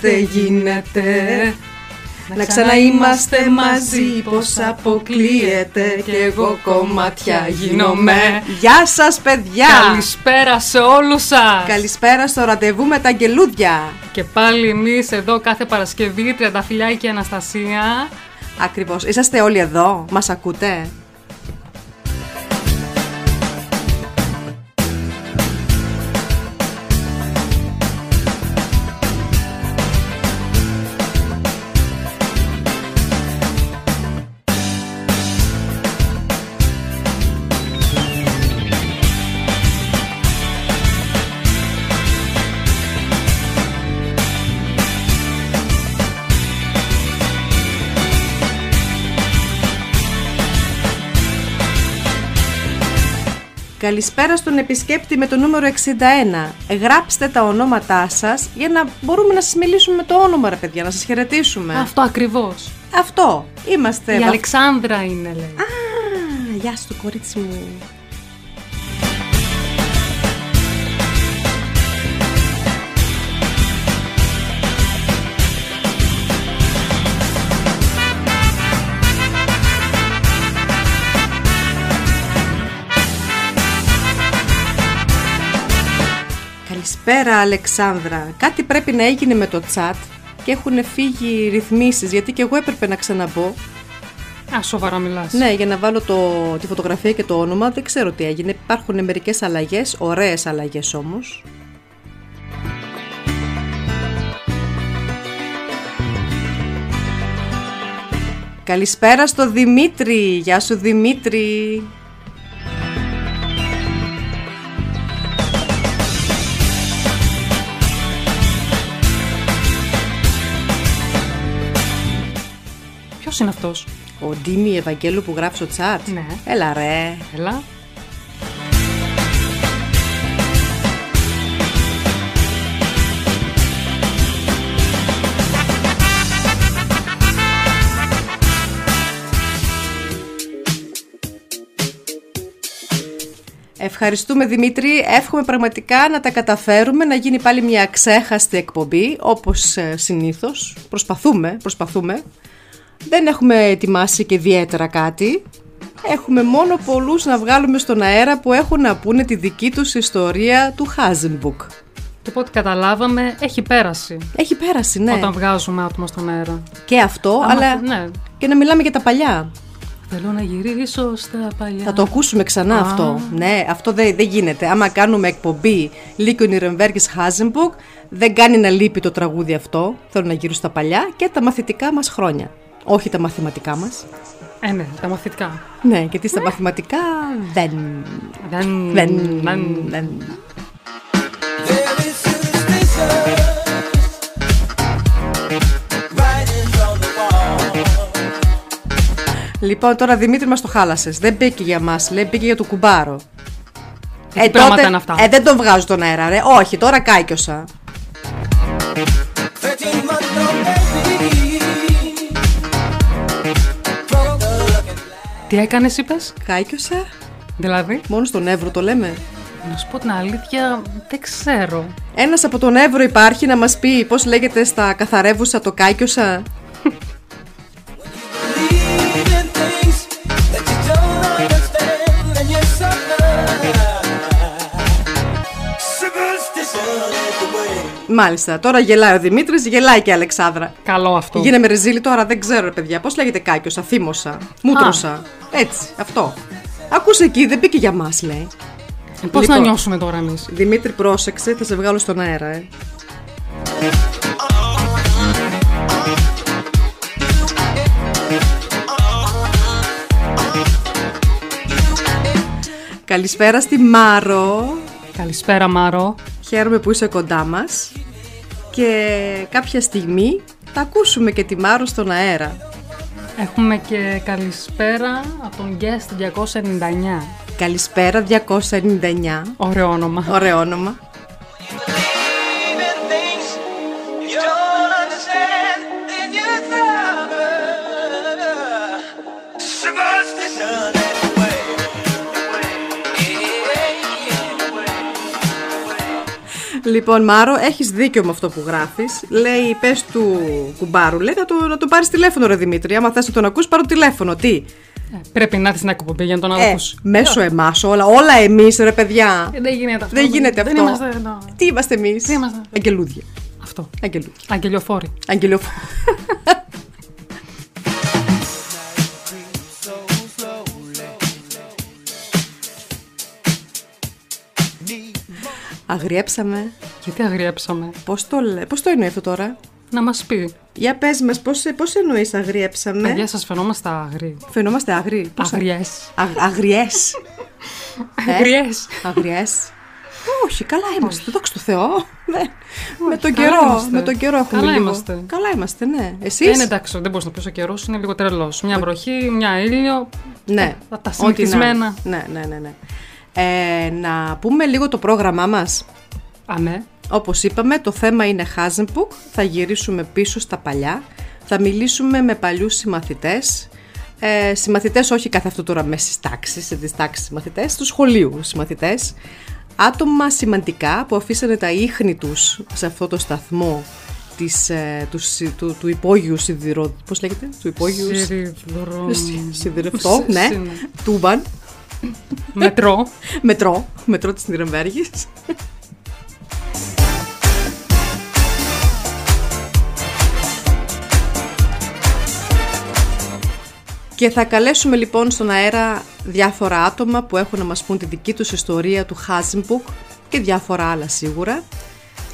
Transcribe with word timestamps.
δεν 0.00 0.18
γίνεται. 0.18 1.54
Να 2.34 2.44
ξαναείμαστε 2.44 3.48
μαζί 3.50 4.22
πως 4.22 4.58
αποκλείεται. 4.58 6.02
Και 6.06 6.16
εγώ 6.16 6.58
κομμάτια 6.64 7.46
γίνομαι. 7.48 8.42
Γεια 8.60 8.86
σας 8.86 9.20
παιδιά! 9.20 9.66
Καλησπέρα 9.88 10.60
σε 10.60 10.78
όλους 10.78 11.26
σας! 11.26 11.64
Καλησπέρα 11.66 12.28
στο 12.28 12.44
ραντεβού 12.44 12.84
με 12.84 12.98
τα 12.98 13.08
αγγελούδια. 13.08 13.92
Και 14.12 14.24
πάλι 14.24 14.68
εμείς 14.68 15.12
εδώ 15.12 15.40
κάθε 15.40 15.64
Παρασκευή, 15.64 16.34
Τριανταφυλιά 16.34 16.94
και 16.94 17.08
Αναστασία. 17.08 18.08
Ακριβώς, 18.58 19.04
είσαστε 19.04 19.40
όλοι 19.40 19.58
εδώ, 19.58 20.04
μας 20.10 20.30
ακούτε 20.30 20.88
Καλησπέρα 53.90 54.36
στον 54.36 54.58
επισκέπτη 54.58 55.16
με 55.16 55.26
το 55.26 55.36
νούμερο 55.36 55.66
61. 56.68 56.76
Γράψτε 56.80 57.28
τα 57.28 57.42
ονόματά 57.42 58.08
σας 58.08 58.48
για 58.54 58.68
να 58.68 58.84
μπορούμε 59.00 59.34
να 59.34 59.40
σας 59.40 59.54
μιλήσουμε 59.54 59.96
με 59.96 60.02
το 60.02 60.14
όνομα 60.14 60.48
ρε 60.48 60.56
παιδιά, 60.56 60.82
να 60.84 60.90
σας 60.90 61.04
χαιρετήσουμε. 61.04 61.74
Αυτό 61.78 62.00
ακριβώς. 62.00 62.70
Αυτό. 62.94 63.46
Είμαστε... 63.68 64.14
Η 64.14 64.18
βα- 64.18 64.26
Αλεξάνδρα 64.26 65.02
είναι 65.04 65.32
λέει. 65.34 65.54
Α, 65.56 65.64
γεια 66.60 66.76
σου 66.76 66.96
κορίτσι 67.02 67.38
μου. 67.38 67.68
Καλησπέρα 87.04 87.40
Αλεξάνδρα. 87.40 88.34
Κάτι 88.36 88.62
πρέπει 88.62 88.92
να 88.92 89.04
έγινε 89.04 89.34
με 89.34 89.46
το 89.46 89.62
chat 89.74 89.94
και 90.44 90.52
έχουν 90.52 90.84
φύγει 90.84 91.48
ρυθμίσεις 91.48 92.12
γιατί 92.12 92.32
και 92.32 92.42
εγώ 92.42 92.56
έπρεπε 92.56 92.86
να 92.86 92.96
ξαναμπω. 92.96 93.54
Α, 94.56 94.62
σοβαρά 94.62 94.98
μιλάς. 94.98 95.32
Ναι, 95.32 95.52
για 95.52 95.66
να 95.66 95.76
βάλω 95.76 96.00
το, 96.00 96.56
τη 96.60 96.66
φωτογραφία 96.66 97.12
και 97.12 97.24
το 97.24 97.38
όνομα 97.38 97.70
δεν 97.70 97.82
ξέρω 97.82 98.12
τι 98.12 98.24
έγινε. 98.24 98.50
Υπάρχουν 98.50 99.04
μερικές 99.04 99.42
αλλαγές, 99.42 99.96
ωραίες 99.98 100.46
αλλαγές 100.46 100.94
όμως. 100.94 101.44
Καλησπέρα 108.64 109.26
στο 109.26 109.50
Δημήτρη. 109.50 110.36
Γεια 110.36 110.60
σου 110.60 110.76
Δημήτρη. 110.76 111.82
Ποιος 123.30 123.42
είναι 123.42 123.50
αυτός; 123.50 123.86
Ο 124.20 124.34
Ντίμη 124.42 124.76
Ευαγγέλου 124.76 125.22
που 125.22 125.32
γράφει 125.36 125.56
στο 125.56 125.66
chat. 125.76 125.98
Ναι. 126.12 126.26
Έλα 126.44 126.72
ρε. 126.72 127.16
Έλα. 127.36 127.62
Ευχαριστούμε 143.78 144.46
Δημήτρη. 144.46 144.98
Εύχομαι 144.98 145.42
πραγματικά 145.42 146.08
να 146.08 146.20
τα 146.20 146.30
καταφέρουμε, 146.30 147.04
να 147.04 147.14
γίνει 147.14 147.40
πάλι 147.40 147.62
μια 147.62 147.86
ξέχαστη 147.86 148.56
εκπομπή, 148.56 149.16
όπως 149.20 149.76
ε, 149.76 149.96
συνήθως. 149.96 150.76
Προσπαθούμε, 150.88 151.56
προσπαθούμε. 151.62 152.22
Δεν 153.08 153.26
έχουμε 153.26 153.54
ετοιμάσει 153.64 154.24
και 154.24 154.34
ιδιαίτερα 154.34 154.86
κάτι. 154.88 155.42
Έχουμε 156.12 156.42
μόνο 156.42 156.78
πολλούς 156.84 157.24
να 157.24 157.38
βγάλουμε 157.38 157.78
στον 157.78 158.02
αέρα 158.02 158.40
που 158.40 158.52
έχουν 158.52 158.80
να 158.80 158.96
πούνε 158.96 159.24
τη 159.24 159.34
δική 159.34 159.70
τους 159.70 159.94
ιστορία 159.94 160.72
του 160.76 160.86
Hazenbook. 160.96 161.66
Και 162.22 162.30
από 162.30 162.40
ό,τι 162.40 162.50
καταλάβαμε, 162.50 163.34
έχει 163.40 163.62
πέρασει 163.62 164.18
Έχει 164.36 164.54
πέρασει, 164.54 165.02
ναι. 165.02 165.12
όταν 165.12 165.32
βγάζουμε 165.32 165.82
άτομα 165.84 166.06
στον 166.06 166.28
αέρα. 166.28 166.62
Και 166.84 167.00
αυτό, 167.00 167.30
Άμα- 167.30 167.46
αλλά 167.52 167.80
Ναι. 167.80 168.06
και 168.38 168.46
να 168.46 168.56
μιλάμε 168.56 168.82
για 168.82 168.90
τα 168.90 169.00
παλιά. 169.00 169.50
Θέλω 170.10 170.32
να 170.32 170.42
γυρίσω 170.42 171.16
στα 171.16 171.48
παλιά. 171.58 171.84
Θα 171.84 171.92
το 171.92 172.02
ακούσουμε 172.02 172.42
ξανά 172.42 172.76
Α. 172.76 172.80
αυτό. 172.80 173.20
Ναι, 173.34 173.66
αυτό 173.70 173.92
δεν, 173.92 174.16
δεν 174.16 174.26
γίνεται. 174.28 174.66
Άμα 174.68 174.88
κάνουμε 174.88 175.28
εκπομπή 175.28 175.90
Λίκο 176.16 176.44
Νιρεμβέργης 176.44 177.08
Χάζεμπουκ, 177.08 177.72
δεν 178.08 178.34
κάνει 178.34 178.56
να 178.58 178.70
λείπει 178.70 179.00
το 179.00 179.10
τραγούδι 179.10 179.54
αυτό. 179.54 179.94
Θέλω 180.08 180.26
να 180.26 180.32
γύρω 180.32 180.52
στα 180.52 180.68
παλιά 180.70 181.10
και 181.16 181.30
τα 181.32 181.42
μαθητικά 181.42 181.92
μας 181.92 182.08
χρόνια. 182.08 182.50
Όχι 182.84 183.08
τα 183.08 183.18
μαθηματικά 183.18 183.76
μας. 183.76 184.04
Ε, 184.60 184.70
ναι, 184.72 184.84
τα 185.00 185.08
μαθητικά. 185.08 185.60
Ναι, 185.82 186.06
γιατί 186.10 186.28
στα 186.28 186.40
μαθηματικά 186.40 186.98
δεν. 187.52 187.70
Δεν. 188.50 188.90
Δεν. 188.92 189.40
δεν- 189.42 189.82
δεν. 189.88 190.08
There 191.66 192.00
is 192.00 192.14
superstition. 192.26 193.08
Writings 196.16 196.76
on 196.86 196.96
the 197.02 197.10
wall. 197.16 197.60
Λοιπόν, 199.60 199.96
τώρα 199.96 200.16
Δημήτρη 200.16 200.46
μας 200.48 200.60
το 200.60 200.68
χάλασες. 200.68 201.18
Δεν 201.18 201.34
μπήκε 201.34 201.62
για 201.62 201.80
μας, 201.80 202.10
λέει, 202.10 202.28
μπήκε 202.30 202.44
για 202.44 202.56
το 202.56 202.64
κουμπάρο. 202.64 203.20
Τι 204.34 204.50
πράγματα 204.50 204.86
είναι 204.86 204.96
αυτά; 204.96 205.14
ε, 205.18 205.28
δεν 205.28 205.44
τον 205.44 205.56
βγάζω 205.56 205.86
τον 205.86 206.02
αέρα, 206.02 206.28
ρε. 206.28 206.40
Όχι, 206.58 206.76
τώρα 206.78 207.00
κάικιωσα. 207.00 207.64
13 209.60 211.39
Τι 215.50 215.58
έκανες, 215.58 215.96
είπες; 215.96 216.32
Κάικιωσα. 216.44 217.06
Δηλαδή, 217.58 218.00
Μόνο 218.08 218.24
στον 218.24 218.46
Εύρο 218.46 218.70
το 218.70 218.80
λέμε. 218.80 219.14
να 219.70 219.76
σου 219.76 219.86
πω 219.90 219.98
την 219.98 220.10
αλήθεια, 220.10 220.82
δεν 221.08 221.20
ξέρω. 221.20 221.86
Ένας 222.14 222.44
από 222.44 222.58
τον 222.58 222.76
Εύρο 222.76 223.02
υπάρχει 223.02 223.46
να 223.46 223.56
μας 223.56 223.78
πει 223.78 224.04
πώς 224.04 224.24
λέγεται 224.24 224.64
στα 224.64 224.92
καθαρεύουσα 224.92 225.60
το 225.60 225.72
κάικιωσα; 225.72 226.42
Μάλιστα. 238.12 238.58
Τώρα 238.58 238.78
γελάει 238.78 239.14
ο 239.14 239.18
Δημήτρης, 239.18 239.66
γελάει 239.66 240.02
και 240.02 240.10
η 240.10 240.12
Αλεξάνδρα. 240.12 240.72
Καλό 240.84 241.14
αυτό. 241.14 241.38
Γίναμε 241.38 241.66
ρεζίλη 241.66 242.00
τώρα, 242.00 242.26
δεν 242.26 242.40
ξέρω 242.40 242.64
ρε 242.64 242.70
παιδιά. 242.70 243.00
Πώς 243.00 243.16
λέγεται 243.16 243.38
κάικιωσα, 243.38 243.82
θύμωσα, 243.82 244.38
μούτρωσα. 244.62 245.22
Έτσι, 245.50 245.88
αυτό. 245.96 246.34
Ακούσε 246.88 247.24
εκεί, 247.24 247.46
δεν 247.46 247.58
μπήκε 247.58 247.76
για 247.76 247.92
μας 247.92 248.22
λέει. 248.22 248.46
Πώς 249.32 249.40
Λοιπόν. 249.40 249.56
να 249.56 249.58
νιώσουμε 249.58 249.98
τώρα 249.98 250.16
εμείς; 250.16 250.48
Δημήτρη, 250.50 250.92
πρόσεξε, 250.92 251.54
θα 251.54 251.64
σε 251.64 251.74
βγάλω 251.74 251.98
στον 251.98 252.20
αέρα, 252.20 252.46
ε. 252.46 252.64
Καλησπέρα 263.04 263.60
στη 263.60 263.78
Μάρο. 263.78 264.76
Καλησπέρα, 265.16 265.68
Μάρο. 265.68 266.14
Χαίρομαι 266.50 266.78
που 266.78 266.90
είσαι 266.90 267.06
κοντά 267.06 267.44
μας. 267.44 267.92
Και 268.70 269.46
κάποια 269.50 269.80
στιγμή 269.80 270.40
θα 270.72 270.80
ακούσουμε 270.80 271.30
και 271.30 271.44
τη 271.44 271.56
Μάρο 271.56 271.86
στον 271.86 272.10
αέρα. 272.10 272.56
Έχουμε 273.40 273.76
και 273.76 274.20
καλησπέρα 274.24 275.20
από 275.44 275.56
τον 275.56 275.76
Guest 275.80 276.16
299. 276.18 277.22
Καλησπέρα 277.56 278.24
299. 278.28 279.42
Ωραίο 279.56 279.88
όνομα. 279.90 280.26
Ωραίο 280.30 280.58
όνομα. 280.58 280.98
Λοιπόν, 296.84 297.24
Μάρο, 297.24 297.54
έχεις 297.60 297.90
δίκιο 297.90 298.24
με 298.24 298.30
αυτό 298.30 298.48
που 298.48 298.62
γράφεις. 298.66 299.22
Λέει, 299.28 299.76
πες 299.80 300.04
του 300.12 300.40
κουμπάρου, 300.78 301.20
λέει 301.20 301.34
να 301.36 301.44
το, 301.44 301.54
να 301.66 301.76
το 301.76 301.86
πάρεις 301.86 302.08
τηλέφωνο, 302.08 302.46
ρε 302.46 302.56
Δημήτρη. 302.56 302.96
Άμα 302.96 303.10
θες 303.10 303.26
να 303.26 303.32
τον 303.32 303.44
ακούς, 303.44 303.68
πάρω 303.68 303.82
τηλέφωνο. 303.82 304.36
Τι, 304.36 304.62
Ε, 305.14 305.16
Πρέπει 305.32 305.56
να 305.56 305.62
έρθεις 305.62 305.78
στην 305.80 305.90
εκπομπή 305.90 306.24
για 306.24 306.34
να 306.34 306.40
τον 306.40 306.58
ε, 306.60 306.68
ακούσει. 306.70 306.96
μέσω 307.02 307.40
εμάς 307.40 307.84
όλα, 307.84 308.04
όλα 308.06 308.32
εμείς, 308.42 308.76
ρε 308.76 308.92
παιδιά. 308.92 309.50
Ε, 309.54 309.60
Δεν 309.60 309.74
γίνεται 309.74 310.04
αυτό. 310.04 310.16
Δεν 310.16 310.26
γίνεται 310.26 310.62
δεν 310.62 310.66
αυτό. 310.72 310.80
είμαστε 310.82 311.08
εδώ. 311.08 311.38
Τι 311.56 311.64
είμαστε 311.64 311.94
εμείς; 311.94 312.22
Τι 312.24 312.32
είμαστε. 312.32 312.58
Αγγελούδια. 312.76 313.22
Αυτό. 313.62 313.90
Αγγελούδια. 314.02 314.32
Αγγελιοφόροι. 314.48 315.12
Αγγελιοφ... 315.26 315.62
Αγριέψαμε. 325.92 326.72
Γιατί 327.04 327.22
αγριέψαμε; 327.22 327.90
Πώς 328.04 328.26
το, 328.28 328.40
λέ... 328.40 328.66
πώς 328.66 328.82
το 328.82 328.90
εννοεί 328.90 329.06
αυτό 329.08 329.20
τώρα; 329.20 329.56
Να 329.90 330.02
μας 330.02 330.24
πει. 330.24 330.54
Για 330.72 330.96
πες 330.96 331.20
μας, 331.20 331.40
πώς, 331.40 331.62
πώς 331.76 331.94
εννοείς 331.94 332.34
αγριέψαμε; 332.34 333.08
Παιδιά, 333.08 333.26
σας 333.26 333.44
φαινόμαστε 333.44 333.88
αγροί. 333.88 334.36
Φαινόμαστε 334.50 334.92
αγροί. 334.92 335.30
Πώς 335.34 335.52
Αγριές. 335.52 336.10
Α- 336.14 336.26
αγριές. 336.48 337.12
Ε; 338.28 338.32
Αγριές. 338.32 338.86
Αγριές. 339.02 339.70
Όχι, 340.44 340.64
καλά 340.64 340.82
είμαστε. 341.00 341.30
Δόξα 341.30 341.52
τω 341.52 341.58
Θεώ. 341.60 341.88
Ναι. 342.26 342.40
με 343.08 343.16
τον 343.16 343.32
καλά 343.34 343.48
καιρό. 343.48 343.66
είμαστε. 343.68 343.90
Με 343.90 344.02
τον 344.02 344.16
καιρό 344.16 344.36
έχουμε 344.36 344.60
Καλά 344.60 344.72
λίγο. 344.72 344.84
είμαστε. 344.84 345.22
Καλά 345.26 345.48
είμαστε, 345.54 345.84
ναι. 345.86 346.14
Εσείς; 346.20 346.46
Ε, 346.46 346.50
Είναι 346.50 346.62
εντάξει, 346.62 346.98
δεν 347.00 347.10
μπορείς 347.10 347.26
να 347.26 347.30
πεις 347.32 347.46
ο 347.46 347.50
καιρός 347.50 347.84
είναι 347.84 347.98
λίγο 347.98 348.14
τρελός. 348.14 348.62
Μια 348.62 348.78
βροχή, 348.78 349.30
μια 349.30 349.60
ήλιο. 349.60 350.08
Ναι. 350.46 350.76
Τα- 350.88 351.00
τα 351.00 351.10
Ό,τι 351.10 351.22
να 351.22 351.26
είναι. 351.26 351.34
συνηθισμένα. 351.36 351.94
Ναι, 352.04 352.26
ναι, 352.32 352.44
ναι. 352.48 352.56
ναι. 352.58 352.74
Ε, 353.32 353.90
να 354.00 354.36
πούμε 354.40 354.66
λίγο 354.66 354.88
το 354.88 354.98
πρόγραμμά 354.98 355.46
μας. 355.46 355.84
Αμέ. 356.46 356.84
Όπως 357.10 357.42
είπαμε, 357.42 357.78
το 357.78 357.90
θέμα 357.92 358.26
είναι 358.26 358.46
Hazenbook. 358.56 359.08
Θα 359.32 359.42
γυρίσουμε 359.42 360.04
πίσω 360.04 360.40
στα 360.40 360.56
παλιά. 360.56 361.02
Θα 361.44 361.60
μιλήσουμε 361.60 362.20
με 362.20 362.34
παλιούς 362.34 362.74
συμμαθητές. 362.74 363.68
Ε, 364.20 364.54
συμμαθητές 364.54 365.10
όχι 365.10 365.28
κάθε 365.28 365.48
αυτό 365.48 365.62
τώρα 365.62 365.84
μέσα 365.84 366.04
στις 366.04 366.20
τάξεις, 366.20 366.66
σε 366.66 366.76
τις 366.76 366.96
τάξεις 366.96 367.26
συμμαθητές, 367.26 367.76
του 367.76 367.84
σχολείου 367.84 368.38
συμμαθητές. 368.42 369.14
Άτομα 369.76 370.30
σημαντικά 370.30 371.04
που 371.08 371.16
αφήσανε 371.16 371.56
τα 371.56 371.70
ίχνη 371.72 372.14
τους 372.14 372.60
σε 372.74 372.86
αυτό 372.86 373.06
το 373.08 373.18
σταθμό 373.18 373.84
της, 374.36 374.70
ε, 374.70 375.06
τους, 375.10 375.26
συ- 375.26 375.56
του, 375.56 375.76
του 375.80 375.88
υπόγειου 375.88 376.36
σιδηρο... 376.36 376.94
Πώς 377.06 377.22
λέγεται; 377.22 377.48
Του 377.62 377.68
υπόγειου 377.68 378.14
σι- 378.16 378.24
Σιδηρο- 378.26 379.14
σι- 379.14 379.48
σιδηρευτό, 379.54 380.24
Συ- 380.26 380.32
ναι. 380.34 380.48
συ- 380.52 381.04
Τούμπαν. 381.04 381.42
Μετρό. 382.52 383.06
Μετρό. 383.42 383.86
Μετρό 384.04 384.32
της 384.32 384.48
Νιρεμβέργης. 384.48 385.10
Και 394.14 394.30
θα 394.30 394.44
καλέσουμε 394.44 394.96
λοιπόν 394.96 395.30
στον 395.30 395.50
αέρα 395.50 396.02
διάφορα 396.24 396.84
άτομα 396.84 397.22
που 397.22 397.36
έχουν 397.36 397.58
να 397.58 397.64
μας 397.64 397.82
πούν 397.82 397.98
τη 397.98 398.06
δική 398.06 398.34
τους 398.34 398.52
ιστορία 398.52 399.04
του 399.04 399.14
Χάζιμπουκ 399.14 399.86
και 400.28 400.40
διάφορα 400.40 400.90
άλλα 400.90 401.08
σίγουρα. 401.08 401.62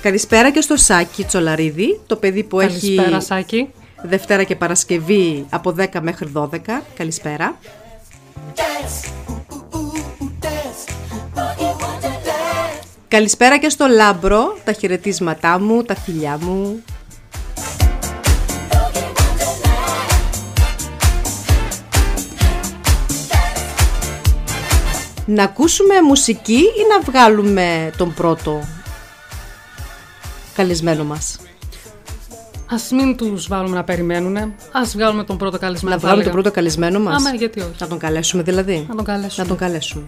Καλησπέρα 0.03 0.51
και 0.51 0.61
στο 0.61 0.77
Σάκη 0.77 1.25
Τσολαρίδη, 1.25 2.01
το 2.07 2.17
παιδί 2.17 2.45
που 2.45 2.57
Καλησπέρα, 2.57 3.17
έχει 3.17 3.25
Σάκη. 3.25 3.69
Δευτέρα 4.03 4.43
και 4.43 4.57
Παρασκευή 4.57 5.47
από 5.51 5.75
10 5.79 5.87
μέχρι 6.01 6.33
12. 6.35 6.49
Καλησπέρα. 6.97 7.59
Καλησπέρα 13.17 13.59
και 13.59 13.69
στο 13.69 13.87
Λάμπρο, 13.87 14.59
τα 14.65 14.73
χαιρετίσματά 14.73 15.59
μου, 15.59 15.83
τα 15.83 15.95
φιλιά 15.95 16.39
μου. 16.41 16.83
Να 25.27 25.43
ακούσουμε 25.43 26.03
μουσική 26.03 26.53
ή 26.53 26.87
να 26.97 27.01
βγάλουμε 27.01 27.91
τον 27.97 28.15
πρώτο 28.15 28.61
καλεσμένο 30.55 31.05
μας; 31.05 31.39
Α 32.67 32.95
μην 32.97 33.17
τους 33.17 33.49
βάλουμε 33.49 33.77
να 33.77 33.85
περιμένουν. 33.85 34.37
Α 34.37 34.51
βγάλουμε 34.93 35.25
τον 35.25 35.37
πρώτο 35.37 35.59
καλεσμένο. 35.59 35.95
Να 35.95 36.01
θα 36.01 36.07
βγάλουμε 36.07 36.25
τον 36.25 36.33
έλεγα. 36.33 36.43
πρώτο 36.43 36.51
καλεσμένο 36.51 37.01
μας; 37.01 37.27
Άμα, 37.27 37.37
γιατί 37.37 37.61
όχι. 37.61 37.75
Να 37.79 37.89
τον 37.89 37.99
καλέσουμε 37.99 38.43
δηλαδή; 38.43 38.87
Να 38.89 38.95
τον 38.95 39.05
καλέσουμε. 39.05 39.43
Να 39.43 39.49
τον 39.49 39.57
καλέσουμε. 39.57 40.05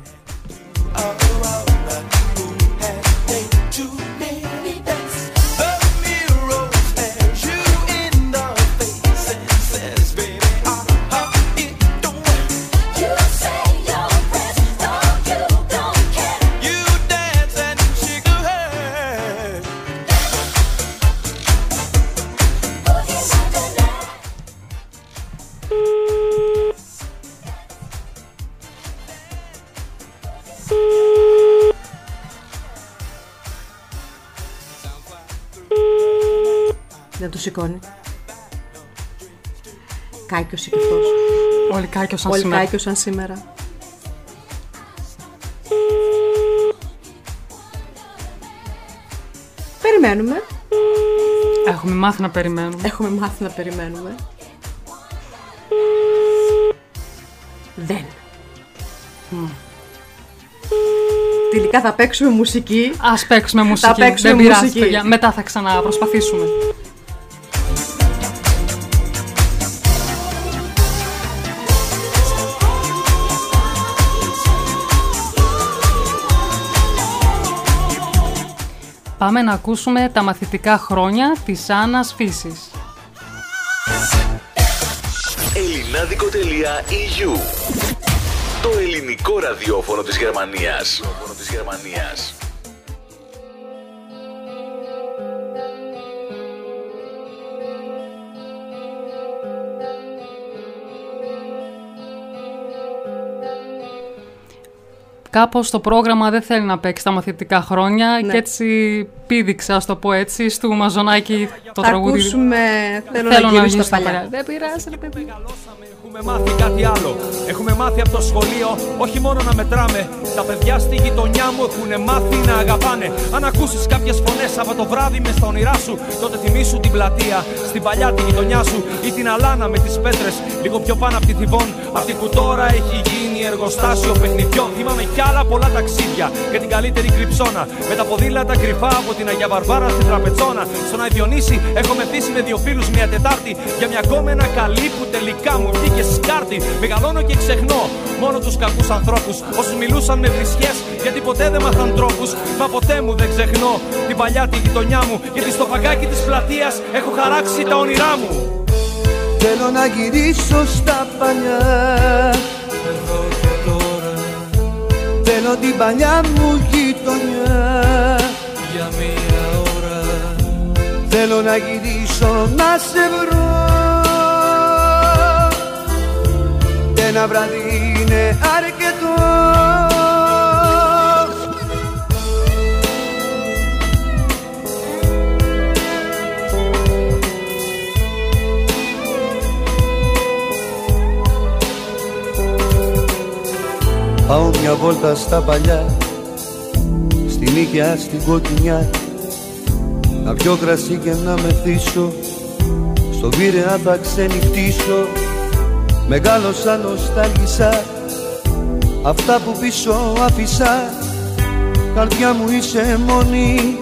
Το 37.38 37.44
σηκώνει. 37.44 37.78
Κάικιωσε 40.26 40.70
κι 40.70 40.76
αυτός. 40.76 41.06
Όλοι 41.72 41.86
κάκιωσαν 41.86 42.30
Όλοι 42.30 42.40
σήμερα. 42.40 42.58
κάικιωσαν 42.58 42.96
σήμερα. 42.96 43.54
Περιμένουμε. 49.82 50.42
Έχουμε 51.66 51.94
μάθει 51.94 52.22
να 52.22 52.30
περιμένουμε. 52.30 52.82
Έχουμε 52.84 53.08
μάθει 53.08 53.42
να 53.42 53.48
περιμένουμε. 53.48 54.14
Δεν. 57.74 58.04
Τελικά 61.50 61.80
θα 61.80 61.92
παίξουμε 61.92 62.30
μουσική. 62.30 62.92
Α 62.98 63.26
παίξουμε 63.26 63.62
μουσική. 63.62 64.00
παίξουμε 64.00 64.28
Δεν 64.32 64.38
πειράζει, 64.38 64.60
μουσική. 64.60 64.80
παιδιά. 64.80 65.04
Μετά 65.04 65.32
θα 65.32 65.42
ξαναπροσπαθήσουμε. 65.42 66.44
Πάμε 79.18 79.42
να 79.42 79.52
ακούσουμε 79.52 80.10
τα 80.12 80.22
μαθητικά 80.22 80.78
χρόνια 80.78 81.36
της 81.44 81.70
Άννας 81.70 82.14
Φύσης. 82.16 82.70
ελληνάδικο.eu 85.54 87.40
Το 88.62 88.70
ελληνικό 88.78 89.38
ραδιόφωνο 89.38 90.02
της 90.02 90.16
Γερμανίας. 90.16 91.00
Ραδιόφωνο 91.02 91.34
της 91.38 91.48
Γερμανίας. 91.50 92.37
Κάπως 105.30 105.70
το 105.70 105.80
πρόγραμμα 105.80 106.30
δεν 106.30 106.42
θέλει 106.42 106.64
να 106.64 106.78
παίξει 106.78 107.04
τα 107.04 107.10
μαθητικά 107.10 107.60
χρόνια 107.62 108.20
Ναι. 108.24 108.30
και 108.32 108.36
έτσι 108.36 109.08
πήδηξα, 109.26 109.76
ας 109.76 109.86
το 109.86 109.96
πω 109.96 110.12
έτσι, 110.12 110.48
στο 110.48 110.68
Μαζονάκι 110.68 111.48
το 111.72 111.82
Θα 111.82 111.88
τραγούδι. 111.88 112.18
ακούσουμε, 112.18 112.56
θέλω, 113.12 113.30
Θέλω 113.32 113.46
να 113.46 113.52
να 113.52 113.58
γυρίσω 113.58 113.58
γυρίσω 113.66 113.82
στα 113.82 113.96
στα 113.96 113.96
παλιά. 114.04 114.12
παλιά. 114.20 114.28
Δεν 114.30 114.44
πειράζει, 114.44 114.90
ρε 114.90 114.96
παιδί. 114.96 115.26
Έχουμε 116.10 116.32
μάθει 116.32 116.50
κάτι 116.62 116.84
άλλο. 116.84 117.16
Έχουμε 117.46 117.74
μάθει 117.74 118.00
από 118.00 118.10
το 118.10 118.20
σχολείο 118.20 118.68
όχι 118.98 119.20
μόνο 119.20 119.40
να 119.42 119.54
μετράμε. 119.54 120.08
Τα 120.36 120.42
παιδιά 120.42 120.78
στη 120.78 120.96
γειτονιά 120.96 121.46
μου 121.54 121.62
έχουν 121.68 122.02
μάθει 122.08 122.36
να 122.46 122.54
αγαπάνε. 122.54 123.12
Αν 123.34 123.44
ακούσεις 123.44 123.86
κάποιες 123.86 124.22
φωνές 124.26 124.58
από 124.58 124.74
το 124.74 124.84
βράδυ 124.84 125.20
μες 125.20 125.34
στα 125.34 125.46
όνειρά 125.46 125.74
σου, 125.84 125.98
τότε 126.20 126.36
θυμήσου 126.42 126.80
την 126.80 126.90
πλατεία, 126.90 127.44
στην 127.68 127.82
παλιά 127.82 128.12
τη 128.12 128.22
γειτονιά 128.22 128.62
σου 128.62 128.78
ή 129.06 129.10
την 129.10 129.28
αλάνα 129.28 129.68
με 129.68 129.78
τις 129.78 129.94
πέτρες. 130.04 130.34
Λίγο 130.62 130.78
πιο 130.78 130.94
πάνω 130.96 131.16
από 131.16 131.26
τη 131.26 131.32
Θιβόν, 131.32 131.68
αυτή 131.92 132.12
που 132.12 132.28
τώρα 132.28 132.66
έχει 132.78 132.96
γίνει 133.08 133.40
εργοστάσιο 133.52 134.12
παιχνιδιών. 134.20 134.68
Θυμάμαι 134.76 135.04
κι 135.14 135.20
άλλα 135.28 135.44
πολλά 135.44 135.68
ταξίδια 135.76 136.26
για 136.50 136.60
την 136.60 136.68
καλύτερη 136.68 137.08
κρυψώνα. 137.16 137.62
Με 137.88 137.94
τα 137.98 138.04
ποδήλατα 138.04 138.54
κρυφά 138.62 138.92
από 139.02 139.10
την 139.18 139.28
Αγία 139.28 139.48
Βαρβάρα 139.48 139.88
στην 139.88 140.06
Τραπετσόνα. 140.10 140.62
Στον 140.88 141.00
Αϊδιονύση 141.04 141.56
έχω 141.80 141.92
μεθύσει 141.98 142.30
με 142.36 142.40
δύο 142.40 142.58
φίλους 142.64 142.88
μια 142.94 143.06
Τετάρτη 143.08 143.52
για 143.78 143.88
μια 143.92 144.00
γκόμενα 144.06 144.46
καλή 144.58 144.86
που 144.96 145.04
τελικά 145.14 145.52
μου 145.60 145.70
βγήκε 145.78 145.97
σκάρτη. 146.02 146.62
Μεγαλώνω 146.80 147.22
και 147.22 147.36
ξεχνώ 147.36 147.82
μόνο 148.20 148.38
τους 148.38 148.56
κακούς 148.56 148.90
ανθρώπους. 148.90 149.36
Όσου 149.60 149.76
μιλούσαν 149.76 150.18
με 150.18 150.28
βρισιέ 150.28 150.70
γιατί 151.02 151.20
ποτέ 151.20 151.50
δεν 151.50 151.62
μάθαν 151.62 151.94
τρόπους. 151.94 152.30
Μα 152.58 152.66
ποτέ 152.68 153.00
μου 153.00 153.14
δεν 153.14 153.28
ξεχνώ 153.34 153.80
την 154.08 154.16
παλιά 154.16 154.48
τη 154.48 154.58
γειτονιά 154.58 155.00
μου. 155.08 155.20
Γιατί 155.34 155.50
στο 155.50 155.64
παγκάκι 155.64 156.06
της 156.06 156.20
πλατείας 156.26 156.74
έχω 156.92 157.10
χαράξει 157.18 157.62
τα 157.62 157.76
όνειρά 157.76 158.12
μου. 158.20 158.58
Θέλω 159.38 159.70
να 159.70 159.86
γυρίσω 159.86 160.66
στα 160.66 161.06
παλιά 161.18 162.34
Εδώ 162.90 163.24
και 163.40 163.70
τώρα 163.70 164.14
Θέλω 165.22 165.56
την 165.60 165.78
παλιά 165.78 166.20
μου 166.34 166.68
γειτονιά 166.70 168.20
Για 168.72 168.88
μία 168.98 169.60
ώρα 169.76 170.00
Θέλω 171.08 171.42
να 171.42 171.56
γυρίσω 171.56 172.48
να 172.56 172.78
σε 172.78 173.08
βρω 173.18 173.57
Ένα 177.08 177.26
βράδυ 177.26 177.56
είναι 178.00 178.38
αρκετό. 178.56 179.14
Πάω 194.26 194.50
μια 194.60 194.74
βόλτα 194.74 195.14
στα 195.14 195.40
παλιά 195.40 195.84
Στη 197.28 197.50
νύχια 197.50 197.96
στην 197.96 198.24
κοκκινιά. 198.24 198.90
Να 200.24 200.34
πιω 200.34 200.56
κρασί 200.56 201.00
και 201.04 201.14
να 201.24 201.32
μεθύσω 201.32 202.12
Στο 203.18 203.28
Πειραιά 203.28 203.78
θα 203.84 203.96
ξενυχτήσω 204.02 205.17
Μεγάλωσα 206.08 206.76
νοστάλγησα 206.76 207.84
Αυτά 209.04 209.40
που 209.44 209.58
πίσω 209.60 210.14
άφησα 210.20 210.92
Καρδιά 211.94 212.32
μου 212.32 212.48
είσαι 212.48 212.98
μόνη 213.06 213.78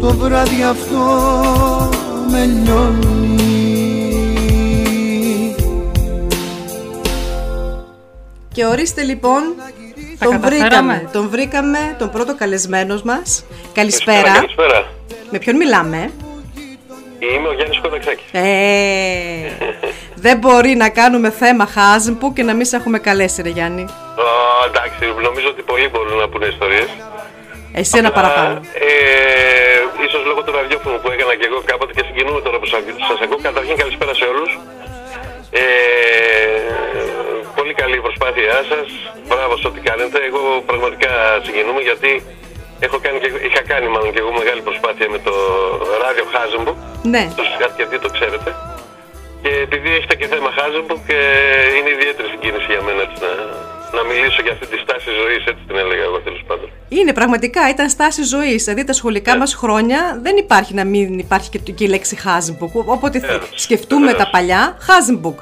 Το 0.00 0.08
βράδυ 0.12 0.62
αυτό 0.62 0.98
με 2.30 2.44
λιώνει 2.44 3.14
Και 8.52 8.64
ορίστε 8.64 9.02
λοιπόν, 9.02 9.42
Τα 10.18 10.24
τον 10.26 10.32
καταφέραμε. 10.40 10.68
βρήκαμε. 10.68 11.08
Τον 11.12 11.28
βρήκαμε, 11.28 11.78
τον 11.98 12.10
πρώτο 12.10 12.34
καλεσμένος 12.36 13.02
μας. 13.02 13.44
Καλησπέρα. 13.72 14.32
Καλησπέρα. 14.32 14.86
Με 15.30 15.38
ποιον 15.38 15.56
μιλάμε; 15.56 16.10
Είμαι 17.18 17.48
ο 17.48 17.52
Γιάννης 17.54 17.78
Κονταξάκης. 17.80 18.24
Ε, 18.32 18.40
δεν 20.24 20.36
μπορεί 20.38 20.72
να 20.82 20.88
κάνουμε 21.00 21.30
θέμα 21.42 21.66
χάζμπου 21.74 22.32
και 22.32 22.42
να 22.48 22.52
μην 22.56 22.66
σε 22.70 22.76
έχουμε 22.76 22.98
καλέσει, 22.98 23.42
ρε 23.42 23.48
Γιάννη. 23.56 23.84
Ω, 24.26 24.28
εντάξει, 24.70 25.02
νομίζω 25.26 25.48
ότι 25.54 25.62
πολλοί 25.70 25.86
μπορούν 25.92 26.16
να 26.22 26.28
πούνε 26.28 26.46
ιστορίες. 26.46 26.90
Εσύ 27.80 27.98
ένα 28.02 28.10
παραπάνω. 28.18 28.54
Ε, 28.88 30.04
ίσως 30.06 30.22
λόγω 30.30 30.40
του 30.44 30.52
ραδιόφωνου 30.58 30.98
που 31.02 31.08
έκανα 31.14 31.34
και 31.38 31.46
εγώ 31.50 31.58
κάποτε 31.70 31.92
και 31.96 32.04
συγκινούμε 32.08 32.40
τώρα 32.46 32.58
που 32.60 32.66
σας 32.72 32.80
σας 33.08 33.18
ακούω. 33.24 33.38
Καταρχήν 33.48 33.76
καλησπέρα 33.82 34.14
σε 34.20 34.24
όλους. 34.32 34.50
Ε, 35.50 35.64
πολύ 37.58 37.72
καλή 37.80 37.96
η 38.02 38.04
προσπάθειά 38.06 38.58
σας. 38.70 38.86
Μπράβο 39.28 39.52
σε 39.60 39.66
ό,τι 39.70 39.80
κάνετε. 39.88 40.18
Εγώ 40.28 40.42
πραγματικά 40.68 41.10
συγκινούμε 41.44 41.80
γιατί 41.88 42.10
έχω 42.86 42.96
κάνει 43.04 43.18
και, 43.22 43.28
είχα 43.48 43.62
κάνει 43.72 43.86
μάλλον 43.94 44.10
και 44.14 44.20
εγώ 44.24 44.32
μεγάλη 44.40 44.60
προσπάθεια 44.68 45.06
με 45.14 45.18
το 45.26 45.34
ράδιο 46.02 46.24
Χάζεμπου. 46.32 46.72
Ναι. 47.14 47.24
Το 47.38 47.42
αρκετοί 47.68 47.96
το 48.04 48.10
ξέρετε. 48.16 48.50
Και 49.42 49.48
επειδή 49.66 49.90
έχετε 49.98 50.14
και 50.14 50.26
θέμα 50.26 50.50
Hasenbuck, 50.56 51.04
ε, 51.08 51.22
είναι 51.76 51.90
ιδιαίτερη 51.96 52.28
συγκίνηση 52.28 52.66
για 52.74 52.82
μένα 52.86 53.02
έτσι, 53.06 53.16
να, 53.24 53.32
να 53.96 54.02
μιλήσω 54.08 54.40
για 54.42 54.52
αυτή 54.52 54.66
τη 54.66 54.78
στάση 54.84 55.10
ζωής, 55.20 55.40
έτσι 55.50 55.62
την 55.68 55.76
έλεγα 55.76 56.02
εγώ 56.02 56.18
τέλος 56.26 56.42
πάντων. 56.46 56.68
Είναι 56.88 57.12
πραγματικά, 57.12 57.62
ήταν 57.74 57.88
στάση 57.88 58.22
ζωής. 58.34 58.64
Δηλαδή 58.64 58.84
τα 58.84 58.92
σχολικά 58.92 59.32
Ναι. 59.32 59.38
μας 59.38 59.52
μα 59.54 59.58
χρόνια 59.62 60.00
δεν 60.22 60.36
υπάρχει 60.36 60.74
να 60.74 60.84
μην 60.84 61.18
υπάρχει 61.18 61.48
και, 61.50 61.58
και 61.58 61.84
η 61.84 61.88
λέξη 61.88 62.16
Hasenbuck. 62.16 62.72
Όποτε 62.96 63.18
θε- 63.18 63.30
Βεβαίως, 63.30 63.50
σκεφτούμε 63.54 64.06
βεβαίως. 64.10 64.22
τα 64.24 64.30
παλιά, 64.30 64.62
Hasenbuck. 64.86 65.38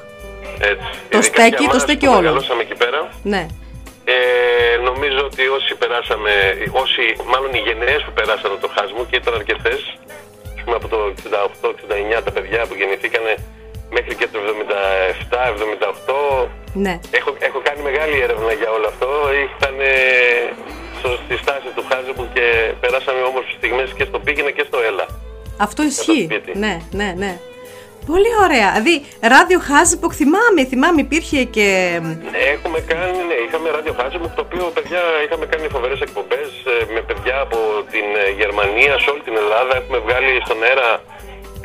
Έτσι. 0.71 0.87
Το 1.09 1.17
Ειδικά 1.17 1.21
στέκει, 1.21 1.49
για 1.49 1.57
το 1.57 1.63
εμάς 1.77 1.81
στέκει 1.81 2.05
που 2.05 2.11
όλο. 2.11 2.21
Μεγαλώσαμε 2.21 2.61
εκεί 2.67 2.75
πέρα. 2.83 2.99
Ναι. 3.33 3.41
Ε, 4.15 4.17
νομίζω 4.89 5.19
ότι 5.29 5.43
όσοι 5.57 5.71
περάσαμε, 5.81 6.31
όσοι, 6.83 7.03
μάλλον 7.31 7.51
οι 7.57 7.61
γενναίες 7.67 8.01
που 8.05 8.11
περάσανε 8.19 8.55
το 8.63 8.69
χάσμο 8.75 9.01
και 9.09 9.15
ήταν 9.21 9.33
αρκετές, 9.39 9.79
ας 10.55 10.61
πούμε 10.63 10.75
από 10.79 10.87
το 10.93 10.99
68-69 11.13 12.21
τα 12.27 12.31
παιδιά 12.35 12.59
που 12.67 12.75
γεννηθήκανε 12.79 13.33
μέχρι 13.95 14.13
και 14.19 14.27
το 14.33 14.39
77-78, 14.39 16.47
Ναι. 16.73 16.99
Έχω, 17.11 17.35
έχω 17.39 17.59
κάνει 17.67 17.81
μεγάλη 17.89 18.19
έρευνα 18.25 18.51
για 18.53 18.69
όλο 18.75 18.87
αυτό. 18.87 19.09
Ήταν 19.57 19.75
ε, 19.79 19.91
στο- 20.99 21.17
στη 21.25 21.35
στάση 21.43 21.69
του 21.75 21.83
Χάζεμπου 21.89 22.25
και 22.33 22.45
περάσαμε 22.81 23.21
όμορφες 23.31 23.53
στιγμές 23.57 23.89
και 23.97 24.03
στο 24.09 24.19
πήγαινε 24.19 24.51
και 24.57 24.63
στο 24.67 24.77
έλα. 24.89 25.05
Αυτό 25.57 25.83
ισχύει. 25.83 26.23
σπίτι. 26.29 26.51
Ναι, 26.63 26.73
ναι, 26.99 27.13
ναι. 27.17 27.31
Πολύ 28.11 28.31
ωραία. 28.45 28.67
Δηλαδή, 28.71 28.95
ράδιο 29.35 29.59
Χάζμπουκ 29.69 30.13
θυμάμαι, 30.21 30.61
θυμάμαι, 30.71 30.99
υπήρχε 31.07 31.39
και. 31.55 31.67
Έχουμε 32.53 32.79
κάνει, 32.91 33.17
ναι, 33.29 33.35
είχαμε 33.45 33.67
ράδιο 33.77 33.93
Χάζεμπου, 33.99 34.29
το 34.37 34.41
οποίο 34.47 34.63
παιδιά 34.77 35.01
είχαμε 35.25 35.45
κάνει 35.51 35.65
φοβερές 35.75 35.99
εκπομπές 36.07 36.49
ε, 36.73 36.75
με 36.95 37.01
παιδιά 37.07 37.35
από 37.45 37.57
την 37.93 38.07
ε, 38.23 38.25
Γερμανία, 38.41 38.93
σε 39.01 39.07
όλη 39.11 39.21
την 39.27 39.35
Ελλάδα. 39.43 39.71
Έχουμε 39.81 39.97
βγάλει 40.05 40.31
στον 40.45 40.57
αέρα, 40.67 40.89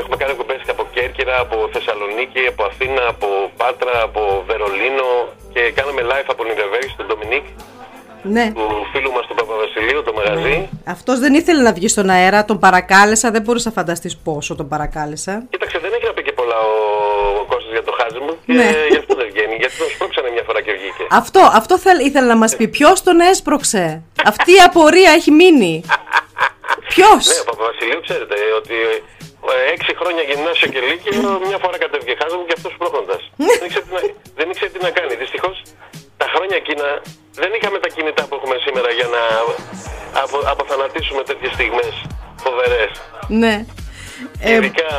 έχουμε 0.00 0.16
κάνει 0.20 0.30
εκπομπές 0.34 0.60
και 0.64 0.70
από 0.76 0.84
Κέρκυρα, 0.94 1.34
από 1.44 1.56
Θεσσαλονίκη, 1.72 2.42
από 2.52 2.62
Αθήνα, 2.70 3.02
από 3.14 3.26
Πάτρα, 3.56 3.94
από 4.02 4.44
Βερολίνο 4.48 5.08
και 5.54 5.60
κάναμε 5.78 6.02
live 6.10 6.28
από 6.34 6.44
Νιρεβέργη 6.44 6.88
στον 6.96 7.06
Ντομινίκ, 7.06 7.44
Ναι. 8.36 8.46
του 8.54 8.66
φίλου 8.92 9.12
μας 9.12 9.26
του 9.26 9.34
Παπαβασιλείου, 9.34 10.02
το 10.02 10.12
μαγαζί. 10.18 10.68
Αυτός 10.84 11.18
δεν 11.18 11.34
ήθελε 11.34 11.62
να 11.62 11.72
βγει 11.72 11.88
στον 11.88 12.10
αέρα, 12.10 12.44
τον 12.44 12.58
παρακάλεσα. 12.58 13.30
Δεν 13.30 13.42
μπορούσα 13.42 13.68
να 13.68 13.74
φανταστείς 13.74 14.16
πόσο 14.16 14.54
τον 14.54 14.68
παρακάλεσα. 14.68 15.42
Κοίταξε, 15.50 15.78
δεν 15.78 15.90
έχει 15.96 16.04
να 16.06 16.12
πει 16.12 16.22
και 16.22 16.32
πολλά 16.32 16.58
ο, 16.58 16.72
ο 17.40 17.44
Κώστας 17.50 17.70
για 17.72 17.82
το 17.88 17.92
χάζι 17.98 18.18
μου 18.24 18.32
και 18.46 18.52
Ναι. 18.52 18.70
γι' 18.90 18.96
αυτό 19.02 19.14
δεν 19.14 19.26
βγαίνει. 19.32 19.54
Γιατί 19.60 19.74
τον 19.76 19.88
σπρώξανε 19.94 20.28
μια 20.30 20.42
φορά 20.46 20.60
και 20.62 20.72
βγήκε. 20.72 21.04
Αυτό, 21.10 21.40
αυτό 21.60 21.78
θέλ, 21.78 22.06
ήθελα 22.06 22.26
να 22.26 22.36
μας 22.36 22.56
πει. 22.56 22.68
Ποιος 22.68 23.02
τον 23.02 23.20
έσπρωξε; 23.20 24.02
Αυτή 24.24 24.50
η 24.52 24.60
απορία 24.68 25.10
έχει 25.10 25.30
μείνει. 25.30 25.74
Ποιος; 26.92 27.22
Ναι, 27.30 27.38
ο 27.44 27.44
Παπαβασιλείου 27.50 28.00
ξέρετε 28.06 28.34
ότι 28.60 28.74
ε, 28.74 28.96
έξι 29.74 29.90
χρόνια 30.00 30.22
γυμνάσιο 30.28 30.68
και 30.74 30.80
λύκειο, 30.88 31.12
μια 31.50 31.58
φορά 31.64 31.76
κατέβηκε 31.84 32.14
χάζι 32.20 32.36
μου 32.38 32.46
και 32.48 32.56
αυτός 32.58 32.72
σπρώχνοντα. 32.76 33.16
δεν, 33.58 33.64
ήξερε 33.66 33.84
τι 33.86 33.92
να, 33.96 34.02
δεν 34.38 34.46
ήξερε 34.50 34.70
τι 34.74 34.80
να 34.86 34.90
κάνει. 34.96 35.14
Δυστυχώς 35.22 35.54
τα 36.20 36.26
χρόνια 36.34 36.56
εκείνα 36.62 36.88
δεν 37.42 37.50
είχαμε 37.56 37.78
τα 37.84 37.88
κινητά 37.94 38.22
που 38.26 38.34
έχουμε 38.38 38.56
σήμερα 38.66 38.90
για 38.98 39.08
να 39.16 39.22
απο, 40.22 40.38
αποθανατήσουμε 40.52 41.22
τέτοιες 41.30 41.52
στιγμές 41.56 41.94
φοβερές. 42.44 42.92
Ναι. 43.28 43.54
Ε, 44.40 44.54
Ειδικά 44.54 44.90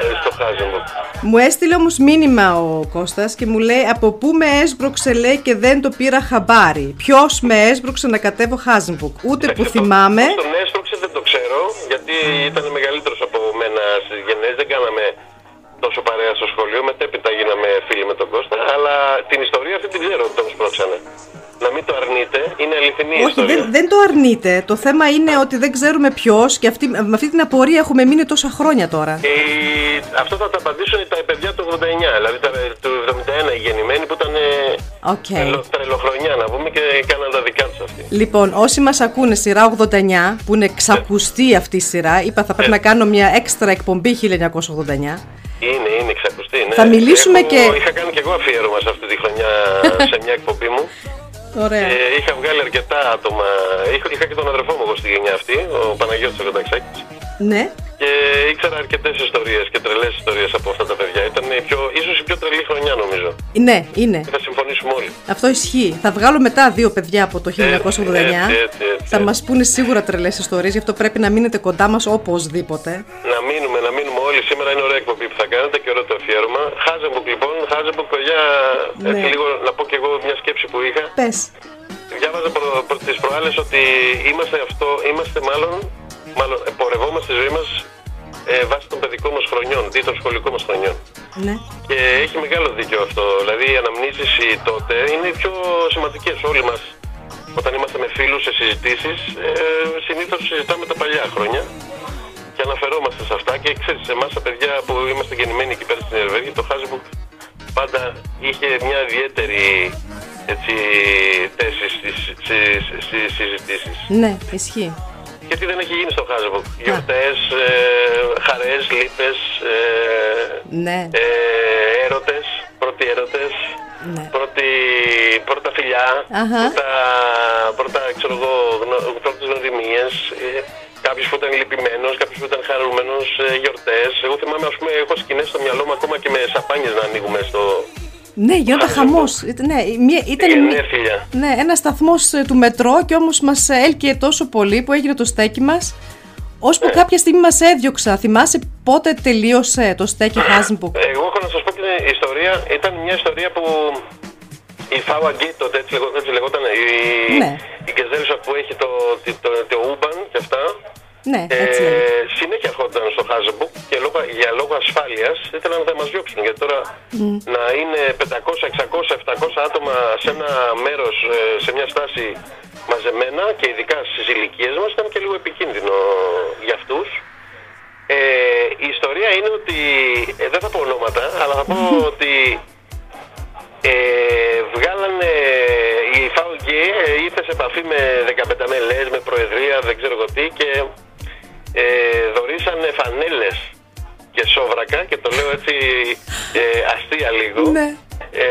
ε, 0.00 0.14
στο 0.20 0.30
χάζι 0.38 0.64
μου. 0.64 0.78
μου 1.20 1.38
έστειλε 1.38 1.74
όμως 1.74 1.98
μήνυμα 1.98 2.60
ο 2.60 2.86
Κώστας 2.92 3.34
και 3.34 3.46
μου 3.46 3.58
λέει 3.58 3.84
από 3.94 4.12
πού 4.12 4.28
με 4.32 4.46
έσπρωξε 4.62 5.12
λέει 5.12 5.38
και 5.38 5.54
δεν 5.54 5.80
το 5.80 5.88
πήρα 5.96 6.20
χαμπάρι; 6.20 6.94
Ποιος 6.96 7.40
με 7.40 7.62
έσπρωξε 7.70 8.06
να 8.06 8.18
κατέβω 8.18 8.56
Χάζιμπουκ. 8.56 9.16
Ούτε 9.24 9.52
που 9.52 9.64
θυμάμαι. 9.64 10.22
Τον 10.22 10.52
έσπρωξε 10.64 10.96
δεν 11.00 11.10
το 11.12 11.20
ξέρω. 11.20 11.58
γιατί 11.88 12.12
ήταν 12.50 12.64
μεγαλύτερος 12.76 13.20
από 13.26 13.33
μένα 13.84 13.96
στις 14.06 14.18
γενναίες, 14.28 14.54
δεν 14.60 14.68
κάναμε 14.72 15.04
τόσο 15.84 16.00
παρέα 16.08 16.32
στο 16.38 16.46
σχολείο, 16.52 16.80
μετέπειτα 16.90 17.30
γίναμε 17.38 17.68
φίλοι 17.88 18.04
με 18.10 18.14
τον 18.20 18.28
Κώστα, 18.32 18.56
αλλά 18.74 18.94
την 19.30 19.38
ιστορία 19.46 19.74
αυτή 19.78 19.88
την 19.94 20.00
ξέρω 20.04 20.22
ότι 20.28 20.34
τον 20.40 20.46
σπρώξανε. 20.52 20.98
Να 21.64 21.70
μην 21.74 21.84
το 21.88 21.92
αρνείται, 22.00 22.38
είναι 22.62 22.74
αληθινή 22.80 23.14
η 23.16 23.18
Όχι, 23.20 23.28
ιστορία. 23.28 23.54
δεν, 23.54 23.60
δεν 23.76 23.84
το 23.92 23.96
αρνείται. 24.08 24.52
Το 24.70 24.76
θέμα 24.84 25.04
είναι 25.16 25.32
ότι 25.44 25.56
δεν 25.62 25.70
ξέρουμε 25.76 26.08
ποιος 26.20 26.50
και 26.60 26.68
αυτή, 26.72 26.84
με 27.10 27.14
αυτή 27.18 27.28
την 27.30 27.40
απορία 27.46 27.78
έχουμε 27.84 28.02
μείνει 28.04 28.24
τόσα 28.32 28.48
χρόνια 28.58 28.86
τώρα. 28.96 29.14
Ε, 29.22 29.32
αυτό 30.22 30.34
θα 30.42 30.48
τα 30.52 30.58
απαντήσουν 30.62 30.98
τα 31.08 31.16
παιδιά 31.28 31.50
του 31.56 31.62
89, 31.70 31.74
δηλαδή 32.18 32.38
τα, 32.44 32.50
του 32.82 32.90
71 33.50 33.54
οι 33.56 33.58
γεννημένοι 33.66 34.06
που 34.06 34.14
ήταν 34.20 34.34
ε, 34.34 34.48
Οκ. 35.14 35.26
τρελο- 35.34 35.66
τρελοχρονιά 35.74 36.32
να 36.42 36.44
πούμε 36.52 36.68
και 36.76 36.80
κάναν 37.10 37.30
τα 37.30 37.40
δικά 37.42 37.42
τους 37.42 37.42
αυτοί. 37.42 37.43
Λοιπόν, 38.20 38.52
όσοι 38.64 38.80
μας 38.80 39.00
ακούνε 39.00 39.34
σειρά 39.34 39.62
89, 39.78 40.36
που 40.46 40.54
είναι 40.54 40.68
ξακουστή 40.80 41.54
αυτή 41.60 41.76
η 41.76 41.80
σειρά, 41.80 42.22
είπα 42.22 42.44
θα 42.44 42.54
πρέπει 42.54 42.70
Ναι. 42.70 42.76
να 42.76 42.82
κάνω 42.88 43.04
μια 43.04 43.28
έξτρα 43.40 43.70
εκπομπή 43.70 44.12
1989. 44.14 45.14
Είναι, 45.68 45.88
είναι 46.00 46.10
εξακουστή. 46.16 46.58
Ναι. 46.68 46.74
Θα 46.74 46.84
μιλήσουμε 46.86 47.38
Έχω- 47.38 47.48
και- 47.48 47.70
Είχα 47.80 47.92
κάνει 47.98 48.10
και 48.14 48.22
εγώ 48.24 48.32
αφιέρωμα 48.38 48.78
σε 48.84 48.88
αυτή 48.94 49.06
τη 49.10 49.16
χρονιά 49.20 49.48
σε 50.10 50.16
μια 50.24 50.32
εκπομπή 50.38 50.68
μου. 50.74 50.82
Ωραία. 51.66 51.86
Ε, 51.94 51.96
είχα 52.18 52.32
βγάλει 52.40 52.60
αρκετά 52.66 52.98
άτομα. 53.16 53.46
Είχα, 53.94 54.06
είχα 54.14 54.24
και 54.28 54.34
τον 54.40 54.46
αδερφό 54.52 54.72
μου 54.76 54.82
εγώ 54.86 54.94
στη 55.00 55.08
γενιά 55.14 55.32
αυτή, 55.40 55.56
ο 55.78 55.94
Παναγιώτης 56.00 56.38
ο 56.40 56.44
Κονταξάκης. 56.48 56.98
Ναι. 57.50 57.62
Και 58.04 58.12
ήξερα 58.52 58.76
αρκετές 58.84 59.14
ιστορίες 59.26 59.64
και 59.72 59.78
τρελές 59.84 60.12
ιστορίες 60.20 60.50
από 60.58 60.70
αυτά 60.70 60.84
τα 60.90 60.94
παιδιά. 60.98 61.22
Ήταν 61.30 61.44
η 61.58 61.62
πιο, 61.68 61.78
ίσως 62.00 62.14
η 62.20 62.22
πιο 62.28 62.36
τρελή 62.40 62.62
χρονιά 62.70 62.94
νομίζω. 63.02 63.28
Ναι, 63.66 63.78
είναι. 64.02 64.20
Θα 64.34 64.38
συμφωνήσουμε 64.46 64.92
όλοι. 64.98 65.10
Αυτό 65.34 65.46
ισχύει. 65.56 65.90
Θα 66.02 66.10
βγάλω 66.16 66.38
μετά 66.48 66.64
δύο 66.78 66.88
παιδιά 66.96 67.22
από 67.28 67.36
το 67.44 67.50
1989. 67.50 67.56
Έτσι, 67.56 68.56
έτσι, 68.66 68.82
έτσι, 68.94 69.06
Θα 69.12 69.16
έτσι. 69.16 69.26
μας 69.28 69.38
πούνε 69.46 69.64
σίγουρα 69.76 70.00
τρελές 70.08 70.34
ιστορίες, 70.44 70.72
γι' 70.72 70.78
αυτό 70.82 70.92
πρέπει 71.00 71.18
να 71.24 71.28
μείνετε 71.34 71.58
κοντά 71.66 71.86
μας 71.88 72.04
οπωσδήποτε. 72.06 72.90
Να 73.32 73.38
μείνουμε, 73.48 73.78
να 73.86 73.90
μείνουμε 73.96 74.20
όλοι. 74.28 74.40
Σήμερα 74.50 74.68
είναι 74.72 74.82
ωραία 74.88 74.98
εκπομπή 75.02 75.24
που 75.30 75.36
θα 75.40 75.46
κάνετε 75.52 75.76
και 75.82 75.88
ωραίο 75.92 76.04
το 76.10 76.14
αφιέρωμα. 76.20 76.62
Hasenbuck 76.84 77.26
λοιπόν, 77.32 77.54
Hasenbuck 77.72 78.06
παιδιά, 78.14 78.40
έτσι 79.10 79.22
Ναι. 79.24 79.32
λίγο 79.34 79.44
να 79.66 79.70
πω 79.76 79.82
και 79.90 79.96
εγώ 80.00 80.08
μια 80.26 80.36
σκέψη 80.40 80.64
που 80.70 80.78
είχα. 80.86 81.02
Πες. 81.20 81.36
Διάβαζα 82.20 82.48
προ, 82.56 82.66
προ, 82.88 82.96
τις 83.06 83.16
προάλλες 83.24 83.54
ότι 83.64 83.80
είμαστε 84.30 84.56
αυτό, 84.68 84.86
είμαστε 85.10 85.38
μάλλον, 85.50 85.74
μάλλον 86.40 86.58
ε, 86.68 86.70
πορευόμαστε 86.80 87.26
στη 87.28 87.34
ζωή 87.40 87.52
μας 87.58 87.66
ε, 88.52 88.64
βάσει 88.70 88.86
των 88.92 88.98
παιδικών 89.00 89.32
μας 89.36 89.46
χρονιών, 89.50 89.84
δι 89.92 90.00
των 90.08 90.14
σχολικών 90.18 90.52
μας 90.54 90.64
χρονιών. 90.68 90.96
Ναι. 91.46 91.54
Και 91.88 91.98
έχει 92.24 92.36
μεγάλο 92.44 92.68
δίκιο 92.78 92.98
αυτό. 93.06 93.24
Δηλαδή 93.42 93.64
οι 93.72 93.76
αναμνήσεις 93.82 94.30
οι 94.42 94.48
τότε 94.68 94.94
είναι 95.12 95.26
οι 95.30 95.34
πιο 95.40 95.52
σημαντικές 95.94 96.36
όλοι 96.50 96.62
μας. 96.70 96.80
Όταν 97.60 97.70
είμαστε 97.76 97.98
με 98.02 98.08
φίλους 98.16 98.42
σε 98.46 98.52
συζητήσεις, 98.58 99.18
ε, 99.46 99.52
συνήθως 100.06 100.40
συζητάμε 100.48 100.84
τα 100.90 100.96
παλιά 101.00 101.24
χρόνια 101.34 101.62
και 102.54 102.62
αναφερόμαστε 102.68 103.22
σε 103.28 103.34
αυτά 103.38 103.52
και 103.62 103.70
ξέρεις, 103.82 104.02
σε 104.06 104.12
εμάς 104.16 104.30
τα 104.36 104.40
παιδιά 104.44 104.72
που 104.86 104.94
είμαστε 105.12 105.34
γεννημένοι 105.38 105.72
εκεί 105.76 105.86
πέρα 105.88 106.00
στην 106.06 106.16
Νυρεμβέργη, 106.24 106.50
το 106.58 106.62
Hasenbuck 106.68 107.04
πάντα 107.78 108.02
είχε 108.40 108.68
μια 108.86 108.98
ιδιαίτερη 109.06 109.64
έτσι, 110.46 110.74
θέση 111.56 111.86
στις, 111.96 112.16
στις, 112.42 113.04
στις 113.06 113.32
συζητήσεις. 113.38 113.96
Ναι, 114.08 114.38
ισχύει. 114.50 114.92
Και 115.48 115.56
τι 115.58 115.64
δεν 115.70 115.78
έχει 115.82 115.94
γίνει 115.98 116.10
στο 116.16 116.24
Hasenbuck. 116.30 116.64
Γιορτές, 116.84 117.36
ε, 117.66 117.70
χαρές, 118.46 118.82
λύπες, 118.96 119.38
ε, 119.72 119.78
Ναι. 120.86 120.98
ε, 121.12 121.24
έρωτες, 122.04 122.46
πρώτοι 122.82 123.04
έρωτες, 123.14 123.52
Ναι. 124.14 124.24
πρώτη, 124.36 124.68
πρώτα 125.48 125.70
φιλιά, 125.76 126.06
Αχα. 126.42 126.60
πρώτα, 126.64 126.88
πρώτα 127.78 128.00
ξέρω 128.18 128.34
εγώ, 128.38 128.52
γνω, 128.82 128.96
πρώτες 129.24 129.44
γνωριμίες, 129.48 130.12
ε, 130.44 130.60
κάποιος 131.06 131.26
που 131.28 131.36
ήταν 131.40 131.50
λυπημένος, 131.60 132.14
κάποιος 132.20 132.38
που 132.40 132.48
ήταν 132.50 132.60
χαρούμενος, 132.70 133.26
ε, 133.46 133.48
γιορτές. 133.62 134.10
Εγώ 134.26 134.34
θυμάμαι, 134.42 134.66
ας 134.72 134.76
πούμε, 134.78 134.90
έχω 135.02 135.14
σκηνές 135.22 135.46
στο 135.52 135.58
μυαλό 135.64 135.82
μου 135.86 135.94
ακόμα 135.98 136.16
και 136.22 136.30
με 136.34 136.40
σαπάνιες 136.54 136.94
να 136.98 137.02
ανοίγουμε 137.08 137.40
στο 137.50 137.62
Ναι, 138.34 138.56
γινόταν 138.56 138.88
χαμός. 138.88 139.42
Ναι, 139.42 139.74
μία- 140.06 140.22
ήταν 140.26 140.48
μία- 140.62 140.70
γενέθλια. 140.72 141.26
ναι, 141.32 141.54
ένα 141.58 141.74
σταθμός 141.74 142.30
του 142.48 142.54
μετρό 142.54 143.04
και 143.06 143.14
όμως 143.14 143.40
μας 143.40 143.68
έλκυε 143.68 144.14
τόσο 144.14 144.48
πολύ 144.48 144.82
που 144.82 144.92
έγινε 144.92 145.14
το 145.14 145.24
στέκι 145.24 145.60
μας. 145.60 145.94
Ώσπου 146.58 146.86
Ναι. 146.86 146.92
κάποια 146.92 147.18
στιγμή 147.18 147.40
μας 147.40 147.60
έδιωξα. 147.60 148.16
Θυμάσαι 148.16 148.58
πότε 148.84 149.14
τελείωσε 149.22 149.94
το 149.98 150.06
στέκι 150.06 150.38
Χάζμπουκ. 150.40 150.94
Εγώ 151.12 151.22
έχω 151.28 151.38
να 151.42 151.48
σας 151.48 151.62
πω 151.64 151.70
την 151.72 151.84
ιστορία, 152.14 152.52
ήταν 152.78 152.92
μια 153.04 153.14
ιστορία 153.14 153.48
που 153.52 153.62
η 154.96 155.00
Φάουα 155.06 155.30
Γκέιτ 155.36 155.56
τότε 155.58 155.76
έτσι, 155.78 155.92
λεγό- 155.96 156.12
έτσι 156.18 156.30
λεγόταν, 156.36 156.62
η, 156.82 157.38
Ναι. 157.42 157.50
η 157.88 157.90
Γκεζέλισσα 157.96 158.36
που 158.44 158.50
έχει 158.60 158.74
το, 158.82 158.88
το, 159.24 159.30
το, 159.44 159.48
το 159.70 159.76
Uban 159.92 160.16
και 160.32 160.38
αυτά, 160.44 160.60
Ναι, 161.32 161.42
έτσι 161.64 161.82
ε, 161.82 161.88
λέγεται. 161.88 162.10
συνέχεια 162.40 162.68
ερχόταν 162.72 163.04
στο 163.14 163.22
Χάζεμπουκ 163.28 163.72
και 163.90 163.98
λόγω, 164.04 164.18
για 164.40 164.50
λόγω 164.60 164.74
ασφάλειας 164.82 165.36
ήθελαν 165.56 165.80
να 165.90 165.94
μας 165.98 166.08
διώξουν 166.12 166.40
γιατί 166.46 166.58
τώρα 166.64 166.78
να 167.56 167.62
είναι 167.80 168.00
500, 168.18 168.62
600, 168.70 169.14
700 169.32 169.66
άτομα 169.66 169.94
σε 170.22 170.30
ένα 170.34 170.50
μέρος, 170.86 171.16
ε, 171.36 171.38
σε 171.64 171.70
μια 171.76 171.86
στάση 171.92 172.24
μαζεμένα 172.90 173.44
και 173.58 173.66
ειδικά 173.72 173.98
στις 174.10 174.26
ηλικίες 174.34 174.74
μας 174.80 174.90
ήταν 174.94 175.06
και 175.12 175.20
λίγο 175.22 175.34
επικίνδυνο 175.42 175.94
για 176.66 176.76
αυτούς. 176.80 177.08
Ε, 178.06 178.16
η 178.84 178.86
ιστορία 178.94 179.30
είναι 179.36 179.50
ότι, 179.60 179.78
ε, 180.42 180.48
δεν 180.52 180.60
θα 180.64 180.68
πω 180.72 180.78
ονόματα, 180.86 181.24
αλλά 181.42 181.54
θα 181.60 181.64
πω 181.70 181.80
ότι 182.12 182.32
ε, 183.92 183.94
βγάλανε 184.74 185.32
η 186.20 186.22
ΦΑΟΚ 186.34 186.66
ε, 186.66 187.22
ήρθε 187.26 187.42
σε 187.46 187.52
επαφή 187.56 187.82
με 187.92 188.00
15 188.62 188.66
μελές, 188.72 189.06
με 189.14 189.20
προεδρία, 189.28 189.76
δεν 189.88 189.96
ξέρω 189.96 190.14
εγώ 190.16 190.26
τι 190.34 190.44
και 190.58 190.68
ε, 191.82 191.84
δωρήσανε 192.34 192.88
φανέλες 192.98 193.58
και 194.34 194.44
σόβρακα 194.54 195.00
και 195.08 195.18
το 195.22 195.28
λέω 195.36 195.48
έτσι 195.56 195.74
ε, 196.60 196.62
αστεία 196.94 197.30
λίγο. 197.40 197.62
Ναι. 197.78 197.88
Ε, 198.42 198.46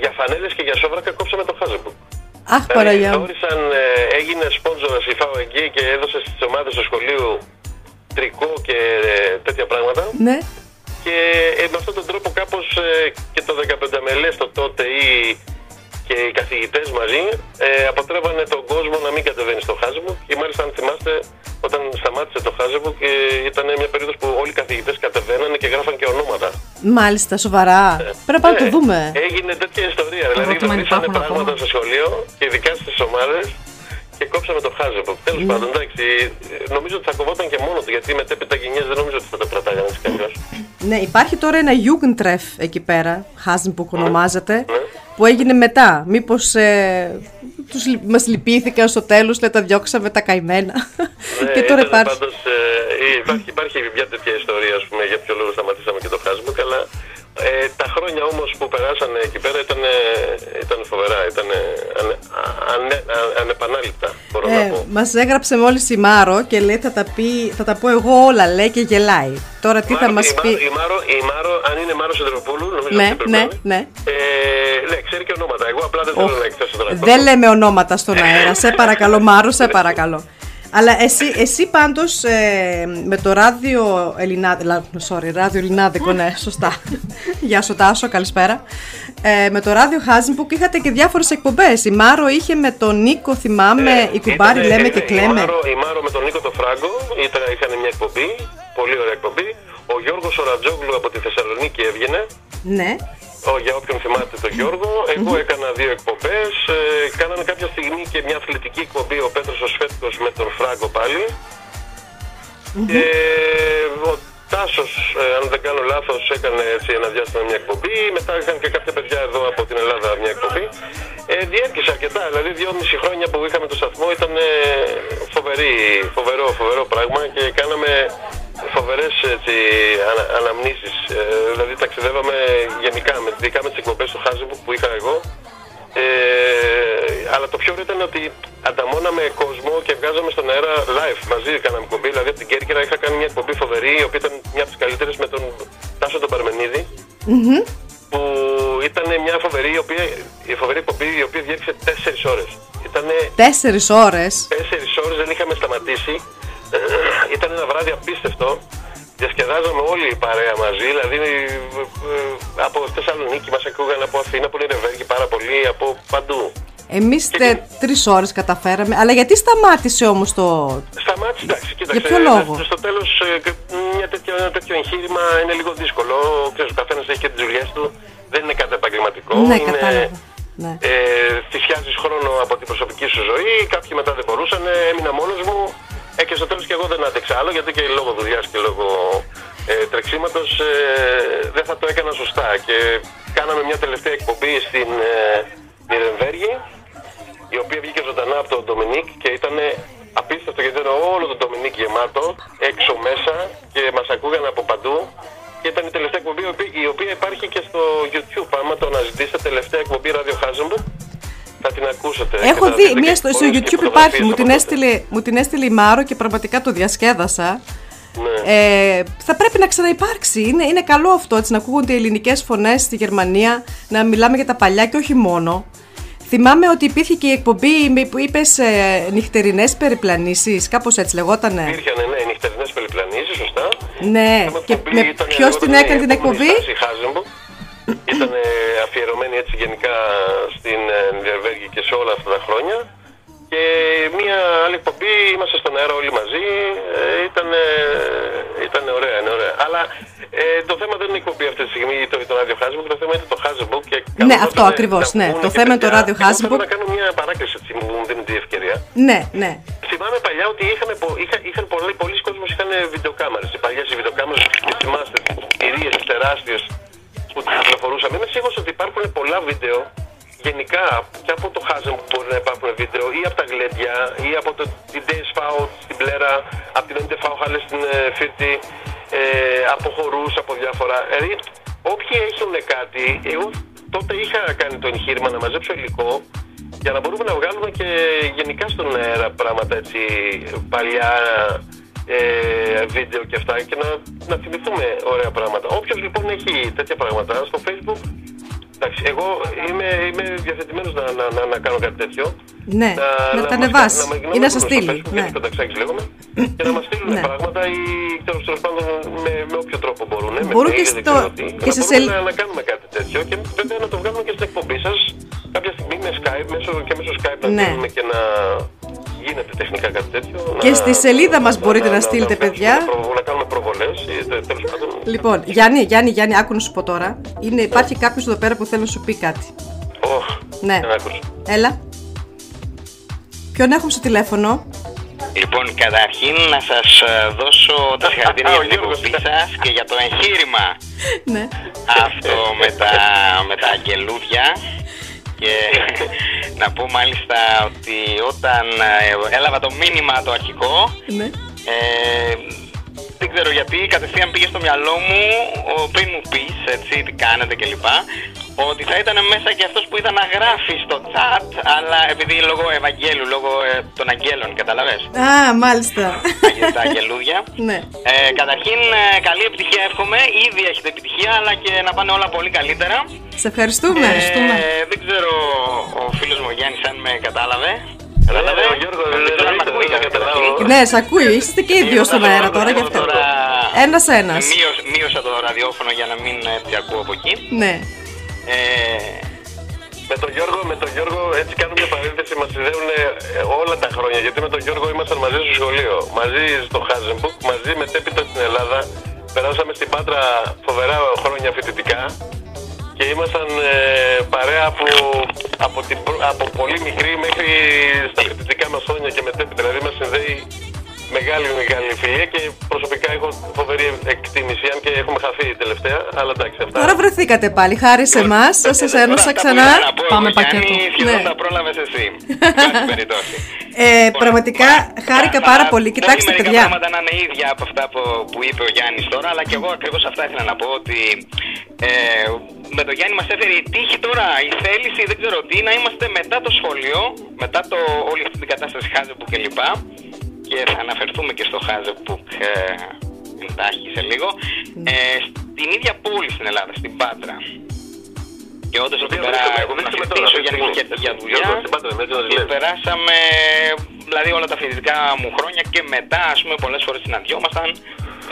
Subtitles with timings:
[0.00, 1.96] για φανέλες και για σόβρακα κόψαμε το Χάζεμπουκ.
[2.56, 3.18] Αχ, Παναγιά μου.
[3.18, 3.82] Δώρισαν, ε,
[4.18, 7.38] έγινε σπόνζορας η ΦΑΟ εκεί και έδωσε στις ομάδες του σχολείου
[8.14, 8.78] τρικό και
[9.12, 10.02] ε, τέτοια πράγματα.
[10.26, 10.38] Ναι.
[11.04, 11.16] Και
[11.62, 13.54] ε, με αυτόν τον τρόπο κάπως ε, και το
[13.94, 15.38] 15 μελές το τότε ή
[16.06, 17.22] και οι καθηγητές μαζί
[17.58, 21.12] ε, αποτρέπανε τον κόσμο να μην κατεβαίνει στο Hasenbuck και μάλιστα αν θυμάστε
[21.66, 23.12] όταν σταμάτησε το Hasenbuck ε,
[23.50, 26.48] ήταν μια περίοδος που όλοι οι καθηγητές κατεβαίνανε και γράφαν και ονόματα.
[26.98, 27.82] Μάλιστα, σοβαρά.
[28.28, 28.98] Πρέπει να πάμε να το Ε, δούμε.
[29.26, 30.26] Έγινε τέτοια ιστορία.
[30.32, 31.56] Δηλαδή Ερώτημα, δωρήσανε υπάρχουν πράγματα ακόμα.
[31.60, 32.06] στο σχολείο
[32.38, 33.44] και ειδικά στις ομάδες
[34.18, 35.18] και κόψαμε το Χάζεμπουκ.
[35.26, 35.50] Τέλος Ναι.
[35.52, 36.04] πάντων, εντάξει,
[36.54, 39.38] ε, νομίζω ότι θα κοβόταν και μόνο του γιατί μετέπειτα γενιές δεν νομίζω ότι θα
[39.42, 40.32] το κρατάγανε έτσι κι αλλιώς.
[40.88, 44.64] Ναι, υπάρχει τώρα ένα Jugendtreff εκεί πέρα, Χάζμπουκ ονομάζεται, Ναι.
[45.16, 46.04] που έγινε μετά.
[46.08, 47.20] Μήπως ε,
[47.70, 50.74] τους, λυ- μας λυπήθηκαν στο τέλος, λέει τα διώξαμε τα καημένα.
[51.44, 52.18] Ναι, και τώρα ήταν υπάρχει.
[52.18, 56.18] Πάντως, ε, υπάρχει, υπάρχει μια τέτοια ιστορία, ας πούμε, για ποιο λόγο σταματήσαμε και το
[56.24, 56.78] Hasenbuck, αλλά
[57.48, 59.80] ε, τα χρόνια όμως που περάσανε εκεί πέρα ήταν,
[60.64, 61.46] ήταν φοβερά, ήταν
[62.00, 62.14] ανε,
[62.74, 64.86] ανε, ανε- ανεπανάληπτα, μπορώ να Ε, πω.
[64.96, 67.28] μας έγραψε μόλις η Μάρο και λέει θα τα, πει,
[67.58, 69.32] θα τα πω εγώ όλα, λέει και γελάει.
[69.60, 72.16] Τώρα τι θα Μάρο- μας η, πει; Μάρο, η, Μάρο, η Μάρο, αν είναι Μάρο
[72.16, 73.58] Σιδεροπούλου, νομίζω Ναι, αυτή πρέπει ναι, να είναι.
[73.62, 73.78] ναι.
[74.12, 75.64] Ε, ναι, ξέρει και ονόματα.
[75.68, 76.90] Εγώ απλά δεν Οχ, θέλω να εκθέσω τώρα.
[76.94, 78.54] Δεν λέμε ονόματα στον αέρα.
[78.54, 80.24] Σε παρακαλώ, Μάρο, σε παρακαλώ.
[80.74, 86.76] Αλλά εσύ, εσύ πάντως ε, με το ράδιο Ελληνάδικο, sorry, ράδιο Ελληνάδικο, ναι, σωστά.
[87.50, 88.62] Γεια σου Τάσο, καλησπέρα.
[89.22, 91.84] Ε, με το ράδιο Hasenbuck είχατε και διάφορες εκπομπές.
[91.84, 95.02] Η Μάρο είχε με τον Νίκο, θυμάμαι, Ε, η κουμπάρι ήτανε- λέμε ε, και η
[95.02, 95.32] κλαίμε.
[95.40, 96.90] Μάρο, η Μάρο με τον Νίκο το Φράγκο
[97.26, 98.26] ήταν, είχαν μια εκπομπή,
[98.78, 99.46] πολύ ωραία εκπομπή.
[99.94, 102.20] Ο Γιώργος Ορατζόγλου από τη Θεσσαλονίκη έβγαινε.
[102.78, 102.90] Ναι.
[103.50, 106.52] Ο, για όποιον θυμάται τον Γιώργο, εγώ έκανα δύο εκπομπές.
[106.68, 110.88] Ε, κάνανε κάποια στιγμή και μια αθλητική εκπομπή ο Πέτρος ο Σφέτκος με τον Φράγκο
[110.88, 111.24] πάλι.
[112.90, 113.04] Και
[114.10, 114.18] ο
[114.52, 114.92] Τάσος,
[115.38, 117.96] αν δεν κάνω λάθος, έκανε έτσι ένα διάστημα μια εκπομπή.
[118.16, 120.64] Μετά είχαν και κάποια παιδιά εδώ από την Ελλάδα μια εκπομπή.
[121.32, 124.50] Ε, διέρχεσε αρκετά, δηλαδή δυόμιση χρόνια που είχαμε το σταθμό ήταν ε,
[125.34, 125.72] φοβερή,
[126.16, 127.90] φοβερό, φοβερό πράγμα και κάναμε
[128.74, 129.54] φοβερές έτσι,
[130.10, 130.96] ανα, αναμνήσεις.
[131.18, 132.36] Ε, δηλαδή ταξιδεύαμε
[132.84, 135.14] γενικά, με, ειδικά με τις εκπομπές του Χάζιμπουκ που είχα εγώ.
[135.94, 136.02] Ε,
[137.34, 138.20] αλλά το πιο ωραίο ήταν ότι
[138.68, 142.08] ανταμώναμε κόσμο και βγάζαμε στον αέρα live μαζί κάναμε εκπομπή.
[142.08, 144.80] Δηλαδή από την Κέρκυρα είχα κάνει μια εκπομπή φοβερή, η οποία ήταν μια από τις
[144.82, 145.42] καλύτερες με τον
[145.98, 146.82] Τάσο τον Παρμενίδη.
[148.10, 148.20] Που
[148.88, 150.02] ήταν μια φοβερή, η, οποία,
[150.52, 152.50] η φοβερή εκπομπή η οποία διέρχεται 4 ώρες.
[152.88, 153.04] Ήταν
[153.36, 154.34] Τέσσερις ώρες.
[154.50, 154.54] 4
[155.04, 156.14] ώρες, δεν είχαμε σταματήσει.
[157.36, 158.58] ήταν ένα βράδυ απίστευτο.
[159.22, 161.42] Διασκεδάζαμε όλοι η παρέα μαζί, δηλαδή ε,
[162.10, 166.42] ε, από Θεσσαλονίκη μας ακούγαν, από Αθήνα, από Νιρεβέργη πάρα πολύ, από παντού.
[166.98, 167.22] Εμείς
[167.82, 168.94] τρεις ώρες καταφέραμε.
[169.00, 170.46] Αλλά γιατί σταμάτησε όμως το.
[171.04, 171.98] Σταμάτησε, εντάξει, κοίταξε.
[171.98, 173.08] Για ποιο λόγο; Στο τέλος,
[173.98, 176.16] μια τέτοιο, ένα τέτοιο εγχείρημα είναι λίγο δύσκολο.
[176.54, 177.84] Ξέρεις, ο καθένας έχει και τις δουλειές του.
[178.32, 179.32] Δεν είναι κάτι επαγγελματικό.
[179.36, 180.08] Ναι, είναι, κατάλαβα.
[180.64, 180.72] Ναι.
[180.90, 180.92] Ε,
[181.50, 183.54] θυσιάζεις χρόνο από την προσωπική σου ζωή.
[183.74, 184.62] Κάποιοι μετά δεν μπορούσαν.
[184.90, 185.58] Έμεινα μόνος μου.
[186.16, 188.86] Ε, και στο τέλος και εγώ δεν άντεξα άλλο γιατί και λόγω δουλειάς και λόγω
[189.66, 190.70] ε, τρεξίματος ε,
[191.56, 192.48] δεν θα το έκανα σωστά.
[192.66, 192.76] Και
[193.34, 195.16] κάναμε μια τελευταία εκπομπή στην ε,
[195.88, 196.52] Νιρεμβέργη
[197.54, 199.54] η οποία βγήκε ζωντανά από τον Ντομινίκ και ήταν
[200.20, 202.24] απίστευτο γιατί ήταν όλο το Ντομινίκ γεμάτο
[202.70, 203.34] έξω μέσα
[203.72, 204.96] και μας ακούγαν από παντού
[205.60, 208.50] και ήταν η τελευταία εκπομπή η οποία, η οποία υπάρχει και στο YouTube.
[208.60, 210.84] Άμα το αναζητήσετε τελευταία εκπομπή Radio Hasenburg
[211.62, 212.36] θα την ακούσετε.
[212.42, 214.26] και Έχω θα δει, δείτε μία και στο, στο εικόνες και YouTube φωτογραφίες υπάρχει, μου
[214.28, 214.56] από την, τότε.
[214.56, 217.60] έστειλε, μου την έστειλε η Μάρο και πραγματικά το διασκέδασα.
[218.22, 218.52] Ναι.
[218.54, 220.40] Ε, θα πρέπει να ξαναυπάρξει.
[220.42, 224.44] Είναι, είναι καλό αυτό έτσι, να ακούγονται οι ελληνικές φωνές στη Γερμανία, να μιλάμε για
[224.46, 225.64] τα παλιά και όχι μόνο.
[226.28, 228.64] Θυμάμαι ότι υπήρχε και η εκπομπή με- που είπες ε,
[229.12, 231.62] νυχτερινές περιπλανήσεις, κάπως έτσι λεγότανε.
[231.68, 233.68] Υπήρχαν ναι, νυχτερινές περιπλανήσεις, σωστά.
[234.00, 236.50] Ναι, Είχαμε και εκπομπή, με ήταν ποιος λεγόταν, την έκανε η την εκπομπή;
[237.82, 238.14] Στάση Χάζεμπο.
[238.14, 238.46] Ήταν ε,
[238.84, 239.94] αφιερωμένη έτσι γενικά
[240.56, 242.78] στην ε, Νιρεβέργη και σε όλα αυτά τα χρόνια.
[243.52, 243.62] Και
[244.18, 246.44] μία άλλη εκπομπή, είμαστε στον αέρα όλοι μαζί.
[246.96, 247.66] Ε, ήταν, ε,
[248.68, 249.54] ήταν ωραία, είναι ωραία.
[249.64, 249.80] Αλλά
[250.40, 252.98] ε, το θέμα δεν είναι η εκπομπή αυτή τη στιγμή το, το Radio Hasbook, το
[253.00, 253.84] θέμα είναι το Hasbook.
[253.90, 253.98] Και
[254.30, 255.26] Ναι, καλό αυτό θα ήταν ακριβώς, να ναι.
[255.30, 256.00] βγουν Το και θέμα είναι το παιδιά.
[256.02, 256.62] Radio Εγώ θέλω Hasbook.
[256.64, 258.76] να κάνω μια παράκληση έτσι, μου μου δίνει τη ευκαιρία.
[259.08, 259.50] Ναι, ναι.
[259.90, 263.48] Θυμάμαι παλιά ότι είχαν, πο- είχα, είχαν πολλοί, πολλοί κόσμος είχαν βιντεοκάμερες.
[263.54, 265.94] Οι παλιές οι βιντεοκάμερες, τις θυμάστε, τις κυρίες,
[267.34, 268.14] τις τεράστιες που τις κυκλοφορούσαμε.
[268.16, 269.78] Είμαι σίγουρος ότι υπάρχουν πολλά βίντεο
[270.46, 270.86] γενικά
[271.24, 273.94] και από το Χάζεμ που μπορεί να υπάρχουν βίντεο ή από τα γλέντια
[274.28, 275.38] ή από το, την DSV
[275.84, 276.30] στην Πλέρα,
[276.78, 278.52] από την NTV Χάλες στην ε, Φίρτη,
[279.18, 279.22] ε,
[279.74, 280.96] από χορούς, από διάφορα.
[281.08, 281.32] Δηλαδή,
[281.92, 283.46] όποιοι έχουν κάτι, εγώ
[283.94, 286.10] τότε είχα κάνει το εγχείρημα να μαζέψω υλικό
[286.84, 287.88] για να μπορούμε να βγάλουμε και
[288.38, 289.98] γενικά στον αέρα πράγματα έτσι
[290.72, 291.10] παλιά
[292.06, 293.88] ε, βίντεο και αυτά και να,
[294.30, 294.84] να θυμηθούμε
[295.14, 295.66] ωραία πράγματα.
[295.78, 298.00] Όποιος λοιπόν έχει τέτοια πράγματα στο facebook
[298.76, 299.26] εντάξει, εγώ
[299.68, 302.24] είμαι, είμαι διαθετημένος να, να, να, να κάνω κάτι τέτοιο.
[302.80, 302.92] Ναι,
[303.36, 304.88] να τα μας- ανεβάσεις να- να ή μας να σε βρουν στο στείλει.
[304.92, 305.20] Facebook, Ναι.
[305.20, 306.02] γιατί Πενταξάκης λέγομαι,
[306.56, 307.20] και να μας στείλουν Ναι.
[307.28, 307.80] πράγματα ή
[308.26, 308.82] τέλος τέλος πάντων
[309.24, 310.32] με, με όποιο τρόπο μπορούν.
[310.46, 312.32] με Μπορούν mail, και δεν στο- ξέρω τι, και να σε μπορούμε σελ- να, να
[312.40, 314.98] κάνουμε κάτι τέτοιο και βέβαια να το βγάλουμε και στην εκπομπή σας
[315.54, 317.64] κάποια στιγμή με Skype μέσω, και μέσω Skype να Ναι.
[317.66, 318.20] κάνουμε και να
[319.26, 320.56] γίνεται τεχνικά κάτι τέτοιο.
[320.60, 322.84] Και να- στη σελίδα μας μπορείτε να στείλετε, βγάζουμε παιδιά.
[322.86, 324.88] προ- Να κάνουμε προβολές, ή, τε- τέλος πάντων.
[325.04, 327.20] Λοιπόν, Γιάννη, Γιάννη, Γιάννη, άκου να σου πω τώρα.
[327.40, 329.46] Είναι, υπάρχει κάποιος εδώ πέρα που θέλει να σου πει κάτι.
[330.00, 330.26] Οχ,
[330.60, 330.80] Ναι.
[330.82, 331.18] δεν άκουσα.
[331.48, 331.80] Έλα.
[333.52, 334.66] Ποιον έχουμε στο τηλέφωνο;
[335.36, 338.98] Λοιπόν, καταρχήν να σας ε, δώσω τα συγχαρητήρια Α, για ο την Γιώργος.
[339.02, 340.64] εκπομπή σας και για το εγχείρημα
[341.34, 341.44] Ναι.
[342.06, 342.90] αυτό με τα,
[343.48, 344.44] με τα αγγελούδια
[345.42, 345.54] και
[346.60, 348.64] να πω μάλιστα ότι όταν
[349.30, 351.24] ε, έλαβα το μήνυμα το αρχικό ναι.
[351.74, 352.34] ε,
[353.20, 355.22] δεν ξέρω γιατί κατευθείαν πήγε στο μυαλό μου
[355.74, 357.86] ο, πριν μου πεις έτσι τι κάνετε κλπ
[358.70, 362.64] ότι θα ήταν μέσα και αυτός που είδα να γράφει στο chat αλλά επειδή λόγω
[362.78, 366.04] Ευαγγέλου, λόγω ε, των αγγέλων καταλαβες Α, μάλιστα.
[366.76, 367.78] τα αγγελούδια ναι.
[368.10, 370.18] ε, καταρχήν, ε, καλή επιτυχία εύχομαι.
[370.46, 372.96] Ήδη έχετε επιτυχία, αλλά και να πάνε όλα πολύ καλύτερα.
[373.42, 374.06] Σε ευχαριστούμε.
[374.06, 375.32] Ε, δεν ξέρω
[376.02, 377.72] ο φίλος μου ο Γιάννης αν με κατάλαβε.
[378.28, 378.60] Κατάλαβε.
[378.60, 380.12] Ναι, ο Γιώργος, δεν δεν- ξέρω αν με δεν- ακούει δεν καταρχήν.
[380.16, 380.70] καταλάβω.
[380.70, 381.26] Ναι, σε ακούει.
[381.38, 383.00] Είστε και οι δύο στον αέρα τώρα γι' αυτό.
[383.84, 384.34] Ένα ένα.
[384.52, 387.32] Μείωσα, μείωσα το ραδιόφωνο για να μην έτσι ακούω από εκεί.
[387.62, 387.72] Ναι.
[388.54, 388.56] Ε,
[390.10, 393.02] Με τον Γιώργο, με τον Γιώργο, έτσι κάνω μια παρένθεση, μας συνδέουν ε,
[393.60, 394.18] όλα τα χρόνια.
[394.24, 398.78] Γιατί με τον Γιώργο ήμασταν μαζί στο σχολείο, μαζί στο Χάζεμπουκ, μαζί μετέπειτα στην Ελλάδα.
[399.34, 400.20] Περάσαμε στην Πάτρα
[400.66, 402.00] φοβερά χρόνια φοιτητικά
[403.02, 404.84] και ήμασταν ε, παρέα από,
[405.66, 407.48] από, την, πρω- από πολύ μικρή μέχρι
[408.12, 409.62] στα φοιτητικά μας χρόνια και μετέπειτα.
[409.62, 410.34] Δηλαδή μας συνδέει
[411.16, 412.40] μεγάλη μεγάλη φιλία και
[412.72, 416.76] προσωπικά έχω φοβερή εκτίμηση, αν και έχουμε χαθεί τελευταία, αλλά εντάξει αυτά.
[416.80, 418.54] Τώρα βρεθήκατε πάλι, χάρη σε εμάς.
[418.80, 419.64] Σας ένωσα Τώρα, ξανά.
[419.64, 420.94] τα που ήθελα να πω Πάμε εγώ, Γιάννη, πακέτο.
[420.96, 421.28] Σχεδόν Ναι.
[421.30, 422.04] τα πρόλαβες εσύ.
[422.48, 423.34] Εν πάση περιπτώσει.
[423.84, 424.68] Ε, πραγματικά
[425.08, 425.88] χάρηκα Παρά- πάρα πολύ.
[425.90, 426.60] μπορεί Κοιτάξτε, μερικά παιδιά.
[426.64, 428.00] πράγματα να είναι ίδια από αυτά που,
[428.32, 430.98] που είπε ο Γιάννης τώρα, αλλά και εγώ ακριβώς αυτά ήθελα να πω ότι
[431.88, 431.90] ε,
[432.76, 436.04] με τον Γιάννη μας έφερε η τύχη τώρα, η θέληση, δεν ξέρω τι, να είμαστε
[436.18, 437.00] μετά το σχολείο,
[437.44, 437.78] μετά το,
[438.12, 439.60] όλη αυτή την κατάσταση Hasenbuck κλπ.
[440.52, 442.50] Και θα αναφερθούμε και στο Hasenbuck ε,
[443.46, 444.28] εντάχει σε λίγο.
[444.82, 444.90] Ναι.
[444.90, 444.96] Ε,
[445.52, 447.36] στην ίδια πόλη στην Ελλάδα, στην Πάτρα.
[448.70, 450.76] Και όντως εκεί οποία πέρα, βρίσκομαι- εγώ ήμουν βρίσκομαι τώρα, φοιτητής, ο αυτή τη Γιάννης
[450.76, 450.88] στιγμή.
[450.88, 451.38] είχε για δουλειά.
[451.40, 452.48] Γιώργο, στην Πάτρα, με έτσι να Και λες.
[452.54, 453.14] περάσαμε
[454.08, 457.68] δηλαδή όλα τα φοιτητικά μου χρόνια και μετά, ας πούμε, πολλές φορές συναντιόμασταν.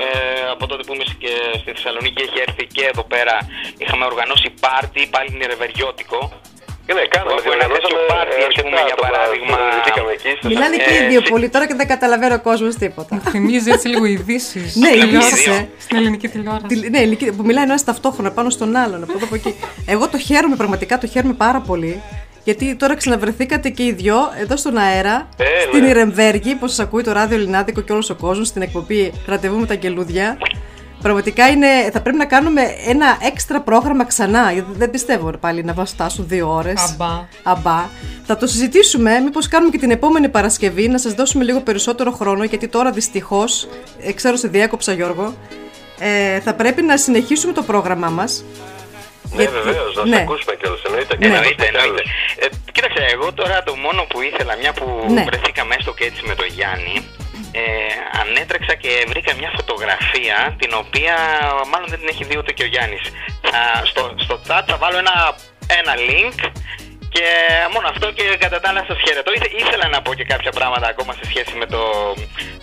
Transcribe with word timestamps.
Ε, 0.04 0.06
από 0.54 0.64
τότε 0.70 0.82
που 0.86 0.92
είμαι 0.94 1.06
και 1.22 1.32
στη 1.60 1.68
Θεσσαλονίκη 1.76 2.20
έχει 2.26 2.38
έρθει 2.46 2.64
και 2.76 2.84
εδώ 2.92 3.04
πέρα 3.14 3.36
είχαμε 3.82 4.04
οργανώσει 4.12 4.48
πάρτι, 4.64 5.00
πάλι 5.14 5.28
νερεβεριώτικο. 5.40 6.20
Και 6.49 6.49
ναι, 6.96 7.04
κάναμε, 7.14 7.32
Όπου 7.40 7.50
ένα 7.56 7.66
τέτοιο 7.74 7.78
διοργανώσαμε 7.80 8.00
πάρτι, 8.12 8.34
ας 8.40 8.44
αρκετά 8.48 8.62
πούμε, 8.66 8.78
για 8.88 8.94
άτομα 8.94 9.08
παράδειγμα. 9.08 9.56
συναντηθήκαμε 9.60 10.10
εκεί. 10.16 10.30
στο- 10.38 10.48
Μιλάνε 10.52 10.76
και 10.84 10.92
Ε, 10.94 10.98
οι 10.98 11.02
δύο 11.12 11.22
σε- 11.24 11.30
πολύ 11.32 11.46
τώρα 11.54 11.64
και 11.68 11.76
δεν 11.80 11.88
καταλαβαίνει 11.94 12.34
ο 12.40 12.42
κόσμος 12.48 12.72
τίποτα. 12.82 13.12
Θυμίζει 13.32 13.68
έτσι 13.76 13.86
λίγο 13.94 14.04
ειδήσεις. 14.14 14.68
Ναι, 14.82 14.90
ειδήσεις, 15.02 15.42
ε. 15.54 15.58
Στην 15.84 15.94
ελληνική 16.00 16.28
τηλεόραση. 16.34 16.66
Τη- 16.72 16.90
Ναι, 16.94 17.00
ηλικία- 17.06 17.32
που 17.36 17.42
μιλάει 17.48 17.64
ένας 17.70 17.82
ταυτόχρονα 17.88 18.30
πάνω 18.38 18.48
στον 18.56 18.70
άλλον, 18.82 19.00
από 19.06 19.12
εδώ 19.16 19.24
από 19.28 19.34
εκεί. 19.40 19.52
Εγώ 19.94 20.04
το 20.14 20.18
χαίρομαι 20.26 20.56
πραγματικά, 20.62 20.94
το 21.02 21.06
χαίρομαι 21.12 21.34
πάρα 21.44 21.60
πολύ. 21.70 21.94
Γιατί 22.44 22.74
τώρα 22.74 22.94
ξαναβρεθήκατε 22.96 23.68
και 23.68 23.82
οι 23.84 23.92
δυο 23.92 24.16
εδώ 24.40 24.56
στον 24.56 24.76
αέρα, 24.76 25.28
Ε, 25.36 25.44
στην 25.68 25.82
ναι. 25.82 25.88
Ιρεμβέργη, 25.88 26.54
που 26.54 26.66
σας 26.66 26.78
ακούει 26.78 27.02
το 27.02 27.12
ράδιο 27.12 27.36
Ελληνάδικο 27.36 27.80
και 27.80 27.92
όλος 27.92 28.10
ο 28.10 28.14
κόσμος, 28.14 28.46
στην 28.48 28.62
εκπομπή 28.62 29.12
Ραντεβού 29.26 29.58
με 29.58 29.66
τα 29.66 29.72
Αγγελούδια. 29.72 30.38
Πραγματικά 31.02 31.48
είναι, 31.48 31.66
θα 31.92 32.00
πρέπει 32.00 32.16
να 32.16 32.24
κάνουμε 32.26 32.62
ένα 32.86 33.18
έξτρα 33.22 33.60
πρόγραμμα 33.60 34.04
ξανά. 34.04 34.52
Γιατί 34.52 34.68
δεν 34.72 34.90
πιστεύω 34.90 35.30
πάλι 35.40 35.62
να 35.64 35.84
φτάσουν 35.84 36.24
δύο 36.28 36.54
ώρες. 36.54 36.90
Αμπά. 36.92 37.26
Αμπά. 37.42 37.88
Θα 38.24 38.36
το 38.36 38.46
συζητήσουμε. 38.46 39.18
Μήπως 39.18 39.48
κάνουμε 39.48 39.70
και 39.70 39.78
την 39.78 39.90
επόμενη 39.90 40.28
Παρασκευή 40.28 40.88
να 40.88 40.98
σας 40.98 41.12
δώσουμε 41.12 41.44
λίγο 41.44 41.60
περισσότερο 41.60 42.10
χρόνο. 42.10 42.44
Γιατί 42.44 42.68
τώρα 42.68 42.90
δυστυχώς, 42.90 43.68
ξέρω 44.14 44.36
σε 44.36 44.48
διέκοψα 44.48 44.92
Γιώργο, 44.92 45.34
ε, 45.98 46.40
θα 46.40 46.54
πρέπει 46.54 46.82
να 46.82 46.96
συνεχίσουμε 46.96 47.52
το 47.52 47.62
πρόγραμμά 47.62 48.08
μας. 48.08 48.44
Ναι, 49.36 49.44
βεβαίως, 49.44 49.94
να 49.96 50.06
ναι. 50.06 50.16
σε 50.16 50.22
ακούσουμε 50.22 50.54
κιόλας. 50.60 50.82
Εννοείται. 50.86 51.16
Ναι. 51.18 51.26
Εννοείται, 51.26 51.64
εννοείται. 51.72 52.02
Ε, 52.42 52.46
κοίταξε, 52.72 53.00
εγώ 53.14 53.32
τώρα 53.32 53.62
το 53.62 53.74
μόνο 53.76 54.02
που 54.10 54.18
ήθελα, 54.22 54.56
μια 54.60 54.72
που 54.72 54.86
Ναι. 55.16 55.24
βρεθήκαμε 55.28 55.74
έστω 55.78 55.92
και 55.98 56.04
έτσι 56.04 56.22
με 56.26 56.34
τον 56.34 56.46
Γιάννη, 56.56 56.96
ε, 57.52 57.62
ανέτρεξα 58.20 58.74
και 58.74 59.04
βρήκα 59.08 59.34
μια 59.40 59.50
φωτογραφία 59.56 60.56
την 60.60 60.72
οποία 60.82 61.14
μάλλον 61.70 61.88
δεν 61.88 61.98
την 61.98 62.08
έχει 62.12 62.24
δει 62.24 62.38
ούτε 62.38 62.52
και 62.52 62.62
ο 62.62 62.66
Γιάννης. 62.66 63.04
Θα, 63.50 63.84
στο, 63.90 64.14
στο 64.24 64.34
chat 64.46 64.64
θα 64.66 64.76
βάλω 64.82 64.98
ένα, 64.98 65.16
ένα 65.80 65.92
link 66.08 66.38
και 67.14 67.26
μόνο 67.74 67.86
αυτό 67.88 68.06
και 68.16 68.24
κατά 68.44 68.60
τα 68.60 68.68
άλλα 68.70 68.84
σας 68.88 68.98
χαιρετώ. 69.04 69.30
Ήθε- 69.32 69.54
ήθελα 69.62 69.86
να 69.88 70.02
πω 70.02 70.14
και 70.14 70.24
κάποια 70.24 70.52
πράγματα 70.58 70.86
ακόμα 70.88 71.12
σε 71.12 71.24
σχέση 71.30 71.52
με, 71.60 71.66
το, 71.66 71.80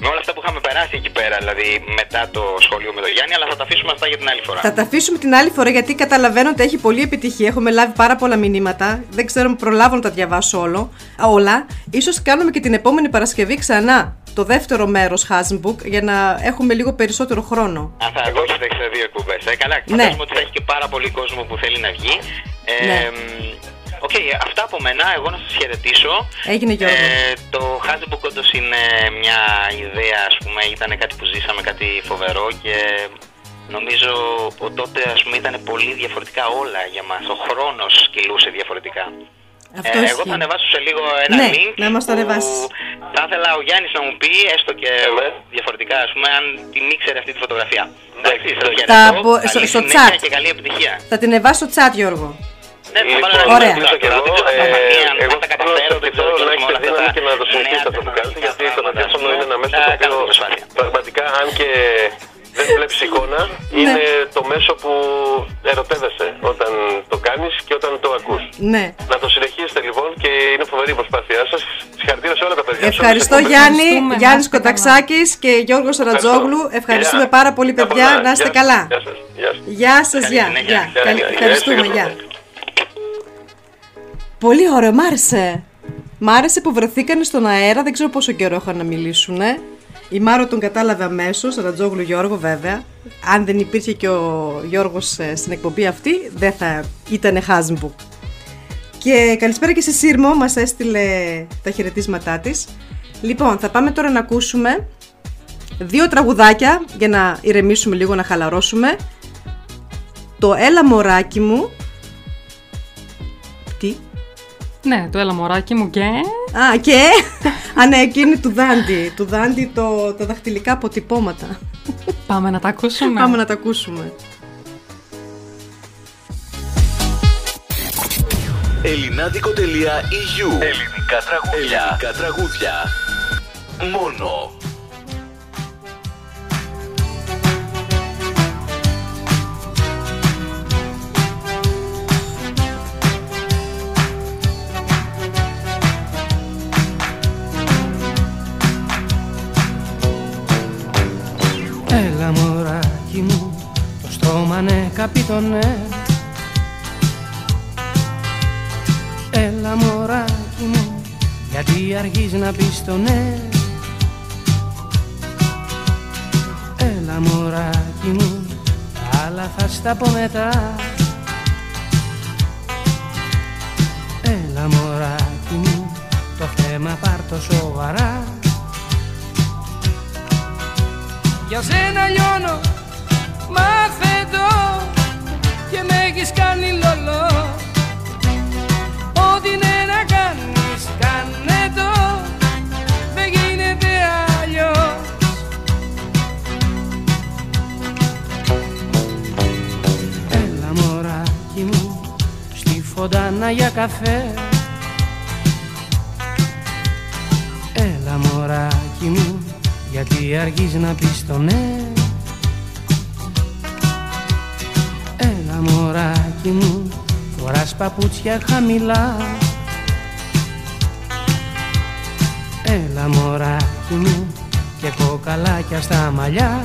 με 0.01 0.07
όλα 0.07 0.19
αυτά 0.19 0.33
που 0.33 0.41
είχαμε 0.43 0.59
περάσει 0.59 0.93
εκεί 0.99 1.09
πέρα, 1.09 1.35
δηλαδή 1.37 1.83
μετά 1.99 2.29
το 2.31 2.43
σχολείο 2.59 2.91
με 2.93 3.01
τον 3.01 3.11
Γιάννη, 3.15 3.33
αλλά 3.33 3.45
θα 3.49 3.55
τα 3.55 3.63
αφήσουμε 3.63 3.91
αυτά 3.95 4.07
για 4.07 4.17
την 4.17 4.29
άλλη 4.29 4.41
φορά. 4.47 4.59
Θα 4.59 4.73
τα 4.73 4.81
αφήσουμε 4.81 5.17
την 5.17 5.33
άλλη 5.35 5.49
φορά 5.49 5.69
γιατί 5.69 5.95
καταλαβαίνω 5.95 6.49
ότι 6.49 6.63
έχει 6.63 6.77
πολλή 6.77 7.01
επιτυχία. 7.01 7.47
Έχουμε 7.47 7.71
λάβει 7.71 7.93
πάρα 7.95 8.15
πολλά 8.15 8.35
μηνύματα. 8.35 9.03
Δεν 9.09 9.25
ξέρω 9.25 9.49
αν 9.49 9.55
προλάβω 9.55 9.95
να 9.95 10.01
τα 10.01 10.09
διαβάσω 10.09 10.59
όλο, 10.59 10.93
όλα. 11.21 11.65
Ίσως 11.91 12.21
κάνουμε 12.21 12.51
και 12.51 12.59
την 12.59 12.73
επόμενη 12.73 13.09
Παρασκευή 13.09 13.55
ξανά 13.57 14.15
το 14.39 14.43
δεύτερο 14.53 14.85
μέρος 14.97 15.21
Hasenbuck 15.29 15.79
για 15.93 16.01
να 16.09 16.15
έχουμε 16.49 16.73
λίγο 16.79 16.91
περισσότερο 17.01 17.41
χρόνο. 17.41 17.81
Αν 18.05 18.11
θα 18.15 18.21
εγώ 18.29 18.39
έχετε 18.47 18.67
σε 18.79 18.85
δύο 18.93 19.03
εκπομπές. 19.09 19.41
Ε, 19.45 19.55
καλά, 19.63 19.75
Ναι. 19.75 19.83
φαντάζομαι 19.91 20.21
ότι 20.27 20.33
θα 20.33 20.39
έχει 20.43 20.51
και 20.57 20.63
πάρα 20.73 20.87
πολύ 20.93 21.09
κόσμο 21.19 21.41
που 21.47 21.55
θέλει 21.61 21.79
να 21.85 21.91
βγει. 21.97 22.15
Ε, 22.65 22.85
Ναι. 22.85 22.99
μ, 23.13 23.17
Οκ, 24.05 24.15
αυτά 24.47 24.61
από 24.69 24.77
μένα. 24.85 25.03
Εγώ 25.17 25.27
να 25.35 25.39
σας 25.43 25.53
χαιρετήσω. 25.59 26.13
Έγινε 26.53 26.73
Γιώργο. 26.79 26.95
Ε, 26.95 27.33
το 27.55 27.61
Hasbook 27.87 28.21
όντως 28.29 28.49
είναι 28.57 28.81
μια 29.21 29.39
ιδέα, 29.85 30.19
ας 30.29 30.35
πούμε, 30.43 30.61
ήταν 30.75 30.89
κάτι 31.01 31.13
που 31.19 31.25
ζήσαμε, 31.33 31.61
κάτι 31.69 31.87
φοβερό 32.09 32.47
και 32.63 32.75
νομίζω 33.75 34.11
ότι 34.65 34.75
τότε 34.81 34.99
ας 35.15 35.21
πούμε 35.23 35.35
ήταν 35.41 35.55
πολύ 35.69 35.91
διαφορετικά 36.01 36.43
όλα 36.61 36.81
για 36.93 37.03
μας. 37.09 37.23
Ο 37.33 37.35
χρόνος 37.47 37.93
κυλούσε 38.13 38.49
διαφορετικά. 38.57 39.03
Αυτό 39.81 39.97
ε, 39.97 40.01
εγώ 40.01 40.05
ισχύει. 40.21 40.29
θα 40.31 40.35
ανεβάσω 40.39 40.67
σε 40.73 40.79
λίγο 40.87 41.01
ένα 41.25 41.35
Ναι, 41.39 41.49
link 41.57 41.73
να 41.83 41.89
μας 41.95 42.03
το 42.05 42.11
που 42.11 42.15
ανεβάσεις. 42.17 42.57
θα 43.15 43.21
ήθελα 43.27 43.49
ο 43.59 43.61
Γιάννης 43.67 43.91
να 43.97 44.01
μου 44.05 44.13
πει, 44.21 44.31
έστω 44.55 44.71
και 44.81 44.91
ναι. 45.17 45.27
διαφορετικά, 45.55 45.95
ας 46.05 46.11
πούμε, 46.13 46.27
αν 46.37 46.43
την 46.73 46.83
ήξερε 46.95 47.17
αυτή 47.21 47.31
τη 47.35 47.39
φωτογραφία. 47.45 47.83
Εντάξει, 48.19 48.47
σας 48.59 48.63
Τα 48.67 48.71
χαιρετώ. 48.77 49.21
πω- 49.25 49.39
Καλή 49.45 49.49
στο- 49.53 49.71
στο 49.73 49.79
συνέχεια 49.81 50.05
chat. 50.15 50.21
και 50.23 50.29
καλή 50.37 50.49
επιτυχία. 50.55 50.93
Θα 51.11 51.17
την 51.21 51.29
εβάσω 51.39 51.61
στο 51.63 51.67
chat 51.75 51.91
Γιώργο. 51.99 52.27
Ναι, 52.93 52.99
θα 52.99 53.17
βάλω 53.23 53.35
Λοιπόν, 53.35 53.45
ένα 53.45 53.55
Ωραία. 53.57 53.73
link 53.75 53.79
κλείσω 53.79 53.97
και 54.03 54.09
τώρα. 54.11 54.19
εγώ. 54.21 54.33
Δεν 54.35 54.43
ξέρω 54.47 54.57
Ε, 54.57 54.65
αν 54.65 54.69
θα 54.73 54.79
φανεί, 54.83 54.99
αν 55.11 55.15
Εγώ 55.25 55.35
θα 55.41 55.47
τα 55.51 55.55
θέλω 55.59 55.71
να 55.77 55.81
καταφέρω, 55.81 55.89
σας 55.91 55.99
δεν 56.03 56.09
ευχηθώ 56.09 56.23
ξέρω 56.23 56.31
να 56.31 56.37
και 56.37 56.43
με 56.43 56.47
όλα 56.47 56.53
έχετε 56.57 56.73
αυτά 56.77 56.85
δύναμη 56.85 57.07
τα 57.07 57.13
και 57.15 57.21
να 57.27 57.31
το 57.39 57.45
νέα 57.45 57.51
συνεχίσετε 57.53 57.89
αυτό 57.91 58.01
που 58.05 58.11
κάνετε, 58.17 58.39
γιατί 58.45 58.63
το 58.63 58.63
τεχνολογικά 58.63 58.87
ραδιόφωνο 58.87 59.27
είναι 59.33 59.45
ένα 59.49 59.57
μέσο 59.61 59.73
πράγματα, 59.73 59.87
το 59.87 59.91
θα 59.91 59.97
κάνω 60.01 60.15
οποίος 60.23 60.37
την 60.37 60.41
προσπάθεια. 60.41 60.63
πραγματικά, 60.79 61.23
αν 61.39 61.47
και 61.59 61.69
δεν 62.57 62.65
βλέπεις 62.77 62.97
εικόνα, 63.05 63.39
Ναι. 63.49 63.79
είναι 63.79 64.03
το 64.35 64.41
μέσο 64.51 64.71
που 64.81 64.91
ερωτεύεσαι 65.71 66.27
όταν 66.51 66.71
το 67.11 67.17
κάνεις 67.27 67.53
και 67.65 67.73
όταν 67.79 67.91
το 68.03 68.09
ακούς. 68.19 68.43
Ναι. 68.73 68.83
Να 69.11 69.17
το 69.21 69.27
συνεχίσετε 69.35 69.79
λοιπόν 69.87 70.07
και 70.21 70.29
είναι 70.53 70.65
φοβερή 70.71 70.91
η 70.95 70.97
προσπάθειά 71.01 71.43
σας. 71.51 71.61
Συγχαρητήρια 71.97 72.35
σε 72.39 72.43
όλα 72.47 72.55
τα 72.59 72.63
παιδιά. 72.67 72.79
σε 72.81 72.85
όλες 72.87 72.95
τις 72.95 73.01
Ευχαριστώ 73.03 73.35
εκπομπές. 73.35 73.53
Γιάννη, 73.53 73.77
Ευχαριστούμε, 73.87 74.13
να 74.13 74.21
Γιάννης 74.21 74.45
είστε 74.45 74.57
καλά. 74.57 74.63
Κονταξάκης 74.63 75.27
και 75.43 75.51
Γιώργος 75.67 75.97
Ρατζόγλου. 76.07 76.59
Ευχαριστούμε 76.81 77.25
Γεια. 77.27 77.35
πάρα 77.37 77.51
πολύ 77.57 77.71
Γεια 77.77 77.79
παιδιά, 77.87 78.05
πολλά. 78.07 78.21
να 78.25 78.31
είστε 78.35 78.49
Γεια 78.51 78.55
καλά. 78.59 78.79
σας. 78.91 79.17
Γεια 79.39 79.51
σας. 79.55 79.57
Γεια 79.79 79.95
σας, 80.11 80.21
Καλή 80.23 80.33
γεια. 80.35 80.45
συνέχεια. 80.49 80.69
γεια. 80.73 80.83
Γεια, 80.93 81.01
Καλή- 81.07 81.17
γεια, 81.17 81.27
γεια. 81.27 81.35
Ευχαριστούμε, 81.37 81.81
Γεια. 81.85 81.93
γεια. 81.93 82.07
Πολύ 84.39 84.65
ωραίο, 84.75 84.91
μ' 84.91 84.99
άρεσε. 84.99 85.63
Μ' 86.19 86.29
άρεσε 86.29 86.61
που 86.61 86.73
βρεθήκανε 86.73 87.23
στον 87.23 87.45
αέρα, 87.45 87.83
δεν 87.83 87.93
ξέρω 87.93 88.09
πόσο 88.09 88.31
καιρό 88.31 88.55
είχαν 88.61 88.77
να 88.77 88.83
μιλήσουν. 88.83 89.41
Η 90.09 90.19
Μάρο 90.19 90.47
τον 90.47 90.59
κατάλαβε 90.59 91.03
αμέσως, 91.03 91.55
Ρατζόγλου 91.55 92.01
Γιώργο 92.01 92.37
βέβαια. 92.37 92.83
Αν 93.33 93.45
δεν 93.45 93.59
υπήρχε 93.59 93.93
και 93.93 94.09
ο 94.09 94.61
Γιώργος 94.69 95.19
ε, 95.19 95.35
στην 95.35 95.51
εκπομπή 95.51 95.85
αυτή, 95.85 96.31
δεν 96.35 96.51
θα 96.51 96.83
ήταν 97.09 97.39
Hasnbook. 97.47 98.05
Και 98.97 99.35
καλησπέρα 99.39 99.71
και 99.71 99.81
σε 99.81 99.91
Σύρμο, 99.91 100.35
μας 100.35 100.55
έστειλε 100.55 101.01
τα 101.63 101.71
χαιρετίσματά 101.71 102.39
της. 102.39 102.65
Λοιπόν, 103.21 103.57
θα 103.57 103.69
πάμε 103.69 103.91
τώρα 103.91 104.09
να 104.09 104.19
ακούσουμε 104.19 104.87
δύο 105.79 106.07
τραγουδάκια 106.07 106.85
για 106.97 107.07
να 107.07 107.37
ηρεμήσουμε 107.41 107.95
λίγο, 107.95 108.15
να 108.15 108.23
χαλαρώσουμε. 108.23 108.95
Το 110.39 110.53
«Έλα 110.53 110.85
μωράκι 110.85 111.39
μου». 111.39 111.69
Ναι, 114.87 115.09
το 115.11 115.17
έλα 115.17 115.33
μωράκι 115.33 115.73
μου 115.73 115.89
και. 115.89 116.01
Α, 116.01 116.77
και. 116.81 117.01
Α, 117.81 117.87
ναι, 117.87 117.97
εκείνη 117.97 118.37
του 118.37 118.53
Δάντι. 118.53 119.13
Του 119.15 119.25
Δάντι 119.25 119.71
το, 119.73 120.13
τα 120.13 120.25
δαχτυλικά 120.25 120.71
αποτυπώματα. 120.71 121.59
Πάμε 122.27 122.49
να 122.49 122.59
τα 122.59 122.67
ακούσουμε. 122.67 123.19
Πάμε 123.19 123.37
να 123.37 123.45
τα 123.45 123.53
ακούσουμε. 123.53 124.13
Ελληνάδικο.eu 128.81 130.49
Ελληνικά 130.59 131.17
τραγούδια. 131.27 131.81
Ελληνικά 131.83 132.11
τραγούδια. 132.17 132.73
Μόνο. 133.91 134.56
Έλα 151.97 152.31
μωράκι 152.31 153.21
μου, 153.21 153.55
το 154.01 154.11
στόμα 154.11 154.61
ναι 154.61 154.91
καπιτονέ 154.93 155.77
Έλα 159.31 159.75
μωράκι 159.75 160.63
μου, 160.73 161.01
γιατί 161.51 161.95
αργείς 161.95 162.33
να 162.33 162.51
πεις 162.51 162.83
το 162.85 162.97
ναι. 162.97 163.39
Έλα 166.77 167.19
μωράκι 167.19 168.07
μου, 168.07 168.45
άλλα 169.25 169.51
θα 169.57 169.67
στα 169.67 169.95
πω 169.95 170.09
μετά. 170.09 170.75
Έλα 174.21 174.67
μωράκι 174.67 175.53
μου, 175.53 175.91
το 176.39 176.45
θέμα 176.45 176.97
πάρ' 177.01 177.21
το 177.29 177.41
σοβαρά 177.41 178.36
Για 181.47 181.61
σένα 181.61 182.07
λιώνω, 182.07 182.59
μάθε 183.49 184.27
το 184.31 184.81
και 185.71 185.83
με 185.87 185.95
έχεις 186.07 186.31
κάνει 186.33 186.71
λολό 186.71 187.55
Ό,τι 189.13 189.49
ναι 189.49 189.75
να 189.87 190.15
κάνεις, 190.15 190.83
κάνε 190.99 191.73
το, 191.75 192.19
δεν 193.15 193.27
γίνεται 193.27 193.87
αλλιώς. 194.41 194.95
Έλα 200.29 200.73
μωράκι 200.73 201.63
μου, 201.63 202.15
στη 202.55 202.83
φωτάνα 202.95 203.51
για 203.51 203.69
καφέ 203.69 204.33
Έλα 207.73 208.17
μωράκι 208.17 209.05
μου 209.05 209.36
γιατί 209.97 210.37
αργείς 210.37 210.73
να 210.73 210.93
πεις 210.93 211.25
το 211.27 211.37
ναι. 211.37 211.81
Έλα 215.17 215.61
μωράκι 215.61 216.49
μου, 216.49 216.89
φοράς 217.37 217.75
παπούτσια 217.75 218.39
χαμηλά. 218.49 219.17
Έλα 222.63 223.09
μωράκι 223.09 223.93
μου 223.93 224.27
και 224.81 224.91
κοκαλάκια 224.97 225.81
στα 225.81 226.11
μαλλιά. 226.15 226.63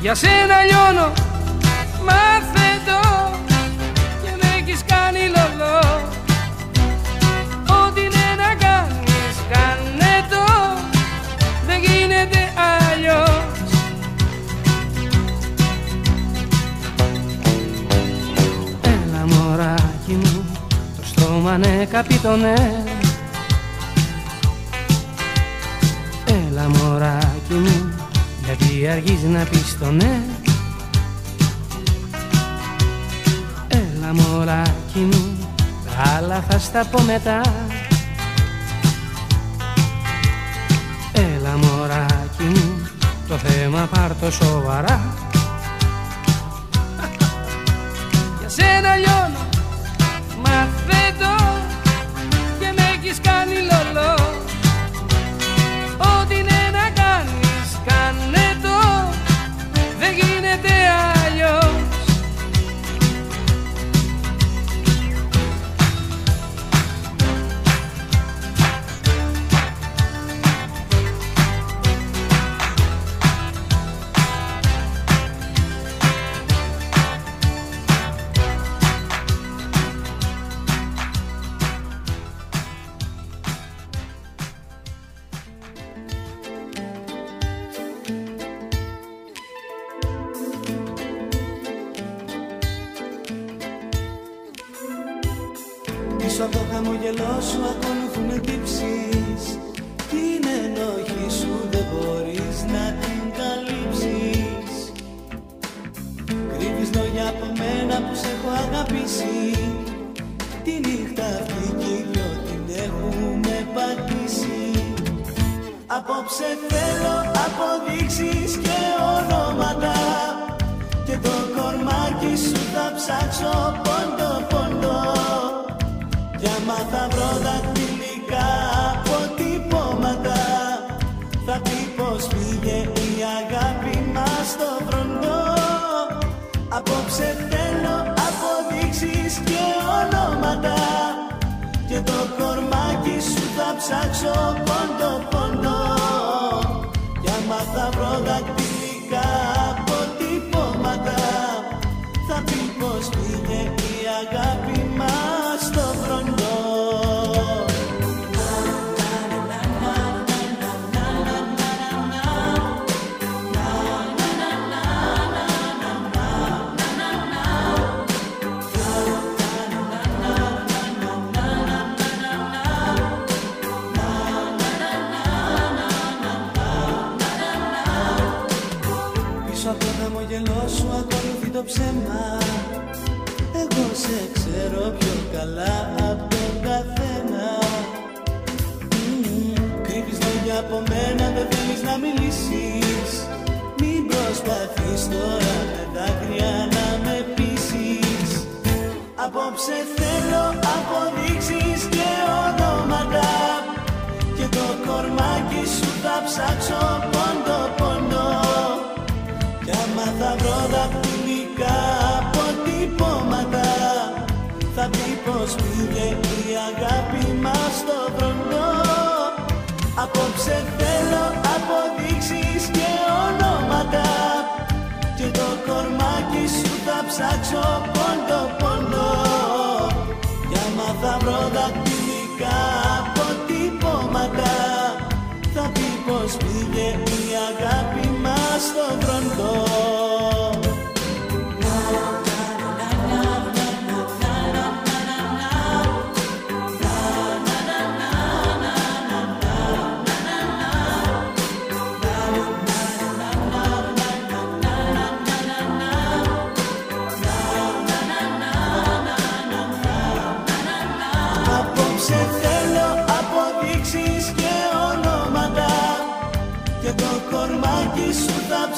Για 0.00 0.14
σένα 0.14 0.62
λιώνω. 0.70 1.29
γείτονε 22.20 22.84
Έλα 26.24 26.68
μωράκι 26.68 27.52
μου 27.52 27.92
γιατί 28.44 28.88
αργείς 28.88 29.22
να 29.22 29.44
πεις 29.44 29.78
το 29.78 29.90
ναι. 29.90 30.22
Έλα 33.68 34.14
μωράκι 34.14 34.98
μου 34.98 35.38
τα 35.84 36.16
άλλα 36.16 36.44
θα 36.48 36.58
στα 36.58 36.84
πω 36.90 37.02
μετά. 37.02 37.40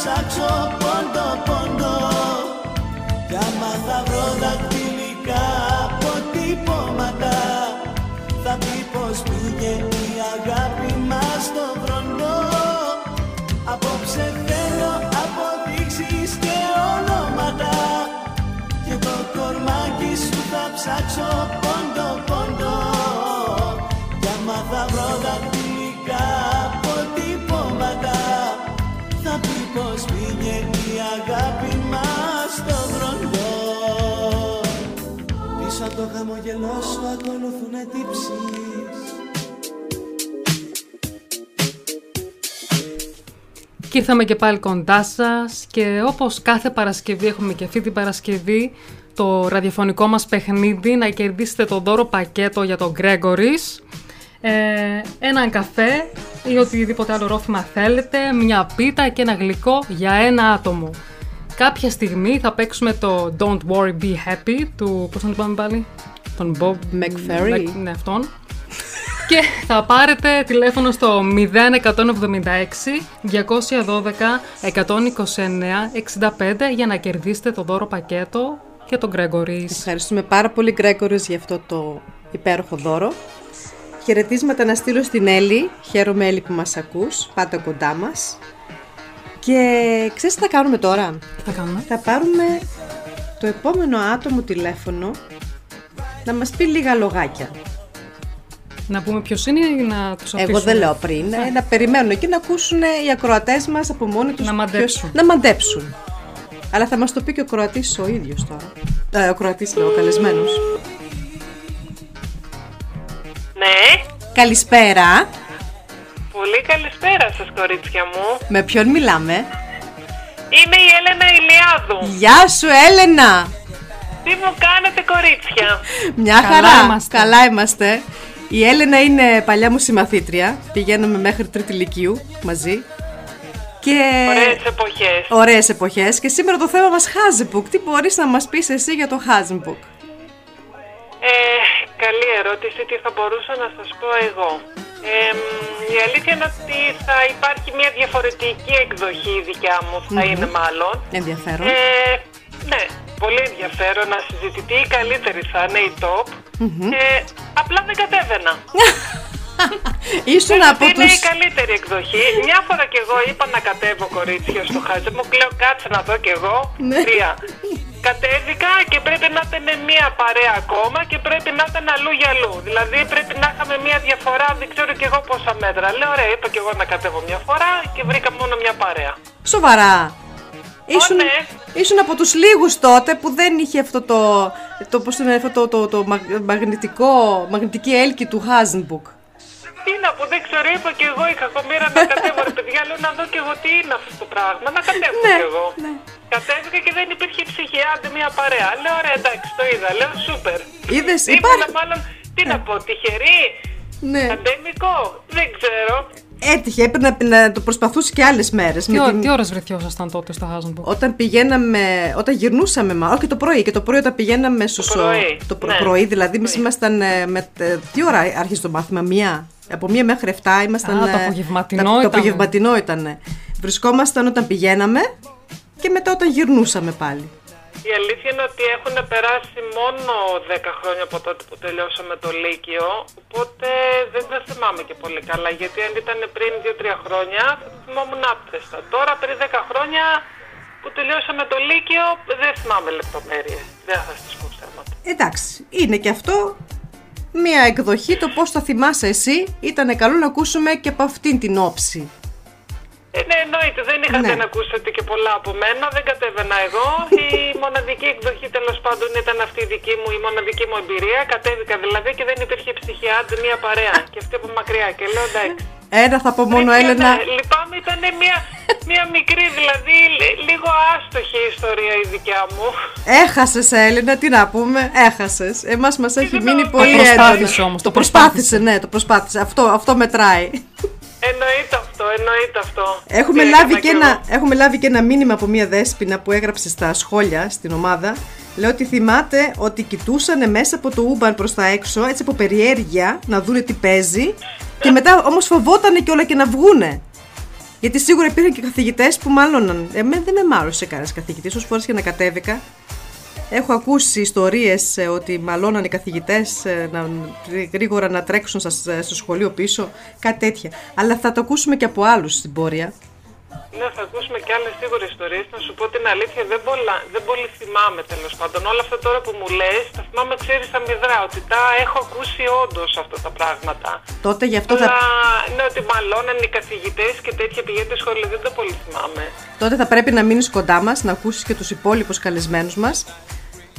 Σου 0.02 0.81
Πίσω 35.92 36.04
από 36.04 36.12
το 36.12 36.18
χαμογελό 36.18 36.80
σου 36.82 37.06
ακολουθούνε 37.06 37.86
τύψεις 37.92 38.30
Και 43.90 43.98
ήρθαμε 43.98 44.24
και 44.24 44.34
πάλι 44.34 44.58
κοντά 44.58 45.02
σας 45.02 45.66
και 45.70 46.02
όπως 46.06 46.42
κάθε 46.42 46.70
Παρασκευή 46.70 47.26
έχουμε 47.26 47.52
και 47.52 47.64
αυτή 47.64 47.80
την 47.80 47.92
Παρασκευή 47.92 48.72
το 49.14 49.48
ραδιοφωνικό 49.48 50.06
μας 50.06 50.26
παιχνίδι 50.26 50.96
να 50.96 51.08
κερδίσετε 51.08 51.64
το 51.64 51.78
δώρο 51.78 52.04
πακέτο 52.04 52.62
για 52.62 52.76
τον 52.76 52.92
Gregory's 53.00 53.82
ε, 54.40 54.52
έναν 55.18 55.50
καφέ 55.50 56.10
ή 56.44 56.56
οτιδήποτε 56.56 57.12
άλλο 57.12 57.26
ρόφημα 57.26 57.60
θέλετε, 57.60 58.32
μια 58.32 58.66
πίτα 58.76 59.08
και 59.08 59.22
ένα 59.22 59.34
γλυκό 59.34 59.84
για 59.88 60.12
ένα 60.12 60.50
άτομο. 60.50 60.90
Κάποια 61.56 61.90
στιγμή 61.90 62.38
θα 62.38 62.52
παίξουμε 62.52 62.92
το 62.92 63.34
Don't 63.38 63.58
Worry 63.68 63.94
Be 64.02 64.14
Happy 64.26 64.66
του, 64.76 65.08
πώς 65.12 65.22
να 65.22 65.28
το 65.28 65.34
πάμε 65.34 65.54
πάλι, 65.54 65.86
τον 66.36 66.56
Bob 66.60 66.74
McFerry. 67.02 67.54
Mc- 67.54 67.72
ναι, 67.82 67.90
αυτόν. 67.90 68.28
και 69.28 69.40
θα 69.66 69.84
πάρετε 69.84 70.44
τηλέφωνο 70.46 70.90
στο 70.90 71.22
0176 71.22 73.02
212 73.30 73.40
129 74.60 75.90
65 76.38 76.72
για 76.74 76.86
να 76.86 76.96
κερδίσετε 76.96 77.50
το 77.52 77.62
δώρο 77.62 77.86
πακέτο 77.86 78.58
και 78.84 78.96
τον 78.96 79.10
Gregory's. 79.16 79.70
Ευχαριστούμε 79.70 80.22
πάρα 80.22 80.50
πολύ 80.50 80.72
Γκρέκορες 80.72 81.26
για 81.26 81.36
αυτό 81.36 81.62
το 81.66 82.00
υπέροχο 82.30 82.76
δώρο. 82.76 83.12
Χαιρετίσματα 84.04 84.64
να 84.64 84.74
στείλω 84.74 85.02
στην 85.02 85.26
Έλλη. 85.26 85.70
Χαίρομαι 85.90 86.26
Έλλη 86.26 86.40
που 86.40 86.52
μας 86.52 86.76
ακούς. 86.76 87.28
Πάτε 87.34 87.56
κοντά 87.56 87.94
μας. 87.94 88.38
Και 89.44 90.10
ξέρεις 90.14 90.34
τι 90.34 90.40
θα 90.40 90.48
κάνουμε 90.48 90.78
τώρα; 90.78 91.18
Τι 91.36 91.42
θα 91.50 91.52
κάνουμε; 91.52 91.84
Θα 91.88 91.98
πάρουμε 91.98 92.44
το 93.40 93.46
επόμενο 93.46 93.98
άτομο 93.98 94.40
τηλέφωνο 94.42 95.10
να 96.24 96.32
μας 96.34 96.50
πει 96.50 96.64
λίγα 96.64 96.94
λογάκια. 96.94 97.50
Να 98.88 99.02
πούμε 99.02 99.20
ποιος 99.20 99.46
είναι 99.46 99.66
ή 99.66 99.82
να 99.82 100.16
τους 100.16 100.34
αφήσουμε; 100.34 100.56
Εγώ 100.58 100.60
δεν 100.60 100.76
λέω 100.76 100.94
πριν. 101.00 101.32
ε, 101.32 101.50
να 101.54 101.62
περιμένουν 101.62 102.10
εκεί 102.10 102.26
να 102.26 102.36
ακούσουν 102.36 102.80
οι 102.82 103.10
ακροατές 103.12 103.66
μας 103.66 103.90
από 103.90 104.06
μόνοι 104.06 104.32
τους 104.32 104.46
Να 104.46 104.52
ποιος- 104.54 104.72
μαντέψουν. 104.72 105.10
να 105.12 105.24
μαντέψουν. 105.24 105.94
Αλλά 106.74 106.86
θα 106.86 106.96
μας 106.98 107.12
το 107.12 107.22
πει 107.22 107.32
και 107.32 107.40
ο 107.40 107.44
Κροατής 107.44 107.98
ο 107.98 108.06
ίδιος 108.08 108.46
τώρα. 108.48 108.72
Ε, 109.26 109.28
ο 109.28 109.34
Κροατής 109.34 109.76
λέω, 109.76 109.86
ο 109.86 109.90
καλεσμένος. 109.90 110.50
Ναι, 113.58 114.02
Καλησπέρα. 114.34 115.28
Πολύ 116.32 116.60
καλησπέρα 116.70 117.26
σας 117.36 117.46
κορίτσια 117.54 118.04
μου. 118.04 118.38
Με 118.48 118.62
ποιον 118.62 118.88
μιλάμε; 118.88 119.34
Είμαι 120.48 120.76
η 120.76 120.88
Έλενα 120.98 121.26
Ηλιάδου. 121.38 122.16
Γεια 122.16 122.48
σου 122.48 122.66
Έλενα. 122.88 123.46
Τι 124.24 124.30
μου 124.30 124.54
κάνετε 124.66 125.00
κορίτσια; 125.12 125.80
Μια 126.14 126.40
Καλά 126.40 126.54
χαρά. 126.54 126.84
είμαστε. 126.84 127.16
Καλά 127.18 127.44
είμαστε. 127.44 128.02
Η 128.48 128.64
Έλενα 128.66 129.00
είναι 129.02 129.42
παλιά 129.42 129.70
μου 129.70 129.78
συμμαθήτρια. 129.78 130.58
Πηγαίνουμε 130.72 131.18
μέχρι 131.18 131.48
τρίτη 131.48 131.72
λυκείου 131.72 132.20
μαζί. 132.42 132.82
Και... 133.80 134.26
Ωραίες 134.28 134.64
εποχές. 134.66 135.26
Ωραίες 135.28 135.68
εποχές. 135.68 136.20
Και 136.20 136.28
σήμερα 136.28 136.56
το 136.58 136.68
θέμα 136.68 136.88
μας 136.88 137.06
Hasenbuck. 137.12 137.68
Τι 137.68 137.78
μπορείς 137.78 138.16
να 138.16 138.26
μας 138.26 138.48
πεις 138.48 138.68
εσύ 138.68 138.92
για 138.94 139.08
το 139.08 139.20
Hasenbuck. 139.26 139.80
Ε, 141.20 141.34
καλή 141.96 142.28
ερώτηση. 142.38 142.80
Τι 142.88 142.96
θα 143.02 143.10
μπορούσα 143.14 143.52
να 143.62 143.68
σας 143.76 143.88
πω 144.00 144.08
εγώ; 144.28 144.60
Ε, 145.10 145.14
μ, 145.36 145.40
η 145.94 145.96
αλήθεια 146.06 146.32
είναι 146.34 146.48
ότι 146.52 146.78
θα 147.06 147.16
υπάρχει 147.34 147.68
μια 147.78 147.90
διαφορετική 147.98 148.74
εκδοχή 148.84 149.34
η 149.40 149.44
δικιά 149.50 149.78
μου. 149.86 149.96
Θα 150.16 150.22
Μμμ. 150.24 150.30
είναι 150.30 150.48
μάλλον. 150.60 150.94
Ενδιαφέρον. 151.18 151.66
Ε, 151.66 151.74
ναι, 152.72 152.82
πολύ 153.22 153.42
ενδιαφέρον 153.50 154.06
να 154.14 154.18
συζητηθεί. 154.26 154.76
Η 154.86 154.88
καλύτερη 154.96 155.40
θα 155.52 155.60
είναι 155.68 155.82
η 155.88 155.92
top. 156.04 156.26
Ε, 157.02 157.24
απλά 157.60 157.80
δεν 157.88 157.96
κατέβαινα. 158.02 158.52
Ήσουν 160.36 160.62
από 160.70 160.84
είναι 160.84 161.04
τους... 161.04 161.14
η 161.16 161.18
καλύτερη 161.28 161.72
εκδοχή. 161.72 162.24
Μια 162.44 162.58
φορά 162.68 162.84
κι 162.92 162.98
εγώ 163.04 163.16
είπα 163.28 163.44
να 163.54 163.60
κατέβω 163.68 164.06
κορίτσια 164.16 164.64
στο 164.64 164.80
χάζι 164.86 165.10
μου. 165.16 165.22
Λέω 165.38 165.50
κάτσε 165.62 165.88
να 165.94 166.00
δω 166.02 166.16
κι 166.24 166.28
εγώ. 166.28 166.74
Ναι. 166.78 167.04
Τρία. 167.04 167.30
Κατέβηκα 168.08 168.72
και 168.90 168.98
πρέπει 169.06 169.26
να 169.36 169.42
ήταν 169.48 169.64
μία 169.90 170.06
παρέα 170.20 170.52
ακόμα 170.62 171.00
και 171.10 171.18
πρέπει 171.26 171.50
να 171.58 171.64
ήταν 171.70 171.84
αλλού 171.94 172.10
για 172.20 172.28
αλλού. 172.34 172.52
Δηλαδή 172.68 172.98
πρέπει 173.12 173.32
να 173.42 173.46
είχαμε 173.52 173.74
μία 173.86 173.98
διαφορά, 174.06 174.48
δεν 174.60 174.68
ξέρω 174.74 174.92
κι 174.98 175.04
εγώ 175.08 175.20
πόσα 175.28 175.52
μέτρα. 175.62 175.86
Λέω 175.98 176.10
ωραία, 176.14 176.28
είπα 176.34 176.46
κι 176.52 176.60
εγώ 176.62 176.72
να 176.80 176.84
κατέβω 176.92 177.20
μια 177.28 177.38
φορά 177.46 177.70
και 177.94 178.02
βρήκα 178.08 178.30
μόνο 178.40 178.54
μια 178.62 178.74
παρέα. 178.82 179.12
Σοβαρά. 179.54 179.94
Ήσουν, 180.86 181.16
ναι. 181.16 181.32
ήσουν 181.82 181.98
από 182.04 182.12
τους 182.18 182.30
λίγους 182.42 182.72
τότε 182.78 183.10
που 183.20 183.28
δεν 183.40 183.58
είχε 183.58 183.78
αυτό 183.80 183.98
το, 184.10 184.52
το, 184.90 185.00
πώς 185.00 185.16
το, 185.16 185.22
λένε, 185.24 185.34
αυτό 185.36 185.50
το, 185.50 185.68
το, 185.68 185.88
το 185.88 186.04
μαγ- 186.06 186.40
μαγνητικό, 186.50 187.12
μαγνητική 187.50 187.92
έλκη 187.94 188.26
του 188.26 188.40
Χάζενμπουκ. 188.46 189.06
Τι 189.84 189.92
να 190.04 190.10
πω, 190.16 190.22
δεν 190.32 190.40
ξέρω, 190.46 190.66
είπα 190.76 190.90
κι 190.98 191.06
εγώ 191.12 191.24
είχα 191.32 191.46
κομμύρα 191.56 191.86
να 191.96 192.00
κατέβω 192.12 192.40
ρε 192.48 192.54
παιδιά. 192.56 192.80
Λέω 192.88 192.98
να 193.06 193.10
δω 193.18 193.24
κι 193.32 193.38
εγώ 193.42 193.52
τι 193.62 193.70
είναι 193.80 193.94
αυτό 194.00 194.12
το 194.22 194.26
πράγμα. 194.32 194.66
Να 194.76 194.80
κατέβω 194.88 195.20
Ναι, 195.26 195.34
κι 195.40 195.46
εγώ. 195.50 195.64
Κατέβηκα 196.34 196.78
και 196.84 196.92
δεν 196.98 197.06
υπήρχε 197.14 197.42
ψυχή, 197.50 197.80
άντε 197.92 198.08
μια 198.16 198.28
παρέα. 198.38 198.68
Λέω 198.82 198.94
ωραία, 199.00 199.14
εντάξει, 199.20 199.48
το 199.58 199.62
είδα. 199.72 199.88
Λέω 200.00 200.12
σούπερ. 200.26 200.58
Είδες, 200.96 201.20
Ήμουνα 201.26 201.40
υπάρχει... 201.42 201.74
μάλλον, 201.78 201.98
τι 202.36 202.42
να 202.52 202.56
πω, 202.66 202.72
τυχερή, 202.88 203.40
Ναι. 204.12 204.24
αντέμικο, 204.36 204.92
δεν 205.36 205.46
ξέρω. 205.58 205.96
Έτυχε, 206.54 206.82
έπρεπε 206.88 207.24
να, 207.24 207.38
να 207.38 207.52
το 207.52 207.60
προσπαθούσε 207.60 208.10
και 208.14 208.24
άλλες 208.24 208.50
μέρες. 208.50 208.84
Τι, 208.84 208.92
με 208.92 209.00
ω- 209.00 209.04
την- 209.06 209.20
τι 209.20 209.30
ώρες 209.30 209.50
βρεθιόσασταν 209.50 210.10
τότε 210.10 210.32
στο 210.32 210.46
Χάζενμπουργκ. 210.46 210.86
Όταν 210.88 211.16
πηγαίναμε, 211.16 212.14
όταν 212.18 212.34
γυρνούσαμε, 212.34 212.94
μα, 212.94 213.08
όχι 213.12 213.26
το 213.26 213.36
πρωί, 213.36 213.62
και 213.62 213.70
το 213.70 213.80
πρωί 213.80 213.98
όταν 213.98 214.14
πηγαίναμε 214.14 214.66
στο 214.66 214.82
σο- 214.82 214.92
πρωί, 214.92 215.40
το 215.48 215.54
προ- 215.54 215.70
ναι. 215.72 215.78
πρωί, 215.78 216.04
δηλαδή 216.04 216.36
εμείς 216.36 216.54
ήμασταν 216.54 217.00
ε, 217.00 217.26
με, 217.26 217.48
τε- 217.56 217.78
τι 217.92 218.04
ώρα 218.04 218.18
άρχισε 218.18 218.62
το 218.62 218.68
μάθημα, 218.68 219.00
μία, 219.00 219.46
από 219.74 219.88
μία 219.88 220.04
μέχρι 220.04 220.34
7 220.42 220.48
ήμασταν... 220.66 220.96
Α, 220.96 221.00
το 221.00 221.18
ε, 221.18 221.24
απογευματινό 221.24 221.82
τα- 221.82 221.90
Το 221.92 221.98
ήτανε. 222.00 222.06
απογευματινό 222.16 222.76
ήταν. 222.76 223.18
Βρισκόμασταν 223.60 224.26
όταν 224.26 224.46
πηγαίναμε 224.46 225.00
και 225.80 225.88
μετά 225.96 226.10
όταν 226.16 226.28
γυρνούσαμε 226.30 226.92
πάλι. 227.02 227.24
Η 227.90 227.92
αλήθεια 228.00 228.28
είναι 228.32 228.44
ότι 228.50 228.62
έχουν 228.76 228.94
περάσει 229.12 229.58
μόνο 229.80 230.12
10 230.52 230.78
χρόνια 230.80 231.04
από 231.08 231.16
τότε 231.26 231.42
που 231.48 231.56
τελειώσαμε 231.64 232.14
το 232.24 232.30
Λύκειο, 232.44 232.88
οπότε 233.22 233.68
δεν 234.14 234.24
τα 234.30 234.38
θυμάμαι 234.48 234.82
και 234.88 234.94
πολύ 235.04 235.20
καλά, 235.30 235.50
γιατί 235.60 235.78
αν 235.86 235.92
ήταν 236.02 236.18
πριν 236.36 236.52
2-3 236.64 237.04
χρόνια 237.04 237.42
θα 237.60 237.66
το 237.72 237.78
θυμόμουν 237.84 238.22
άπτεστα. 238.32 238.78
Τώρα 238.94 239.12
πριν 239.22 239.34
10 239.42 239.44
χρόνια 239.70 240.04
που 240.80 240.88
τελειώσαμε 240.96 241.42
το 241.52 241.56
Λύκειο 241.70 242.04
δεν 242.42 242.52
θυμάμαι 242.60 242.90
λεπτομέρειες, 243.00 243.64
δεν 243.88 243.98
θα 244.06 244.12
σας 244.22 244.32
πω 244.38 244.46
ψέματα. 244.54 244.90
Εντάξει, 245.12 245.50
είναι 245.80 245.96
και 246.02 246.10
αυτό 246.16 246.34
μία 247.32 247.60
εκδοχή, 247.60 248.16
το 248.16 248.28
πώς 248.28 248.50
θα 248.50 248.60
θυμάσαι 248.60 249.06
εσύ, 249.06 249.44
ήταν 249.60 249.96
καλό 249.96 250.18
να 250.18 250.26
ακούσουμε 250.26 250.74
και 250.74 250.88
από 250.88 251.02
αυτήν 251.02 251.38
την 251.38 251.58
όψη. 251.58 252.08
Ε, 253.18 253.20
ναι, 253.28 253.36
εννοείται. 253.46 253.80
Δεν 253.90 253.98
είχατε 254.04 254.30
Ναι. 254.32 254.40
να 254.42 254.46
ακούσετε 254.50 254.88
και 254.96 255.02
πολλά 255.10 255.32
από 255.40 255.50
μένα. 255.62 255.84
Δεν 255.96 256.04
κατέβαινα 256.10 256.56
εγώ. 256.66 256.88
Η 257.28 257.30
μοναδική 257.64 258.06
εκδοχή 258.14 258.46
τέλος 258.56 258.76
πάντων 258.84 259.08
ήταν 259.22 259.36
αυτή 259.46 259.60
η 259.66 259.68
δική 259.74 259.94
μου, 260.00 260.08
η 260.18 260.20
μοναδική 260.26 260.64
μου 260.70 260.76
εμπειρία. 260.82 261.20
Κατέβηκα 261.32 261.74
δηλαδή 261.84 262.10
και 262.18 262.24
δεν 262.30 262.38
υπήρχε 262.46 262.70
ψυχιά, 262.80 263.12
άντε 263.20 263.34
μία 263.44 263.56
παρέα. 263.66 263.96
Και 264.12 264.18
αυτή 264.22 264.34
από 264.40 264.48
μακριά. 264.58 264.88
Και 264.98 265.04
λέω 265.14 265.26
εντάξει. 265.32 265.64
Ένα 266.04 266.16
θα 266.24 266.30
πω 266.36 266.42
μόνο, 266.52 266.70
Ναι, 266.72 266.78
Έλενα. 266.80 267.08
ναι, 267.10 267.22
Λυπάμαι, 267.36 267.74
ήταν 267.82 268.00
μια, 268.22 268.36
μια 268.90 269.02
μικρή, 269.16 269.44
δηλαδή 269.58 269.96
λι- 270.18 270.38
λίγο 270.48 270.68
άστοχη 270.94 271.38
η 271.44 271.48
ιστορία 271.54 271.94
η 272.04 272.06
δικιά 272.14 272.40
μου. 272.54 272.66
Έχασες 273.24 273.68
Έλενα, 273.86 274.14
τι 274.20 274.28
να 274.36 274.42
πούμε, 274.52 274.80
έχασες. 275.08 275.56
Εμάς 275.74 275.94
μας 276.02 276.16
έχει 276.16 276.28
δεν 276.38 276.42
μείνει 276.42 276.62
το- 276.62 276.68
πολύ 276.76 276.96
Το 276.96 277.02
έντονος. 277.02 277.14
προσπάθησε 277.16 277.62
όμως, 277.62 277.82
το 277.82 277.90
προσπάθησε, 277.90 278.58
ναι, 278.58 278.74
το 278.78 278.86
προσπάθησε. 278.86 279.38
Αυτό, 279.40 279.62
αυτό 279.62 279.90
μετράει. 279.96 280.50
Εννοείται 281.30 281.76
αυτό, 281.76 282.04
εννοείται 282.18 282.58
αυτό. 282.58 283.02
Έχουμε 283.06 283.42
Τι 283.42 283.48
λάβει, 283.48 283.62
έκανα 283.62 283.80
και 283.80 283.88
κι 283.88 283.96
ένα, 283.96 284.06
εγώ. 284.08 284.20
έχουμε 284.28 284.54
λάβει 284.54 284.78
και 284.78 284.86
ένα 284.86 285.02
μήνυμα 285.02 285.34
από 285.34 285.46
μία 285.46 285.66
δέσποινα 285.66 286.18
που 286.18 286.32
έγραψε 286.32 286.68
στα 286.68 286.94
σχόλια 286.94 287.48
στην 287.50 287.72
ομάδα. 287.72 288.16
Λέω 288.56 288.70
ότι 288.70 288.84
θυμάται 288.84 289.52
ότι 289.56 289.82
κοιτούσαν 289.82 290.50
μέσα 290.50 290.76
από 290.76 290.90
το 290.90 291.02
Ούμπαν 291.02 291.34
προς 291.34 291.54
τα 291.54 291.64
έξω, 291.66 292.04
έτσι 292.04 292.22
από 292.22 292.32
περιέργεια, 292.34 293.18
να 293.26 293.40
δούνε 293.40 293.60
τι 293.60 293.72
παίζει. 293.72 294.34
Και 294.80 294.90
μετά 294.90 295.22
όμως 295.24 295.46
φοβότανε 295.46 296.00
και 296.00 296.10
όλα 296.10 296.24
και 296.24 296.34
να 296.34 296.46
βγούνε. 296.46 297.00
Γιατί 297.80 297.98
σίγουρα 297.98 298.26
υπήρχαν 298.26 298.52
και 298.52 298.60
καθηγητές 298.60 299.18
που 299.18 299.30
μάλλον. 299.30 299.88
Εμένα 299.92 300.22
δεν 300.24 300.34
με 300.34 300.44
μάλωσε 300.56 300.86
κανένας 300.86 301.12
καθηγητής. 301.12 301.54
Όσε 301.54 301.66
φορέ 301.66 301.80
και 301.80 301.92
να 301.92 302.00
κατέβηκα, 302.00 302.60
έχω 303.52 303.72
ακούσει 303.72 304.20
ιστορίες 304.20 304.98
ότι 305.10 305.38
μαλώναν 305.38 305.84
οι 305.84 305.88
καθηγητές 305.88 306.62
να, 306.90 307.08
γρήγορα 307.72 308.08
να 308.08 308.22
τρέξουν 308.22 308.60
στα- 308.60 309.02
στο 309.02 309.14
σχολείο 309.14 309.50
πίσω. 309.50 309.88
Κάτι 310.18 310.38
τέτοια. 310.38 310.70
Αλλά 310.94 311.16
θα 311.22 311.32
το 311.32 311.40
ακούσουμε 311.40 311.76
και 311.76 311.84
από 311.84 312.02
άλλους 312.04 312.32
στην 312.34 312.52
πορεία. 312.52 312.92
Ναι, 313.78 313.86
θα 313.96 314.02
ακούσουμε 314.08 314.38
και 314.46 314.52
άλλες 314.58 314.72
σίγουρες 314.80 315.08
ιστορίες. 315.14 315.44
Να 315.54 315.58
σου 315.64 315.72
πω 315.78 315.84
την 315.94 316.04
αλήθεια, 316.12 316.42
δεν, 316.52 316.60
πολλά, 316.68 316.96
δεν 317.12 317.22
πολύ 317.30 317.46
θυμάμαι 317.58 318.00
τέλος 318.12 318.32
πάντων. 318.40 318.60
Όλα 318.72 318.80
αυτά 318.86 318.96
τώρα 319.06 319.18
που 319.24 319.32
μου 319.40 319.48
λες, 319.60 319.82
τα 319.96 320.02
θυμάμαι, 320.08 320.34
ξέρεις, 320.44 320.68
αμυδρά. 320.78 321.18
Ότι 321.28 321.40
τα 321.52 321.60
έχω 321.84 321.98
ακούσει 322.06 322.42
όντως 322.62 322.90
αυτά 323.02 323.16
τα 323.26 323.30
πράγματα. 323.38 323.90
Τότε 324.26 324.42
γι' 324.52 324.60
αυτό 324.62 324.72
Αλλά 324.74 324.86
θα, 324.92 325.00
ναι, 325.56 325.62
ότι 325.70 325.80
μαλώναν 325.92 326.38
οι 326.44 326.48
καθηγητές 326.58 327.14
και 327.24 327.32
τέτοια 327.40 327.62
πηγαίνετε 327.66 327.96
σχολείο, 328.02 328.26
δεν 328.34 328.40
το 328.46 328.50
πολύ 328.58 328.74
θυμάμαι. 328.82 329.22
τότε 329.62 329.74
θα 329.80 329.86
πρέπει 329.92 330.10
να 330.18 330.22
μείνεις 330.28 330.48
κοντά 330.56 330.78
μας, 330.86 330.98
να 331.06 331.12
ακούσεις 331.16 331.42
και 331.48 331.54
τους 331.60 331.70
υπόλοιπους 331.76 332.18
καλεσμένους 332.24 332.76
μας. 332.84 332.96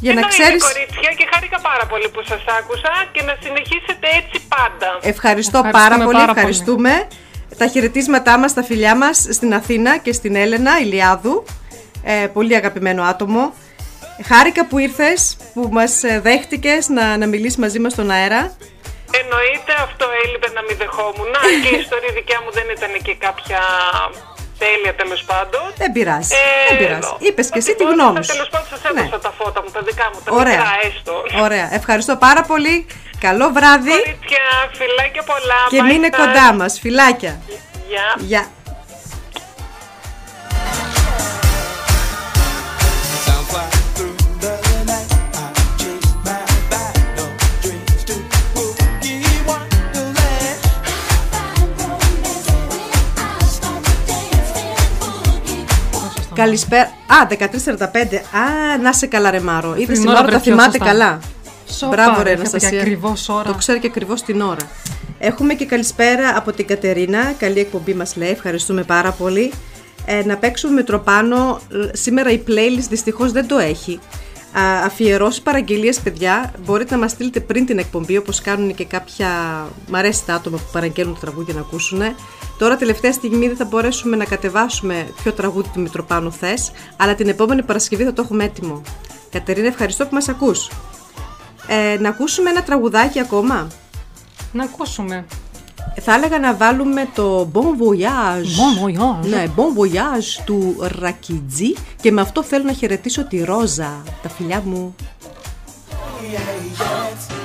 Για 0.04 0.14
να 0.14 0.20
Εννοείται, 0.20 0.43
ξέρει. 0.43 0.58
κορίτσια, 0.70 1.12
και 1.18 1.26
χάρηκα 1.34 1.60
πάρα 1.70 1.86
πολύ 1.91 2.08
που 2.14 2.22
σας 2.32 2.43
άκουσα 2.60 2.91
και 3.14 3.22
να 3.30 3.34
συνεχίσετε 3.43 4.08
έτσι 4.20 4.38
πάντα. 4.56 4.89
Ευχαριστώ 5.01 5.58
Ευχαριστούμε 5.58 5.72
πάρα 5.72 5.95
πολύ. 6.06 6.18
πάρα 6.18 6.34
πολύ. 6.34 6.38
ευχαριστούμε. 6.38 7.08
Τα 7.58 7.68
χαιρετίσματά 7.68 8.34
μας, 8.41 8.54
τα 8.54 8.64
φιλιά 8.64 8.95
μας 8.95 9.18
στην 9.38 9.54
Αθήνα 9.54 9.91
και 9.97 10.14
στην 10.14 10.36
Έλενα 10.36 10.72
Ηλιάδου. 10.80 11.45
Ε, 12.04 12.28
πολύ 12.34 12.56
αγαπημένο 12.56 13.04
άτομο. 13.04 13.54
Χάρηκα 14.30 14.66
που 14.68 14.78
ήρθες, 14.78 15.38
που 15.54 15.70
μας 15.72 16.04
ε, 16.04 16.20
δέχτηκες 16.24 16.88
να, 16.89 17.18
να 17.18 17.26
μιλήσεις 17.28 17.58
μαζί 17.58 17.80
μας 17.80 17.91
στον 17.91 18.12
αέρα. 18.12 18.41
Εννοείται 19.22 19.74
αυτό 19.88 20.06
έλειπε 20.26 20.47
να 20.58 20.62
μην 20.68 20.78
δεχόμουν. 20.78 21.34
και 21.64 21.76
η 21.76 21.80
ιστορία 21.80 22.12
δικιά 22.20 22.39
μου 22.43 22.51
δεν 22.58 22.68
ήταν 22.78 22.91
και 23.06 23.16
κάποια 23.26 23.62
τέλεια 24.64 24.93
τέλος 25.01 25.22
πάντων. 25.30 25.66
Δεν 25.84 25.91
πειράζει. 25.95 26.30
Ε, 26.36 26.68
δεν 26.70 26.78
πειράζει. 26.82 27.07
εδώ. 27.07 27.18
Είπες 27.28 27.47
και 27.53 27.59
εσύ 27.61 27.72
Ό,τι 27.72 27.78
τη 27.80 27.84
μπόρεσα, 27.84 28.01
γνώμη 28.03 28.24
σου. 28.24 28.32
Τέλος 28.34 28.49
πάντων 28.53 28.68
σας 28.74 28.82
έδωσα 28.89 29.20
τα 29.28 29.32
φώτα 29.39 29.59
μου, 29.64 29.70
τα 29.76 29.82
δικά 29.88 30.05
μου, 30.14 30.20
τα 30.26 30.30
Ωραία. 30.41 30.59
μικρά 30.61 30.74
έστω. 30.88 31.14
Ωραία. 31.45 31.68
Ευχαριστώ 31.80 32.14
πάρα 32.26 32.41
πολύ. 32.51 32.76
Καλό 33.26 33.47
βράδυ 33.57 33.89
Κορίτσια, 33.89 34.45
φιλάκια 34.80 35.24
πολλά. 35.32 35.59
και 35.74 35.80
bye 35.82 35.88
μείνε 35.89 36.09
bye. 36.11 36.18
κοντά 36.20 36.47
μας. 36.59 36.72
Φιλάκια. 36.84 37.34
Γεια. 37.89 38.07
Γεια. 38.32 38.43
Καλησπέρα. 56.36 56.84
Α, 56.84 57.27
13.45. 57.29 58.15
Α, 58.15 58.77
να 58.81 58.93
σε 58.93 59.05
καλά, 59.07 59.31
ρε 59.31 59.39
Μάρο. 59.39 59.75
Είδες 59.77 59.88
Την 59.88 59.95
την 60.01 60.07
ώρα 60.07 60.19
ώρα 60.19 60.21
τα 60.21 60.27
βρε 60.27 60.39
πιο 60.39 60.51
θυμάται 60.51 60.71
σωστά. 60.77 60.86
καλά. 60.86 61.19
Σοπα, 61.69 61.91
Μπράβο, 61.95 62.21
ρε 62.21 62.29
είχα 62.31 62.41
πει 62.41 62.47
Αναστασία. 62.47 62.79
ακριβώς 62.79 63.29
ώρα. 63.29 63.43
Το 63.43 63.53
ξέρω 63.53 63.79
και 63.79 63.88
ακριβώς 63.88 64.21
την 64.21 64.41
ώρα. 64.41 64.61
Έχουμε 65.19 65.53
και 65.53 65.65
καλησπέρα 65.65 66.34
από 66.38 66.51
την 66.51 66.67
Κατερίνα. 66.67 67.34
Καλή 67.39 67.59
εκπομπή 67.59 67.93
μας 67.93 68.15
λέει. 68.15 68.29
Ευχαριστούμε 68.29 68.84
πάρα 68.84 69.11
πολύ. 69.11 69.51
Ε, 70.05 70.21
να 70.25 70.38
παίξουμε 70.38 70.73
με 70.73 70.84
τροπάνο. 70.84 71.59
Ε, 71.71 71.97
Σήμερα 71.97 72.29
η 72.31 72.41
playlist 72.47 72.88
δυστυχώς 72.89 73.31
δεν 73.31 73.47
το 73.47 73.57
έχει. 73.57 73.99
Α, 74.60 74.86
αφιερώσει 74.86 75.41
παραγγελίες 75.41 75.99
παιδιά. 75.99 76.54
Μπορείτε 76.66 76.93
να 76.93 77.01
μας 77.01 77.12
στείλετε 77.12 77.39
πριν 77.39 77.66
την 77.66 77.78
εκπομπή 77.78 78.18
όπως 78.18 78.41
κάνουν 78.41 78.76
και 78.76 78.86
κάποια 78.86 79.28
μ' 79.88 79.95
αρέσει 79.95 80.26
τα 80.26 80.34
άτομα 80.34 80.58
που 80.58 80.70
παραγγέλνουν 80.72 81.14
τα 81.14 81.20
τραγούδια 81.20 81.54
να 81.54 81.60
ακούσουν. 81.60 82.01
Τώρα 82.58 82.78
τελευταία 82.78 83.12
στιγμή 83.12 83.47
δεν 83.47 83.56
θα 83.56 83.66
μπορέσουμε 83.66 84.16
να 84.16 84.26
κατεβάσουμε 84.26 85.08
ποιο 85.24 85.32
τραγούδι 85.32 85.70
του 85.74 85.80
Μητροπάνου 85.80 86.32
θες 86.32 86.72
αλλά 86.97 87.16
την 87.16 87.28
επόμενη 87.28 87.64
Παρασκευή 87.64 88.04
θα 88.04 88.14
το 88.14 88.22
έχουμε 88.22 88.43
έτοιμο. 88.43 88.82
Κατερίνα 89.30 89.68
ευχαριστώ 89.68 90.06
που 90.06 90.14
μας 90.14 90.30
ακούς. 90.30 90.70
Ε, 91.68 91.97
να 91.99 92.10
ακούσουμε 92.10 92.49
ένα 92.49 92.64
τραγουδάκι 92.64 93.20
ακόμα. 93.20 93.68
Να 94.51 94.64
ακούσουμε. 94.64 95.26
Θα 96.02 96.14
έλεγα 96.14 96.39
να 96.39 96.56
βάλουμε 96.56 97.08
το 97.16 97.52
Bon 97.54 97.60
Voyage. 97.60 98.44
Bon 98.44 98.86
voyage. 98.86 99.28
Ναι, 99.28 99.46
Bon 99.56 99.80
Voyage 99.80 100.41
του 100.46 100.76
Ρακιτζή 101.00 101.74
και 102.02 102.12
με 102.12 102.22
αυτό 102.22 102.44
θέλω 102.44 102.64
να 102.64 102.74
χαιρετήσω 102.74 103.28
τη 103.28 103.44
Ρόζα, 103.44 104.04
τα 104.22 104.30
φιλιά 104.30 104.62
μου. 104.66 104.96
Δεν 107.28 107.43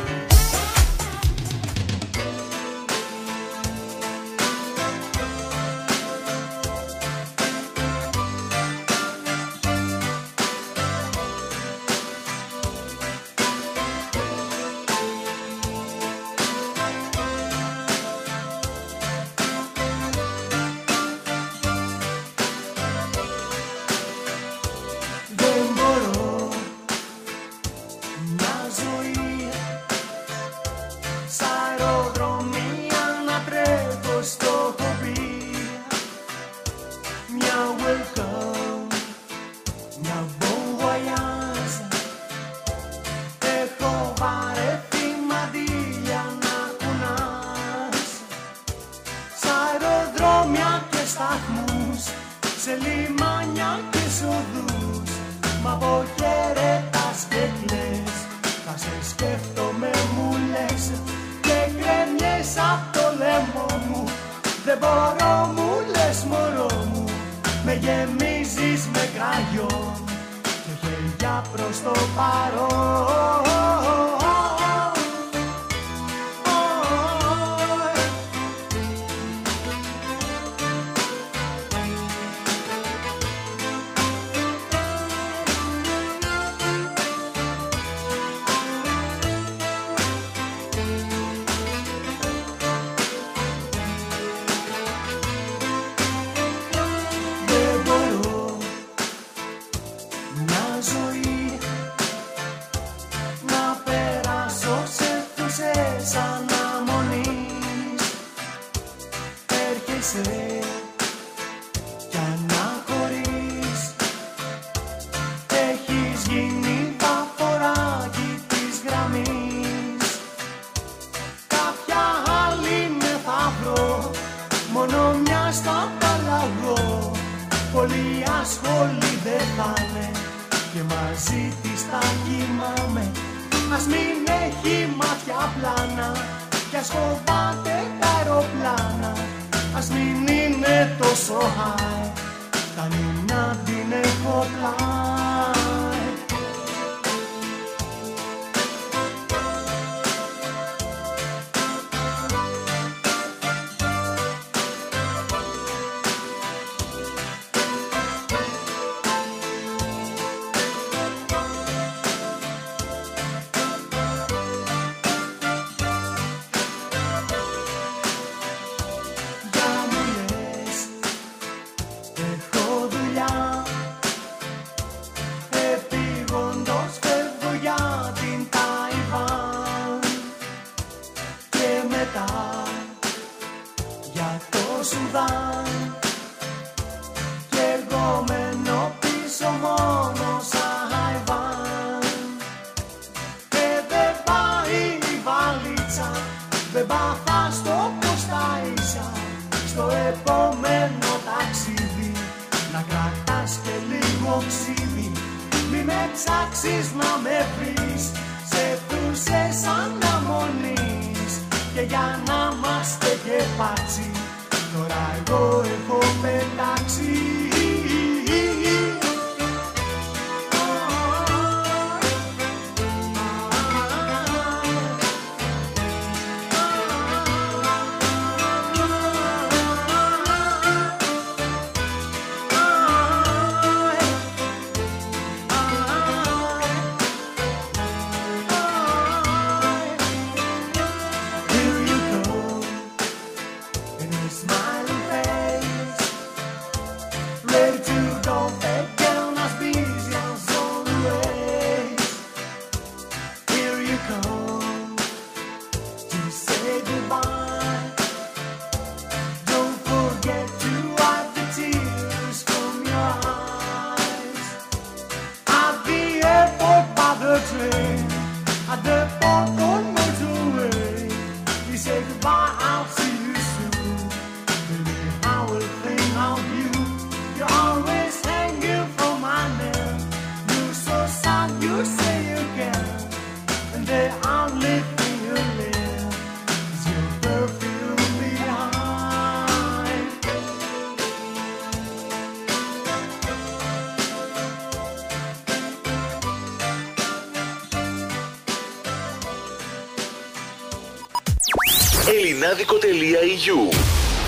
Ελληνάδικο.eu 302.48 303.74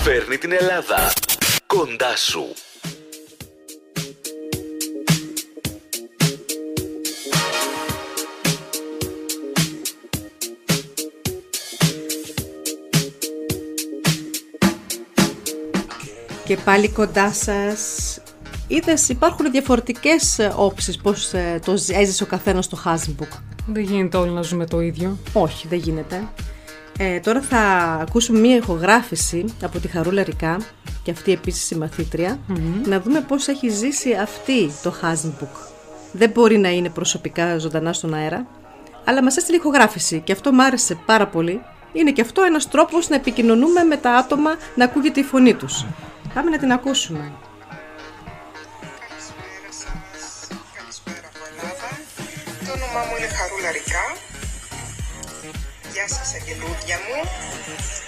Φέρνει 0.03 0.37
την 0.37 0.51
Ελλάδα 0.51 1.13
κοντά 1.67 2.15
σου. 2.17 2.45
Και 16.45 16.57
πάλι 16.57 16.89
κοντά 16.89 17.33
σας. 17.33 18.19
Είδες, 18.67 19.09
υπάρχουν 19.09 19.51
διαφορετικές 19.51 20.39
ε, 20.39 20.53
όψεις 20.55 20.97
πώς 20.97 21.33
ε, 21.33 21.59
το 21.65 21.77
ζ- 21.77 21.89
έζησε 21.89 22.23
ο 22.23 22.25
καθένας 22.25 22.65
στο 22.65 22.77
Hasbook. 22.85 23.37
Δεν 23.67 23.83
γίνεται 23.83 24.17
όλοι 24.17 24.31
να 24.31 24.41
ζούμε 24.41 24.65
το 24.65 24.79
ίδιο. 24.79 25.17
Όχι, 25.33 25.67
δεν 25.67 25.79
γίνεται. 25.79 26.27
Ε, 27.03 27.19
τώρα 27.19 27.41
θα 27.41 27.59
ακούσουμε 28.01 28.39
μία 28.39 28.55
ηχογράφηση 28.55 29.45
από 29.63 29.79
τη 29.79 29.87
Χαρούλα 29.87 30.23
Ρικά 30.23 30.57
και 31.03 31.11
αυτή 31.11 31.31
επίσης 31.31 31.71
η 31.71 31.75
μαθήτρια 31.75 32.39
να 32.85 32.99
δούμε 32.99 33.21
πώς 33.21 33.47
έχει 33.47 33.69
ζήσει 33.69 34.13
αυτή 34.13 34.71
το 34.83 34.93
Hasbook. 35.01 35.67
Δεν 36.11 36.29
μπορεί 36.29 36.57
να 36.57 36.69
είναι 36.69 36.89
προσωπικά 36.89 37.57
ζωντανά 37.57 37.93
στον 37.93 38.13
αέρα, 38.13 38.47
αλλά 39.05 39.23
μας 39.23 39.37
έστειλε 39.37 39.57
ηχογράφηση 39.57 40.19
και 40.19 40.31
αυτό 40.31 40.53
μου 40.53 40.63
άρεσε 40.63 40.97
πάρα 41.05 41.27
πολύ. 41.27 41.61
Είναι 41.93 42.11
και 42.11 42.21
αυτό 42.21 42.43
ένας 42.43 42.69
τρόπος 42.69 43.09
να 43.09 43.15
επικοινωνούμε 43.15 43.83
με 43.83 43.97
τα 43.97 44.11
άτομα 44.11 44.55
να 44.75 44.83
ακούγεται 44.83 45.19
η 45.19 45.23
φωνή 45.23 45.53
τους. 45.53 45.85
Πάμε 46.33 46.49
να 46.49 46.57
την 46.57 46.71
ακούσουμε. 46.71 47.31
Το 52.65 52.71
όνομά 52.71 53.01
μου 53.07 53.15
είναι 53.17 53.27
Χαρούλα 53.27 53.71
Ρικά. 53.71 54.20
Γεια 55.93 56.07
σας 56.07 56.33
αγγελούδια 56.37 56.97
μου. 57.05 57.19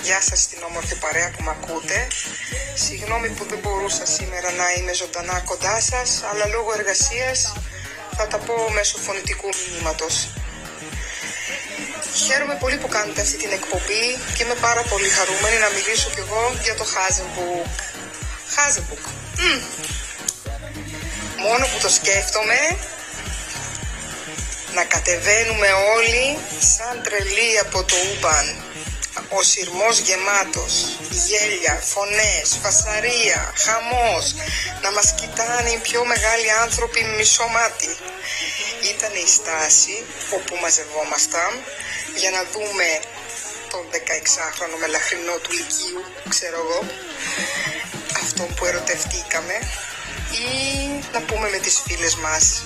Γεια 0.02 0.22
σας 0.22 0.40
στην 0.42 0.60
όμορφη 0.70 0.96
παρέα 0.96 1.30
που 1.34 1.44
με 1.44 1.52
ακούτε. 1.58 2.08
Συγγνώμη 2.86 3.30
που 3.30 3.44
δεν 3.50 3.60
μπορούσα 3.64 4.06
σήμερα 4.06 4.52
να 4.52 4.66
είμαι 4.78 4.94
ζωντανά 4.94 5.40
κοντά 5.40 5.82
σας, 5.82 6.10
αλλά 6.30 6.46
λόγω 6.48 6.74
εργασίας 6.80 7.54
θα 8.18 8.28
τα 8.28 8.38
πω 8.38 8.56
μέσω 8.78 8.98
φωνητικού 8.98 9.50
μηνύματος. 9.62 10.16
Χαίρομαι 12.26 12.56
πολύ 12.64 12.78
που 12.78 12.88
κάνετε 12.88 13.22
αυτή 13.22 13.38
την 13.38 13.52
εκπομπή 13.52 14.04
και 14.36 14.44
είμαι 14.44 14.58
πάρα 14.68 14.84
πολύ 14.92 15.10
χαρούμενη 15.18 15.58
να 15.66 15.70
μιλήσω 15.76 16.10
κι 16.10 16.22
εγώ 16.26 16.44
για 16.64 16.76
το 16.76 16.86
Hazenbook. 16.94 17.70
Hazenbook. 18.56 19.04
Μμμ. 19.42 19.62
Μόνο 21.46 21.66
που 21.72 21.78
το 21.82 21.90
σκέφτομαι 21.90 22.60
να 24.74 24.84
κατεβαίνουμε 24.84 25.70
όλοι 25.96 26.38
σαν 26.74 27.02
τρελοί 27.04 27.60
από 27.66 27.84
το 27.84 27.96
Ούμπαν. 28.06 28.48
Ο 29.38 29.42
σειρμός 29.44 30.00
γεμάτος, 30.00 30.74
γέλια, 31.28 31.76
φωνές, 31.92 32.48
φασαρία, 32.62 33.54
χαμός, 33.64 34.26
να 34.84 34.92
μας 34.92 35.14
κοιτάνε 35.20 35.70
οι 35.70 35.78
πιο 35.88 36.06
μεγάλοι 36.06 36.52
άνθρωποι 36.52 37.02
με 37.04 37.16
μισό 37.16 37.48
μάτι. 37.48 37.92
Ήταν 38.94 39.14
η 39.26 39.28
στάση 39.38 39.96
όπου 40.36 40.54
μαζευόμασταν 40.62 41.52
για 42.22 42.32
να 42.36 42.42
δούμε 42.54 42.88
τον 43.72 43.84
16χρονο 43.94 44.78
μελαχρινό 44.80 45.36
του 45.42 45.52
Λυκείου, 45.58 46.02
ξέρω 46.30 46.58
εγώ, 46.66 46.80
αυτόν 48.24 48.54
που 48.56 48.66
ερωτευτήκαμε 48.66 49.56
ή 50.44 50.50
να 51.14 51.20
πούμε 51.22 51.50
με 51.50 51.58
τις 51.58 51.76
φίλες 51.86 52.16
μας 52.16 52.64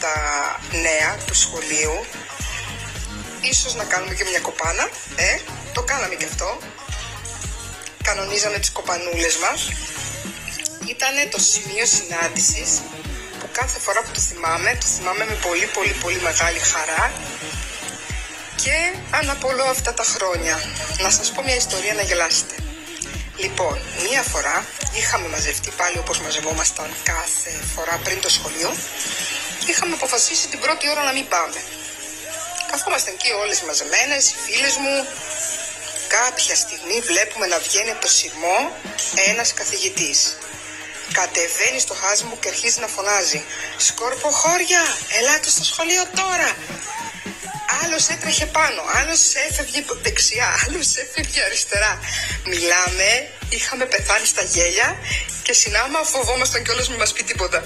τα 0.00 0.14
νέα 0.86 1.10
του 1.26 1.34
σχολείου. 1.34 1.96
Ίσως 3.40 3.74
να 3.74 3.84
κάνουμε 3.84 4.14
και 4.14 4.24
μια 4.24 4.40
κοπάνα 4.40 4.88
ε, 5.16 5.38
το 5.72 5.82
κάναμε 5.82 6.14
και 6.14 6.24
αυτό. 6.24 6.58
Κανονίζαμε 8.02 8.58
τις 8.58 8.70
κοπανούλες 8.70 9.36
μας. 9.36 9.60
Ήταν 10.94 11.14
το 11.30 11.38
σημείο 11.38 11.86
συνάντησης 11.86 12.70
που 13.38 13.48
κάθε 13.52 13.78
φορά 13.78 14.00
που 14.02 14.10
το 14.10 14.20
θυμάμαι 14.20 14.70
το 14.80 14.86
θυμάμαι 14.86 15.24
με 15.24 15.36
πολύ 15.46 15.66
πολύ 15.66 15.94
πολύ 16.02 16.20
μεγάλη 16.20 16.58
χαρά. 16.58 17.12
Και 18.62 18.76
αναπολώ 19.10 19.64
αυτά 19.64 19.94
τα 19.94 20.04
χρόνια. 20.04 20.56
Να 21.02 21.10
σας 21.10 21.32
πω 21.32 21.42
μια 21.42 21.56
ιστορία 21.56 21.94
να 21.94 22.02
γελάσετε 22.02 22.54
Λοιπόν, 23.38 23.78
μία 24.08 24.22
φορά 24.22 24.66
είχαμε 24.98 25.28
μαζευτεί 25.28 25.70
πάλι 25.70 25.98
όπως 25.98 26.20
μαζευόμασταν 26.20 26.88
κάθε 27.02 27.52
φορά 27.74 28.00
πριν 28.04 28.20
το 28.20 28.28
σχολείο 28.28 28.70
είχαμε 29.66 29.94
αποφασίσει 29.94 30.48
την 30.48 30.60
πρώτη 30.60 30.90
ώρα 30.90 31.02
να 31.02 31.12
μην 31.12 31.28
πάμε. 31.28 31.60
Καθόμασταν 32.70 33.14
εκεί 33.14 33.30
όλες 33.42 33.62
μαζεμένες, 33.62 34.30
οι 34.30 34.34
φίλες 34.44 34.76
μου. 34.76 35.06
Κάποια 36.08 36.54
στιγμή 36.54 37.00
βλέπουμε 37.00 37.46
να 37.46 37.58
βγαίνει 37.58 37.90
από 37.90 38.00
το 38.00 38.08
σειρμό 38.08 38.58
ένας 39.30 39.54
καθηγητής. 39.54 40.38
Κατεβαίνει 41.12 41.80
στο 41.80 41.94
χάσι 41.94 42.24
μου 42.24 42.38
και 42.40 42.48
αρχίζει 42.48 42.80
να 42.80 42.86
φωνάζει 42.86 43.44
«Σκόρπο 43.76 44.30
χώρια, 44.30 44.82
ελάτε 45.18 45.50
στο 45.50 45.64
σχολείο 45.64 46.04
τώρα!» 46.14 46.50
Άλλος 47.82 48.08
έτρεχε 48.08 48.46
πάνω, 48.46 48.82
άλλος 48.98 49.20
έφευγε 49.48 49.84
δεξιά, 50.02 50.48
άλλος 50.64 50.88
έφευγε 50.96 51.42
αριστερά. 51.42 51.92
Μιλάμε, 52.44 53.08
είχαμε 53.48 53.84
πεθάνει 53.86 54.26
στα 54.26 54.42
γέλια 54.42 54.96
και 55.42 55.52
συνάμα 55.52 55.98
φοβόμασταν 56.02 56.62
κιόλας 56.62 56.88
μην 56.88 56.98
μας 56.98 57.12
πει 57.12 57.22
τίποτα. 57.22 57.62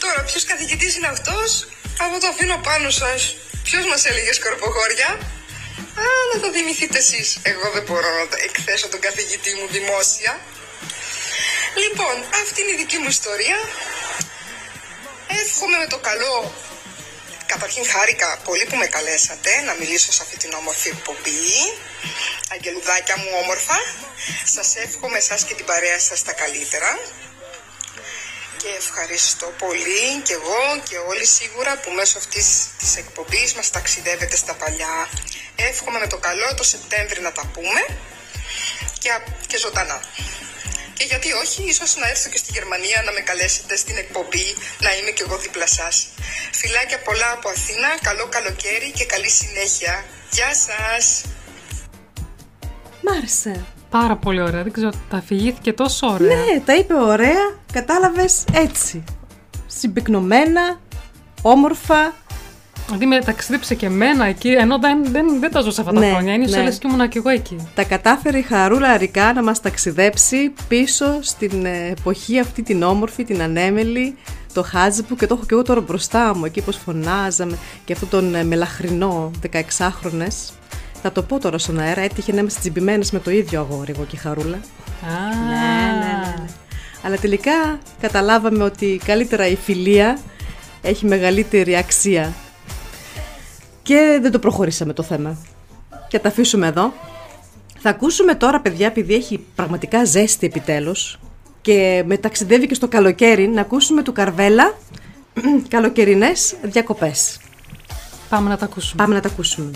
Τώρα, 0.00 0.22
ποιος 0.22 0.44
καθηγητής 0.44 0.96
είναι 0.96 1.06
αυτός, 1.06 1.68
από 1.98 2.20
το 2.20 2.26
αφήνω 2.26 2.56
πάνω 2.68 2.90
σας. 2.90 3.36
Ποιος 3.62 3.84
μας 3.86 4.04
έλεγε 4.04 4.32
σκορποχώρια; 4.32 5.08
Α, 6.04 6.06
να 6.32 6.40
το 6.40 6.48
θυμηθείτε 6.54 6.98
εσείς. 6.98 7.38
Εγώ 7.42 7.70
δεν 7.70 7.82
μπορώ 7.82 8.10
να 8.18 8.26
το 8.30 8.36
εκθέσω 8.46 8.88
τον 8.88 9.00
καθηγητή 9.00 9.52
μου 9.58 9.66
δημόσια. 9.76 10.40
Λοιπόν, 11.82 12.14
αυτή 12.42 12.60
είναι 12.60 12.70
η 12.70 12.76
δική 12.82 12.98
μου 12.98 13.08
ιστορία. 13.08 13.58
Εύχομαι 15.42 15.76
με 15.78 15.86
το 15.86 15.98
καλό 15.98 16.34
Καταρχήν 17.52 17.84
χάρηκα 17.92 18.38
πολύ 18.44 18.64
που 18.68 18.76
με 18.76 18.86
καλέσατε 18.86 19.50
να 19.66 19.74
μιλήσω 19.74 20.12
σε 20.12 20.22
αυτή 20.22 20.36
την 20.36 20.52
όμορφη 20.52 20.88
εκπομπή. 20.88 21.40
Αγγελουδάκια 22.52 23.16
μου 23.16 23.30
όμορφα. 23.42 23.78
Σας 24.54 24.76
εύχομαι 24.76 25.18
εσάς 25.18 25.44
και 25.44 25.54
την 25.54 25.64
παρέα 25.64 25.98
σας 25.98 26.22
τα 26.22 26.32
καλύτερα. 26.32 26.98
Και 28.56 28.68
ευχαριστώ 28.78 29.46
πολύ 29.58 30.04
και 30.22 30.32
εγώ 30.32 30.62
και 30.88 30.96
όλοι 30.98 31.26
σίγουρα 31.26 31.78
που 31.78 31.90
μέσω 31.90 32.18
αυτής 32.18 32.46
της 32.78 32.96
εκπομπής 32.96 33.54
μας 33.54 33.70
ταξιδεύετε 33.70 34.36
στα 34.36 34.54
παλιά. 34.54 35.08
Εύχομαι 35.56 35.98
με 35.98 36.06
το 36.06 36.18
καλό 36.18 36.54
το 36.54 36.62
Σεπτέμβρη 36.62 37.20
να 37.20 37.32
τα 37.32 37.44
πούμε 37.54 37.80
και, 38.98 39.10
και 39.46 39.58
ζωντανά. 39.58 40.00
Και 40.98 41.06
γιατί 41.10 41.28
όχι, 41.42 41.60
ίσως 41.72 41.90
να 42.00 42.06
έρθω 42.12 42.28
και 42.32 42.40
στη 42.42 42.50
Γερμανία 42.56 42.98
να 43.06 43.12
με 43.16 43.20
καλέσετε 43.28 43.74
στην 43.76 43.96
εκπομπή, 44.02 44.46
να 44.84 44.90
είμαι 44.96 45.10
κι 45.16 45.22
εγώ 45.26 45.36
δίπλα 45.44 45.66
σας. 45.78 45.94
Φιλάκια 46.60 47.00
πολλά 47.08 47.30
από 47.36 47.48
Αθήνα, 47.48 47.90
καλό 48.08 48.26
καλοκαίρι 48.36 48.88
και 48.98 49.04
καλή 49.04 49.30
συνέχεια. 49.40 49.94
Γεια 50.36 50.50
σας! 50.66 51.04
Μ' 53.02 53.10
άρεσε. 53.16 53.64
Πάρα 53.90 54.16
πολύ 54.16 54.40
ωραία. 54.40 54.62
Δεν 54.62 54.72
ξέρω, 54.72 54.90
τα 55.10 55.16
αφηγήθηκε 55.16 55.72
τόσο 55.72 56.06
ωραία. 56.06 56.36
Ναι, 56.36 56.60
τα 56.60 56.74
είπε 56.74 56.94
ωραία, 56.94 57.58
κατάλαβες 57.72 58.44
έτσι. 58.52 59.04
Συμπυκνωμένα, 59.66 60.80
όμορφα. 61.42 62.14
Δηλαδή 62.88 63.06
με 63.06 63.20
ταξίδεψε 63.20 63.74
και 63.74 63.86
εμένα 63.86 64.26
εκεί, 64.26 64.48
ενώ 64.48 64.78
δεν, 64.78 65.04
δεν, 65.04 65.40
δεν 65.40 65.50
τα 65.50 65.60
ζούσα 65.60 65.80
αυτά 65.80 65.92
τα 65.92 66.00
Ναι, 66.00 66.10
χρόνια. 66.10 66.34
Είναι 66.34 66.46
ναι. 66.46 66.62
ναι. 66.62 66.70
και 66.70 66.88
ήμουν 66.92 67.08
και 67.08 67.18
εγώ 67.18 67.28
εκεί. 67.28 67.68
Τα 67.74 67.84
κατάφερε 67.84 68.38
η 68.38 68.42
Χαρούλα 68.42 68.88
Αρικά 68.88 69.32
να 69.32 69.42
μας 69.42 69.60
ταξιδέψει 69.60 70.52
πίσω 70.68 71.18
στην 71.20 71.64
ε, 71.64 71.94
εποχή 71.98 72.38
αυτή 72.38 72.62
την 72.62 72.82
όμορφη, 72.82 73.24
την 73.24 73.42
ανέμελη, 73.42 74.16
το 74.52 74.62
Χάζιπου 74.62 75.16
και 75.16 75.26
το 75.26 75.34
έχω 75.34 75.44
και 75.46 75.54
εγώ 75.54 75.62
τώρα 75.62 75.80
μπροστά 75.80 76.36
μου, 76.36 76.44
εκεί 76.44 76.60
πως 76.60 76.76
φωνάζαμε 76.76 77.58
και 77.84 77.92
αυτόν 77.92 78.08
τον 78.08 78.34
ε, 78.34 78.44
μελαχρινό 78.44 79.30
16χρονες. 79.52 80.52
Θα 81.02 81.12
το 81.12 81.22
πω 81.22 81.38
τώρα 81.38 81.58
στον 81.58 81.78
αέρα, 81.78 82.00
έτυχε 82.00 82.32
να 82.32 82.40
είμαστε 82.40 82.60
τσιμπημένες 82.60 83.10
με 83.10 83.18
το 83.18 83.30
ίδιο 83.30 83.60
αγόρι 83.60 83.92
εγώ 83.96 84.04
και 84.04 84.16
η 84.16 84.18
Χαρούλα. 84.18 84.56
Α, 84.56 85.18
Ναι, 85.48 85.98
ναι, 85.98 86.36
ναι. 86.36 86.44
Αλλά 87.02 87.16
τελικά 87.16 87.78
καταλάβαμε 88.00 88.64
ότι 88.64 89.00
καλύτερα 89.04 89.46
η 89.46 89.56
φιλία 89.56 90.18
έχει 90.82 91.06
μεγαλύτερη 91.06 91.76
αξία. 91.76 92.32
Και 93.88 94.18
δεν 94.22 94.30
το 94.30 94.38
προχωρήσαμε 94.38 94.92
το 94.92 95.02
θέμα. 95.02 95.36
Και 96.08 96.18
τα 96.18 96.28
αφήσουμε 96.28 96.66
εδώ. 96.66 96.92
Θα 97.78 97.90
ακούσουμε 97.90 98.34
τώρα, 98.34 98.60
παιδιά, 98.60 98.86
επειδή 98.86 99.14
έχει 99.14 99.44
πραγματικά 99.54 100.04
ζέστη 100.04 100.46
επιτέλους 100.46 101.18
και 101.60 102.02
με 102.06 102.16
ταξιδεύει 102.16 102.66
και 102.66 102.74
στο 102.74 102.88
καλοκαίρι, 102.88 103.48
να 103.48 103.60
ακούσουμε 103.60 104.02
του 104.02 104.12
Καρβέλα 104.12 104.74
καλοκαιρινές 105.74 106.56
διακοπές. 106.62 107.40
Πάμε 108.28 108.48
να 108.48 108.56
τα 108.56 108.64
ακούσουμε. 108.64 109.02
Πάμε 109.02 109.14
να 109.14 109.20
τα 109.20 109.28
ακούσουμε. 109.28 109.70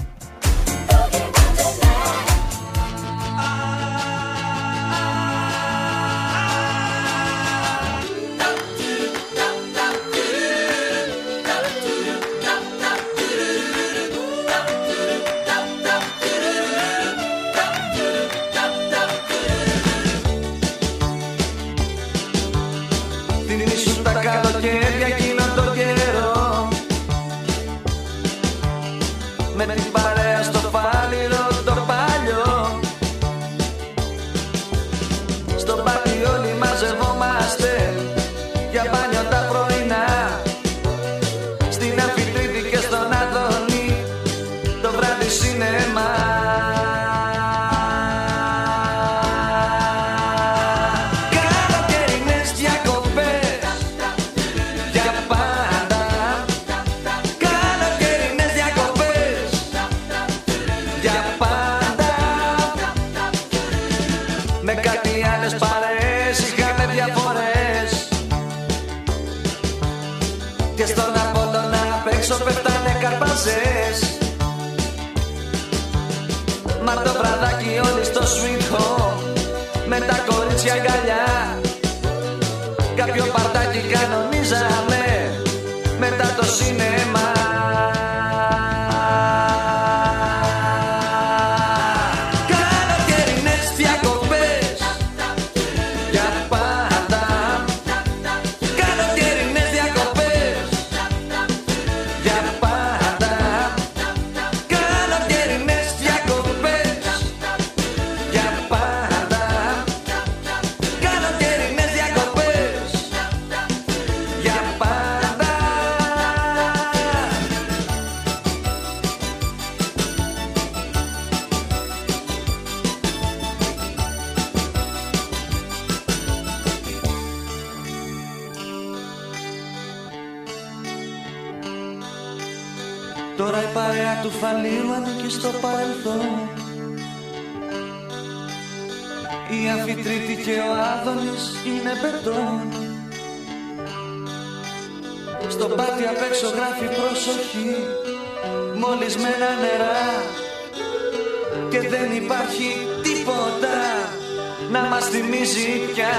Στο 145.62 145.74
πάτι 145.74 146.04
απ' 146.06 146.22
έξω 146.28 146.48
γράφει 146.48 146.84
προσοχή 146.84 147.76
Μολυσμένα 148.74 149.50
νερά. 149.62 150.02
Και 151.70 151.88
δεν 151.88 152.12
υπάρχει 152.12 152.86
τίποτα 153.02 153.78
Να 154.70 154.82
μας 154.82 155.04
θυμίζει 155.04 155.68
πια 155.94 156.14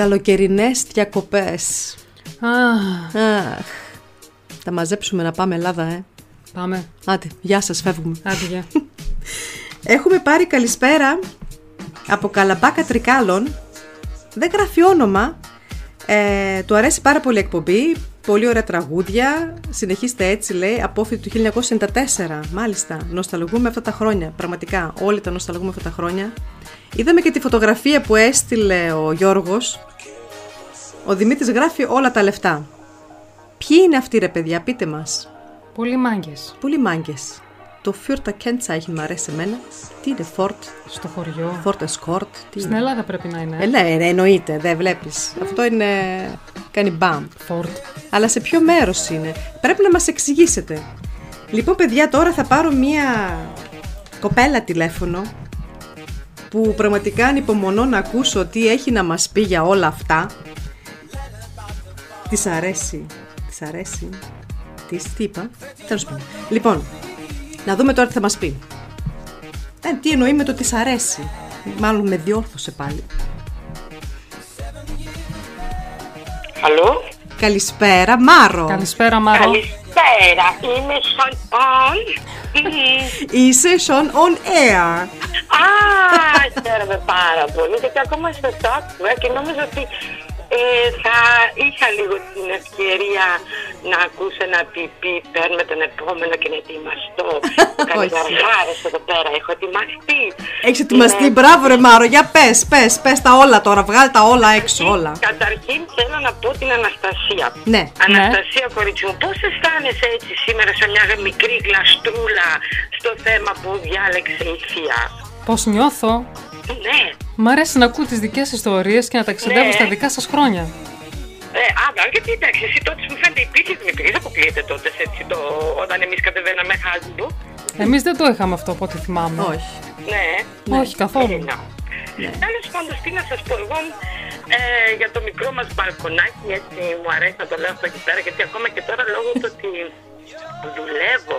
Καλοκαιρινές 0.00 0.82
διακοπές. 0.92 1.94
Αχ, 2.40 3.16
Αχ, 3.16 3.66
θα 4.64 4.72
μαζέψουμε 4.72 5.22
να 5.22 5.32
πάμε 5.32 5.54
Ελλάδα, 5.54 5.82
ε. 5.82 6.04
πάμε. 6.52 6.88
Άντε, 7.04 7.26
γεια 7.40 7.60
σας, 7.60 7.82
φεύγουμε. 7.82 8.16
Άντε, 8.22 8.44
γεια. 8.48 8.64
Έχουμε 9.96 10.18
πάρει 10.18 10.46
καλησπέρα 10.46 11.18
από 12.08 12.28
Καλαμπάκα 12.28 12.84
Τρικάλων. 12.84 13.54
Δεν 14.34 14.50
γράφει 14.52 14.84
όνομα. 14.84 15.38
Ε, 16.06 16.62
του 16.62 16.76
αρέσει 16.76 17.00
πάρα 17.00 17.20
πολύ 17.20 17.36
η 17.36 17.40
εκπομπή. 17.40 17.96
Πολύ 18.26 18.48
ωραία 18.48 18.64
τραγούδια. 18.64 19.54
Συνεχίστε 19.70 20.26
έτσι, 20.26 20.52
λέει, 20.52 20.82
απόφοιτο 20.82 21.28
του 21.28 21.52
1994. 21.78 22.40
Μάλιστα. 22.52 22.98
Νοσταλγούμε 23.10 23.68
αυτά 23.68 23.82
τα 23.82 23.90
χρόνια. 23.92 24.32
Πραγματικά. 24.36 24.92
Όλοι 25.00 25.20
τα 25.20 25.30
νοσταλγούμε 25.30 25.68
αυτά 25.68 25.82
τα 25.82 25.90
χρόνια. 25.90 26.32
Είδαμε 26.96 27.20
και 27.20 27.30
τη 27.30 27.40
φωτογραφία 27.40 28.00
που 28.00 28.16
έστειλε 28.16 28.92
ο 28.92 29.12
Γιώργος. 29.12 29.80
Ο 31.06 31.14
Δημήτρης 31.14 31.50
γράφει 31.50 31.86
όλα 31.88 32.10
τα 32.10 32.22
λεφτά. 32.22 32.66
Ποιοι 33.58 33.78
είναι 33.84 33.96
αυτοί, 33.96 34.18
ρε 34.18 34.28
παιδιά, 34.28 34.60
πείτε 34.60 34.86
μας. 34.86 35.30
Πολύ 35.74 35.96
μάγκες. 35.96 36.56
Πολύ 36.60 36.78
μάγκες. 36.78 37.40
Το 37.82 37.94
Fürta 38.06 38.28
Kennzeichen 38.28 38.84
μου 38.86 39.00
αρέσει 39.00 39.30
εμένα. 39.32 39.58
Τι 40.02 40.10
είναι 40.10 40.26
Ford, 40.36 40.54
Στο 40.88 41.08
χωριό. 41.08 41.62
Ford 41.64 41.70
Escort, 41.84 42.26
τι 42.50 42.58
Στην 42.58 42.70
είναι; 42.70 42.78
Ελλάδα 42.78 43.02
πρέπει 43.02 43.28
να 43.28 43.40
είναι. 43.40 43.56
Ε, 43.60 43.66
ναι, 43.66 43.82
ναι, 43.82 44.08
εννοείται, 44.08 44.58
δεν 44.58 44.76
βλέπεις. 44.76 45.32
Αυτό 45.42 45.64
είναι, 45.64 45.86
κάνει 46.70 46.90
μπαμ. 46.90 47.26
Ford. 47.48 47.68
Αλλά 48.10 48.28
σε 48.28 48.40
ποιο 48.40 48.60
μέρος 48.60 49.08
είναι; 49.08 49.32
Πρέπει 49.60 49.82
να 49.82 49.90
μας 49.90 50.08
εξηγήσετε. 50.08 50.82
Λοιπόν, 51.50 51.76
παιδιά, 51.76 52.08
τώρα 52.08 52.32
θα 52.32 52.44
πάρω 52.44 52.72
μία 52.72 53.38
κοπέλα 54.20 54.62
τηλέφωνο 54.62 55.22
που 56.50 56.74
πραγματικά 56.76 57.26
ανυπομονώ 57.26 57.84
να 57.84 57.98
ακούσω 57.98 58.46
τι 58.46 58.68
έχει 58.68 58.90
να 58.90 59.02
μας 59.02 59.28
πει 59.28 59.40
για 59.40 59.62
όλα 59.62 59.86
αυτά. 59.86 60.26
Της 62.28 62.46
αρέσει. 62.46 63.06
Της 63.48 63.62
αρέσει. 63.62 64.08
Της 64.88 65.14
τι 65.14 65.24
είπα; 65.24 65.50
Τέλος 65.86 66.04
πάντων. 66.04 66.20
Λοιπόν, 66.48 66.82
να 67.66 67.76
δούμε 67.76 67.92
τώρα 67.92 68.08
τι 68.08 68.14
θα 68.14 68.20
μας 68.20 68.36
πει. 68.36 68.58
Ε, 69.84 69.94
τι 70.00 70.10
εννοεί 70.10 70.32
με 70.32 70.44
το 70.44 70.54
της 70.54 70.72
αρέσει; 70.72 71.30
Μάλλον 71.78 72.08
με 72.08 72.16
διόρθωσε 72.16 72.70
πάλι. 72.70 73.04
Αλλού. 76.62 77.19
Καλησπέρα, 77.40 78.20
Μάρο. 78.20 78.66
Καλησπέρα, 78.66 79.20
Μάρο. 79.20 79.42
Καλησπέρα, 79.44 80.46
είμαι 80.62 80.96
σαν 81.16 81.32
on. 81.50 81.98
Είσαι 83.30 83.68
Sean 83.86 84.06
on 84.24 84.34
air. 84.60 85.06
Α, 85.62 85.66
χαίρομαι 86.64 87.02
πάρα 87.06 87.44
πολύ 87.54 87.76
γιατί 87.80 87.98
ακόμα 88.04 88.32
στο 88.32 88.48
άκουγα 88.48 89.12
και 89.20 89.28
νόμιζα 89.36 89.62
ότι 89.70 89.82
ε, 90.58 90.60
θα 91.04 91.18
είχα 91.64 91.86
λίγο 91.98 92.14
την 92.34 92.46
ευκαιρία 92.58 93.26
να 93.90 93.98
ακούσω 94.06 94.40
ένα 94.48 94.60
πιπί 94.72 95.14
παίρνουμε 95.34 95.64
τον 95.70 95.80
επόμενο 95.88 96.34
και 96.40 96.48
να 96.52 96.58
ετοιμαστώ. 96.62 97.28
Καληγαρχάρες 97.90 98.78
εδώ 98.88 99.00
πέρα, 99.10 99.28
έχω 99.38 99.50
ετοιμαστεί. 99.56 100.22
Έχεις 100.66 100.80
ετοιμαστεί, 100.86 101.24
Είναι- 101.24 101.36
μπράβο 101.36 101.62
ρε 101.72 101.78
Μάρο, 101.86 102.06
για 102.14 102.24
πες, 102.34 102.56
πες, 102.72 102.92
πες 103.04 103.18
τα 103.26 103.30
όλα 103.42 103.58
τώρα, 103.66 103.82
βγάλ 103.90 104.06
τα 104.16 104.22
όλα 104.32 104.48
έξω, 104.60 104.82
όλα. 104.94 105.12
Καταρχήν 105.30 105.80
θέλω 105.96 106.18
να 106.26 106.32
πω 106.40 106.48
την 106.60 106.70
Αναστασία. 106.78 107.46
Ναι. 107.74 107.82
Αναστασία, 108.06 108.66
κορίτσι 108.76 109.02
μου, 109.06 109.14
πώς 109.22 109.36
αισθάνεσαι 109.46 110.06
έτσι 110.16 110.32
σήμερα 110.44 110.72
σε 110.80 110.86
μια 110.92 111.04
μικρή 111.28 111.56
γλαστρούλα 111.66 112.48
στο 112.98 113.10
θέμα 113.26 113.52
που 113.60 113.70
διάλεξε 113.86 114.44
η 114.54 114.56
θεία; 114.70 115.00
Πώς 115.46 115.60
νιώθω; 115.74 116.12
Ναι. 116.68 117.00
Μ' 117.36 117.48
αρέσει 117.48 117.78
να 117.78 117.84
ακούω 117.84 118.06
τις 118.06 118.18
δικές 118.18 118.52
ιστορίες 118.52 119.08
και 119.08 119.18
να 119.18 119.24
ταξιδεύω 119.24 119.66
Ναι. 119.66 119.72
στα 119.72 119.86
δικά 119.86 120.10
σας 120.10 120.26
χρόνια. 120.26 120.64
Ε, 121.60 121.62
άμα, 121.86 122.02
γιατί 122.12 122.30
εντάξει, 122.38 122.62
εσύ 122.68 122.78
τότε 122.88 123.02
μου 123.10 123.16
φαίνεται 123.22 123.40
υπήρχες 123.48 123.76
την 123.78 123.86
υπήρχε, 123.92 124.10
δεν 124.12 124.20
αποκλείεται 124.22 124.62
τότε 124.72 124.88
έτσι, 125.04 125.20
το, 125.30 125.38
όταν 125.82 125.96
εμείς 126.06 126.20
κατεβαίναμε 126.26 126.74
χάζιμπο. 126.84 127.26
Εμείς 127.84 128.00
δεν 128.06 128.14
το 128.20 128.24
είχαμε 128.32 128.54
αυτό 128.58 128.70
από 128.76 128.84
ό,τι 128.86 128.96
θυμάμαι. 129.04 129.40
Όχι. 129.54 129.72
Ναι. 130.12 130.26
Όχι 130.80 130.94
καθόλου. 131.04 131.36
Ε, 131.42 131.50
να. 131.50 131.56
Τέλος 132.44 132.66
πάντων, 132.74 132.94
τι 133.02 133.10
να 133.18 133.22
σας 133.30 133.40
πω 133.46 133.54
εγώ 133.64 133.78
ε, 134.56 134.60
για 135.00 135.08
το 135.14 135.20
μικρό 135.28 135.48
μας 135.58 135.68
μπαλκονάκι, 135.74 136.46
έτσι 136.58 136.80
μου 137.00 137.10
αρέσει 137.16 137.36
να 137.42 137.46
το 137.50 137.56
λέω 137.62 137.70
αυτό 137.76 137.84
εκεί 137.90 138.00
πέρα, 138.06 138.18
γιατί 138.26 138.40
ακόμα 138.48 138.66
και 138.74 138.82
τώρα 138.88 139.02
λόγω 139.14 139.30
του 139.40 139.48
ότι 139.56 139.70
δουλεύω 140.76 141.38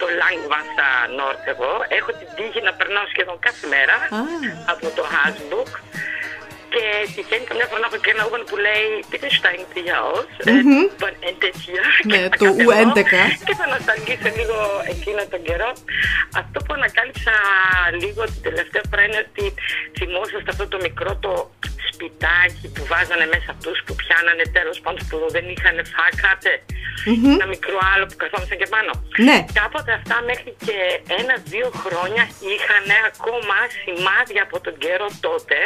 στο 0.00 0.08
Langwasser 0.20 0.96
North 1.18 1.44
εγώ, 1.52 1.72
έχω 1.98 2.10
την 2.18 2.28
τύχη 2.36 2.60
να 2.68 2.72
περνάω 2.78 3.06
σχεδόν 3.12 3.38
κάθε 3.46 3.64
μέρα 3.74 3.96
από 4.72 4.86
το 4.96 5.02
Hasbrook 5.12 5.72
και 6.74 6.84
τυχαίνει 7.14 7.44
καμιά 7.50 7.66
φορά 7.68 7.80
να 7.84 7.88
έχω 7.90 7.98
και 8.04 8.12
ένα 8.16 8.22
Uber 8.28 8.42
που 8.50 8.56
λέει 8.66 8.86
Πείτε 9.10 9.28
steigen 9.38 9.66
Sie 9.72 9.82
hier 9.86 9.98
aus, 10.08 10.30
Μμμ. 10.46 10.82
τον 11.02 11.12
endet 11.28 11.56
hier. 11.64 11.84
Ναι, 12.10 12.16
Και 12.16 12.22
θα 12.22 12.36
το 12.40 12.44
κατεβώ 12.44 12.70
U11. 12.70 13.12
Και 13.48 13.54
θα 13.60 13.66
νοσταλγήσω 13.72 14.28
λίγο 14.38 14.58
εκείνο 14.94 15.20
τον 15.32 15.42
καιρό. 15.48 15.70
Αυτό 16.42 16.56
που 16.64 16.72
ανακάλυψα 16.78 17.34
λίγο 18.02 18.22
την 18.32 18.42
τελευταία 18.48 18.84
φορά 18.90 19.02
είναι 19.06 19.20
ότι 19.26 19.44
θυμόσαστε 19.98 20.50
αυτό 20.54 20.64
το 20.72 20.78
μικρό 20.86 21.10
το 21.26 21.32
σπιτάκι 21.92 22.66
που 22.74 22.82
βάζανε 22.92 23.26
μέσα 23.34 23.48
αυτούς 23.56 23.78
που 23.86 23.94
πιάνανε 24.02 24.44
τέλος 24.58 24.78
πάντων 24.84 25.02
που 25.08 25.16
δεν 25.36 25.44
είχαν 25.52 25.76
φάκατε. 25.94 26.52
Μμμ. 27.06 27.32
Ένα 27.36 27.46
μικρό 27.54 27.78
άλλο 27.92 28.04
που 28.10 28.16
καθόμασταν 28.22 28.58
και 28.60 28.68
πάνω. 28.74 28.92
Ναι. 29.26 29.38
Κάποτε 29.60 29.92
αυτά 30.00 30.16
μέχρι 30.30 30.52
και 30.66 30.78
ένα-δύο 31.20 31.68
χρόνια 31.84 32.22
είχαν 32.52 32.86
ακόμα 33.10 33.56
σημάδια 33.80 34.42
από 34.46 34.56
τον 34.64 34.74
καιρό 34.84 35.08
τότε 35.26 35.56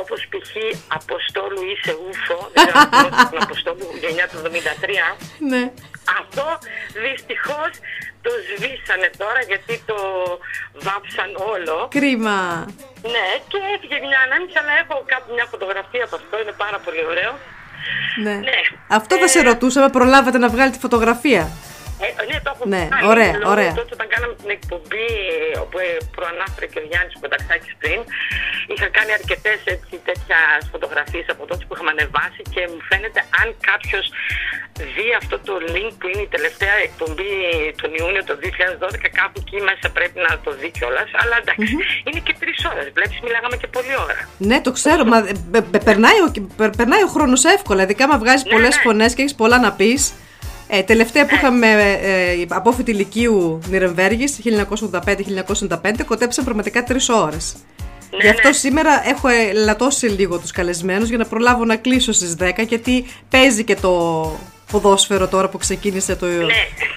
όπως 0.00 0.20
π.χ. 0.30 0.52
Αποστόλου 0.98 1.60
είσαι 1.70 1.92
ούφο, 2.06 2.50
δεν 2.52 2.66
ξέρω 2.66 2.78
αν 2.78 2.88
θυμόσαστε 2.90 3.28
τον 3.34 3.42
Αποστόλου 3.48 3.86
γενιά 4.02 4.26
του 4.28 4.38
73. 4.42 5.16
Ναι. 5.52 5.62
Αυτό 6.20 6.44
δυστυχώς 7.06 7.70
το 8.24 8.30
σβήσανε 8.46 9.10
τώρα 9.22 9.40
γιατί 9.50 9.74
το 9.90 9.98
βάψαν 10.86 11.30
όλο. 11.54 11.88
Κρίμα. 11.90 12.40
Ναι, 13.14 13.26
και 13.50 13.58
έφυγε 13.74 13.98
μια 14.08 14.20
ανάμιση, 14.26 14.56
αλλά 14.60 14.72
έχω 14.82 14.94
κάπου 15.12 15.28
μια 15.36 15.46
φωτογραφία 15.52 16.04
από 16.04 16.16
αυτό, 16.20 16.34
είναι 16.42 16.54
πάρα 16.64 16.78
πολύ 16.84 17.04
ωραίο. 17.12 17.32
Ναι. 18.22 18.34
Ναι. 18.48 18.60
Αυτό 18.88 19.16
θα 19.18 19.28
σε 19.28 19.40
ρωτούσαμε, 19.42 19.88
προλάβατε 19.88 20.38
να 20.38 20.48
βγάλετε 20.48 20.78
φωτογραφία; 20.78 21.50
Ε, 22.06 22.08
ναι, 22.30 22.36
το 22.44 22.50
έχω 22.54 22.64
Ναι, 22.74 22.82
βγάλει, 22.90 23.06
ωραία, 23.12 23.32
λόγω 23.40 23.50
ωραία. 23.54 23.72
Τότε 23.80 23.92
όταν 23.98 24.08
κάναμε 24.14 24.34
την 24.42 24.50
εκπομπή, 24.56 25.08
όπου 25.64 25.76
ε, 25.86 25.88
προανάφερε 26.16 26.66
και 26.72 26.78
ο 26.82 26.84
Γιάννης 26.90 27.14
Πενταξάκης 27.22 27.72
πριν, 27.82 27.98
είχα 28.72 28.86
κάνει 28.96 29.12
αρκετές 29.18 29.58
έτσι, 29.74 29.92
τέτοια 30.08 30.38
φωτογραφίες 30.72 31.26
από 31.34 31.42
τότε 31.50 31.62
που 31.66 31.72
είχαμε 31.74 31.90
ανεβάσει 31.96 32.42
και 32.54 32.62
μου 32.70 32.80
φαίνεται 32.90 33.20
αν 33.40 33.48
κάποιος 33.70 34.06
δει 34.94 35.08
αυτό 35.20 35.36
το 35.48 35.54
link 35.74 35.92
που 36.00 36.06
είναι 36.10 36.22
η 36.28 36.30
τελευταία 36.36 36.76
εκπομπή 36.88 37.30
τον 37.82 37.90
Ιούνιο 38.00 38.22
το 38.30 38.34
2012, 38.42 39.08
κάπου 39.20 39.36
εκεί 39.42 39.58
μέσα 39.70 39.86
πρέπει 39.96 40.18
να 40.26 40.32
το 40.44 40.50
δει 40.60 40.68
κιόλας. 40.76 41.08
Αλλά 41.22 41.34
εντάξει, 41.42 41.72
είναι 42.06 42.20
και 42.26 42.34
τρεις 42.42 42.58
ώρες, 42.70 42.86
βλέπεις, 42.96 43.18
μιλάγαμε 43.26 43.56
και 43.62 43.68
πολλή 43.76 43.94
ώρα. 44.06 44.16
Ναι, 44.48 44.56
το 44.66 44.70
ξέρω, 44.78 45.02
μα 45.12 45.18
ε, 45.18 45.32
πε- 45.52 45.68
πε- 45.72 45.84
περνάει, 45.88 46.18
ο, 46.26 46.28
πε- 46.58 46.76
περνάει 46.80 47.02
ο 47.08 47.10
χρόνος 47.14 47.42
εύκολα. 47.56 47.80
Ειδικά 47.86 48.02
άμα 48.06 48.16
βγάζεις 48.22 48.44
Ναι, 48.44 48.52
πολλές 48.54 48.74
ναι. 48.76 48.82
φωνές 48.86 49.10
και 49.14 49.22
έχεις 49.22 49.34
πολλά 49.40 49.58
να 49.66 49.72
πεις. 49.80 50.02
Ε, 50.68 50.82
τελευταία 50.82 51.26
που 51.26 51.34
είχαμε 51.34 51.66
ε, 52.02 52.44
απόφοιτη 52.48 52.90
ηλικίου 52.90 53.60
Νιρεμβέργης 53.68 54.40
1985-1995 55.68 55.76
κοτέψαν 56.06 56.44
πραγματικά 56.44 56.84
τρεις 56.84 57.08
ώρες. 57.08 57.56
Ναι, 58.10 58.22
Γι' 58.22 58.28
αυτό 58.28 58.52
σήμερα 58.52 59.08
έχω 59.08 59.28
ελαττώσει 59.28 60.06
λίγο 60.06 60.38
τους 60.38 60.50
καλεσμένους 60.50 61.08
για 61.08 61.18
να 61.18 61.24
προλάβω 61.24 61.64
να 61.64 61.76
κλείσω 61.76 62.12
στις 62.12 62.36
10 62.40 62.50
γιατί 62.68 63.04
παίζει 63.30 63.64
και 63.64 63.74
το 63.74 64.24
ποδόσφαιρο 64.72 65.26
τώρα 65.28 65.48
που 65.48 65.58
ξεκίνησε 65.58 66.16
το, 66.16 66.26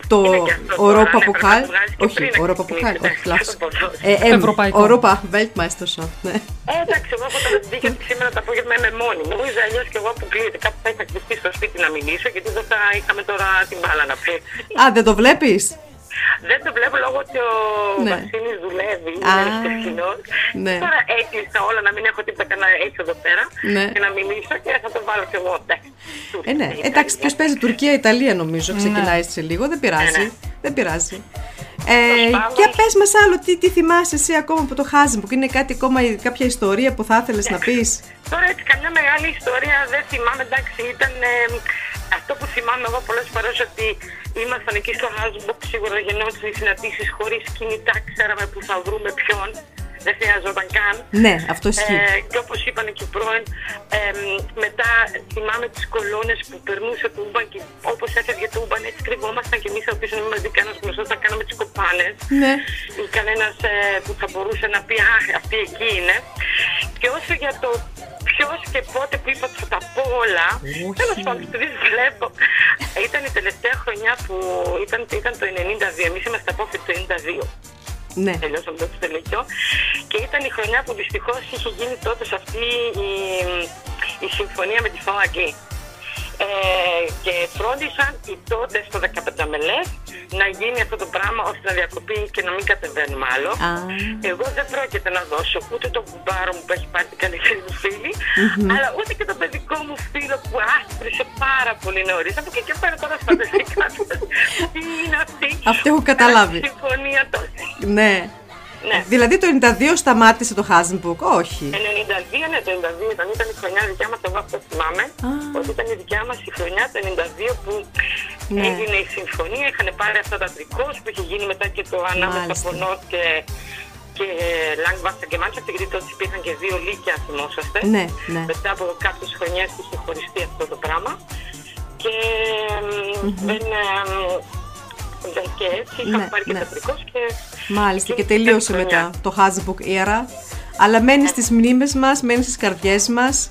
το 0.08 0.20
Ναι, 0.22 0.28
είναι 0.28 0.38
και 0.48 0.52
αυτό 0.52 0.76
τώρα, 0.76 1.02
Europa 1.02 1.04
ναι, 1.04 1.10
πρέπει 1.10 1.32
να 1.32 1.32
Pokal. 1.32 1.62
το 1.62 1.68
βγάλεις 1.74 1.94
και 1.98 2.04
Όχι, 2.06 2.16
πριν 2.16 2.30
να 2.32 2.38
Europa 2.42 2.64
ξεκινήσει, 2.66 2.86
Pokal, 2.86 2.96
όχι, 2.96 3.00
εντάξει, 3.02 3.28
λάθος. 3.32 3.48
το 3.48 3.58
ποδόσφαιρο. 3.62 3.92
Ε, 4.12 4.28
εμ, 4.28 4.34
Ευρωπαϊκό. 4.42 4.78
Europa 4.86 5.12
Weltmeisterschaft, 5.34 6.14
ναι. 6.28 6.36
Ε, 6.72 6.76
εντάξει, 6.86 7.10
εγώ 7.16 7.26
έχω 7.30 7.40
τώρα 7.46 7.58
την 7.64 7.70
τύχη 7.72 7.88
ότι 7.94 8.04
σήμερα 8.10 8.30
το 8.36 8.40
απόγευμα 8.44 8.74
είμαι 8.78 8.92
μόνη 9.04 9.22
μου. 9.28 9.36
Ή 9.50 9.52
αλλιώς 9.66 9.86
και 9.92 9.98
εγώ 10.02 10.10
αποκλείεται. 10.16 10.58
Κάπου 10.66 10.80
θα 10.84 10.90
είχα 10.94 11.04
κρυφτεί 11.12 11.36
στο 11.42 11.50
σπίτι 11.58 11.76
να 11.86 11.90
μιλήσω, 11.96 12.28
γιατί 12.36 12.50
δεν 12.58 12.66
θα 12.72 12.80
είχαμε 12.98 13.22
τώρα 13.32 13.48
την 13.70 13.78
μπάλα 13.82 14.04
να 14.12 14.16
πει. 14.24 14.34
Α, 14.82 14.84
δεν 14.96 15.04
το 15.08 15.14
βλέπεις; 15.22 15.62
Δεν 16.50 16.60
το 16.66 16.70
βλέπω 16.78 16.96
λόγω 17.06 17.18
ότι 17.26 17.38
ο 17.50 17.52
Ναι. 18.06 18.12
Βασίλης 18.16 18.58
δουλεύει, 18.66 19.14
Α, 19.30 19.32
είναι 19.40 19.52
χτεσινός. 19.58 20.18
ναι. 20.66 20.76
Τώρα 20.86 21.00
έκλεισα 21.20 21.60
όλα 21.70 21.82
να 21.88 21.92
μην 21.96 22.04
έχω 22.10 22.22
τίποτα 22.28 22.54
να 22.64 22.68
έτσι 22.86 22.98
εδώ 23.06 23.16
πέρα 23.26 23.44
Ναι. 23.76 23.84
και 23.94 24.02
να 24.06 24.10
μιλήσω 24.18 24.56
και 24.64 24.72
θα 24.84 24.90
το 24.96 25.00
βάλω 25.08 25.24
κι 25.32 25.38
εγώ. 25.42 25.54
Εντάξει. 25.64 25.90
Ε, 26.50 26.52
ναι. 26.60 26.70
Εντάξει, 26.90 27.14
ποιος 27.22 27.34
παίζει 27.40 27.56
Τουρκία-Ιταλία 27.64 28.34
νομίζω. 28.44 28.70
Ναι. 28.74 28.80
Ξεκινάει 28.82 29.24
σε 29.36 29.42
λίγο. 29.50 29.64
Δεν 29.72 29.80
πειράζει. 29.84 30.18
Ναι, 30.18 30.24
ναι. 30.24 30.30
Δεν 30.66 30.74
πειράζει. 30.78 31.18
Ε, 31.96 32.30
πάντων- 32.32 32.56
και 32.58 32.66
πες 32.78 32.94
μας 33.02 33.12
άλλο, 33.24 33.36
τι, 33.46 33.52
τι 33.62 33.70
θυμάσαι 33.76 34.16
εσύ 34.20 34.34
ακόμα 34.44 34.62
από 34.68 34.76
το 34.80 34.84
Χάζιμπουκ, 34.92 35.32
είναι 35.32 35.48
κάτι 35.58 35.72
ακόμα, 35.78 36.00
κάποια 36.28 36.46
ιστορία 36.54 36.90
που 36.96 37.04
θα 37.10 37.16
ήθελες 37.22 37.46
να 37.54 37.58
πεις; 37.66 37.90
Τώρα 38.34 38.46
έτσι 38.52 38.64
καμιά 38.72 38.92
μεγάλη 39.00 39.28
ιστορία 39.40 39.78
δεν 39.94 40.04
θυμάμαι, 40.12 40.42
εντάξει, 40.48 40.80
ήταν 40.96 41.14
ε, 41.34 41.34
αυτό 42.18 42.32
που 42.40 42.46
θυμάμαι 42.54 42.86
εγώ 42.90 43.00
πολλές 43.08 43.28
φορές 43.34 43.56
ότι 43.68 43.86
ήμασταν 44.36 44.76
εκεί 44.76 44.94
στο 44.94 45.08
Hasbrook, 45.16 45.60
σίγουρα 45.72 46.00
γινόταν 46.00 46.50
οι 46.50 46.54
συναντήσεις 46.60 47.10
χωρίς 47.18 47.44
κινητά, 47.58 47.94
ξέραμε 48.14 48.46
που 48.52 48.60
θα 48.64 48.82
βρούμε 48.86 49.10
ποιον, 49.20 49.50
δεν 50.06 50.14
χρειαζόταν 50.20 50.68
καν. 50.78 50.96
Ναι, 51.24 51.34
αυτό 51.54 51.66
ισχύει. 51.74 52.00
Ε, 52.04 52.20
και 52.32 52.40
όπως 52.44 52.60
είπαν 52.68 52.88
και 52.98 53.06
πρώην. 53.14 53.44
Ε, 53.98 54.00
μετά 54.66 54.90
θυμάμαι 55.34 55.68
τις 55.74 55.86
κολόνες 55.96 56.40
που 56.50 56.58
περνούσε 56.68 57.08
το 57.16 57.20
ούμπαν 57.26 57.46
και 57.52 57.60
όπως 57.94 58.10
έφευγε 58.20 58.48
το 58.54 58.60
ούμπαν 58.62 58.82
έτσι 58.90 59.02
κρυβόμασταν 59.08 59.58
και 59.62 59.70
εμείς 59.74 59.86
από 59.90 59.98
πίσω 60.02 60.14
να 60.18 60.22
μην 60.24 60.32
μας 60.34 60.42
δει 60.44 60.50
κανένας 60.58 60.78
γνωστός 60.82 61.08
να 61.14 61.18
κάναμε 61.24 61.44
τις 61.48 61.56
κοπάνες. 61.62 62.14
Ναι. 62.42 62.54
Ή 63.02 63.04
κανένας 63.18 63.56
ε, 63.72 63.74
που 64.06 64.12
θα 64.20 64.28
μπορούσε 64.32 64.68
να 64.76 64.80
πει 64.88 64.96
«Α, 65.14 65.16
αυτή 65.40 65.58
εκεί 65.66 65.88
είναι». 65.98 66.16
Και 67.02 67.08
όσο 67.18 67.34
για 67.44 67.54
το 67.64 67.70
ποιος 68.28 68.60
και 68.74 68.82
πότε 68.94 69.16
που 69.22 69.30
είπα 69.34 69.46
ότι 69.50 69.58
θα 69.64 69.68
τα 69.74 69.80
πω 69.94 70.04
όλα, 70.24 70.48
τέλος 71.02 71.18
πάντων, 71.26 71.42
επειδή 71.48 71.68
βλέπω, 71.88 72.26
ήταν 73.08 73.22
η 73.30 73.32
τελευταία 73.38 73.76
χρονιά 73.84 74.14
που 74.26 74.36
ήταν, 74.86 75.00
ήταν 75.22 75.34
το 75.40 75.46
92, 75.46 76.10
εμείς 76.10 76.24
είμαστε 76.28 76.50
απόφοιτοι 76.56 76.84
το 76.88 76.94
92 76.96 77.46
Ναι. 78.16 78.38
τελειώσαμε 78.38 78.78
το 78.78 78.88
τελεκιό 79.00 79.46
και 80.08 80.18
ήταν 80.28 80.42
η 80.46 80.50
χρονιά 80.50 80.84
που 80.86 80.94
δυστυχώς 80.94 81.40
είχε 81.52 81.70
γίνει 81.78 81.96
τότε 82.04 82.26
σε 82.26 82.36
αυτή 82.36 82.66
η, 83.08 83.10
η 84.26 84.28
συμφωνία 84.38 84.80
με 84.82 84.90
τη 84.90 85.00
ΦΟΑΓΚΗ. 85.06 85.56
Ε, 86.48 87.04
και 87.26 87.34
φρόντισαν 87.58 88.12
οι 88.30 88.36
τότε 88.54 88.78
στο 88.88 88.98
15 89.44 89.46
μελές 89.54 89.86
να 90.40 90.46
γίνει 90.60 90.80
αυτό 90.86 90.96
το 91.04 91.08
πράγμα 91.16 91.42
ώστε 91.52 91.64
να 91.70 91.74
διακοπεί 91.80 92.20
και 92.36 92.42
να 92.48 92.52
μην 92.56 92.64
κατεβαίνουμε 92.72 93.26
άλλο. 93.36 93.52
Α. 93.70 93.72
Εγώ 94.32 94.46
δεν 94.58 94.66
πρόκειται 94.74 95.10
να 95.18 95.22
δώσω 95.32 95.58
ούτε 95.74 95.88
τον 95.96 96.04
κουμπάρο 96.10 96.52
μου 96.56 96.64
που 96.66 96.74
έχει 96.78 96.88
πάρει 96.94 97.08
την 97.14 97.20
καλύτερη 97.24 97.60
μου 97.66 97.74
φίλη, 97.84 98.12
Μμμ. 98.58 98.70
αλλά 98.74 98.88
ούτε 98.98 99.12
και 99.18 99.26
τον 99.32 99.38
παιδικό 99.42 99.76
μου 99.88 99.96
φίλο 100.12 100.36
που 100.48 100.56
άσπρισε 100.78 101.24
πάρα 101.46 101.74
πολύ 101.84 102.02
νωρίς. 102.12 102.34
Από 102.40 102.50
εκεί 102.52 102.62
και 102.68 102.76
πέρα 102.82 102.96
τώρα 103.04 103.16
φανταστικά 103.28 103.86
τι 104.74 104.82
είναι 105.04 105.18
αυτή; 105.28 105.50
Αυτό 105.72 105.86
έχω 105.92 106.02
καταλάβει. 106.12 106.58
η 106.58 106.64
Συμφωνία 106.70 107.22
τότε. 107.36 107.51
Ναι. 107.86 108.30
Ναι. 108.92 109.00
Δηλαδή 109.14 109.36
το 109.38 109.48
92 109.62 109.82
σταμάτησε 110.04 110.54
το 110.60 110.64
Χάζενμπουκ. 110.70 111.22
Όχι. 111.40 111.66
92, 111.74 111.76
ναι, 112.52 112.60
το 112.66 112.72
92 112.72 113.12
ήταν, 113.16 113.28
ήταν 113.36 113.48
η 113.54 113.56
χρονιά 113.62 113.82
δικιά 113.92 114.08
μας. 114.12 114.20
Εγώ 114.28 114.38
αυτό 114.44 114.58
θυμάμαι. 114.70 115.04
Ότι 115.58 115.70
ήταν 115.76 115.86
η 115.94 115.96
δικιά 116.02 116.22
μας 116.28 116.38
η 116.50 116.52
χρονιά 116.58 116.84
το 116.94 116.98
92 117.04 117.54
που 117.64 117.72
Ναι. 118.56 118.62
έγινε 118.70 118.96
η 119.06 119.08
συμφωνία. 119.18 119.66
Είχαν 119.72 119.88
πάρει 120.02 120.18
αυτά 120.24 120.36
τα 120.44 120.48
τρικός 120.56 120.94
που 121.02 121.08
είχε 121.12 121.24
γίνει 121.30 121.46
μετά 121.52 121.66
και 121.76 121.84
το 121.92 121.98
ανάμεσα 122.14 122.40
Μάλιστα. 122.42 122.70
από 122.70 122.78
Νότ 122.82 123.02
και, 123.12 123.24
και 124.18 124.26
Λάγκβαστα 124.86 125.26
και 125.32 125.38
Μάντσεστερ. 125.42 125.74
Γιατί 125.76 125.92
τότε 125.96 126.08
υπήρχαν 126.16 126.40
και 126.46 126.54
δύο 126.64 126.76
λύκια, 126.88 127.12
αν 127.16 127.22
θυμόσαστε. 127.28 127.78
Ναι, 127.94 128.04
ναι. 128.34 128.42
Μετά 128.52 128.70
από 128.76 128.84
κάποιες 129.06 129.30
χρονιές 129.38 129.70
είχε 129.80 129.96
χωριστεί 130.06 130.40
αυτό 130.50 130.64
το 130.72 130.78
πράγμα. 130.84 131.12
Και 132.02 132.14
Μμμ. 133.24 133.34
δεν. 133.50 133.64
Εμ, 135.26 135.32
δεν 135.34 135.44
και 135.58 135.66
έτσι 135.80 135.96
είχαν 136.08 136.20
Ναι, 136.20 136.28
πάρει 136.32 136.44
και 136.44 136.54
ναι. 136.54 136.60
τα 136.60 136.66
τρικό 136.66 136.94
και 136.94 137.20
Μάλιστα 137.74 138.14
και 138.14 138.22
εκείνη 138.22 138.36
ήταν 138.36 138.42
η 138.42 138.46
τελείωσε 138.46 138.74
χρονιά. 138.74 139.04
μετά 139.04 139.20
το 139.22 139.30
Χάζενμπουκ 139.32 139.80
era. 139.82 140.26
Αλλά 140.78 141.02
μένει 141.02 141.28
στις 141.28 141.50
μνήμες 141.50 141.94
μας, 141.94 142.22
μένει 142.22 142.44
στις 142.44 142.58
καρδιές 142.58 143.08
μας. 143.08 143.48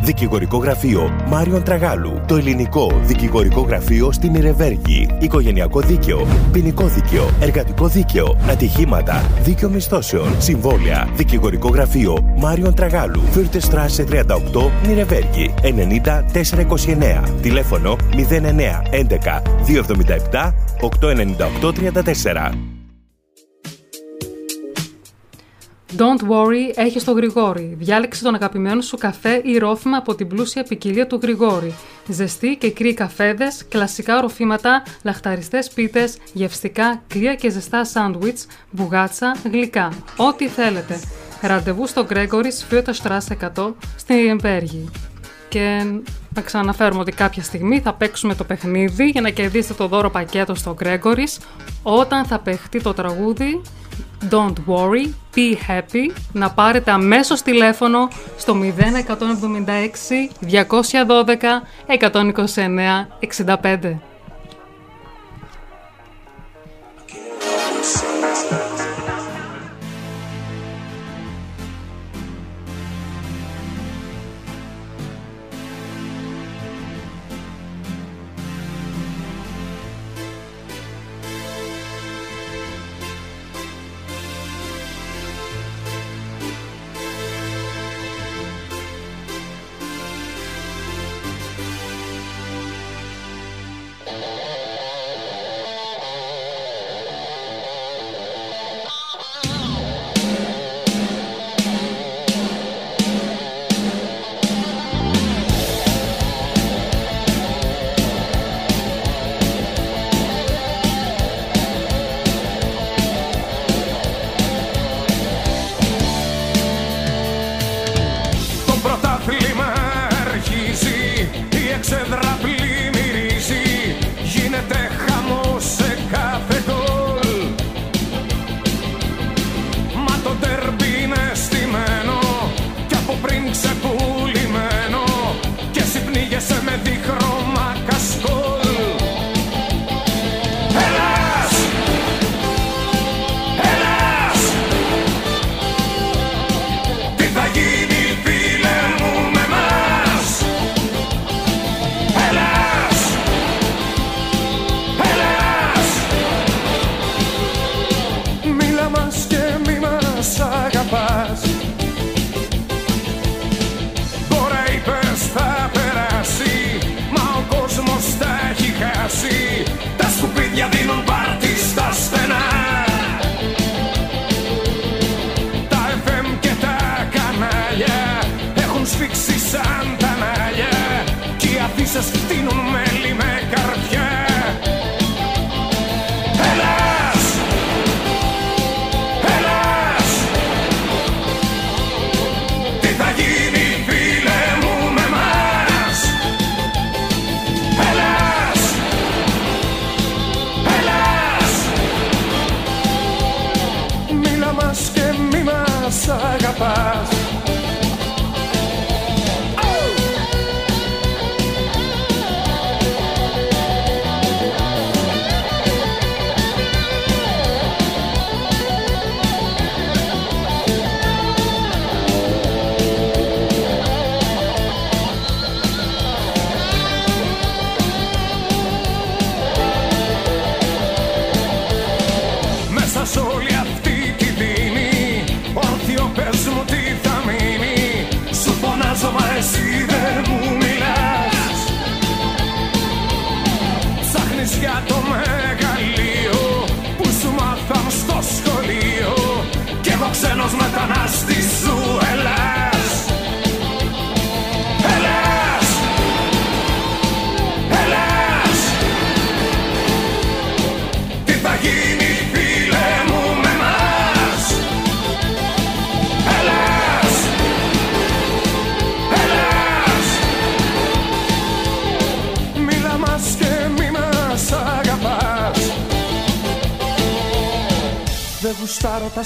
Δικηγορικό 0.04 0.58
γραφείο 0.58 1.10
Μάριον 1.28 1.64
Τραγάλου. 1.64 2.22
Το 2.28 2.36
ελληνικό 2.36 3.02
δικηγορικό 3.04 3.62
γραφείο 3.62 4.12
στην 4.12 4.34
Νυρεμβέργη. 4.34 5.08
Οικογενειακό 5.20 5.80
δίκαιο. 5.80 6.28
Ποινικό 6.52 6.88
δίκαιο. 6.88 7.30
Εργατικό 7.40 7.88
δίκαιο. 7.88 8.38
Ατυχήματα. 8.50 9.22
Δίκαιο 9.44 9.70
μισθώσεων. 9.70 10.42
Συμβόλαια. 10.42 11.10
Δικηγορικό 11.16 11.70
γραφείο 11.70 12.34
Μάριον 12.38 12.74
Τραγάλου. 12.74 13.22
Fürther 13.32 13.60
Straße 13.60 14.04
38 14.04 14.72
Νυρεμβέργη. 14.88 15.54
90 15.62 16.24
429. 16.34 17.24
Τηλέφωνο 17.42 17.96
09 18.16 18.82
11 18.92 19.42
277 20.32 20.54
898 21.62 21.74
34. 21.74 22.71
Don't 25.98 26.22
worry, 26.30 26.72
έχει 26.76 27.02
το 27.02 27.12
Γρηγόρη. 27.12 27.76
Διάλεξε 27.80 28.24
τον 28.24 28.36
αγαπημένο 28.36 28.82
σου 28.82 28.98
καφέ 28.98 29.42
ή 29.44 29.58
ρόφημα 29.58 29.98
από 29.98 30.16
την 30.16 30.28
πλούσια 30.28 30.64
ποικιλία 30.64 31.08
του 31.08 31.20
Γρηγόρη. 31.22 31.74
Ζεστοί 32.08 32.58
και 32.60 32.72
κρύοι 32.72 32.94
καφέδες, 32.94 33.66
κλασικά 33.70 34.22
ροφήματα, 34.22 34.84
λαχταριστές 35.04 35.70
πίτες, 35.70 36.18
γευστικά, 36.34 37.02
κρύα 37.08 37.36
και 37.36 37.50
ζεστά 37.50 37.86
σάντουιτς, 37.86 38.46
μπουγάτσα, 38.72 39.36
γλυκά. 39.52 39.92
Ό,τι 40.18 40.48
θέλετε. 40.48 41.00
Ραντεβού 41.42 41.88
στο 41.88 42.06
Gregory's 42.10 42.66
Φιώτα 42.70 42.94
Strasse 42.94 43.50
100 43.56 43.74
στην 43.96 44.18
Ιεμπέργη. 44.18 44.90
Και 45.50 45.84
να 46.36 46.42
ξαναφέρουμε 46.42 47.02
ότι 47.02 47.12
κάποια 47.12 47.44
στιγμή 47.44 47.80
θα 47.80 47.94
παίξουμε 47.94 48.36
το 48.36 48.44
παιχνίδι 48.44 49.06
για 49.06 49.22
να 49.22 49.30
κερδίσετε 49.30 49.74
το 49.74 49.88
δώρο 49.88 50.10
πακέτο 50.10 50.56
στο 50.56 50.76
Gregory's 50.84 51.38
όταν 51.84 52.26
θα 52.26 52.40
παιχτεί 52.40 52.82
το 52.82 52.94
τραγούδι 52.94 53.62
Don't 54.30 54.54
worry, 54.68 55.14
be 55.36 55.56
happy, 55.68 56.12
να 56.32 56.52
πάρετε 56.52 56.92
αμέσως 56.92 57.42
τηλέφωνο 57.42 58.08
στο 58.38 58.56
0176 58.56 60.30
212 60.40 61.62
129 61.88 63.08
65. 63.46 63.98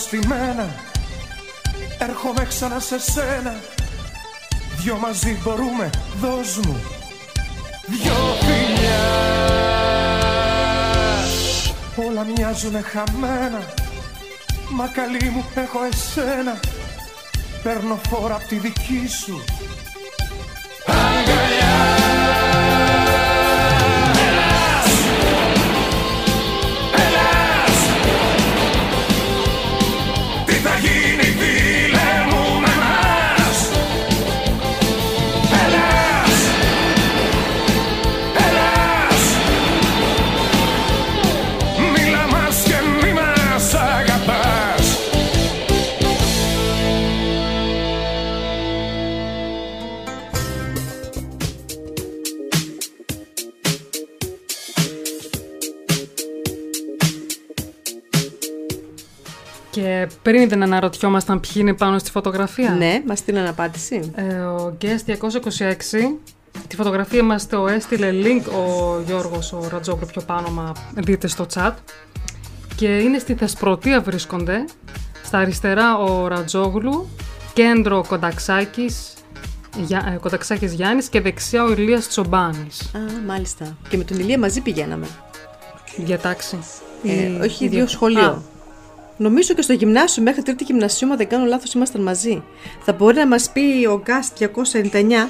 Γουστάρω 0.05 0.55
τα 0.55 0.65
στημένα 0.65 0.69
Έρχομαι 1.99 2.45
ξανά 2.45 2.79
σε 2.79 2.99
σένα. 2.99 3.55
Δυο 4.77 4.97
μαζί 4.97 5.37
μπορούμε, 5.43 5.89
δώσ' 6.21 6.57
μου 6.65 6.79
Δυο 7.87 8.13
φιλιά. 8.39 9.03
Όλα 12.07 12.23
μοιάζουνε 12.23 12.81
χαμένα. 12.81 13.73
Μα 14.69 14.87
καλή 14.87 15.29
μου 15.29 15.43
έχω 15.55 15.79
εσένα. 15.83 16.59
Παίρνω 17.63 17.99
φόρα 18.09 18.35
απ' 18.35 18.47
τη 18.47 18.55
δική 18.55 19.07
σου 19.07 19.43
πριν 60.25 60.49
δεν 60.49 60.63
αναρωτιόμασταν 60.63 61.39
ποιοι 61.39 61.51
είναι 61.55 61.73
πάνω 61.73 61.99
στη 61.99 62.11
φωτογραφία. 62.11 62.69
Ναι, 62.71 63.01
μας 63.07 63.19
στείλαν 63.19 63.47
απάντηση. 63.47 64.11
Ε, 64.15 64.33
ο 64.35 64.77
Guest 64.81 65.11
226. 65.11 65.15
Τη 66.67 66.75
φωτογραφία 66.75 67.23
μας 67.23 67.47
το 67.47 67.67
έστειλε 67.67 68.09
link 68.11 68.41
ο 68.51 69.01
Γιώργος, 69.05 69.53
ο 69.53 69.67
Ρατζόγλου 69.71 70.05
πιο 70.05 70.21
πάνω, 70.21 70.49
μα 70.49 70.71
δείτε 70.95 71.27
στο 71.27 71.45
chat. 71.53 71.71
Και 72.75 72.97
είναι 72.97 73.17
στη 73.19 73.33
Θεσπρωτεία 73.33 74.01
βρίσκονται. 74.01 74.65
Στα 75.23 75.37
αριστερά 75.37 75.97
ο 75.97 76.27
Ρατζόγλου, 76.27 77.07
κέντρο 77.53 78.03
Κονταξάκης, 78.07 79.13
Γιά, 79.77 80.11
ε, 80.13 80.17
Κονταξάκης 80.17 80.73
Γιάννης 80.73 81.07
και 81.09 81.21
δεξιά 81.21 81.63
ο 81.63 81.71
Ηλίας 81.71 82.07
Τσομπάνης. 82.07 82.81
Α, 82.81 82.99
μάλιστα. 83.27 83.77
Και 83.89 83.97
με 83.97 84.03
τον 84.03 84.19
Ηλία 84.19 84.39
μαζί 84.39 84.61
πηγαίναμε. 84.61 85.07
Για 85.97 86.19
τάξη. 86.19 86.57
Ε, 87.03 87.11
Ή 87.11 87.39
όχι, 87.43 87.65
ίδιο- 87.65 87.77
δύο 87.77 87.87
σχολείο. 87.87 88.21
Α, 88.29 88.41
Νομίζω 89.17 89.53
και 89.53 89.61
στο 89.61 89.73
γυμνάσιο, 89.73 90.23
μέχρι 90.23 90.41
τρίτη 90.41 90.63
γυμνασίου, 90.63 91.11
αν 91.11 91.17
δεν 91.17 91.27
κάνω 91.27 91.45
λάθος, 91.45 91.73
ήμασταν 91.73 92.01
μαζί. 92.01 92.43
Θα 92.81 92.93
μπορεί 92.93 93.15
να 93.17 93.27
μας 93.27 93.49
πει 93.49 93.85
ο 93.91 94.01
Γκάς 94.03 94.31
299, 94.39 95.29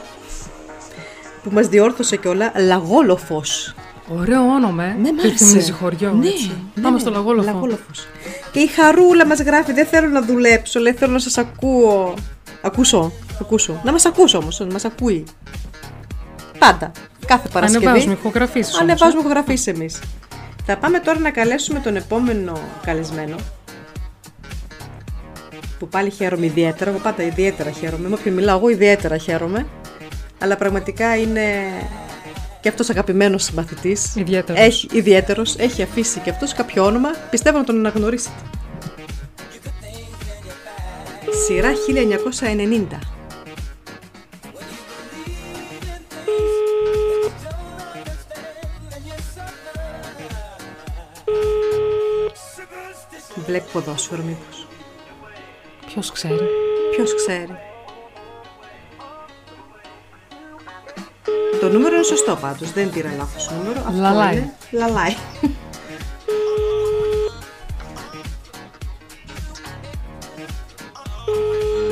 που 1.43 1.49
μας 1.51 1.67
διόρθωσε 1.67 2.15
και 2.15 2.27
όλα, 2.27 2.51
Λαγόλοφος. 2.55 3.75
Ωραίο 4.19 4.41
όνομα, 4.41 4.83
ε. 4.83 4.95
Ναι, 5.01 5.11
μ' 5.11 5.15
Τι 5.15 5.27
άρεσε. 5.27 5.45
θυμίζει 5.45 5.71
χωριό, 5.71 6.13
Ναι, 6.13 6.27
έτσι. 6.27 6.51
ναι, 6.75 6.81
Πάμε 6.81 6.95
ναι. 6.95 7.01
στο 7.01 7.09
Λαγόλοφο. 7.11 7.51
Λαγόλοφος. 7.51 8.07
Και 8.51 8.59
η 8.59 8.67
Χαρούλα 8.67 9.25
μας 9.25 9.39
γράφει, 9.41 9.73
δεν 9.73 9.85
θέλω 9.85 10.07
να 10.07 10.21
δουλέψω, 10.21 10.79
λέει, 10.79 10.93
θέλω 10.93 11.11
να 11.13 11.19
σας 11.19 11.37
ακούω. 11.37 12.13
Ακούσω, 12.61 13.11
ακούσω. 13.41 13.81
Να 13.83 13.91
μας 13.91 14.05
ακούσω 14.05 14.37
όμως, 14.37 14.59
να 14.59 14.65
μας 14.71 14.85
ακούει. 14.85 15.23
Πάντα. 16.59 16.91
Κάθε 17.25 17.47
Παρασκευή. 17.53 17.85
Ανεβάζουμε 17.85 18.13
ηχογραφήσεις 18.13 18.67
όμως, 18.73 18.81
Ανεβάζουμε 18.83 19.17
ε. 19.21 19.23
ηχογραφήσεις 19.23 19.67
εμείς. 19.67 19.99
Θα 20.65 20.77
πάμε 20.77 20.99
τώρα 20.99 21.19
να 21.19 21.29
καλέσουμε 21.31 21.79
τον 21.79 21.95
επόμενο 21.95 22.59
καλεσμένο. 22.85 23.35
Που 25.79 25.87
πάλι 25.87 26.09
χαίρομαι 26.09 26.45
ιδιαίτερα. 26.45 26.89
Εγώ 26.89 26.99
πάντα 26.99 27.23
ιδιαίτερα 27.23 27.71
χαίρομαι. 27.71 28.07
Με 28.07 28.15
όποιον 28.15 28.35
μιλάω, 28.35 28.57
εγώ 28.57 28.69
ιδιαίτερα 28.69 29.17
χαίρομαι. 29.17 29.67
Αλλά 30.39 30.55
πραγματικά 30.55 31.17
είναι 31.17 31.41
και 32.61 32.69
αυτός 32.69 32.89
αγαπημένος 32.89 33.43
συμπαθητής. 33.43 34.15
Ιδιαίτερος. 34.15 34.61
Έχει, 34.61 34.87
ιδιαίτερος. 34.91 35.55
Έχει 35.57 35.81
αφήσει 35.81 36.19
και 36.19 36.29
αυτός 36.29 36.53
κάποιο 36.53 36.85
όνομα. 36.85 37.09
Πιστεύω 37.29 37.57
να 37.57 37.63
τον 37.63 37.75
αναγνωρίσετε. 37.77 38.35
Σειρά 41.45 41.73
1990. 41.75 42.99
Βλέπει 53.45 53.71
ποδόσφαιρο 53.71 54.23
μήπως. 54.23 54.64
Ποιος 55.95 56.11
ξέρει; 56.11 56.47
Ποιος 56.95 57.15
ξέρει; 57.15 57.55
Το 61.59 61.69
νούμερο 61.69 61.95
είναι 61.95 62.03
σωστό 62.03 62.35
πάντως, 62.41 62.71
δεν 62.71 62.89
πήρα 62.89 63.13
λάθος 63.17 63.51
νούμερο. 63.51 63.79
Αυτό 63.87 64.01
Λαλάει. 64.01 64.35
είναι. 64.35 64.53
Λαλάει. 64.71 65.15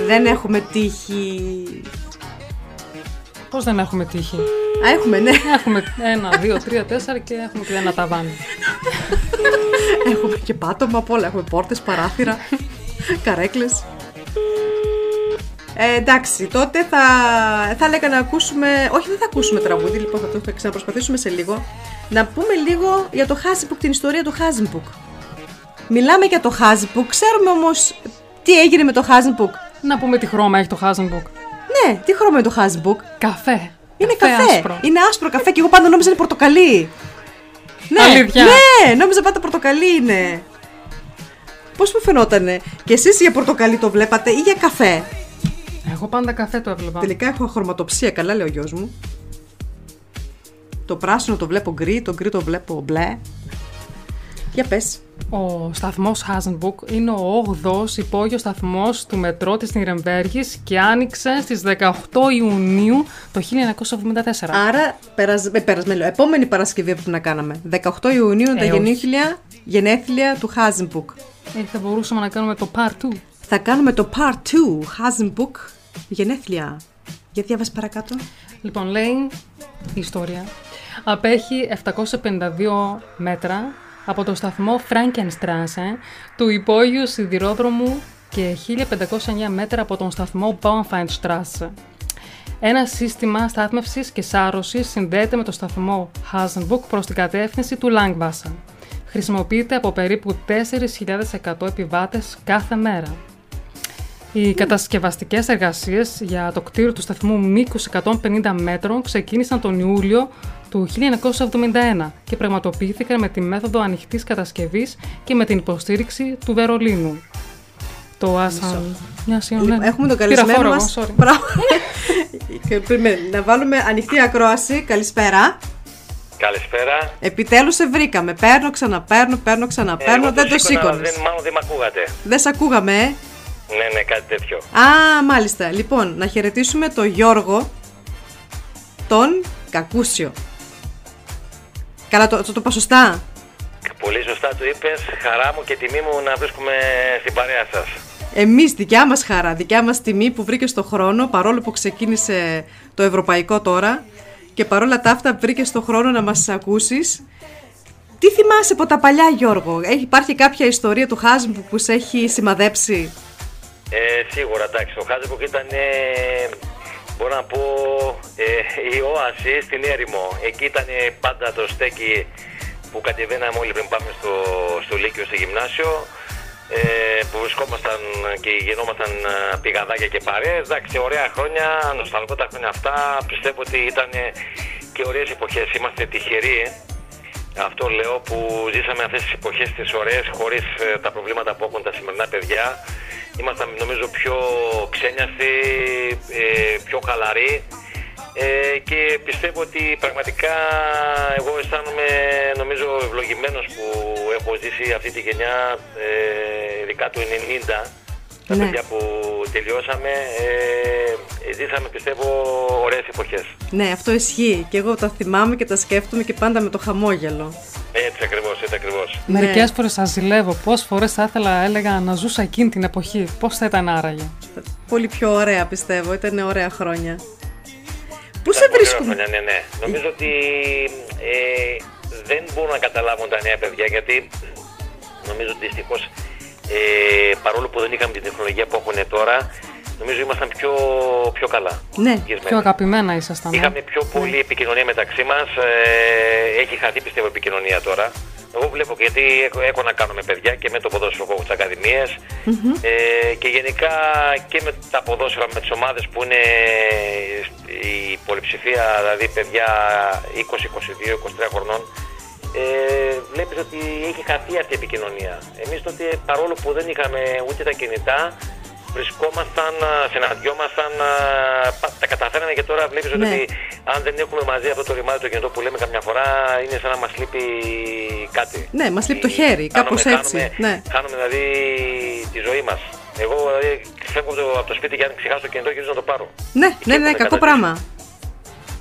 δεν 0.06 0.26
έχουμε 0.26 0.60
τύχη. 0.60 1.64
Πώς 3.50 3.64
δεν 3.64 3.80
έχουμε 3.80 4.06
τύχη; 4.06 4.36
Α, 4.86 4.90
έχουμε, 4.90 5.20
ναι. 5.20 5.32
Έχουμε 5.60 5.84
ένα, 6.14 6.30
δύο, 6.42 6.58
τρία, 6.60 6.86
τέσσερα 6.86 7.20
και 7.20 7.34
έχουμε 7.34 7.64
και 7.66 7.76
ένα 7.76 7.94
ταβάνι. 7.94 8.32
Έχουμε 10.12 10.38
και 10.38 10.54
πάτωμα 10.54 10.98
απ' 10.98 11.10
όλα. 11.10 11.28
Έχουμε 11.28 11.44
πόρτες, 11.50 11.82
παράθυρα, 11.82 12.38
καρέκλες. 13.24 13.84
Ε, 15.76 15.96
εντάξει, 15.96 16.46
τότε 16.48 16.86
θα, 16.90 17.00
θα 17.78 17.86
έλεγα 17.86 18.10
να 18.10 18.18
ακούσουμε. 18.18 18.90
Όχι, 18.92 19.08
δεν 19.10 19.18
θα 19.18 19.26
ακούσουμε 19.26 19.60
τραγούδι, 19.60 19.98
λοιπόν, 19.98 20.20
θα 20.22 20.28
το 20.28 20.40
θα 20.46 20.52
ξαναπροσπαθήσουμε 20.52 21.18
σε 21.18 21.30
λίγο. 21.30 21.66
Να 22.10 22.26
πούμε 22.26 22.54
λίγο 22.68 23.08
για 23.12 23.28
το 23.28 23.36
Hasenbuck, 23.36 23.80
την 23.80 23.92
ιστορία 23.92 24.24
του 24.24 24.32
Hasenbuck. 24.38 24.86
Μιλάμε 25.88 26.26
για 26.26 26.40
το 26.40 26.50
Hasenbuck, 26.50 27.10
ξέρουμε 27.10 27.50
όμως 27.50 27.96
τι 28.44 28.60
έγινε 28.60 28.84
με 28.84 28.92
το 28.92 29.02
Hasenbuck. 29.04 29.54
Να 29.82 29.98
πούμε 30.00 30.18
τι 30.18 30.26
χρώμα 30.26 30.60
έχει 30.60 30.68
το 30.68 30.78
Hasenbuck. 30.82 31.24
Ναι, 31.74 31.96
τι 32.06 32.16
χρώμα 32.16 32.34
είναι 32.40 32.48
το 32.48 32.50
Hasenbuck. 32.50 33.00
Καφέ. 33.18 33.72
Είναι 33.98 34.14
Καφέ 34.18 34.36
καφέ. 34.36 34.54
άσπρο. 34.56 34.80
Είναι 34.82 35.00
άσπρο 35.10 35.30
καφέ 35.30 35.52
και 35.52 35.60
εγώ 35.60 35.70
πάντα 35.70 35.90
νόμιζα 35.90 36.10
είναι 36.10 36.18
πορτοκαλί. 36.18 36.90
Ναι, 37.90 38.02
Αλήθεια. 38.02 38.44
ναι, 38.44 38.94
νόμιζα 38.94 39.22
πάντα 39.22 39.40
πορτοκαλί 39.40 39.96
είναι. 39.96 40.42
Πώς 41.78 41.94
μου 41.94 42.00
φαινότανε; 42.02 42.60
Και 42.84 42.94
εσείς 42.94 43.20
για 43.20 43.32
πορτοκαλί 43.32 43.78
το 43.78 43.90
βλέπατε 43.90 44.30
ή 44.32 44.40
για 44.40 44.56
καφέ; 44.60 45.04
Εγώ 45.94 46.08
πάντα 46.08 46.32
καφέ 46.32 46.60
το 46.60 46.70
έβλεπα. 46.70 47.00
Τελικά 47.00 47.28
έχω 47.28 47.48
χρωματοψία, 47.48 48.12
καλά 48.12 48.36
λέει 48.36 48.46
ο 48.46 48.50
γιος 48.50 48.72
μου. 48.74 48.92
Το 50.86 50.96
πράσινο 50.96 51.38
το 51.38 51.48
βλέπω 51.48 51.72
γκρι, 51.72 52.02
το 52.02 52.14
γκρι 52.14 52.30
το 52.30 52.42
βλέπω 52.42 52.82
μπλε. 52.86 53.18
Για 54.54 54.64
πες. 54.64 54.98
Ο 55.30 55.74
σταθμός 55.74 56.26
Hasenbuck 56.28 56.92
είναι 56.92 57.12
ο 57.12 57.58
8ος 57.64 57.98
υπόγειος 57.98 58.42
σταθμός 58.42 59.06
του 59.06 59.18
μετρό 59.18 59.58
της 59.58 59.74
Νυρεμβέργης 59.74 60.60
και 60.64 60.80
άνοιξε 60.80 61.40
στις 61.42 61.62
18 61.66 61.92
Ιουνίου 62.38 63.06
το 63.32 63.42
1974. 64.42 64.50
Άρα, 64.68 64.98
περασ... 65.16 65.46
ε, 65.46 65.60
περασμένο, 65.60 66.06
επόμενη 66.06 66.46
Παρασκευή 66.46 66.96
που 66.96 67.10
να 67.10 67.20
κάναμε. 67.20 67.56
18 67.70 67.80
Ιουνίου 68.16 68.50
είναι 68.50 68.60
τα 68.60 68.66
Ε, 68.66 68.72
όχι. 68.72 69.08
Γενέθλια, 69.64 69.96
γενέθλια 69.96 70.36
του 70.40 70.48
Hasenbuck. 70.48 71.10
Ε, 71.58 71.64
θα 71.64 71.80
μπορούσαμε 71.80 72.22
να 72.22 72.30
κάνουμε 72.30 72.56
το 72.56 72.70
Part 72.76 73.06
2. 73.06 73.16
Θα 73.42 73.58
κάνουμε 73.58 73.94
το 73.94 74.10
Part 74.16 74.38
2 74.82 74.86
Hasenbuck 74.86 75.58
γενέθλια. 76.10 76.80
Για 77.32 77.44
διάβασες 77.44 77.74
παρακάτω. 77.74 78.16
Λοιπόν, 78.62 78.88
λέει 78.88 79.30
η 79.94 80.00
ιστορία. 80.00 80.46
Απέχει 81.04 81.70
752 81.84 83.02
μέτρα 83.18 83.74
από 84.06 84.24
το 84.24 84.36
σταθμό 84.36 84.80
Frankenstrasse 84.90 85.98
του 86.38 86.50
υπόγειου 86.50 87.08
σιδηρόδρομου 87.08 88.02
και 88.30 88.58
1509 88.68 89.50
μέτρα 89.50 89.82
από 89.82 89.98
τον 89.98 90.12
σταθμό 90.12 90.60
Baumfeinstrasse. 90.62 91.70
Ένα 92.60 92.86
σύστημα 92.86 93.48
στάθμευσης 93.48 94.12
και 94.12 94.22
σάρωσης 94.22 94.90
συνδέεται 94.90 95.36
με 95.36 95.44
το 95.44 95.52
σταθμό 95.52 96.12
Hasenbuck 96.32 96.80
προς 96.90 97.06
την 97.06 97.16
κατεύθυνση 97.16 97.76
του 97.76 97.90
Langwasser. 97.98 98.52
Χρησιμοποιείται 99.14 99.76
από 99.76 99.92
περίπου 99.92 100.36
4.100 101.44 101.68
επιβάτες 101.68 102.38
κάθε 102.44 102.76
μέρα. 102.76 103.16
Οι 104.34 104.54
κατασκευαστικές 104.54 105.48
εργασίες 105.48 106.22
για 106.22 106.52
το 106.54 106.62
κτίριο 106.62 106.94
του 106.94 107.02
σταθμού 107.02 107.40
μήκους 107.40 107.88
150 108.04 108.56
μέτρων 108.60 109.02
ξεκίνησαν 109.02 109.60
τον 109.62 109.80
Ιούλιο 109.80 110.30
του 110.70 110.88
1971 112.02 112.12
και 112.24 112.36
πραγματοποιήθηκαν 112.36 113.20
με 113.20 113.30
τη 113.30 113.42
μέθοδο 113.42 113.80
ανοιχτής 113.80 114.24
κατασκευής 114.24 114.98
και 115.24 115.36
με 115.36 115.46
την 115.46 115.58
υποστήριξη 115.58 116.38
του 116.46 116.54
Βερολίνου. 116.54 117.22
Το 118.18 118.38
Άσαν... 118.38 118.96
Μια 119.26 119.42
συγγνώμη. 119.42 119.72
Λοιπόν, 119.72 119.88
έχουμε 119.88 120.08
τον 120.08 120.18
Πήρα 120.18 120.30
καλεσμένο 120.30 120.58
φόρο 120.58 120.70
μας. 120.70 120.98
εγώ, 120.98 121.06
sorry. 121.06 121.14
Μπράβο. 121.16 121.40
Και 122.68 122.80
περιμένε, 122.80 123.18
να 123.32 123.42
βάλουμε 123.42 123.78
ανοιχτή 123.78 124.20
ακρόαση. 124.20 124.82
Καλησπέρα. 124.88 125.58
Καλησπέρα. 126.48 127.14
Επιτέλους 127.20 127.76
σε 127.76 127.88
βρήκαμε. 127.88 128.34
Παίρνω, 128.34 128.72
ξαναπαίρνω, 128.72 129.38
παίρνω, 129.38 129.68
ξαναπαίρνω. 129.68 130.24
Εγώ 130.26 130.34
δεν 130.34 130.50
το 130.50 130.58
σήκωνα, 130.58 130.80
αλλά 130.80 130.92
σήκωνες. 130.92 131.12
Δεν, 131.12 131.22
μάλλον 131.22 131.44
δεν 131.44 131.54
με 131.54 131.60
ακούγατε. 131.64 132.08
Δεν 132.24 132.40
σε 132.40 132.50
ακούγαμε, 132.50 132.92
ε. 132.92 133.06
Ναι, 133.78 133.88
ναι, 133.94 134.04
κάτι 134.04 134.24
τέτοιο. 134.28 134.58
Α, 134.58 135.24
μάλιστα. 135.24 135.72
Λοιπόν, 135.72 136.14
να 136.18 136.28
χαιρετήσουμε 136.28 136.88
τον 136.88 137.06
Γιώργο, 137.06 137.70
τον 139.08 139.44
Κακούσιο. 139.70 140.32
Καλά, 142.10 142.28
το, 142.28 142.38
το, 142.38 142.44
το 142.44 142.54
είπα 142.58 142.70
σωστά; 142.70 143.22
Πολύ 144.00 144.24
σωστά 144.24 144.48
το 144.48 144.66
είπες. 144.66 145.02
Χαρά 145.22 145.54
μου 145.56 145.64
και 145.66 145.76
τιμή 145.76 146.02
μου 146.02 146.24
να 146.24 146.36
βρίσκουμε 146.36 146.72
στην 147.20 147.34
παρέα 147.34 147.66
σας. 147.72 147.88
Εμείς, 148.34 148.72
δικιά 148.72 149.08
μας 149.08 149.24
χαρά, 149.24 149.54
δικιά 149.54 149.84
μας 149.84 150.02
τιμή 150.02 150.32
που 150.32 150.44
βρήκες 150.44 150.70
στο 150.70 150.84
χρόνο, 150.84 151.28
παρόλο 151.28 151.62
που 151.62 151.72
ξεκίνησε 151.72 152.66
το 152.94 153.04
ευρωπαϊκό 153.04 153.62
τώρα 153.62 154.04
και 154.54 154.66
παρόλα 154.66 155.02
τα 155.02 155.12
αυτά 155.12 155.38
βρήκες 155.42 155.68
στο 155.68 155.82
χρόνο 155.82 156.10
να 156.12 156.22
μας 156.22 156.50
ακούσεις. 156.50 157.24
Τι 158.20 158.30
θυμάσαι 158.30 158.74
από 158.74 158.86
τα 158.86 159.00
παλιά, 159.00 159.30
Γιώργο, 159.38 159.82
έχει, 159.84 160.02
υπάρχει 160.02 160.36
κάποια 160.36 160.66
ιστορία 160.66 161.08
του 161.08 161.16
Χάσμπου 161.16 161.64
που 161.70 161.78
σε 161.78 161.94
έχει 161.94 162.28
σημαδέψει; 162.28 163.14
Ε, 163.90 164.34
σίγουρα, 164.34 164.64
εντάξει. 164.64 164.96
Ο 165.00 165.04
Χάζεποκ 165.08 165.42
ήταν, 165.42 165.68
ε, 165.70 166.50
μπορώ 167.18 167.36
να 167.36 167.44
πω, 167.44 167.62
ε, 168.36 168.46
η 168.96 169.00
όαση 169.16 169.62
στην 169.62 169.82
έρημο. 169.94 170.24
Εκεί 170.50 170.66
ήταν 170.66 170.86
ε, 170.88 171.10
πάντα 171.20 171.54
το 171.54 171.68
στέκι 171.68 172.26
που 172.92 173.02
κατεβαίναμε 173.02 173.58
όλοι 173.60 173.72
πριν 173.78 173.88
πάμε 173.94 174.10
στο, 174.20 174.34
στο 174.86 174.96
Λύκειο, 174.98 175.26
στο 175.26 175.36
γυμνάσιο. 175.36 175.92
Ε, 176.76 177.24
που 177.32 177.38
βρισκόμασταν 177.40 178.00
και 178.42 178.50
γινόμασταν 178.50 179.12
ε, 179.12 179.58
πηγαδάκια 179.62 180.08
και 180.08 180.22
παρέες. 180.24 180.64
Εντάξει, 180.70 180.98
ωραία 180.98 181.28
χρόνια, 181.36 181.68
νοσταλγώ 181.98 182.36
τα 182.36 182.48
χρόνια 182.50 182.70
αυτά. 182.76 183.18
Πιστεύω 183.28 183.60
ότι 183.68 183.78
ήταν 183.78 184.10
ε, 184.14 184.32
και 184.94 185.04
ωραίες 185.08 185.30
εποχές. 185.30 185.68
Είμαστε 185.78 186.06
τυχεροί. 186.06 186.58
ε. 186.66 186.72
Αυτό 187.58 187.88
λέω 187.90 188.20
που 188.20 188.38
ζήσαμε 188.74 189.04
αυτές 189.04 189.22
τις 189.24 189.34
εποχές 189.34 189.70
τις 189.78 189.94
ωραίες 189.94 190.26
χωρίς 190.38 190.66
ε, 190.86 190.98
τα 191.04 191.12
προβλήματα 191.12 191.56
που 191.56 191.64
έχουν 191.64 191.84
τα 191.84 191.92
σημερινά 191.94 192.28
παιδιά. 192.28 192.66
Ήμασταν 193.40 193.70
νομίζω 193.80 194.08
πιο 194.08 194.36
ξένιαστοι, 194.90 195.54
ε, 196.30 196.78
πιο 196.86 197.00
χαλαροί 197.08 197.64
ε, 198.34 198.78
και 198.90 199.20
πιστεύω 199.26 199.62
ότι 199.62 199.98
πραγματικά 200.00 200.54
εγώ 201.40 201.52
αισθάνομαι 201.60 202.08
νομίζω 202.58 202.88
ευλογημένος 203.08 203.66
που 203.76 203.86
έχω 204.40 204.52
ζήσει 204.62 204.94
αυτή 204.94 205.12
τη 205.12 205.20
γενιά 205.20 205.56
ε, 206.06 206.82
ειδικά 206.84 207.10
του 207.10 207.20
90 207.20 207.88
τα 208.48 208.56
Ναι. 208.56 208.64
παιδιά 208.66 208.84
που 208.90 208.98
τελειώσαμε 209.52 210.10
ε, 210.40 211.54
ζήσαμε 211.54 211.88
πιστεύω 211.92 212.26
ωραίες 212.84 213.06
εποχές. 213.14 213.46
Ναι, 213.70 213.92
αυτό 213.92 214.12
ισχύει. 214.12 214.66
Και 214.70 214.78
εγώ 214.78 214.96
τα 214.96 215.10
θυμάμαι 215.18 215.56
και 215.56 215.66
τα 215.66 215.76
σκέφτομαι 215.76 216.24
και 216.24 216.34
πάντα 216.34 216.62
με 216.62 216.70
το 216.70 216.78
χαμόγελο. 216.78 217.54
Έτσι 217.92 218.20
ακριβώς, 218.24 218.62
έτσι 218.62 218.76
ακριβώς. 218.76 219.20
Μερικές 219.28 219.70
Ναι. 219.70 219.76
φορές 219.76 219.94
σας 219.94 220.10
ζηλεύω. 220.10 220.58
Πόσε 220.64 220.86
φορές 220.86 221.14
θα 221.14 221.24
ήθελα, 221.24 221.64
έλεγα, 221.64 222.00
να 222.00 222.14
ζούσα 222.16 222.42
εκείνη 222.42 222.70
την 222.70 222.84
εποχή. 222.84 223.26
Πώς 223.40 223.58
θα 223.58 223.66
ήταν 223.66 223.90
άραγε; 223.90 224.24
Πολύ 224.88 225.08
πιο 225.08 225.32
ωραία 225.34 225.66
πιστεύω. 225.66 226.14
Ήταν 226.14 226.40
ωραία 226.40 226.70
χρόνια. 226.70 227.20
Πού 228.44 228.52
σε 228.54 228.58
Ήταν 228.60 228.70
πολύ 228.72 228.84
βρίσκουμε. 228.84 229.14
ωραία 229.14 229.26
χρόνια, 229.26 229.40
Ναι, 229.40 229.52
ναι. 229.52 229.58
Νομίζω 229.84 230.08
ότι 230.14 230.30
ε, 231.32 231.76
δεν 232.30 232.44
μπορούν 232.54 232.72
να 232.72 232.78
καταλάβουν 232.88 233.30
τα 233.30 233.40
νέα 233.44 233.58
παιδιά 233.58 233.86
γιατί 233.86 234.16
νομίζω 235.30 235.50
ότι 235.56 235.66
δυστυχώς 235.68 236.02
ε, 236.76 237.32
παρόλο 237.44 237.68
που 237.70 237.80
δεν 237.80 237.92
είχαμε 237.92 238.14
την 238.14 238.24
τεχνολογία 238.24 238.66
που 238.66 238.76
έχουν 238.82 239.08
τώρα, 239.10 239.36
νομίζω 240.00 240.20
ήμασταν 240.22 240.50
πιο, 240.58 240.72
πιο 241.34 241.48
καλά. 241.48 241.74
Ναι. 241.96 242.14
γυρισμένοι. 242.14 242.46
Πιο 242.52 242.58
αγαπημένα 242.58 243.16
ήσασταν. 243.16 243.54
ε. 243.54 243.58
Είχαμε 243.58 243.82
πιο 243.82 244.02
πολύ 244.16 244.40
επικοινωνία 244.40 244.86
μεταξύ 244.86 245.24
μας. 245.24 245.48
Ε, 245.58 246.62
έχει 246.62 246.76
χαθεί 246.76 247.02
πιστεύω 247.02 247.26
η 247.28 247.30
επικοινωνία 247.30 247.82
τώρα. 247.82 248.12
Εγώ 248.56 248.70
βλέπω 248.70 248.96
και 248.96 249.04
γιατί 249.04 249.24
έχω, 249.48 249.62
έχω 249.62 249.82
να 249.82 249.94
κάνω 249.94 250.14
με 250.14 250.24
παιδιά 250.24 250.56
και 250.56 250.70
με 250.70 250.80
το 250.80 250.90
ποδόσφαιρο 250.90 251.26
που 251.26 251.32
έχω 251.32 251.44
στι 251.44 251.54
ακαδημίε 251.54 252.04
ε, 252.82 253.36
και 253.36 253.48
γενικά 253.48 253.94
και 254.48 254.60
με 254.64 254.72
τα 254.92 255.02
ποδόσφαιρα, 255.04 255.46
με 255.54 255.60
τις 255.60 255.72
ομάδες 255.72 256.08
που 256.12 256.24
είναι 256.24 256.42
η 257.82 258.20
πολυψηφία, 258.26 258.84
δηλαδή 259.02 259.28
παιδιά 259.38 259.68
20, 260.52 260.66
22, 261.44 261.46
23 261.46 261.48
χρονών. 261.54 261.82
Ε, 262.62 263.16
βλέπεις 263.34 263.58
ότι 263.66 263.80
έχει 264.12 264.24
χαθεί 264.30 264.54
αυτή 264.62 264.74
η 264.74 264.80
επικοινωνία. 264.82 265.34
Εμείς 265.66 265.82
τότε 265.88 266.04
παρόλο 266.26 266.54
που 266.64 266.70
δεν 266.78 266.86
είχαμε 266.90 267.22
ούτε 267.50 267.64
τα 267.64 267.72
κινητά, 267.72 268.20
βρισκόμασταν, 268.96 269.74
α, 269.84 269.92
συναντιόμασταν, 270.14 270.92
α, 271.02 271.12
πα- 271.82 271.94
τα 272.00 272.08
καταφέραμε 272.08 272.54
και 272.54 272.64
τώρα 272.64 272.88
βλέπεις 272.88 273.12
Ναι. 273.14 273.28
ότι 273.28 273.40
αν 273.92 274.00
δεν 274.04 274.16
έχουμε 274.24 274.42
μαζί 274.52 274.68
αυτό 274.70 274.84
το 274.84 274.94
ρημάδι 274.94 275.20
το 275.20 275.30
κινητό 275.30 275.50
που 275.50 275.62
λέμε 275.62 275.78
καμιά 275.78 276.02
φορά 276.08 276.26
είναι 276.64 276.78
σαν 276.82 276.92
να 276.96 276.98
μας 277.04 277.12
λείπει 277.20 277.44
κάτι. 278.32 278.60
Ναι, 278.72 278.92
μας 278.92 279.08
λείπει 279.08 279.22
το 279.22 279.28
χέρι, 279.38 279.66
Χάνουμε- 279.74 279.74
κάπως 279.80 280.02
έτσι. 280.06 280.38
χάνουμε- 280.38 280.52
Ναι. 280.66 280.74
Χάνουμε 280.94 281.16
δηλαδή 281.18 281.44
τη 282.34 282.40
ζωή 282.48 282.62
μας. 282.70 282.80
Εγώ 283.24 283.36
δηλαδή, 283.48 283.72
φεύγω 284.14 284.30
από 284.32 284.40
το, 284.42 284.46
από 284.60 284.68
το 284.68 284.74
σπίτι 284.74 284.96
και 284.98 285.04
αν 285.04 285.12
ξεχάσω 285.20 285.42
το 285.42 285.48
κινητό 285.48 285.70
γυρίζω 285.76 285.90
να 285.90 286.00
το 286.02 286.06
πάρω. 286.10 286.26
Ναι, 286.54 286.68
ναι, 286.68 286.74
ναι, 286.86 286.94
έχουμε 286.94 287.12
κακό 287.12 287.18
καταντήσει. 287.24 287.40
πράγμα. 287.46 287.72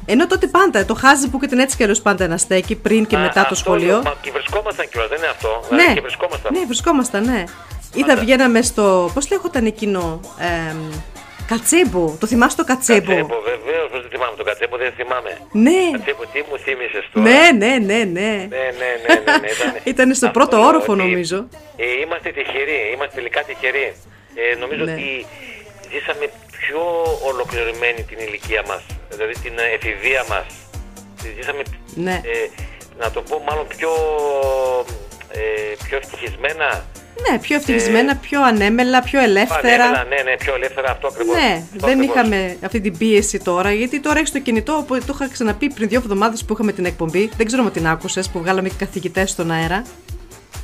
Ενώ 0.06 0.26
τότε 0.26 0.46
πάντα 0.46 0.84
το 0.84 0.94
χάζι 0.94 1.28
που 1.30 1.38
ήταν 1.42 1.58
έτσι 1.58 1.76
κι 1.76 1.82
αλλιώς 1.82 2.00
πάντα 2.02 2.28
να 2.28 2.36
στέκει 2.36 2.74
πριν 2.76 3.06
και 3.06 3.16
Α, 3.16 3.18
μετά 3.20 3.32
το 3.34 3.40
αυτό 3.40 3.54
σχολείο. 3.54 3.86
λέω, 3.86 4.02
Μα 4.02 4.14
και 4.20 4.30
βρισκόμασταν 4.30 4.88
κιόλας, 4.88 5.08
δεν 5.08 5.18
είναι 5.18 5.26
αυτό. 5.26 5.62
Δηλαδή 5.68 5.86
Ναι, 5.88 5.94
και 5.94 6.00
βρισκόμασταν. 6.00 6.52
ναι, 6.54 6.64
βρισκόμασταν, 6.66 7.24
ναι. 7.24 7.44
Ή 7.94 8.02
θα 8.04 8.16
βγαίναμε 8.16 8.62
στο. 8.62 9.10
Πώς 9.14 9.30
λέγονταν 9.30 9.66
εκείνο. 9.66 10.20
εμ, 10.38 10.78
κατσέμπο. 11.46 12.16
Το 12.20 12.26
θυμάσαι 12.26 12.56
το 12.56 12.64
κατσέμπο; 12.64 13.06
Κατσέμπο, 13.06 13.36
βεβαίως, 13.40 13.86
πώ 13.92 13.98
δεν 14.00 14.10
θυμάμαι 14.10 14.36
το 14.36 14.44
κατσέμπο, 14.44 14.76
δεν 14.76 14.92
θυμάμαι. 14.98 15.32
Ναι. 15.66 15.80
Κατσέμπο, 15.96 16.22
τι 16.32 16.40
μου 16.48 16.56
θύμισες 16.64 17.04
τώρα; 17.12 17.26
Ναι, 17.28 17.40
ναι, 17.62 17.72
ναι, 17.88 18.00
ναι. 18.18 18.30
ναι, 18.54 18.64
ναι, 18.80 18.90
ναι, 19.06 19.14
ναι, 19.26 19.36
ναι, 19.42 19.48
ήταν. 19.56 19.72
Ήταν 19.92 20.14
στο 20.14 20.26
Αυτό 20.26 20.38
πρώτο 20.38 20.56
λέω 20.56 20.66
όροφο, 20.66 20.92
ότι, 20.92 21.00
νομίζω. 21.02 21.38
Ε, 21.76 21.84
είμαστε 22.02 22.28
τυχεροί, 22.36 22.78
είμαστε 22.94 23.14
τελικά 23.14 23.40
τυχεροί. 23.48 23.86
Ε, 24.42 24.56
νομίζω 24.62 24.84
Ναι. 24.84 24.92
ότι 24.92 25.26
ζήσαμε 25.92 26.24
πιο 26.58 26.80
ολοκληρωμένη 27.30 28.02
την 28.10 28.18
ηλικία 28.26 28.62
μας, 28.70 28.82
δηλαδή 29.12 29.32
την 29.44 29.54
ε, 29.58 29.66
εφηβεία 29.76 30.24
μας. 30.32 30.46
Ζήσαμε, 31.36 31.62
Ναι. 32.06 32.20
ε, 32.24 32.48
να 32.98 33.10
το 33.10 33.20
πω 33.28 33.42
μάλλον 33.48 33.66
πιο, 33.76 33.90
ε, 35.32 35.40
πιο 35.86 35.96
ευτυχισμένα. 35.96 36.84
Ναι, 37.30 37.38
πιο 37.38 37.56
ευτυχισμένα, 37.56 38.16
πιο 38.16 38.42
ανέμελα, 38.42 39.02
πιο 39.02 39.20
ελεύθερα. 39.20 39.60
Πανέμελα, 39.62 40.04
ναι, 40.04 40.30
ναι, 40.30 40.36
πιο 40.36 40.54
ελεύθερα 40.54 40.90
αυτό 40.90 41.06
ακριβώς. 41.06 41.34
Ναι, 41.36 41.62
Αυτό 41.74 41.86
δεν 41.86 41.98
ακριβώς. 41.98 42.16
είχαμε 42.16 42.56
αυτή 42.64 42.80
την 42.80 42.98
πίεση 42.98 43.38
τώρα, 43.38 43.72
γιατί 43.72 44.00
τώρα 44.00 44.18
έχεις 44.18 44.32
το 44.32 44.38
κινητό, 44.38 44.72
όπου 44.76 44.98
το 44.98 45.12
είχα 45.14 45.28
ξαναπεί 45.28 45.72
πριν 45.74 45.88
δύο 45.88 45.98
εβδομάδες 45.98 46.44
που 46.44 46.52
είχαμε 46.52 46.72
την 46.72 46.84
εκπομπή. 46.84 47.30
Δεν 47.36 47.46
ξέρω 47.46 47.62
αν 47.62 47.72
την 47.72 47.86
άκουσες, 47.88 48.28
που 48.30 48.38
βγάλαμε 48.38 48.68
και 48.68 48.74
καθηγητές 48.78 49.30
στον 49.30 49.50
αέρα. 49.50 49.82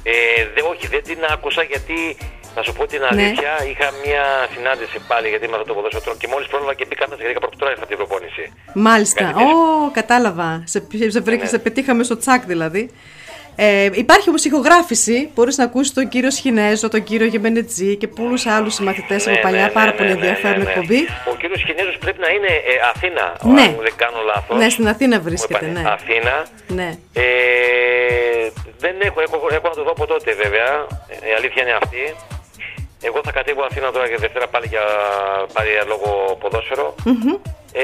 Ε, 0.03 0.12
δε, 0.55 0.61
όχι, 0.73 0.87
δεν 0.87 1.03
την 1.05 1.19
άκουσα 1.33 1.62
γιατί 1.62 2.16
να 2.57 2.62
σου 2.62 2.73
πω 2.73 2.87
την 2.87 3.01
Ναι. 3.01 3.07
αλήθεια. 3.11 3.51
Είχα 3.70 3.89
μια 4.05 4.25
συνάντηση 4.55 4.99
πάλι 5.09 5.29
γιατί 5.29 5.49
με 5.49 5.55
αυτό 5.57 5.66
το 5.69 5.75
ποδόσφαιρο 5.75 6.15
και 6.19 6.29
μόλις 6.33 6.49
πρόλαβα 6.49 6.75
και 6.75 6.85
μπήκα 6.89 7.05
μέσα 7.09 7.23
γιατί 7.23 7.39
είχα 7.39 7.49
τώρα 7.59 7.70
ήρθα 7.70 7.83
από 7.85 7.93
την 7.95 8.01
προπόνηση. 8.07 8.53
Μάλιστα. 8.75 9.25
Κάτι 9.25 9.43
Ω, 9.43 9.91
κατάλαβα. 9.93 10.62
Σε, 10.65 10.79
σε, 11.09 11.20
βρήκα- 11.20 11.43
Ναι. 11.43 11.49
σε 11.49 11.59
πετύχαμε 11.59 12.03
στο 12.05 12.16
τσακ 12.19 12.45
δηλαδή. 12.47 12.91
Ε, 13.60 13.89
υπάρχει 13.93 14.28
όμως 14.28 14.44
ηχογράφηση. 14.44 15.30
Μπορείς 15.35 15.56
να 15.56 15.64
ακούσεις 15.64 15.93
τον 15.93 16.09
κύριο 16.09 16.30
Σχινέζο, 16.30 16.89
τον 16.89 17.02
κύριο 17.02 17.26
Γεμενετζή 17.26 17.97
και 17.97 18.09
πολλούς 18.09 18.47
άλλους 18.47 18.74
συμμαθητές 18.74 19.26
Ναι, 19.26 19.32
από 19.32 19.40
παλιά. 19.40 19.62
ναι, 19.62 19.68
πάρα 19.68 19.90
ναι, 19.90 19.97
πολύ 19.97 20.09
ναι, 20.09 20.14
ναι, 20.14 20.20
ενδιαφέρον 20.20 20.59
ναι, 20.59 20.64
ναι. 20.64 20.70
εκπομπή. 20.70 21.01
Ο 21.32 21.35
κύριος 21.40 21.62
Κινέζο 21.64 21.93
πρέπει 22.01 22.20
να 22.20 22.28
είναι 22.28 22.47
ε, 22.47 22.72
Αθήνα, 22.94 23.24
Ναι. 23.43 23.60
αν 23.62 23.76
δεν 23.86 23.93
κάνω 23.97 24.20
λάθος. 24.26 24.56
Ναι, 24.59 24.68
στην 24.68 24.89
Αθήνα 24.89 25.20
βρίσκεται, 25.20 25.66
ναι. 25.66 25.82
Αθήνα. 25.86 26.47
Ναι. 26.78 26.89
Ε, 27.12 27.22
δεν 28.78 28.94
έχω, 29.09 29.20
έχω, 29.20 29.36
έχω 29.51 29.68
να 29.68 29.74
το 29.74 29.82
δω 29.85 29.90
από 29.90 30.06
τότε 30.06 30.32
βέβαια. 30.43 30.70
Ε, 31.09 31.28
Η 31.30 31.32
αλήθεια 31.39 31.62
είναι 31.62 31.74
αυτή. 31.82 32.02
Εγώ 33.09 33.20
θα 33.24 33.32
κατέβω 33.32 33.62
Αθήνα 33.70 33.90
τώρα 33.93 34.09
και 34.09 34.16
Δευτέρα 34.16 34.47
πάλι 34.48 34.66
για 34.66 34.85
πάλι 35.52 35.70
για 35.70 35.85
λόγω 35.93 36.36
ποδόσφαιρο. 36.40 36.94
Μμμ. 37.05 37.35
Ε, 37.73 37.82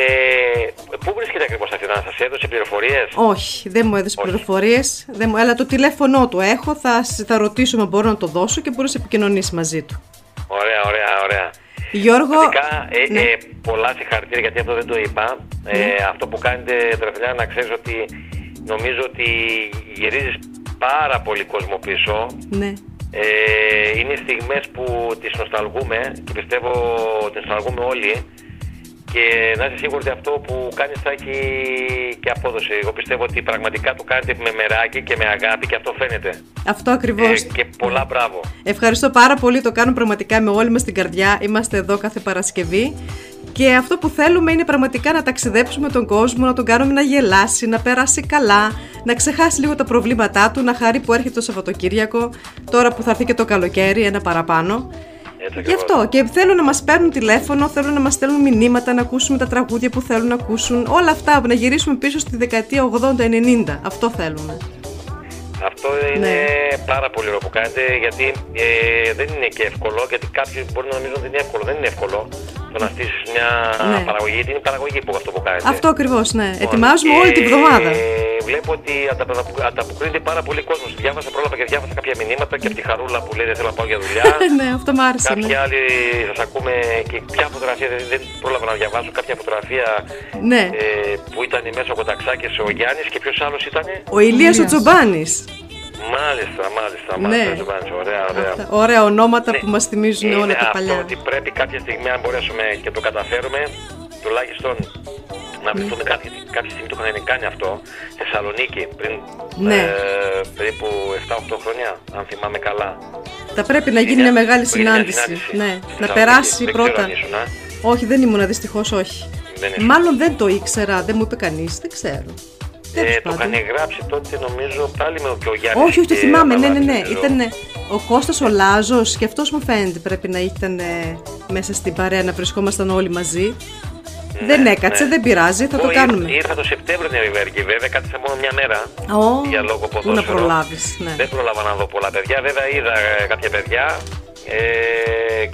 πού 1.04 1.12
βρίσκεται 1.16 1.44
ακριβώς 1.44 1.70
Αθήνα, 1.72 2.04
σα 2.16 2.24
έδωσε 2.24 2.48
πληροφορίες; 2.48 3.08
Όχι, 3.14 3.68
δεν 3.68 3.86
μου 3.86 3.96
έδωσε 3.96 4.16
πληροφορίες. 4.22 5.06
Αλλά 5.36 5.54
το 5.54 5.66
τηλέφωνό 5.66 6.28
του 6.28 6.40
έχω. 6.40 6.74
Θα, 6.74 7.04
θα 7.26 7.38
ρωτήσω 7.38 7.80
αν 7.80 7.86
μπορώ 7.86 8.08
να 8.08 8.16
το 8.16 8.26
δώσω 8.26 8.60
και 8.60 8.70
μπορείς 8.70 8.94
να 8.94 9.00
επικοινωνήσεις 9.00 9.50
μαζί 9.50 9.82
του. 9.82 10.02
Ωραία, 10.48 10.82
ωραία, 10.86 11.22
ωραία. 11.24 11.50
Γιώργο. 11.92 12.28
Πραγματικά, 12.28 12.88
ε, 12.90 13.12
ναι. 13.12 13.20
ε, 13.20 13.38
πολλά 13.62 13.94
συγχαρητήρια 13.96 14.40
γιατί 14.40 14.58
αυτό 14.58 14.74
δεν 14.74 14.86
το 14.86 14.98
είπα. 14.98 15.36
Ε, 15.64 15.78
αυτό 16.10 16.26
που 16.26 16.38
κάνετε 16.38 16.96
τελευταία 16.98 17.34
να 17.34 17.46
ξέρεις 17.46 17.70
ότι 17.70 18.04
νομίζω 18.66 19.00
ότι 19.04 19.24
γυρίζεις 19.94 20.38
πάρα 20.78 21.20
πολύ 21.20 21.44
κόσμο 21.44 21.78
πίσω. 21.78 22.26
Ναι. 22.50 22.72
Ε, 23.10 23.98
είναι 23.98 24.16
στιγμές 24.16 24.68
που 24.72 25.14
τις 25.20 25.32
νοσταλγούμε 25.38 26.12
και 26.24 26.32
πιστεύω 26.32 26.70
τις 27.32 27.44
νοσταλγούμε 27.44 27.84
όλοι 27.84 28.12
και 29.14 29.54
να 29.58 29.64
είσαι 29.64 29.76
σίγουροι 29.76 30.00
ότι 30.04 30.10
αυτό 30.18 30.30
που 30.46 30.68
κάνεις 30.74 30.98
θα 31.04 31.10
έχει 31.16 31.36
και 32.22 32.30
απόδοση. 32.36 32.72
Εγώ 32.82 32.92
πιστεύω 32.92 33.22
ότι 33.22 33.42
πραγματικά 33.42 33.94
το 33.94 34.02
κάνετε 34.02 34.34
με 34.44 34.50
μεράκι 34.58 35.02
και 35.02 35.16
με 35.18 35.24
αγάπη 35.24 35.66
και 35.66 35.76
αυτό 35.76 35.94
φαίνεται. 35.98 36.30
Αυτό 36.66 36.90
ακριβώς. 36.90 37.42
Ε, 37.42 37.46
και 37.54 37.64
πολλά 37.78 38.04
μπράβο. 38.08 38.40
Ευχαριστώ 38.62 39.10
πάρα 39.10 39.34
πολύ. 39.36 39.60
Το 39.60 39.72
κάνουμε 39.72 39.94
πραγματικά 39.94 40.40
με 40.40 40.50
όλη 40.50 40.70
μας 40.70 40.82
την 40.84 40.94
καρδιά. 40.94 41.38
Είμαστε 41.40 41.76
εδώ 41.76 41.98
κάθε 41.98 42.20
Παρασκευή. 42.20 42.96
Και 43.52 43.74
αυτό 43.74 43.98
που 43.98 44.08
θέλουμε 44.08 44.52
είναι 44.52 44.64
πραγματικά 44.64 45.12
να 45.12 45.22
ταξιδέψουμε 45.22 45.88
τον 45.88 46.06
κόσμο, 46.06 46.46
να 46.46 46.52
τον 46.52 46.64
κάνουμε 46.64 46.92
να 46.92 47.00
γελάσει, 47.00 47.66
να 47.66 47.80
περάσει 47.80 48.26
καλά, 48.26 48.72
να 49.04 49.14
ξεχάσει 49.14 49.60
λίγο 49.60 49.74
τα 49.74 49.84
προβλήματά 49.84 50.50
του, 50.50 50.62
να 50.62 50.74
χαρεί 50.74 51.00
που 51.00 51.12
έρχεται 51.12 51.34
το 51.34 51.40
Σαββατοκύριακο, 51.40 52.30
τώρα 52.70 52.92
που 52.94 53.02
θα 53.02 53.10
έρθει 53.10 53.24
και 53.24 53.34
το 53.34 53.44
καλοκαίρι, 53.44 54.02
ένα 54.02 54.20
παραπάνω. 54.20 54.90
Έτσι 55.46 55.60
Γι' 55.60 55.72
ακριβώς. 55.72 55.82
αυτό 55.82 56.08
και 56.08 56.24
θέλουν 56.32 56.56
να 56.56 56.62
μας 56.62 56.82
παίρνουν 56.82 57.10
τηλέφωνο, 57.10 57.68
θέλουν 57.68 57.92
να 57.92 58.00
μας 58.00 58.14
στέλνουν 58.14 58.40
μηνύματα, 58.40 58.92
να 58.94 59.00
ακούσουμε 59.02 59.38
τα 59.38 59.46
τραγούδια 59.46 59.90
που 59.90 60.00
θέλουν 60.00 60.26
να 60.26 60.34
ακούσουν. 60.34 60.86
Όλα 60.86 61.10
αυτά, 61.10 61.40
να 61.46 61.54
γυρίσουμε 61.54 61.94
πίσω 61.96 62.18
στη 62.18 62.36
δεκαετία 62.36 62.82
80-90. 62.84 63.78
Αυτό 63.82 64.10
θέλουμε. 64.10 64.56
Αυτό 65.64 65.88
είναι 66.14 66.26
Ναι. 66.28 66.76
πάρα 66.86 67.10
πολύ 67.10 67.26
ωραίο 67.26 67.38
που 67.38 67.50
κάνετε 67.50 67.80
γιατί 68.04 68.24
ε, 68.52 69.12
δεν 69.12 69.26
είναι 69.36 69.46
και 69.56 69.62
εύκολο. 69.62 70.06
Γιατί 70.08 70.26
κάποιοι 70.26 70.64
μπορεί 70.72 70.86
να 70.90 70.94
νομίζουν 70.96 71.16
ότι 71.18 71.26
είναι 71.26 71.36
εύκολο. 71.36 71.64
Δεν 71.64 71.76
είναι 71.76 71.86
εύκολο 71.86 72.28
το 72.74 72.78
να 72.84 72.88
στήσεις 72.94 73.20
μια 73.34 73.48
Ναι. 73.90 73.98
παραγωγή. 74.08 74.34
Γιατί 74.38 74.50
είναι 74.54 74.64
παραγωγή 74.70 74.98
που 75.06 75.12
αυτό 75.20 75.30
που 75.34 75.42
κάνετε. 75.46 75.68
Αυτό 75.72 75.86
ακριβώς, 75.94 76.26
ναι. 76.40 76.48
Λοιπόν, 76.52 76.66
Ετοιμάζουμε 76.66 77.12
και 77.14 77.18
όλη 77.22 77.32
την 77.36 77.44
εβδομάδα. 77.48 77.90
Βλέπω 78.50 78.70
ότι 78.78 78.94
ανταπα- 79.12 79.66
ανταποκρίνεται 79.70 80.20
πάρα 80.30 80.42
πολύ 80.48 80.62
κόσμος. 80.70 80.90
Διάβασα, 81.02 81.30
πρόλαβα 81.34 81.56
και 81.60 81.64
διάβασα 81.72 81.94
κάποια 81.98 82.14
μηνύματα 82.20 82.54
και 82.60 82.66
από 82.70 82.76
τη 82.78 82.82
χαρούλα 82.88 83.18
που 83.24 83.30
λέει 83.38 83.46
δεν 83.50 83.56
θέλω 83.58 83.68
να 83.72 83.76
πάω 83.78 83.86
για 83.92 83.98
δουλειά. 84.04 84.24
ναι, 84.58 84.66
αυτό 84.78 84.90
μ' 84.96 85.02
άρεσε. 85.08 85.28
Κάποιοι 85.32 85.46
Ναι. 85.52 85.58
άλλοι 85.64 85.80
σας 86.28 86.38
ακούμε 86.46 86.72
και 87.10 87.18
ποια 87.34 87.46
φωτογραφία 87.54 87.88
δεν, 87.94 88.00
δεν 88.12 88.20
πρόλαβα 88.42 88.64
να 88.70 88.74
διαβάσω. 88.80 89.10
Κάποια 89.18 89.34
φωτογραφία 89.40 89.86
Ναι. 90.50 90.62
ε, 90.84 90.86
που 91.32 91.40
ήταν 91.48 91.62
μέσα 91.78 91.90
ο 91.94 91.96
Κονταξάκης 92.00 92.52
ο 92.64 92.70
Γιάννης 92.78 93.06
και 93.12 93.18
ποιος 93.22 93.36
άλλος 93.46 93.62
ήταν. 93.70 93.84
Ο 94.16 94.18
Ηλίας 94.28 94.56
ο 94.62 94.64
Τζομπάνης. 94.70 95.30
Μάλιστα, 96.16 96.62
μάλιστα, 96.78 97.12
Ναι. 97.18 97.28
μάλιστα. 97.28 97.52
Τζοβάνης, 97.54 97.90
Ωραία, 98.02 98.22
ωραία. 98.32 98.52
Ωραία 98.82 99.02
ονόματα 99.04 99.50
Ναι. 99.50 99.58
που 99.58 99.66
μας 99.74 99.84
θυμίζουν 99.86 100.30
Είναι 100.30 100.40
όλα 100.42 100.52
τα 100.54 100.58
αυτό 100.58 100.70
παλιά. 100.72 100.98
ότι 101.04 101.14
πρέπει 101.28 101.50
κάποια 101.50 101.78
στιγμή, 101.84 102.08
αν 102.14 102.20
μπορέσουμε 102.22 102.62
και 102.82 102.90
το 102.90 103.00
καταφέρουμε, 103.00 103.60
τουλάχιστον 104.22 104.74
να 105.64 105.70
βρεθούμε 105.76 106.02
κάτι. 106.12 106.26
Κάποια 106.56 106.70
στιγμή 106.70 106.88
το 106.88 106.96
είχαν 107.00 107.24
κάνει 107.24 107.44
αυτό. 107.52 107.68
Θεσσαλονίκη 108.18 108.82
πριν 108.98 109.14
Ναι. 109.68 109.74
ε, 109.82 109.90
περίπου 110.56 110.86
7-8 111.20 111.56
χρόνια, 111.62 111.90
αν 112.16 112.22
θυμάμαι 112.30 112.58
καλά. 112.58 112.90
Θα 113.56 113.62
πρέπει 113.70 113.90
να 113.90 114.00
γίνει 114.00 114.22
μια 114.22 114.32
μεγάλη 114.32 114.66
Πριν 114.66 114.82
μια 114.82 114.92
συνάντηση. 114.92 115.18
συνάντηση. 115.20 115.56
Ναι, 115.56 115.64
να 115.64 115.80
Θεσσαλονίκη. 115.80 116.12
περάσει 116.18 116.64
Δεν 116.64 116.72
πρώτα. 116.74 116.90
Ξέρω 116.90 117.04
αν 117.04 117.10
ήσουν, 117.10 117.34
α. 117.34 117.44
Όχι, 117.92 118.04
δεν 118.06 118.22
ήμουνα 118.22 118.46
δυστυχώς, 118.46 118.92
όχι. 118.92 119.30
Δεν 119.58 119.70
ήσουν. 119.70 119.84
Μάλλον 119.84 120.16
δεν 120.18 120.36
το 120.36 120.46
ήξερα, 120.48 121.02
δεν 121.02 121.14
μου 121.18 121.22
είπε 121.22 121.36
κανείς, 121.36 121.78
δεν 121.78 121.90
ξέρω. 121.90 122.24
Ε, 123.00 123.20
το 123.20 123.30
πάντων. 123.30 123.52
είχαν 123.52 123.66
γράψει 123.76 123.98
τότε 124.08 124.38
νομίζω 124.48 124.90
πάλι 124.98 125.20
με 125.20 125.28
και 125.42 125.48
ο 125.48 125.54
Γιάννης 125.54 125.84
Όχι, 125.88 125.98
όχι, 125.98 126.08
το 126.08 126.14
και 126.14 126.20
θυμάμαι. 126.20 126.54
ο 126.54 126.58
Ναι, 126.58 126.68
ναι, 126.68 126.78
ναι. 126.78 126.84
Παλάτης, 126.84 127.10
νομίζω. 127.14 127.26
Ήταν 127.26 127.52
ο 127.96 127.98
Κώστας 128.08 128.40
ο 128.40 128.48
Λάζος 128.48 129.16
και 129.16 129.24
αυτός 129.24 129.50
μου 129.50 129.60
φαίνεται 129.66 129.98
πρέπει 129.98 130.28
να 130.28 130.38
ήταν 130.40 130.78
ε, 130.78 131.18
μέσα 131.52 131.72
στην 131.74 131.92
παρέα 131.94 132.22
να 132.22 132.32
βρισκόμασταν 132.32 132.90
όλοι 132.90 133.10
μαζί. 133.10 133.54
δεν 134.46 134.66
έκατσε, 134.66 135.02
ναι. 135.02 135.08
δεν 135.08 135.20
πειράζει, 135.20 135.66
θα 135.66 135.76
το 135.78 135.82
Εγώ 135.88 135.92
κάνουμε. 136.00 136.24
Ήρθα, 136.24 136.34
ήρθα 136.36 136.54
το 136.54 136.64
Σεπτέμβριο 136.64 137.08
την 137.10 137.20
Ριβέργη, 137.20 137.62
βέβαια 137.62 137.88
κάθισα 137.88 138.18
μόνο 138.26 138.34
μια 138.40 138.50
μέρα 138.60 138.78
Ω, 139.20 139.48
για 139.48 139.62
λόγο 139.62 139.86
Πού 139.88 139.88
να 139.94 140.00
ποδόσφαιρο. 140.02 140.36
προλάβεις, 140.36 140.96
ναι. 141.04 141.12
Δεν 141.16 141.28
πρόλαβα 141.28 141.62
να 141.62 141.74
δω 141.74 141.86
πολλά 141.86 142.10
παιδιά. 142.10 142.38
Βέβαια 142.42 142.66
είδα 142.76 142.92
ε, 143.22 143.26
κάποια 143.32 143.50
παιδιά. 143.50 143.84
Ε, 144.48 144.58
ε, 145.42 145.48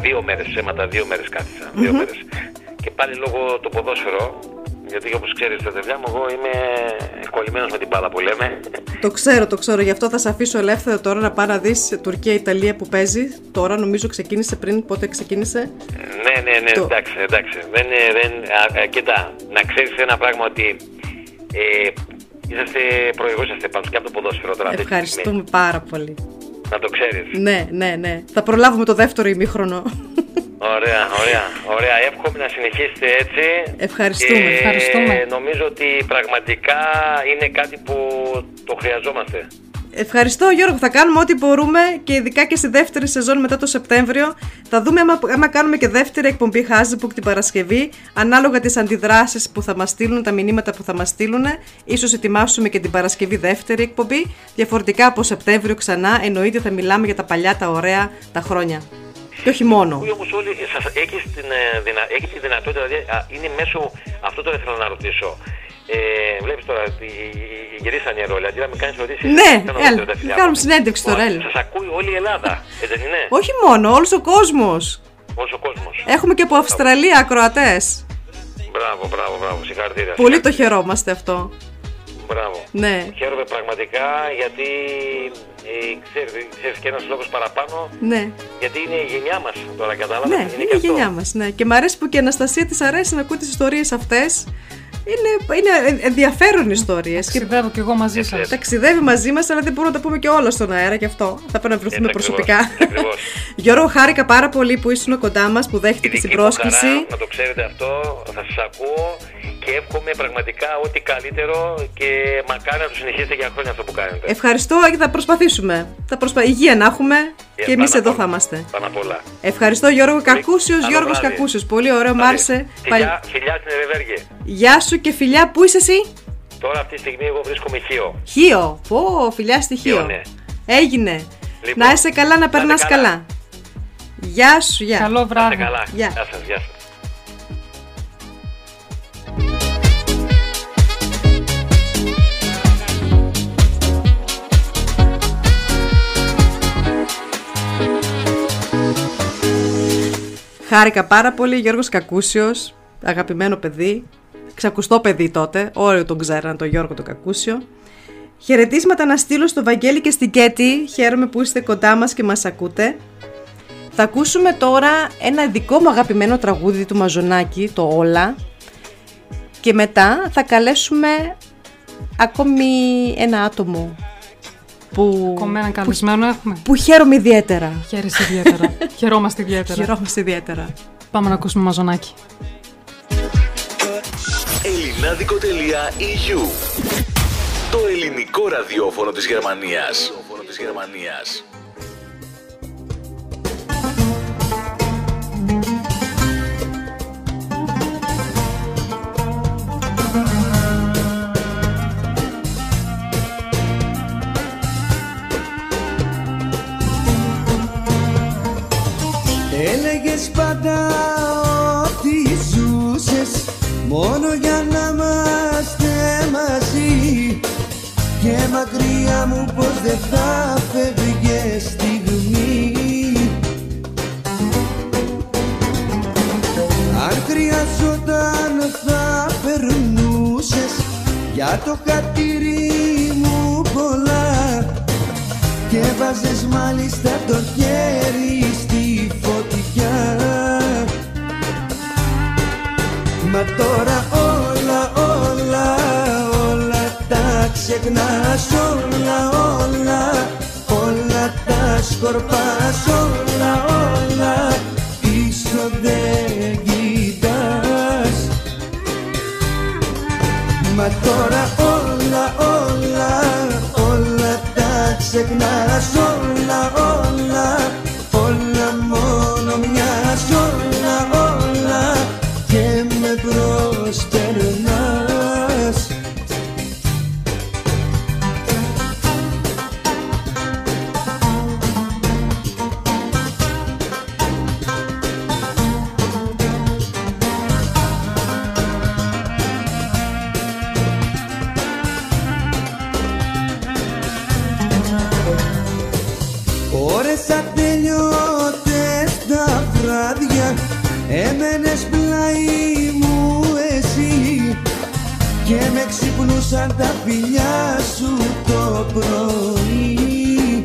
δύο 0.00 0.22
μέρες 0.22 0.46
ψέματα, 0.52 0.86
δύο 0.86 1.04
μέρες 1.06 1.28
κάθισα. 1.28 1.66
Δύο 1.74 1.90
Μμμ. 1.90 1.96
μέρες. 1.98 2.18
Και 2.82 2.90
πάλι 2.90 3.14
λόγω 3.24 3.38
το 3.62 3.68
ποδόσφαιρο. 3.68 4.24
Γιατί 4.88 5.14
όπως 5.14 5.32
ξέρεις 5.34 5.62
τα 5.62 5.70
παιδιά 5.70 5.96
μου, 5.98 6.04
εγώ 6.08 6.26
είμαι 6.30 6.50
ευκολυμένος 7.20 7.70
με 7.70 7.78
την 7.78 7.88
μπάλα 7.88 8.08
που 8.08 8.20
λέμε. 8.20 8.60
Το 9.00 9.10
ξέρω, 9.10 9.46
το 9.46 9.56
ξέρω. 9.56 9.80
Γι' 9.82 9.90
αυτό 9.90 10.08
θα 10.10 10.18
σε 10.18 10.28
αφήσω 10.28 10.58
ελεύθερο 10.58 11.00
τώρα 11.00 11.20
να 11.20 11.30
πάει 11.30 11.46
να 11.46 11.58
δεις 11.58 11.98
Τουρκία-Ιταλία 12.02 12.76
που 12.76 12.86
παίζει. 12.88 13.28
Τώρα 13.52 13.76
νομίζω 13.78 14.08
ξεκίνησε 14.08 14.56
πριν. 14.56 14.84
Πότε 14.84 15.06
ξεκίνησε. 15.06 15.70
Ναι, 16.24 16.50
ναι, 16.50 16.58
ναι, 16.58 16.70
Το- 16.70 16.82
εντάξει, 16.82 17.12
εντάξει. 17.28 17.58
Δεν, 17.72 17.84
είναι- 17.84 18.12
δεν, 18.20 18.32
α, 18.78 18.82
α, 18.82 18.86
κοίτα, 18.86 19.32
να 19.52 19.60
ξέρεις 19.62 19.90
ένα 19.96 20.16
πράγμα 20.16 20.44
ότι 20.44 20.76
ε, 21.52 21.88
είσαστε 22.48 22.78
προηγούς, 23.16 23.44
είσαστε 23.44 23.68
πάνω 23.68 23.84
και 23.90 23.96
από 23.96 24.06
το 24.06 24.12
ποδόσφαιρο 24.12 24.56
τώρα. 24.56 24.68
αυτή 24.68 24.80
τη 24.82 24.86
στιγμή. 24.86 25.00
Ευχαριστούμε 25.02 25.44
πάρα 25.50 25.80
πολύ. 25.90 26.14
Να 26.70 26.78
το 26.78 26.88
ξέρεις. 26.88 27.38
Ναι, 27.38 27.66
ναι, 27.70 27.96
ναι. 28.00 28.22
Θα 28.32 28.42
προλάβουμε 28.42 28.84
το 28.84 28.94
δεύτερο 28.94 29.28
ημίχρονο. 29.28 29.82
Ωραία, 30.58 31.02
ωραία, 31.20 31.44
ωραία. 31.76 31.96
Εύχομαι 32.08 32.38
να 32.38 32.48
συνεχίσετε 32.48 33.06
έτσι. 33.20 33.74
Ευχαριστούμε. 33.76 34.38
Και 34.38 34.54
Ευχαριστούμε. 34.54 35.26
νομίζω 35.30 35.64
ότι 35.64 36.04
πραγματικά 36.06 36.80
είναι 37.34 37.48
κάτι 37.48 37.76
που 37.84 37.96
το 38.64 38.76
χρειαζόμαστε. 38.80 39.46
Ευχαριστώ 39.98 40.48
Γιώργο, 40.50 40.76
θα 40.76 40.88
κάνουμε 40.88 41.20
ό,τι 41.20 41.34
μπορούμε 41.34 41.80
και 42.04 42.12
ειδικά 42.14 42.44
και 42.44 42.56
στη 42.56 42.68
δεύτερη 42.68 43.08
σεζόν 43.08 43.40
μετά 43.40 43.56
το 43.56 43.66
Σεπτέμβριο. 43.66 44.34
Θα 44.68 44.82
δούμε 44.82 45.00
άμα, 45.00 45.18
άμα 45.34 45.48
κάνουμε 45.48 45.76
και 45.76 45.88
δεύτερη 45.88 46.28
εκπομπή 46.28 46.66
Hasbook 46.70 47.12
την 47.14 47.22
Παρασκευή, 47.22 47.90
ανάλογα 48.14 48.60
τις 48.60 48.76
αντιδράσεις 48.76 49.50
που 49.50 49.62
θα 49.62 49.76
μας 49.76 49.90
στείλουν, 49.90 50.22
τα 50.22 50.32
μηνύματα 50.32 50.72
που 50.72 50.82
θα 50.82 50.94
μας 50.94 51.08
στείλουν. 51.08 51.44
Ίσως 51.84 52.12
ετοιμάσουμε 52.12 52.68
και 52.68 52.80
την 52.80 52.90
Παρασκευή 52.90 53.36
δεύτερη 53.36 53.82
εκπομπή. 53.82 54.34
Διαφορετικά 54.54 55.06
από 55.06 55.22
Σεπτέμβριο 55.22 55.74
ξανά, 55.74 56.20
εννοείται 56.22 56.60
θα 56.60 56.70
μιλάμε 56.70 57.06
για 57.06 57.14
τα 57.14 57.24
παλιά, 57.24 57.56
τα 57.56 57.70
ωραία, 57.70 58.10
τα 58.32 58.40
χρόνια. 58.40 58.82
Και 59.42 59.48
όχι 59.48 59.64
μόνο. 59.64 59.94
Που 59.98 60.08
όμως 60.16 60.32
όλοι 60.32 60.50
σας, 60.74 60.84
έχεις, 61.02 61.22
την, 61.34 61.44
ε, 61.60 61.80
δυνα, 61.86 62.02
έχεις 62.16 62.28
τη 62.32 62.38
δυνατότητα, 62.38 62.82
δηλαδή 62.86 63.04
α, 63.14 63.26
είναι 63.34 63.48
μέσω, 63.58 63.80
αυτό 64.20 64.42
τώρα 64.42 64.56
ήθελα 64.56 64.76
να 64.76 64.88
ρωτήσω. 64.88 65.28
Ε, 65.88 65.98
βλέπεις 66.44 66.64
τώρα, 66.64 66.82
η, 67.00 67.04
η, 67.04 67.76
γυρίσανε 67.84 68.20
οι 68.20 68.24
ρόλοι, 68.32 68.46
αντί 68.46 68.58
να 68.64 68.68
με 68.68 68.76
κάνεις 68.76 68.96
ερωτήσεις. 68.98 69.30
Ναι, 69.38 69.52
κάνω 69.66 69.78
έλα, 69.88 70.04
τα 70.04 70.16
φιλιά 70.16 70.34
κάνουμε 70.34 70.56
μου. 70.56 70.62
συνέντευξη 70.64 71.02
τώρα, 71.04 71.16
Ωραία, 71.22 71.28
έλα. 71.32 71.42
Σας 71.42 71.54
ακούει 71.62 71.88
όλη 71.98 72.10
η 72.10 72.14
Ελλάδα, 72.14 72.62
έτσι 72.82 72.86
δεν 72.98 73.06
είναι, 73.06 73.20
Όχι 73.28 73.50
μόνο, 73.66 73.86
όλος 73.96 74.12
ο 74.12 74.20
κόσμος. 74.20 75.00
όλος 75.34 75.52
ο 75.52 75.58
κόσμος. 75.58 76.04
Έχουμε 76.06 76.34
και 76.34 76.42
από 76.42 76.54
Αυστραλία 76.56 77.18
ακροατές. 77.18 78.06
Μπράβο, 78.72 79.02
μπράβο, 79.12 79.34
μπράβο, 79.40 79.64
συγχαρητήρια. 79.64 80.14
Πολύ 80.14 80.40
το 80.40 80.50
χαιρόμαστε 80.52 81.10
αυτό. 81.10 81.50
Μπράβο. 82.28 82.64
Ναι. 82.70 83.06
Χαίρομαι 83.18 83.44
πραγματικά 83.44 84.06
γιατί 84.40 84.68
ε, 85.72 85.98
ξέρεις, 86.08 86.32
ξέρεις 86.58 86.78
και 86.78 86.88
ένας 86.88 87.04
λόγος 87.08 87.28
παραπάνω; 87.28 87.90
Ναι. 88.00 88.30
γιατί 88.60 88.78
είναι 88.84 88.94
η 88.94 89.06
γενιά 89.14 89.38
μας 89.44 89.54
τώρα 89.76 89.94
κατάλαβες; 89.96 90.36
Ναι, 90.36 90.42
είναι, 90.42 90.52
είναι 90.54 90.64
και 90.64 90.74
η 90.74 90.76
αυτό. 90.76 90.86
γενιά 90.86 91.10
μας. 91.10 91.34
Ναι. 91.34 91.50
Και 91.50 91.64
μ' 91.64 91.72
αρέσει 91.72 91.98
που 91.98 92.08
και 92.08 92.16
η 92.16 92.20
Αναστασία 92.20 92.66
της 92.66 92.80
αρέσει 92.80 93.14
να 93.14 93.20
ακούει 93.20 93.36
τις 93.36 93.48
ιστορίες 93.48 93.92
αυτές. 93.92 94.46
Είναι, 95.08 95.58
είναι 95.88 96.00
ενδιαφέρον 96.02 96.70
ιστορίες. 96.70 97.26
Ταξιδεύω 97.26 97.70
κι 97.70 97.78
εγώ 97.78 97.94
μαζί 97.94 98.22
σας. 98.22 98.48
Ταξιδεύει 98.48 99.00
μαζί 99.00 99.32
μας, 99.32 99.50
αλλά 99.50 99.60
δεν 99.60 99.72
μπορούμε 99.72 99.92
να 99.92 100.00
τα 100.00 100.06
πούμε 100.06 100.18
και 100.18 100.28
όλα 100.28 100.50
στον 100.50 100.72
αέρα 100.72 100.94
γι' 100.94 101.04
αυτό. 101.04 101.38
Θα 101.52 101.58
πρέπει 101.58 101.74
να 101.74 101.80
βρεθούμε 101.80 102.08
Έτσι 102.08 102.12
προσωπικά. 102.12 102.56
ακριβώς, 102.58 102.80
ακριβώς. 102.82 103.16
Γιώργο, 103.64 103.86
χάρηκα 103.86 104.24
πάρα 104.24 104.48
πολύ 104.48 104.76
που 104.78 104.90
ήσουν 104.90 105.18
κοντά 105.18 105.48
μας, 105.48 105.68
που 105.68 105.78
δέχτηκε 105.78 106.08
την 106.08 106.20
Δική 106.20 106.36
μου 106.36 106.42
πρόσκληση. 106.42 106.76
χαρά, 106.86 107.06
να 107.10 107.16
το 107.16 107.26
ξέρετε 107.26 107.62
αυτό, 107.64 108.22
θα 108.34 108.44
σας 108.46 108.56
ακούω 108.66 109.16
και 109.64 109.72
εύχομαι 109.72 110.10
πραγματικά 110.16 110.66
ό,τι 110.84 111.00
καλύτερο 111.00 111.74
και 111.94 112.08
μακάρι 112.48 112.82
να 112.82 112.88
το 112.88 112.94
συνεχίσετε 112.94 113.34
για 113.34 113.48
χρόνια 113.52 113.70
αυτό 113.70 113.82
που 113.84 113.92
κάνετε. 113.92 114.26
Ευχαριστώ 114.26 114.76
και 114.90 114.96
θα 114.96 115.08
προσπαθήσουμε. 115.10 115.86
Θα 116.06 116.16
προσπα... 116.16 116.42
Υγεία 116.44 116.76
να 116.76 116.84
έχουμε 116.84 117.16
Ε, 117.56 117.64
και 117.64 117.72
εμείς 117.72 117.90
πάνω 117.90 118.00
εδώ 118.02 118.10
απ' 118.10 118.16
θα 118.16 118.22
όλα. 118.22 118.30
είμαστε. 118.30 118.64
Πάνω 118.70 118.86
απ' 118.86 118.96
όλα. 118.96 119.20
Ευχαριστώ 119.40 119.88
Γιώργο 119.88 120.22
Κακούσιος, 120.22 120.78
Καλό 120.80 120.90
Γιώργος 120.90 121.18
βράδυ. 121.18 121.34
Κακούσιος. 121.34 121.64
Πολύ 121.66 121.92
ωραίο, 121.92 122.14
μ' 122.14 122.22
άρεσε. 122.22 122.66
Φιλιά, 122.82 123.20
φιλιά 123.32 123.56
στην 123.60 123.70
Ερεβέργη. 123.76 124.26
Γεια 124.44 124.80
σου 124.80 124.95
και 124.98 125.12
φιλιά, 125.12 125.50
πού 125.50 125.64
είσαι 125.64 125.76
εσύ; 125.76 126.04
Τώρα 126.60 126.80
αυτή 126.80 126.94
τη 126.94 127.00
στιγμή 127.00 127.24
εγώ 127.24 127.40
βρίσκομαι 127.44 127.78
χείο. 127.78 128.20
Χίο. 128.24 128.80
Πω, 128.88 129.30
φιλιά 129.34 129.60
στη 129.60 129.76
Χίο. 129.76 130.02
ναι. 130.02 130.20
Έγινε. 130.66 131.26
Λοιπόν, 131.64 131.86
να 131.86 131.92
είσαι 131.92 132.10
καλά, 132.10 132.28
να 132.28 132.38
να 132.38 132.44
είστε 132.44 132.58
περνάς 132.58 132.82
καλά. 132.86 133.02
καλά. 133.02 133.24
Γεια 134.20 134.60
σου, 134.60 134.84
γεια. 134.84 134.98
Καλό 134.98 135.26
Να 135.34 135.42
είστε 135.42 135.56
καλά. 135.64 135.82
Γεια. 135.94 136.08
Γεια 136.08 136.26
σας, 136.30 136.42
γεια 136.46 136.56
σας. 136.56 136.70
Χάρηκα 150.68 151.04
πάρα 151.04 151.32
πολύ, 151.32 151.56
Γιώργος 151.56 151.88
Κακούσιος, 151.88 152.74
αγαπημένο 153.02 153.56
παιδί, 153.56 154.04
ξακουστό 154.56 155.00
παιδί 155.00 155.30
τότε, 155.30 155.70
όλοι 155.74 156.04
τον 156.04 156.18
ξέραν 156.18 156.56
τον 156.56 156.68
Γιώργο 156.68 156.94
τον 156.94 157.04
Κακούσιο. 157.04 157.62
Χαιρετίσματα 158.38 159.04
να 159.04 159.16
στείλω 159.16 159.48
στο 159.48 159.64
Βαγγέλη 159.64 160.00
και 160.00 160.10
στην 160.10 160.30
Κέτη, 160.30 160.86
χαίρομαι 160.94 161.26
που 161.26 161.42
είστε 161.42 161.60
κοντά 161.60 161.96
μας 161.96 162.14
και 162.14 162.22
μας 162.22 162.44
ακούτε. 162.44 162.96
Θα 163.90 164.02
ακούσουμε 164.02 164.52
τώρα 164.52 164.90
ένα 165.20 165.46
δικό 165.46 165.78
μου 165.78 165.88
αγαπημένο 165.88 166.38
τραγούδι 166.38 166.84
του 166.84 166.96
Μαζονάκη, 166.96 167.70
το 167.74 167.88
Όλα. 167.92 168.34
Και 169.60 169.72
μετά 169.72 170.30
θα 170.30 170.42
καλέσουμε 170.42 171.36
ακόμη 172.18 172.64
ένα 173.16 173.42
άτομο 173.42 173.96
που, 174.92 175.34
Ακόμα 175.36 175.58
έναν 175.58 175.72
καλεσμένο 175.72 176.26
έχουμε. 176.26 176.56
που 176.62 176.74
χαίρομαι 176.74 177.14
ιδιαίτερα. 177.14 177.72
Χαίρεσαι 177.88 178.22
ιδιαίτερα. 178.22 178.72
Χαιρόμαστε 178.98 179.42
ιδιαίτερα. 179.42 179.84
Χαιρόμαστε 179.84 180.20
ιδιαίτερα. 180.20 180.68
Πάμε 181.10 181.28
να 181.28 181.34
ακούσουμε 181.34 181.64
μαζονάκι. 181.64 182.12
Ελληνάδικο.eu 184.68 186.40
Το 187.70 187.78
ελληνικό 187.90 188.48
ραδιόφωνο 188.48 189.10
της 189.10 189.26
Γερμανίας. 189.26 190.12
Της 190.46 190.58
Γερμανίας. 190.58 191.44
Έλεγες 209.72 210.30
πάντα 210.30 210.88
ότι 211.84 212.38
ζούσες 212.50 213.44
μόνο 213.88 214.34
για 214.34 214.55
μου 219.28 219.44
πως 219.56 219.80
δεν 219.82 219.98
θα 220.10 220.58
φεύγε 220.72 221.58
στιγμή. 221.58 222.76
Αν 227.08 227.22
χρειαζόταν 227.28 228.70
θα 228.86 229.26
περνούσες 229.44 230.72
για 231.34 231.60
το 231.64 231.78
χατήρι 231.86 233.12
μου 233.14 233.62
πολλά. 233.74 234.64
Και 235.70 235.82
βάζες 235.98 236.44
μάλιστα 236.44 237.10
το 237.26 237.34
χέρι 237.56 238.52
στη 238.62 239.10
φωτιά. 239.22 240.16
Μα 243.32 243.44
τώρα 243.56 243.98
όλα, 244.10 244.92
όλα, 244.94 245.74
όλα 246.50 246.96
τα 247.08 247.50
ξεχνάς 247.52 248.46
όλα, 248.70 248.95
όλα, 249.28 250.04
όλα 250.84 251.24
τα 251.46 251.82
σκορπάς 251.90 252.80
όλα, 253.02 253.64
όλα 253.64 254.36
πίσω 255.00 255.62
δεν 255.82 256.58
κοιτάς. 256.64 258.16
Μα 260.76 260.88
τώρα 261.04 261.44
όλα, 261.58 262.34
όλα, 262.38 263.12
όλα 263.90 264.40
τα 264.54 264.96
ξεχνάς 264.98 265.88
όλα, 265.94 266.72
όλα 266.74 267.85
πρωί. 308.98 310.62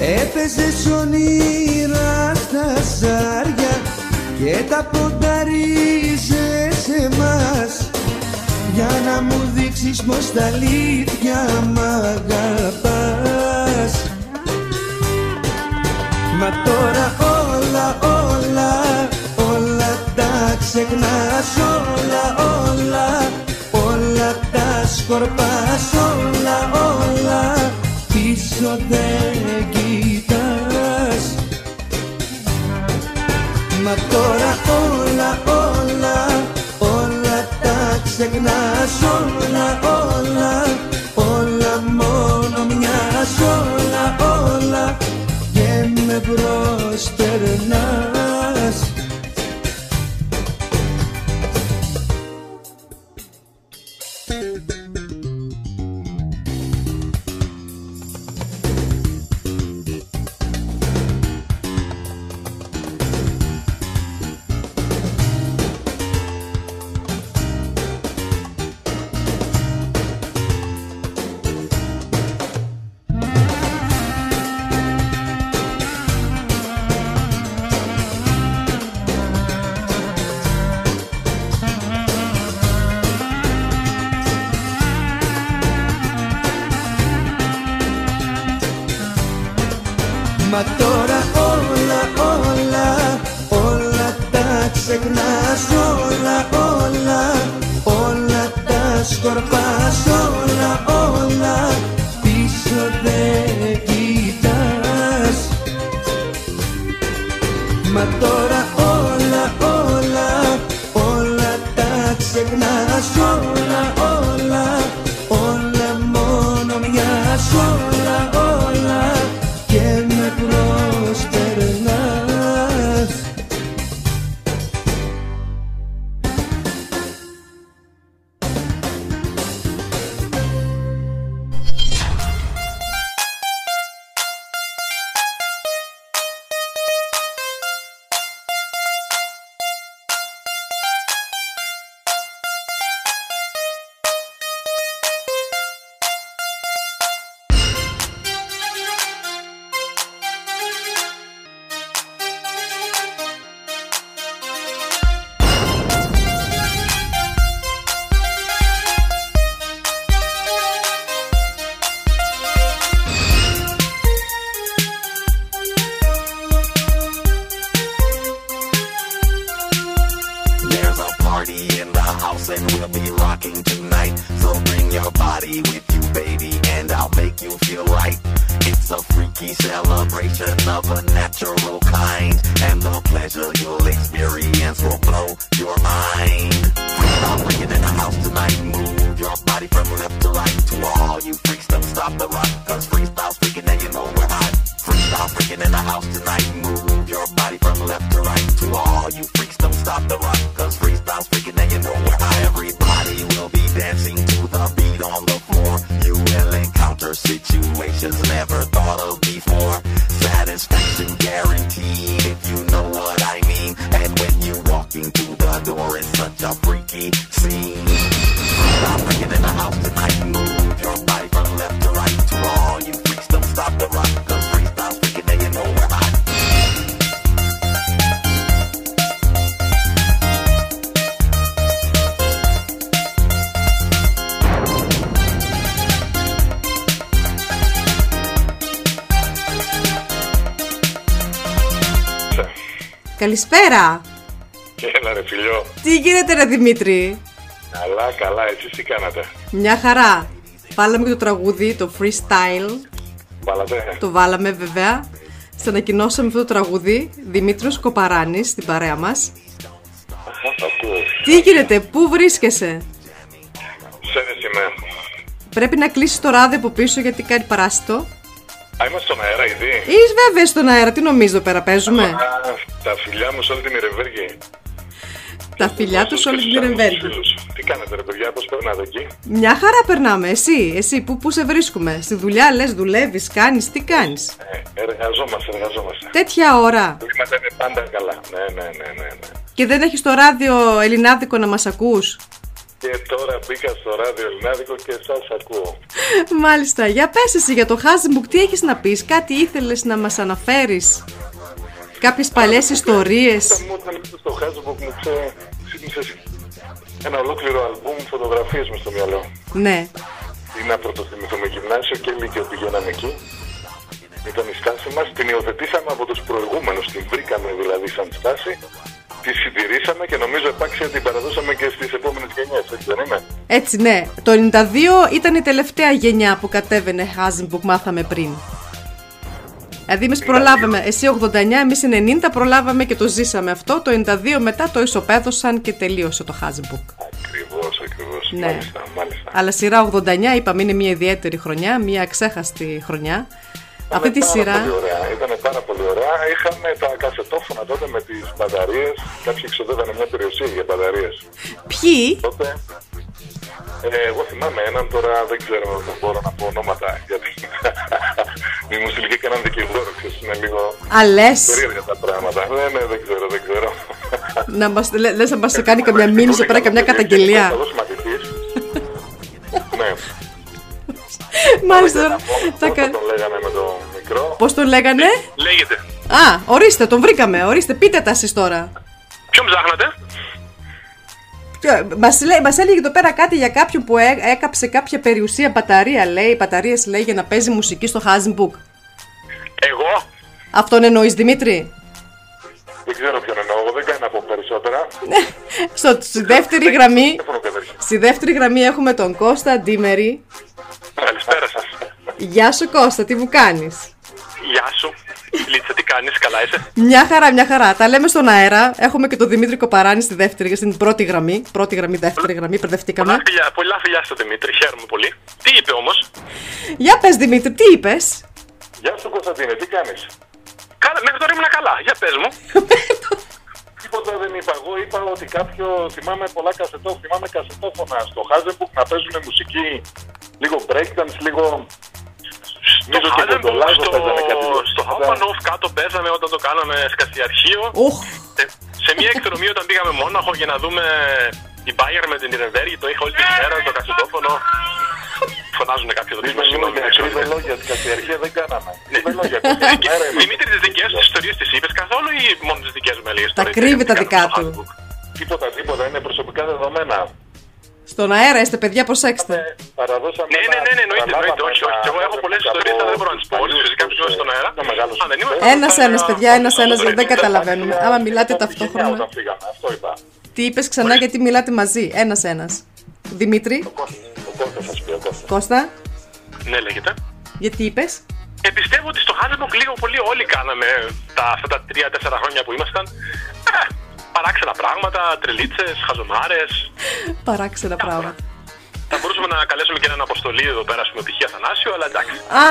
Έπαιζες 0.00 0.86
όνειρα 1.00 2.32
στα 2.34 2.66
ζάρια 2.98 3.74
και 4.38 4.64
τα 4.68 4.90
σε 6.84 7.04
εμάς 7.04 7.90
για 8.74 8.88
να 9.04 9.22
μου 9.22 9.50
δείξεις 9.54 10.02
πως 10.02 10.32
τα 10.32 10.46
αλήθεια 10.46 11.46
μ' 11.74 11.78
αγαπάς. 11.78 13.92
Μα 16.38 16.48
τώρα 16.64 17.16
όλα, 17.20 17.98
όλα, 18.02 18.72
όλα 19.52 19.98
τα 20.16 20.56
ξεχνάς 20.60 21.56
όλα, 21.56 22.39
σκορπάς 25.20 25.92
όλα 25.92 26.70
όλα 26.72 27.72
πίσω 28.12 28.78
δεν 28.88 29.68
κοιτάς. 29.70 31.24
Μα 33.84 33.94
τώρα 34.10 34.52
όλα 34.80 35.30
όλα 35.46 36.18
όλα 36.78 37.48
τα 37.62 37.78
ξεχνάς. 38.04 38.92
Όλα 39.18 39.68
όλα 39.82 40.54
όλα 41.14 41.82
μόνο 41.86 42.58
μια 42.78 43.00
όλα 43.40 44.16
όλα 44.18 44.96
και 45.52 45.68
με 46.06 46.20
προσπερνάς 46.20 48.19
Καλησπέρα! 243.70 244.00
Έλα 245.00 245.12
ρε 245.12 245.22
φιλιό! 245.26 245.66
Τι 245.82 245.96
γίνεται 245.96 246.34
ρε 246.34 246.44
Δημήτρη! 246.44 247.20
Καλά, 247.70 248.12
καλά, 248.18 248.48
έτσι 248.48 248.68
τι 248.68 248.82
κάνατε! 248.82 249.24
Μια 249.50 249.78
χαρά! 249.78 250.26
Βάλαμε 250.74 251.04
και 251.04 251.10
το 251.10 251.16
τραγούδι, 251.16 251.74
το 251.74 251.90
freestyle. 251.98 252.70
Βάλατε; 253.40 253.96
Το 254.00 254.10
βάλαμε 254.10 254.50
βέβαια. 254.50 255.04
Στα 255.58 255.70
ανακοινώσαμε 255.70 256.28
αυτό 256.28 256.38
το 256.38 256.44
τραγούδι. 256.44 257.10
Δημήτρης 257.30 257.78
Κοπαράνης 257.78 258.48
στην 258.48 258.64
παρέα 258.66 258.96
μας. 258.96 259.32
Τι 261.24 261.38
γίνεται, 261.38 261.80
πού 261.80 262.08
βρίσκεσαι; 262.08 262.80
Σε 264.12 264.20
είμαι. 264.46 264.88
Πρέπει 265.54 265.76
να 265.76 265.88
κλείσεις 265.88 266.20
το 266.20 266.30
ράδι 266.30 266.54
από 266.54 266.70
πίσω 266.70 267.00
γιατί 267.00 267.22
κάνει 267.22 267.44
παράσιτο. 267.44 268.06
Α, 268.82 268.86
είμαστε 268.86 269.12
στον 269.12 269.24
αέρα, 269.24 269.46
ήδη. 269.46 269.66
Είσαι 269.66 270.14
βέβαια 270.28 270.46
στον 270.46 270.68
αέρα, 270.68 270.92
τι 270.92 271.00
νομίζω 271.00 271.36
εδώ 271.36 271.44
πέρα 271.44 271.62
παίζουμε; 271.62 272.02
Α, 272.02 272.39
τα 272.84 272.94
φιλιά 272.96 273.32
μου 273.32 273.42
σε 273.42 273.52
όλη 273.52 273.62
την 273.62 273.74
Ιρεβέργη. 273.74 274.38
Τα 275.56 275.68
φιλιά 275.68 276.06
τους 276.06 276.26
όλη 276.26 276.38
την 276.38 276.50
Ιρεμβέργη. 276.50 276.98
Τι 277.54 277.62
κάνετε 277.62 277.96
ρε 277.96 278.02
παιδιά, 278.02 278.32
πώς 278.32 278.44
περνάτε 278.44 278.82
εκεί; 278.82 279.06
Μια 279.28 279.54
χαρά 279.54 279.80
περνάμε. 279.86 280.28
Εσύ, 280.28 280.74
εσύ, 280.76 281.00
πού, 281.00 281.16
πού 281.16 281.30
σε 281.30 281.44
βρίσκουμε; 281.44 281.98
Στη 282.02 282.14
δουλειά 282.14 282.52
λες, 282.54 282.72
δουλεύεις, 282.74 283.28
κάνεις, 283.28 283.70
τι 283.70 283.80
κάνεις; 283.80 284.28
Ε, 284.28 284.80
εργαζόμαστε, 284.80 285.50
εργαζόμαστε. 285.56 286.08
Τέτοια 286.12 286.58
ώρα. 286.58 286.96
Τα 287.00 287.06
βήματα 287.12 287.36
είναι 287.36 287.50
πάντα 287.58 287.80
καλά. 287.80 288.20
Ναι, 288.30 288.62
ναι, 288.62 288.68
ναι, 288.68 289.02
ναι. 289.02 289.08
ναι. 289.20 289.28
Και 289.54 289.66
δεν 289.66 289.82
έχεις 289.82 290.02
το 290.02 290.10
ράδιο 290.12 290.80
ελληνάδικο 290.80 291.38
να 291.38 291.46
μας 291.46 291.66
ακούς; 291.66 292.18
Και 292.78 292.90
τώρα 293.08 293.38
μπήκα 293.46 293.68
στο 293.68 293.90
ράδιο 293.96 294.26
Ελληνάδικο 294.26 294.74
και 294.74 294.92
σας 294.92 295.40
ακούω. 295.40 295.78
Μάλιστα. 296.40 296.86
Για 296.86 297.08
πες 297.08 297.34
εσύ 297.34 297.52
για 297.52 297.66
το 297.66 297.76
Χάζιμπουκ, 297.76 298.26
τι 298.28 298.38
έχεις 298.40 298.62
να 298.62 298.76
πεις, 298.76 299.04
κάτι 299.04 299.34
ήθελες 299.34 299.84
να 299.84 299.96
μας 299.96 300.18
αναφέρεις; 300.18 301.04
Κάποιες 302.06 302.28
παλιές 302.28 302.70
ιστορίες. 302.70 303.44
Όταν 303.50 303.64
μου 303.68 303.76
όταν 303.80 303.94
ήρθε 304.00 304.16
στο 304.22 304.32
Facebook 304.40 304.78
μου 304.84 304.92
ξέ, 305.00 305.16
ξύπνησες 305.66 306.06
ένα 307.08 307.18
ολόκληρο 307.24 307.58
αλμπουμ 307.68 307.96
φωτογραφίες 308.14 308.66
μες 308.70 308.80
στο 308.80 308.90
μυαλό. 308.96 309.20
Ναι. 309.52 309.78
Ή 310.58 310.62
να 310.70 310.76
πρωτοθυμηθούμε 310.82 311.46
γυμνάσιο 311.54 311.96
και 312.04 312.10
λύκειο 312.20 312.44
πηγαίναμε 312.50 312.88
εκεί. 312.94 313.10
Ήταν 314.30 314.44
η 314.52 314.54
στάση 314.60 314.88
μας, 314.96 315.06
την 315.16 315.28
υιοθετήσαμε 315.28 315.90
από 315.96 316.04
τους 316.08 316.20
προηγούμενους, 316.28 316.86
την 316.92 317.02
βρήκαμε 317.10 317.48
δηλαδή 317.60 317.88
σαν 317.96 318.08
στάση, 318.18 318.52
τη 319.22 319.30
συντηρήσαμε 319.40 320.04
και 320.10 320.16
νομίζω 320.24 320.46
επάξια 320.54 320.86
την 320.88 321.02
παραδώσαμε 321.02 321.52
και 321.60 321.68
στις 321.74 321.92
επόμενες 321.98 322.30
γενιές, 322.36 322.66
έτσι 322.74 322.86
δεν 322.90 322.98
είναι; 323.04 323.18
Έτσι, 323.46 323.74
ναι. 323.86 323.98
Το 324.22 324.30
92 324.32 325.12
ήταν 325.18 325.34
η 325.34 325.42
τελευταία 325.42 325.90
γενιά 325.92 326.32
που 326.40 326.48
κατέβαινε 326.48 327.04
Hasenbuck, 327.14 327.62
μάθαμε 327.62 328.02
πριν. 328.02 328.30
Δηλαδή, 329.92 330.04
εμείς 330.04 330.24
προλάβαμε. 330.24 330.82
Εσύ 330.86 331.06
89, 331.06 331.60
εμείς 331.60 331.80
90 331.84 332.30
προλάβαμε 332.32 332.84
και 332.84 332.96
το 332.96 333.08
ζήσαμε 333.08 333.50
αυτό. 333.50 333.82
Το 333.84 333.90
92 333.90 334.38
μετά 334.40 334.70
το 334.72 334.80
ισοπέδωσαν 334.80 335.60
και 335.60 335.72
τελείωσε 335.72 336.24
το 336.24 336.32
Hasenbuck. 336.32 336.90
Ακριβώς, 337.24 337.82
ακριβώς. 337.84 338.32
Ναι. 338.32 338.46
Μάλιστα, 338.46 338.82
μάλιστα. 338.96 339.30
Αλλά 339.32 339.50
σειρά 339.50 339.90
89, 339.92 340.36
είπαμε, 340.36 340.62
είναι 340.62 340.72
μια 340.72 340.90
ιδιαίτερη 340.90 341.36
χρονιά, 341.36 341.78
μια 341.78 342.02
αξέχαστη 342.02 342.82
χρονιά. 342.86 343.26
Αυτή 343.92 344.10
τη 344.10 344.18
Πάρα 344.18 344.30
σειρά. 344.32 344.52
Πολύ 344.58 344.70
ωραία. 344.70 345.00
Ήταν 345.16 345.30
πάρα 345.42 345.60
πολύ 345.60 345.84
ωραία. 345.92 346.14
Είχαμε 346.32 346.68
τα 346.78 346.88
κασετόφωνα 346.98 347.64
τότε 347.64 347.86
με 347.94 348.00
τις 348.00 348.22
μπαταρίες. 348.36 348.94
Κάποιοι 349.24 349.44
ξοδεύανε 349.44 349.92
μια 349.96 350.06
περιουσία 350.06 350.46
για 350.46 350.64
μπαταρίες. 350.68 351.14
Ποιοι; 351.72 352.18
Τότε, 352.20 352.46
ε, 353.82 354.08
εγώ 354.10 354.22
θυμάμαι 354.30 354.60
έναν 354.70 354.88
τώρα, 354.94 355.12
δεν 355.28 355.38
ξέρω 355.44 355.68
αν 355.88 355.96
μπορώ 356.00 356.20
να 356.24 356.30
πω 356.30 356.44
ονόματα, 356.46 356.88
γιατί 357.08 357.30
μη 358.68 358.76
μου 358.78 358.88
στείλει 358.90 359.18
και 359.20 359.26
έναν 359.30 359.40
δικηγόρο, 359.46 359.90
ξέρεις, 359.98 360.16
είναι 360.22 360.34
λίγο 360.42 360.60
Α, 360.96 360.98
λες. 361.16 361.40
περίεργα 361.50 361.82
τα 361.90 361.96
πράγματα. 362.04 362.40
Ναι, 362.56 362.64
ναι, 362.78 362.82
δεν 362.92 362.98
ξέρω, 363.04 363.24
δεν 363.34 363.40
ξέρω. 363.46 363.68
Να 364.46 364.68
μας, 364.68 364.92
λέ- 364.92 365.14
λες 365.16 365.30
να 365.30 365.36
μας 365.36 365.62
κάνει 365.62 365.82
καμιά 365.82 366.08
μήνυση, 366.08 366.44
πέρα 366.46 366.60
καμιά 366.60 366.82
καταγγελία. 366.82 367.46
Καλός 367.50 367.72
μαθητής. 367.78 368.22
ναι. 369.78 369.90
Μάλιστα. 371.66 372.16
Θα 372.58 372.66
Πώς 372.66 372.76
κα... 372.76 372.90
τον 372.90 373.00
λέγαμε 373.16 373.38
με 373.42 373.50
το 373.50 373.76
μικρό; 373.98 374.34
Πώς 374.38 374.54
τον 374.54 374.66
λέγανε; 374.66 375.04
Λέγεται. 375.34 375.74
Α, 376.08 376.38
ορίστε, 376.46 376.86
τον 376.86 377.00
βρήκαμε. 377.00 377.44
Ορίστε, 377.44 377.74
πείτε 377.74 378.00
τα 378.00 378.10
εσείς 378.10 378.32
τώρα. 378.32 378.72
Ποιον 379.30 379.46
ψάχνατε; 379.46 379.92
Ποιο- 381.60 381.86
Μας, 381.98 382.20
λέει, 382.20 382.40
μας 382.42 382.58
έλεγε 382.58 382.78
εδώ 382.78 382.90
πέρα 382.90 383.12
κάτι 383.12 383.36
για 383.36 383.48
κάποιον 383.48 383.84
που 383.84 383.98
έ- 383.98 384.18
έκαψε 384.24 384.66
κάποια 384.66 385.00
περιουσία 385.00 385.48
μπαταρία, 385.48 386.06
λέει. 386.06 386.36
Μπαταρίες, 386.38 386.86
λέει, 386.86 387.02
για 387.02 387.14
να 387.14 387.24
παίζει 387.24 387.50
μουσική 387.50 387.86
στο 387.86 388.00
Χάζιμπουκ. 388.00 388.54
Εγώ; 389.70 390.02
Αυτόν 390.50 390.84
εννοείς, 390.84 391.14
Δημήτρη; 391.14 391.72
Δεν 392.84 392.94
ξέρω 392.94 393.20
ποιον 393.20 393.36
εννοώ, 393.38 393.56
εγώ 393.64 393.72
δεν 393.72 393.84
κάνω 393.84 393.98
να 394.00 394.08
πω 394.08 394.24
περισσότερα. 394.28 394.86
Στο, 395.80 395.96
στη 396.00 396.22
δεύτερη 396.24 396.70
γραμμή, 396.72 397.10
Τηλέφωνο 397.10 397.40
καταρχήν. 397.40 397.74
στη 397.78 397.96
δεύτερη 397.96 398.32
γραμμή 398.32 398.60
έχουμε 398.60 398.92
τον 398.92 399.16
Κώστα 399.16 399.58
Ντίμερη. 399.60 400.24
Καλησπέρα 400.94 401.46
σας. 401.48 401.64
Γεια 402.16 402.52
σου 402.52 402.70
Κώστα, 402.70 403.04
τι 403.04 403.14
μου 403.14 403.28
κάνεις; 403.28 403.76
Γεια 404.52 404.64
σου. 404.78 404.94
Λίτσα, 405.30 405.72
τι 405.74 405.82
κάνεις, 405.82 406.18
καλά 406.18 406.42
είσαι; 406.44 406.70
Μια 406.74 407.06
χαρά, 407.06 407.32
μια 407.32 407.46
χαρά. 407.46 407.74
Τα 407.74 407.88
λέμε 407.88 408.08
στον 408.08 408.28
αέρα. 408.28 408.74
Έχουμε 408.76 409.06
και 409.06 409.16
τον 409.16 409.28
Δημήτρη 409.28 409.56
Κοπαράνη 409.56 410.00
στη 410.00 410.14
δεύτερη, 410.14 410.56
στην 410.56 410.76
πρώτη 410.76 411.02
γραμμή. 411.04 411.42
Πρώτη 411.52 411.74
γραμμή, 411.74 411.96
δεύτερη 411.96 412.32
γραμμή, 412.32 412.58
μπερδευτήκαμε. 412.58 413.12
Πολλά 413.12 413.22
φιλιά, 413.26 413.50
πολλά 413.54 413.76
φιλιά 413.82 414.00
στο 414.04 414.14
Δημήτρη, 414.14 414.52
χαίρομαι 414.54 414.86
πολύ. 414.88 415.14
Τι 415.42 415.50
είπε 415.58 415.72
όμως; 415.72 416.10
Για 416.76 416.98
πες 416.98 417.16
Δημήτρη, 417.16 417.52
τι 417.52 417.64
είπες; 417.72 418.24
Γεια 418.80 418.94
σου 419.00 419.08
Κωνσταντίνε, 419.10 419.54
τι 419.54 419.66
κάνεις; 419.66 420.06
Καλά, 420.84 420.98
μέχρι 421.04 421.18
τώρα 421.18 421.32
ήμουν 421.34 421.50
καλά, 421.58 421.74
για 421.86 421.94
πες 422.00 422.14
μου. 422.20 422.28
Τίποτα 423.82 424.12
δεν 424.22 424.32
είπα. 424.38 424.52
Εγώ 424.60 424.72
είπα 424.82 424.98
ότι 425.14 425.26
κάποιο 425.38 425.66
θυμάμαι 425.94 426.26
πολλά 426.36 426.52
κασετό, 426.60 426.90
θυμάμαι 427.02 427.26
κασετόφωνα 427.36 427.98
στο 428.10 428.20
Χάζεμπουκ 428.28 428.70
να 428.78 428.84
παίζουν 428.90 429.14
μουσική 429.28 429.66
λίγο 430.42 430.56
breakdance, 430.70 431.16
λίγο. 431.26 431.66
Νομίζω 432.92 433.12
και 433.18 433.26
τον 433.32 433.40
Τολάζο 433.46 433.82
παίζανε 433.92 434.22
κάτι 434.30 434.44
τέτοιο. 434.46 434.60
Στο 434.72 434.82
Χάπανοφ 434.88 435.36
κάτω 435.48 435.66
παίζαμε 435.76 436.10
όταν 436.16 436.28
το 436.34 436.38
κάναμε 436.46 436.76
σκασιαρχείο. 436.94 437.60
Σε, 438.36 438.44
σε 438.86 438.92
μια 438.98 439.10
εκδρομή 439.14 439.48
όταν 439.54 439.64
πήγαμε 439.68 439.92
Μόναχο 440.02 440.30
για 440.40 440.48
να 440.52 440.56
δούμε 440.62 440.84
την 441.66 441.74
Bayern 441.80 442.08
με 442.12 442.18
την 442.22 442.30
Ιρεβέργη, 442.36 442.76
το 442.82 442.86
είχα 442.90 443.02
όλη 443.06 443.14
την 443.18 443.26
ημέρα 443.32 443.54
το 443.68 443.72
κασετόφωνο. 443.78 444.30
Φωνάζουν 445.58 445.90
κάποιοι 445.98 446.12
εδώ 446.16 446.22
πίσω, 446.26 446.42
συγγνώμη. 446.50 446.78
Κρύβε 446.98 447.24
λόγια, 447.32 447.54
την 447.60 447.66
κασιαρχία 447.72 448.16
δεν 448.24 448.32
κάναμε. 448.38 448.70
Κρύβε 448.90 449.10
λόγια. 449.18 449.38
Δημήτρη, 450.20 450.46
τις 450.52 450.62
δικές 450.66 450.88
σου 450.92 451.00
ιστορίες 451.08 451.34
τις 451.40 451.48
είπες 451.54 451.72
καθόλου 451.80 452.08
ή 452.22 452.24
μόνο 452.48 452.58
τις 452.64 452.72
δικές 452.76 452.96
μου 453.00 453.08
έλεγε 453.12 453.26
Τα 453.40 453.44
κρύβει 453.56 453.84
τα 453.90 453.94
δικά 454.02 454.22
του. 454.34 454.44
Τίποτα, 455.18 455.46
τίποτα, 455.58 455.82
είναι 455.88 456.00
προσωπικά 456.06 456.42
δεδομένα. 456.52 456.96
Στον 457.92 458.08
αέρα 458.18 458.40
είστε, 458.44 458.56
παιδιά, 458.62 458.82
προσέξτε. 458.90 459.34
Παραδώσαμε. 459.80 460.28
Ναι, 460.34 460.40
ναι, 460.52 460.58
ναι, 460.66 460.72
ναι, 460.76 460.82
εννοείται, 460.86 461.10
εννοείται. 461.16 461.42
Όχι, 461.50 461.62
όχι. 461.68 461.80
Εγώ 461.90 461.98
έχω 462.06 462.16
πολλές 462.24 462.36
ιστορίες, 462.44 462.72
αλλά 462.80 462.84
δεν 462.90 462.98
μπορώ 463.00 463.10
να 463.14 463.18
τις 463.20 463.26
πω 463.30 463.36
όλες. 463.44 463.52
Φυσικά 463.64 463.84
ποιο 463.92 464.04
στον 464.16 464.28
αέρα. 464.32 464.48
Α, 464.48 465.06
δεν 465.12 465.18
είμαι. 465.22 465.34
Ένα-ένα, 465.54 465.98
παιδιά, 466.08 466.30
ένα-ένα, 466.38 466.74
δεν 467.00 467.06
καταλαβαίνουμε. 467.14 467.74
Άμα 467.86 467.98
μιλάτε 468.06 468.32
ταυτόχρονα. 468.42 468.88
Όταν 468.96 469.08
φύγαμε, 469.16 469.42
αυτό 469.52 469.66
είπα. 469.76 469.90
Τι 470.34 470.42
είπε 470.48 470.60
ξανά, 470.72 470.94
γιατί 471.02 471.16
μιλάτε 471.26 471.50
μαζί. 471.60 471.84
Ένα-ένα. 472.02 472.46
Δημήτρη, 473.20 473.56
Ο 473.66 473.70
Κώστας 474.38 474.64
σας 474.68 474.78
πει, 474.84 474.90
ο 474.92 474.98
Κώστας. 475.04 475.24
Κώστα, 475.32 475.58
Ναι, 476.50 476.58
λέγεται. 476.66 476.90
γιατί 477.38 477.60
είπε. 477.64 477.84
Ε, 478.46 478.50
πιστεύω 478.58 478.86
ότι 478.92 479.00
στο 479.06 479.12
Hasenbuck 479.18 479.52
λίγο 479.62 479.72
πολύ 479.82 479.98
όλοι 480.10 480.24
κάναμε 480.34 480.66
τα, 481.14 481.24
αυτά 481.34 481.46
τα 481.52 481.58
τρία-τέσσερα 481.68 482.16
χρόνια 482.22 482.40
που 482.44 482.52
ήμασταν. 482.56 482.84
Ε, 484.10 484.12
παράξενα 484.12 484.52
πράγματα, 484.52 485.00
τρελίτσες, 485.20 485.76
χαζομάρες. 485.86 486.72
Παράξενα 487.24 487.76
πράγματα. 487.76 488.14
Θα 488.88 488.98
μπορούσαμε 489.00 489.26
να 489.26 489.44
καλέσουμε 489.44 489.78
και 489.78 489.86
έναν 489.86 490.00
Αποστόλη 490.00 490.46
εδώ 490.46 490.64
πέρα, 490.64 490.82
ας 490.82 490.86
πούμε, 490.90 491.02
π.χ. 491.02 491.24
Αθανάσιο, 491.28 491.70
αλλά 491.74 491.86
εντάξει. 491.90 492.14
Α, 492.42 492.44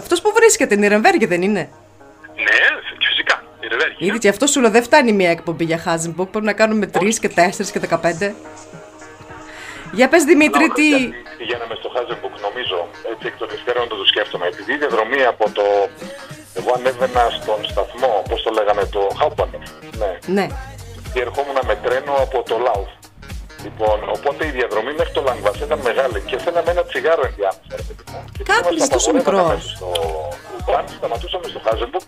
αυτός 0.00 0.20
που 0.20 0.32
βρίσκεται, 0.34 0.74
Νυρεμβέργη 0.76 1.26
δεν 1.26 1.42
είναι; 1.42 1.70
Ναι, 2.46 2.60
και 2.98 3.06
φυσικά. 3.10 3.42
Νυρεμβέργη. 3.60 4.06
Ήδη 4.06 4.18
και 4.18 4.28
αυτός 4.28 4.50
σου 4.50 4.60
λέω 4.60 4.70
δεν 4.70 4.82
φτάνει 4.82 5.12
μία 5.12 5.30
εκπομπή 5.30 5.64
για 5.64 5.78
Hasenbuck. 5.78 6.28
Πρέπει 6.30 6.46
να 6.46 6.52
κάνουμε 6.52 6.86
τρεις 6.86 7.18
και 7.18 7.28
τέσσερις 7.28 7.70
και 7.70 7.78
δεκαπέντε. 7.78 8.34
Για 9.92 10.08
πες 10.08 10.24
Δημήτρη, 10.24 10.68
τι. 10.68 10.88
Πηγαίναμε 11.38 11.74
στο 11.80 11.88
Hasenbuck, 11.94 12.34
νομίζω, 12.40 12.88
έτσι 13.12 13.26
εκ 13.26 13.36
των 13.36 13.48
υστέρων 13.56 13.88
το, 13.88 13.96
το 13.96 14.04
σκέφτομαι. 14.04 14.46
Επειδή 14.46 14.72
η 14.72 14.76
διαδρομή 14.76 15.24
από 15.24 15.50
το. 15.50 15.62
Εγώ 16.58 16.70
ανέβαινα 16.76 17.24
στον 17.38 17.58
σταθμό, 17.70 18.12
πώς 18.28 18.36
το 18.44 18.50
λέγανε, 18.58 18.84
το 18.96 19.00
Hauptbahnhof. 19.18 19.64
Ναι. 20.00 20.12
Ναι. 20.36 20.46
Και 21.12 21.20
ερχόμουν 21.26 21.58
με 21.70 21.74
τρένο 21.84 22.12
από 22.26 22.38
το 22.50 22.56
Lauf. 22.66 22.90
Λοιπόν, 23.66 23.98
οπότε 24.16 24.40
η 24.50 24.52
διαδρομή 24.58 24.92
μέχρι 24.98 25.12
το 25.18 25.22
Langwasser 25.28 25.64
ήταν 25.68 25.80
μεγάλη 25.88 26.18
και 26.28 26.36
θέλαμε 26.44 26.70
ένα 26.74 26.84
τσιγάρο 26.88 27.22
ενδιάμεσα. 27.30 27.72
ρε 27.80 27.84
παιδί 27.88 28.04
μου. 28.10 28.18
Και 28.36 28.42
Κάποιος 28.52 28.76
μας 28.80 28.88
τόσο 28.96 29.10
απαγορεύανε 29.10 29.42
μικρός. 29.48 29.64
μέσα 29.64 29.76
Στο 29.76 29.90
U-Bahn, 30.52 30.84
σταματούσαμε 30.98 31.46
στο 31.52 31.60
Hasenbuck 31.66 32.04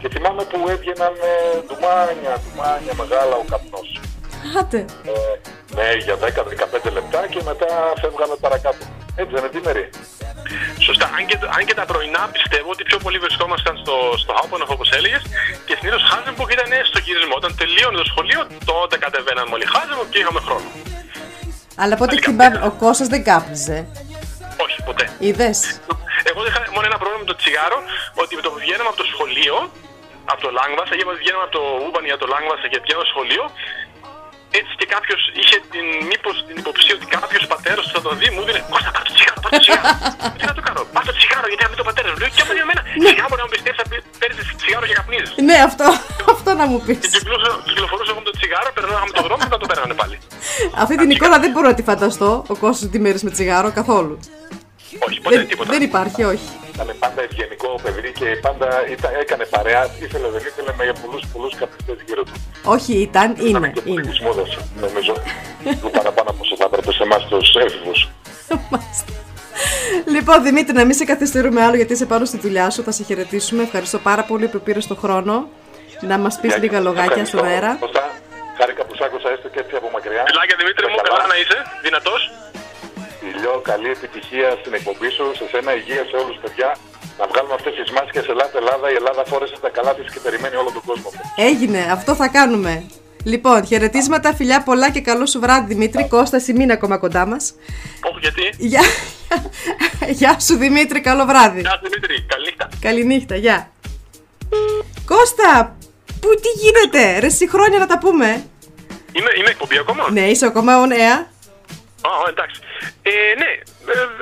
και 0.00 0.08
θυμάμαι 0.14 0.42
που 0.50 0.58
έβγαιναν 0.74 1.14
ε, 1.30 1.32
ντουμάνια, 1.66 2.32
ντουμάνια 2.42 2.92
μεγάλα 3.02 3.34
ο 3.42 3.44
καπνός. 3.52 3.88
Άντε. 4.58 4.84
Ε, 5.04 5.12
ναι, 5.76 5.88
για 6.06 6.16
10-15 6.16 6.92
λεπτά 6.92 7.20
και 7.32 7.40
μετά 7.50 7.70
φεύγαμε 8.00 8.36
παρακάτω. 8.40 8.82
Έτσι 9.20 9.32
δεν 9.34 9.42
είναι, 9.42 9.52
Δημήτρη; 9.54 9.84
Σωστά. 10.86 11.06
Αν 11.16 11.22
και, 11.28 11.36
αν 11.56 11.62
και 11.68 11.74
τα 11.80 11.84
πρωινά 11.90 12.22
πιστεύω 12.36 12.68
ότι 12.74 12.82
πιο 12.90 12.98
πολύ 13.04 13.18
βρισκόμασταν 13.24 13.74
στο, 13.82 13.96
στο 14.22 14.32
Hauptbahnhof, 14.38 14.64
όπως 14.68 14.88
έλεγες, 14.98 15.22
και 15.66 15.74
συνήθως 15.78 16.02
Hasenbuck 16.10 16.50
ήταν 16.56 16.70
στο 16.90 16.98
γυρισμό. 17.04 17.34
Όταν 17.40 17.52
τελείωνε 17.60 17.96
το 18.02 18.06
σχολείο, 18.12 18.40
τότε 18.70 18.94
κατεβαίναμε 19.04 19.52
όλοι 19.56 19.66
Hasenbuck 19.72 20.08
και 20.12 20.18
είχαμε 20.22 20.40
χρόνο. 20.46 20.68
Αλλά 21.82 21.92
από 21.96 22.04
ό,τι 22.06 22.16
θυμάμαι, 22.24 22.58
ο 22.68 22.70
Κώστας 22.82 23.08
δεν 23.14 23.22
κάπνιζε. 23.30 23.78
Όχι, 24.64 24.78
ποτέ. 24.88 25.04
Είδες; 25.26 25.58
Εγώ 26.30 26.40
είχα 26.48 26.60
μόνο 26.74 26.86
ένα 26.90 26.98
πρόβλημα 27.00 27.20
με 27.24 27.28
το 27.32 27.36
τσιγάρο, 27.40 27.78
ότι 28.22 28.32
με 28.38 28.42
το 28.44 28.50
που 28.52 28.58
βγαίναμε 28.64 28.88
από 28.92 29.00
το 29.02 29.06
σχολείο, 29.12 29.56
από 30.32 30.40
το 30.46 30.50
Langwasser, 30.58 30.92
γιατί 30.96 31.10
βγαίναμε 31.22 31.44
από 31.48 31.54
το 31.58 31.64
U-Bahn 31.84 32.04
για 32.10 32.18
το 32.22 32.26
Langwasser 32.32 32.66
και 32.70 32.78
πηγαίναμε 32.82 33.04
στο 33.06 33.12
σχολείο, 33.14 33.42
έτσι 34.58 34.72
και 34.80 34.86
κάποιος 34.94 35.20
είχε 35.40 35.56
την, 35.72 35.86
μήπως 36.10 36.34
την 36.48 36.56
υποψία 36.62 36.94
ότι 36.98 37.06
κάποιος 37.16 37.42
πατέρας 37.52 37.84
θα 37.94 38.00
το 38.06 38.10
δει, 38.18 38.28
μου 38.34 38.42
δίνει 38.46 38.60
Κώστα, 38.72 38.90
πάρ' 38.96 39.04
το 39.08 39.12
τσιγάρο, 39.16 39.38
πάρ' 39.44 39.52
το 39.56 39.60
τσιγάρο. 39.64 39.84
Τι 40.38 40.42
να 40.50 40.54
το 40.58 40.62
κάνω, 40.66 40.80
πάρ' 40.94 41.06
το 41.08 41.12
τσιγάρο, 41.18 41.46
γιατί 41.50 41.62
να 41.66 41.70
μην 41.72 41.78
το 41.80 41.84
πατέρας. 41.88 42.12
Λέω 42.20 42.30
και 42.36 42.42
από 42.46 42.52
εμένα, 42.64 42.82
σιγά 43.08 43.24
μπορεί 43.28 43.40
να 43.42 43.46
μου 43.48 43.52
πιστεύει, 43.56 43.96
παίρνεις 44.20 44.46
τσιγάρο 44.60 44.84
και 44.90 44.96
καπνίζεις. 44.98 45.30
Ναι, 45.48 45.56
αυτό, 45.68 45.86
αυτό 46.34 46.50
να 46.60 46.64
μου 46.70 46.78
πεις. 46.86 46.98
Και 47.04 47.08
κυκλούσα- 47.16 47.58
κυκλοφορούσα 47.68 48.10
εγώ 48.12 48.20
με 48.22 48.26
το 48.30 48.34
τσιγάρο, 48.38 48.68
περνάγαμε 48.76 49.12
το 49.18 49.22
δρόμο 49.26 49.40
και 49.44 49.52
θα 49.54 49.60
το 49.62 49.66
παίρνανε 49.70 49.94
πάλι. 50.00 50.16
Αυτή 50.82 50.94
την 51.02 51.10
εικόνα 51.14 51.36
δεν 51.44 51.50
μπορώ 51.52 51.66
να 51.72 51.76
τη 51.78 51.82
φανταστώ, 51.90 52.30
ο 52.52 52.54
Κώστας 52.62 52.88
τη 52.94 52.98
μέρες 53.04 53.22
με 53.26 53.30
τσιγάρο, 53.34 53.68
καθόλου. 53.80 54.14
Όχι, 54.98 55.20
ποτέ 55.20 55.36
δεν, 55.36 55.46
τίποτα. 55.48 55.70
δεν 55.70 55.82
υπάρχει, 55.82 56.24
όχι. 56.24 56.48
Ήταν 56.74 56.96
πάντα 56.98 57.22
ευγενικό 57.22 57.80
παιδί 57.82 58.12
και 58.12 58.26
πάντα 58.46 58.68
ήταν, 58.90 59.10
έκανε 59.20 59.44
παρέα. 59.44 59.82
Ήθελε 60.00 60.28
δεν 60.28 60.42
ήθελε 60.48 60.72
με 60.78 60.92
πολλούς 61.02 61.22
πολλούς 61.32 61.54
καπνιστές 61.54 61.96
γύρω 62.06 62.22
του. 62.22 62.32
Όχι, 62.64 62.92
ήταν, 62.92 63.36
είναι, 63.40 63.72
είναι. 63.84 64.02
Της 64.02 64.20
μόδας, 64.20 64.58
νομίζω. 64.80 65.14
Λίγο 65.64 65.88
παραπάνω 65.88 66.30
από 66.30 66.38
όσο 66.40 66.56
θα 66.56 66.64
έπρεπε 66.64 66.92
σε 66.92 67.02
εμάς 67.02 67.26
τους 67.28 67.54
έφηβους. 67.54 68.08
Λοιπόν, 70.14 70.42
Δημήτρη, 70.42 70.74
να 70.74 70.84
μην 70.84 70.94
σε 70.94 71.04
καθυστερούμε 71.04 71.62
άλλο 71.62 71.76
γιατί 71.76 71.92
είσαι 71.92 72.06
πάνω 72.06 72.24
στη 72.24 72.38
δουλειά 72.38 72.70
σου. 72.70 72.82
Θα 72.82 72.90
σε 72.90 73.02
χαιρετήσουμε. 73.02 73.62
Ευχαριστώ 73.62 73.98
πάρα 73.98 74.22
πολύ 74.22 74.48
που 74.48 74.60
πήρες 74.60 74.86
το 74.86 74.94
χρόνο 74.94 75.48
να 76.00 76.18
μας 76.18 76.38
πεις 76.40 76.56
λίγα 76.56 76.80
λογάκια 76.80 77.24
στον 77.24 77.44
αέρα. 77.44 77.76
Κώστα, 77.80 78.10
χάρηκα 78.58 78.84
που 78.84 78.94
σ' 78.94 79.00
άκουσα 79.00 79.28
έστω 79.30 79.48
και 79.48 79.60
έτσι 79.60 79.74
από 79.76 79.88
μακριά. 79.92 80.22
Φιλάκια 80.26 80.56
Δημήτρη 80.60 80.86
μου, 80.90 80.96
καλά 81.02 81.26
να 81.26 81.36
είσαι, 81.40 81.58
δυνατός. 81.82 82.20
Ηλιό, 83.28 83.60
καλή 83.70 83.90
επιτυχία 83.90 84.48
στην 84.60 84.72
εκπομπή 84.74 85.10
σου, 85.16 85.24
σε 85.38 85.44
σένα 85.52 85.74
υγεία 85.74 86.04
σε 86.10 86.16
όλους 86.22 86.36
παιδιά. 86.42 86.76
Να 87.18 87.26
βγάλουμε 87.30 87.54
αυτές 87.54 87.74
τις 87.74 87.90
μάσκες 87.90 88.26
Ελλάδα, 88.32 88.58
Ελλάδα, 88.62 88.90
η 88.90 88.94
Ελλάδα 88.94 89.22
φόρεσε 89.24 89.56
τα 89.60 89.68
καλά 89.68 89.94
της 89.94 90.12
και 90.12 90.20
περιμένει 90.20 90.56
όλο 90.56 90.70
τον 90.76 90.82
κόσμο. 90.88 91.10
Έγινε, 91.36 91.80
αυτό 91.96 92.14
θα 92.14 92.28
κάνουμε. 92.28 92.84
Λοιπόν, 93.24 93.66
χαιρετίσματα, 93.66 94.34
φιλιά 94.34 94.62
πολλά 94.62 94.90
και 94.90 95.00
καλό 95.00 95.26
σου 95.26 95.40
βράδυ, 95.40 95.66
Δημήτρη. 95.74 96.08
Κώστα, 96.08 96.38
μην 96.54 96.70
ακόμα 96.70 96.98
κοντά 96.98 97.26
μας. 97.26 97.54
Όχι, 98.08 98.18
γιατί; 98.20 98.44
Γεια. 98.58 98.82
Γεια 100.20 100.38
σου, 100.40 100.56
Δημήτρη, 100.56 101.00
καλό 101.00 101.24
βράδυ. 101.24 101.60
Γεια 101.60 101.70
σου 101.70 101.88
Δημήτρη, 101.88 102.26
καλή 102.28 102.44
νύχτα. 102.46 102.68
Καληνύχτα, 102.80 103.36
γεια. 103.36 103.70
Κώστα, 105.06 105.76
πού 106.20 106.28
τι 106.42 106.48
γίνεται, 106.62 107.18
ρε 107.18 107.28
συγχρόνια 107.28 107.78
να 107.78 107.86
τα 107.86 107.98
πούμε. 107.98 108.44
Είμαι, 109.12 109.30
είμαι 109.38 109.50
εκπομπή 109.50 109.78
ακόμα; 109.78 110.10
Ναι, 110.10 110.20
είσαι 110.20 110.46
ακόμα 110.46 110.72
on 110.84 110.92
air. 110.92 111.18
Α, 112.08 112.10
εντάξει. 112.28 112.60
Ε, 113.02 113.10
ναι, 113.38 113.50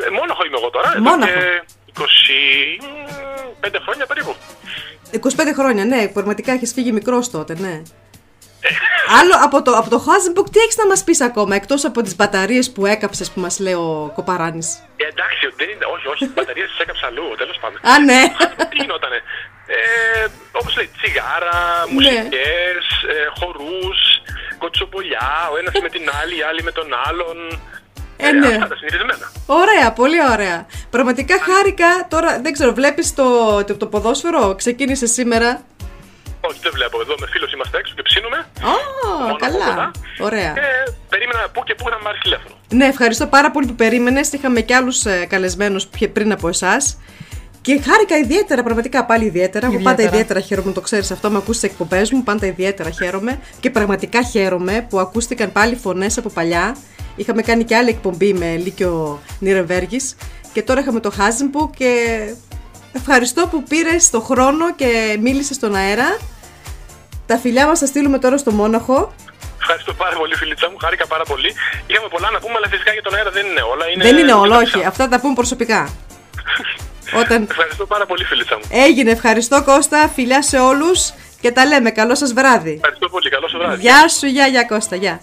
ε, 0.07 0.11
μόναχο 0.11 0.45
είμαι 0.47 0.57
εγώ 0.61 0.71
τώρα. 0.71 0.91
εδώ 0.95 1.01
Μόναχο. 1.01 1.33
και 1.33 1.63
25 3.61 3.77
χρόνια 3.85 4.07
περίπου. 4.07 4.35
25 5.13 5.53
χρόνια, 5.59 5.85
ναι, 5.85 6.09
πραγματικά 6.09 6.53
έχεις 6.53 6.73
φύγει 6.73 6.93
μικρός 6.93 7.31
τότε, 7.31 7.55
ναι. 7.59 7.83
Άλλο 9.21 9.35
από 9.43 9.63
το, 9.63 9.71
από 9.73 9.89
το 9.91 10.05
Hazenbook, 10.07 10.51
τι 10.53 10.59
έχεις 10.59 10.77
να 10.77 10.87
μας 10.87 11.05
πεις 11.05 11.21
ακόμα 11.21 11.55
εκτός 11.55 11.85
από 11.85 12.03
τις 12.03 12.17
μπαταρίες 12.17 12.71
που 12.73 12.87
έκαψες 12.87 13.31
που 13.31 13.41
μας 13.41 13.59
λέει 13.59 13.73
ο 13.73 14.13
Κοπαράνης; 14.15 14.69
Ε, 14.97 15.05
εντάξει, 15.15 15.53
δεν 15.57 15.69
είναι, 15.69 15.85
όχι, 15.95 16.07
όχι, 16.09 16.25
τις 16.25 16.35
μπαταρίες 16.35 16.69
τις 16.71 16.79
έκαψα 16.79 17.07
αλλού, 17.07 17.35
τέλος 17.37 17.59
πάντων. 17.61 17.79
Α, 17.91 17.99
ναι. 18.09 18.21
Τι 18.71 18.77
γινότανε. 18.83 19.19
Ε, 19.67 20.27
Όπως 20.53 20.77
λέει, 20.77 20.91
τσιγάρα, 20.97 21.59
Ναι. 21.87 21.93
μουσικές, 21.93 22.83
ε, 23.15 23.17
χορούς, 23.39 23.99
κοτσομπολιά, 24.59 25.31
ο 25.53 25.55
ένας 25.61 25.75
με 25.83 25.89
την 25.89 26.05
άλλη, 26.21 26.37
η 26.39 26.43
άλλη 26.43 26.63
με 26.63 26.73
τον 26.73 26.89
άλλον. 27.09 27.37
Ε, 28.21 28.31
ναι. 28.33 28.47
Αυτά 28.47 28.69
τα 28.69 28.77
συνηθισμένα. 28.77 29.27
Ωραία, 29.47 29.93
πολύ 29.93 30.19
ωραία. 30.33 30.67
Πραγματικά 30.91 31.35
χάρηκα. 31.49 32.07
Τώρα 32.09 32.41
δεν 32.43 32.53
ξέρω, 32.53 32.73
βλέπεις 32.75 33.15
το, 33.15 33.25
το, 33.65 33.77
το 33.77 33.87
ποδόσφαιρο; 33.87 34.55
Ξεκίνησε 34.55 35.07
σήμερα. 35.07 35.63
Όχι, 36.41 36.59
δεν 36.63 36.73
βλέπω. 36.75 37.01
Εδώ 37.01 37.15
με 37.21 37.27
φίλος 37.31 37.53
είμαστε 37.53 37.79
έξω 37.79 37.95
και 37.97 38.03
ψήνουμε. 38.03 38.37
Α, 38.37 39.19
Μόνο 39.21 39.37
καλά. 39.37 39.65
κοντά. 39.69 39.91
Ωραία. 40.21 40.53
Και 40.53 40.93
περίμενα 41.09 41.49
πού 41.53 41.63
και 41.65 41.75
πού 41.75 41.89
να 41.89 41.97
μου 41.97 42.03
πάρει 42.03 42.19
τηλέφωνο. 42.19 42.55
Ναι, 42.69 42.87
ευχαριστώ 42.87 43.27
πάρα 43.27 43.51
πολύ 43.51 43.67
που 43.67 43.75
περίμενες. 43.75 44.33
Είχαμε 44.33 44.61
και 44.61 44.75
άλλους 44.75 45.03
καλεσμένους 45.29 45.87
πριν 46.13 46.33
από 46.33 46.49
εσάς. 46.49 46.99
Και 47.61 47.81
χάρηκα 47.87 48.17
ιδιαίτερα, 48.17 48.63
πραγματικά 48.63 49.05
πάλι 49.05 49.25
ιδιαίτερα. 49.25 49.67
Εγώ 49.67 49.75
πάντα 49.77 49.91
Ιδιαίτερα. 49.91 50.15
ιδιαίτερα 50.17 50.41
χαίρομαι, 50.41 50.73
το 50.73 50.81
ξέρεις 50.81 51.11
αυτό. 51.11 51.31
Με 51.31 51.37
ακούσεις 51.37 51.61
τις 51.61 51.71
εκπομπές 51.71 52.11
μου, 52.13 52.23
πάντα 52.23 52.47
ιδιαίτερα 52.47 52.91
χαίρομαι. 52.91 53.39
Και 53.61 53.71
πραγματικά 53.71 54.23
χαίρομαι 54.23 54.87
που 54.89 54.99
ακούστηκαν 54.99 55.53
πάλι 55.53 55.75
φωνές 55.77 56.19
από 56.19 56.29
παλιά. 56.29 56.77
Είχαμε 57.19 57.43
κάνει 57.43 57.65
και 57.65 57.77
άλλη 57.77 57.89
εκπομπή 57.89 58.33
με 58.33 58.57
Λύκειο 58.57 59.21
Νιρεμβέργη. 59.39 60.01
Και 60.53 60.63
τώρα 60.63 60.81
είχαμε 60.81 61.01
το 61.01 61.11
Χάζιμπου 61.11 61.71
και 61.77 61.91
ευχαριστώ 62.93 63.47
που 63.47 63.63
πήρες 63.63 64.11
το 64.11 64.21
χρόνο 64.21 64.75
και 64.75 65.19
μίλησες 65.21 65.57
στον 65.57 65.75
αέρα. 65.75 66.19
Τα 67.27 67.37
φιλιά 67.37 67.67
μας 67.67 67.79
θα 67.79 67.87
στείλουμε 67.87 68.19
τώρα 68.19 68.37
στο 68.39 68.51
Μόναχο. 68.51 69.15
Ευχαριστώ 69.61 69.93
πάρα 69.93 70.17
πολύ, 70.17 70.35
φιλίτσα 70.35 70.71
μου. 70.71 70.77
Χάρηκα 70.81 71.07
πάρα 71.07 71.25
πολύ. 71.25 71.55
Είχαμε 71.87 72.09
πολλά 72.09 72.31
να 72.31 72.39
πούμε, 72.39 72.55
αλλά 72.57 72.69
φυσικά 72.69 72.93
για 72.93 73.03
τον 73.03 73.15
αέρα 73.15 73.31
δεν 73.31 73.47
είναι 73.47 73.61
όλα. 73.73 73.89
Είναι 73.91 74.03
Δεν 74.05 74.17
είναι 74.17 74.33
όλο, 74.33 74.53
μεταξύ. 74.53 74.77
όχι. 74.77 74.87
Αυτά 74.87 75.09
τα 75.09 75.21
πούμε 75.21 75.35
προσωπικά. 75.35 75.89
Όταν 77.21 77.47
Ευχαριστώ 77.51 77.87
πάρα 77.87 78.07
πολύ, 78.07 78.25
φιλίτσα 78.25 78.57
μου. 78.57 78.63
έγινε, 78.71 79.11
ευχαριστώ 79.11 79.63
Κώστα, 79.65 80.09
φιλιά 80.15 80.43
σε 80.43 80.59
όλους 80.59 81.13
και 81.41 81.51
τα 81.53 81.65
λέμε. 81.67 81.91
Καλό 81.91 82.15
σας 82.15 82.33
βράδυ. 82.33 82.73
Ευχαριστώ 82.75 83.09
πολύ. 83.09 83.31
Καλό 83.31 83.49
σου 83.49 83.59
βράδυ. 83.59 83.81
Γεια 83.81 84.09
σου, 84.09 84.27
γεια, 84.27 84.47
γεια 84.47 84.65
Κώστα, 84.65 84.97
γεια. 84.97 85.21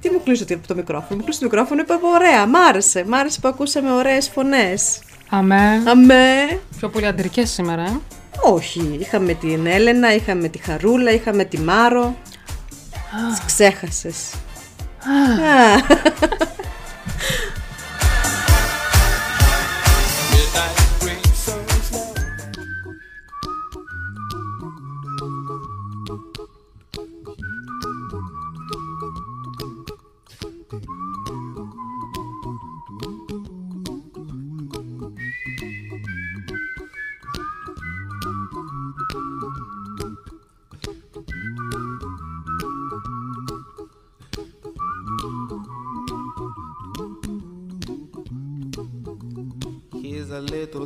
Τι 0.00 0.10
μου 0.10 0.20
κλείσω 0.24 0.44
το 0.66 0.74
μικρόφωνο, 0.74 1.16
μου 1.18 1.24
κλείσω 1.24 1.38
το 1.38 1.44
μικρόφωνο, 1.44 1.80
είπα 1.80 1.98
ωραία, 2.14 2.46
μ' 2.46 2.56
άρεσε, 2.56 3.04
μ' 3.06 3.14
άρεσε 3.14 3.40
που 3.40 3.48
ακούσαμε 3.48 3.92
ωραίες 3.92 4.28
φωνές. 4.28 5.00
Αμέ. 5.28 5.82
Αμέ. 5.86 6.60
Πιο 6.78 6.88
πολύ 6.88 7.06
αντρικές 7.06 7.50
σήμερα, 7.50 7.82
ε. 7.82 8.00
Όχι, 8.42 8.96
είχαμε 9.00 9.34
την 9.34 9.66
Έλενα, 9.66 10.14
είχαμε 10.14 10.48
τη 10.48 10.58
Χαρούλα, 10.58 11.10
είχαμε 11.10 11.44
τη 11.44 11.58
Μάρο. 11.58 12.16
Τις 13.30 13.44
ξέχασες. 13.46 14.32
Α. 15.04 15.78
Here's 17.28 17.57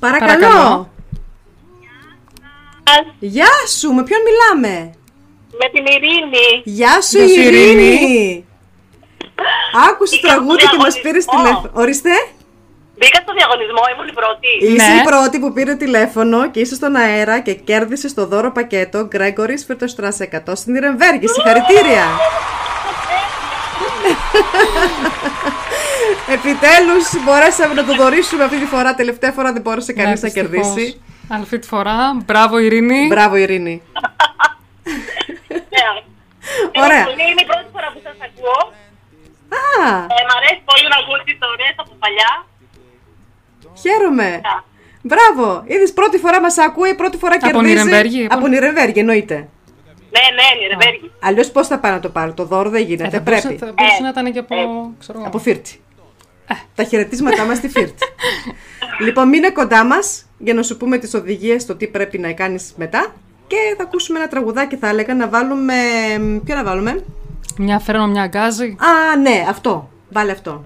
Παρακαλώ. 0.00 0.30
Παρακαλώ. 0.30 0.90
Γεια 3.18 3.52
σου, 3.78 3.92
με 3.92 4.02
ποιον 4.02 4.20
μιλάμε; 4.28 4.94
Με 5.60 5.66
την 5.72 5.84
Ειρήνη. 5.94 6.48
Γεια 6.64 7.00
σου 7.02 7.18
Γεια 7.18 7.28
σου, 7.28 7.40
Ειρήνη. 7.40 7.82
Ειρήνη. 7.82 8.44
Άκουσες 9.88 10.20
Μπήκα 10.20 10.28
τραγούδι 10.32 10.60
στο 10.60 10.70
και 10.70 10.76
μας 10.76 10.94
διαγωνισμό. 10.94 11.02
πήρες 11.02 11.24
τηλέφωνο. 11.24 11.70
Ορίστε. 11.82 12.10
Μπήκα 12.98 13.18
στο 13.24 13.32
διαγωνισμό, 13.38 13.82
ήμουν 13.94 14.08
η 14.08 14.12
πρώτη. 14.20 14.48
Είσαι 14.60 14.92
Ναι. 14.92 15.00
η 15.00 15.02
πρώτη 15.04 15.38
που 15.38 15.52
πήρε 15.52 15.74
τηλέφωνο 15.74 16.50
και 16.50 16.60
είσαι 16.60 16.74
στον 16.74 16.96
αέρα 16.96 17.40
και 17.40 17.54
κέρδισε 17.54 18.14
το 18.14 18.26
δώρο 18.26 18.52
πακέτο 18.52 19.08
Gregory's 19.12 19.64
Fürtherstrasse 19.68 20.24
100 20.46 20.52
στην 20.56 20.74
Ιρεμβέργη. 20.74 21.26
Συγχαρητήρια. 21.28 22.04
Επιτέλους 26.28 27.24
μπορέσαμε 27.24 27.74
να 27.74 27.84
το 27.84 27.94
δωρήσουμε 27.94 28.44
αυτή 28.44 28.58
τη 28.58 28.64
φορά. 28.66 28.94
Τελευταία 28.94 29.32
φορά 29.32 29.52
δεν 29.52 29.62
μπόρεσε 29.62 29.92
Ναι, 29.92 30.02
κανείς 30.02 30.22
να 30.22 30.28
δυστυχώς. 30.28 30.66
κερδίσει. 30.74 31.00
Αλλά 31.28 31.42
αυτή 31.42 31.58
τη 31.58 31.66
φορά, 31.66 31.96
μπράβο 32.24 32.58
Ειρήνη. 32.58 33.06
Μπράβο 33.06 33.36
Ειρήνη. 33.36 33.82
Ωραία. 36.84 37.04
Είναι 37.30 37.42
η 37.44 37.48
πρώτη 37.50 37.68
φορά 37.74 37.88
που 37.92 38.00
σας 38.06 38.16
ακούω. 38.28 38.60
Α, 39.48 39.58
Ε, 40.16 40.20
μ' 40.28 40.34
αρέσει 40.38 40.62
πολύ 40.70 40.86
να 40.92 40.96
ακούω 41.02 41.16
τις 41.24 41.32
ιστορίες 41.36 41.74
από 41.76 41.92
παλιά. 42.02 42.30
χαίρομαι. 43.82 44.40
Μπράβο. 45.02 45.62
Είδες 45.66 45.92
πρώτη 45.92 46.18
φορά 46.18 46.40
μας 46.40 46.58
ακούει, 46.58 46.94
πρώτη 46.94 47.16
φορά 47.16 47.34
Από 47.34 47.46
κερδίζει. 47.46 47.66
Νιρεμβέργη, 47.74 48.26
Από 48.30 48.46
Νιρεμβέργη 48.46 48.98
εννοείται. 49.00 49.34
Ναι, 50.14 50.24
ναι, 50.38 50.46
Νιρεμβέργη. 50.60 51.10
Αλλιώς 51.20 51.50
πώς 51.50 51.66
θα 51.66 51.78
πάει 51.78 51.92
να 51.92 52.00
το 52.00 52.08
πάρει, 52.08 52.32
το 52.32 52.44
δώρο 52.44 52.70
δεν 52.70 52.82
γίνεται. 52.82 53.08
Ε, 53.08 53.10
θα 53.10 53.20
μπορούσε- 53.20 53.46
πρέπει. 53.46 53.58
θα 53.64 53.72
μπορούσε 53.76 54.02
να 54.02 54.08
ήταν 54.08 54.32
και 54.32 54.38
από, 54.38 54.54
ξέρω 54.98 55.18
εγώ. 55.18 55.26
Από 55.26 55.38
Φίρτη. 55.38 55.80
Τα 56.74 56.84
χαιρετίσματά 56.84 57.44
μας 57.44 57.56
στη 57.56 57.68
Φίρτη. 57.68 58.04
λοιπόν, 59.04 59.28
μείνε 59.28 59.50
κοντά 59.50 59.84
μας 59.84 60.24
για 60.38 60.54
να 60.54 60.62
σου 60.62 60.76
πούμε 60.76 60.98
τις 60.98 61.14
οδηγίες 61.14 61.66
το 61.66 61.76
τι 61.76 61.86
πρέπει 61.86 62.18
να 62.18 62.32
κάνεις 62.32 62.72
μετά. 62.76 63.14
Και 63.46 63.56
θα 63.76 63.82
ακούσουμε 63.82 64.18
ένα 64.18 64.28
τραγουδάκι, 64.28 64.76
θα 64.76 64.88
έλεγα 64.88 65.14
να 65.14 65.28
βάλουμε. 65.28 65.74
Ποιο 66.44 66.54
να 66.54 66.64
βάλουμε; 66.64 67.04
Μια 67.58 67.78
φέρνω, 67.78 68.06
μια 68.06 68.26
γκάζι. 68.26 68.76
Α, 68.78 69.16
ναι, 69.16 69.44
αυτό. 69.48 69.90
Βάλε 70.10 70.32
αυτό. 70.32 70.64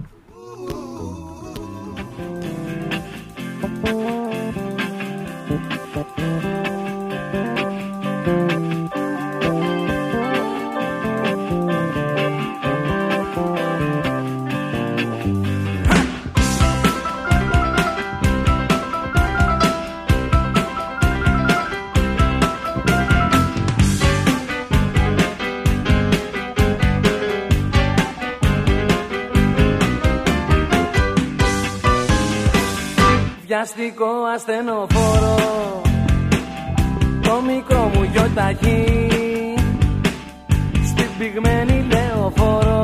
Βιαστικό 33.65 34.11
ασθενοφόρο. 34.35 35.35
Το 37.21 37.41
μικρό 37.47 37.91
μου 37.93 38.03
γιοταχή. 38.11 39.07
Στην 40.85 41.09
πυγμένη 41.17 41.85
λεωφόρο. 41.91 42.81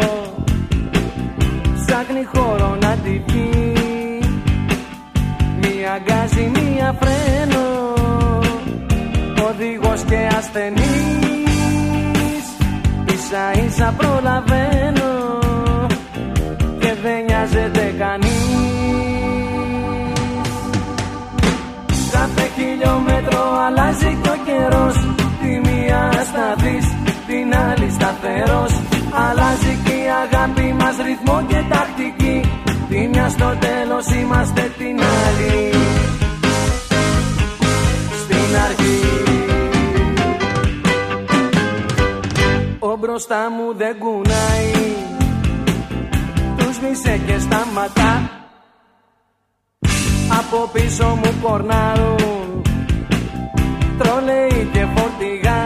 Ψάχνει 1.75 2.23
χώρο 2.33 2.77
να 2.81 2.95
τη 3.03 3.21
βγει. 3.27 3.73
Μία 5.61 6.01
γκάζι, 6.03 6.51
μία 6.53 6.95
φρένο. 6.99 7.93
Οδηγός 9.49 10.01
και 10.09 10.29
ασθενής. 10.37 10.85
Ίσα 13.13 13.65
ίσα 13.65 13.93
προλαβαίνω. 13.97 15.39
Και 16.79 16.93
δεν 17.03 17.23
νοιάζεται 17.27 17.95
κανείς 17.97 18.30
χιλιόμετρο 22.61 23.41
αλλάζει 23.65 24.11
και 24.21 24.29
ο 24.29 24.37
καιρός. 24.47 24.95
Τη 25.41 25.51
μία 25.67 26.11
σταθείς, 26.29 26.85
την 27.27 27.55
άλλη 27.55 27.91
σταθερός 27.91 28.73
Αλλάζει 29.13 29.79
και 29.83 29.91
η 29.91 30.07
αγάπη 30.23 30.73
μας 30.73 30.95
ρυθμό 31.05 31.45
και 31.47 31.63
τακτική. 31.69 32.41
Τη 32.89 33.07
μια 33.07 33.29
στο 33.29 33.57
τέλος 33.59 34.05
είμαστε 34.21 34.71
την 34.77 34.99
άλλη. 34.99 35.71
Στην 38.23 38.57
αρχή. 38.65 39.23
Ο 42.79 42.95
μπροστά 42.97 43.49
μου 43.51 43.73
δεν 43.77 43.97
κουνάει. 43.99 44.71
Τους 46.57 46.79
μισέ 46.79 47.21
και 47.25 47.39
σταματά. 47.39 48.29
Από 50.39 50.69
πίσω 50.73 51.05
μου 51.23 51.33
πορνάρουν 51.41 52.50
Τρόλεϊ 54.01 54.69
και 54.73 54.85
φορτηγά. 54.95 55.61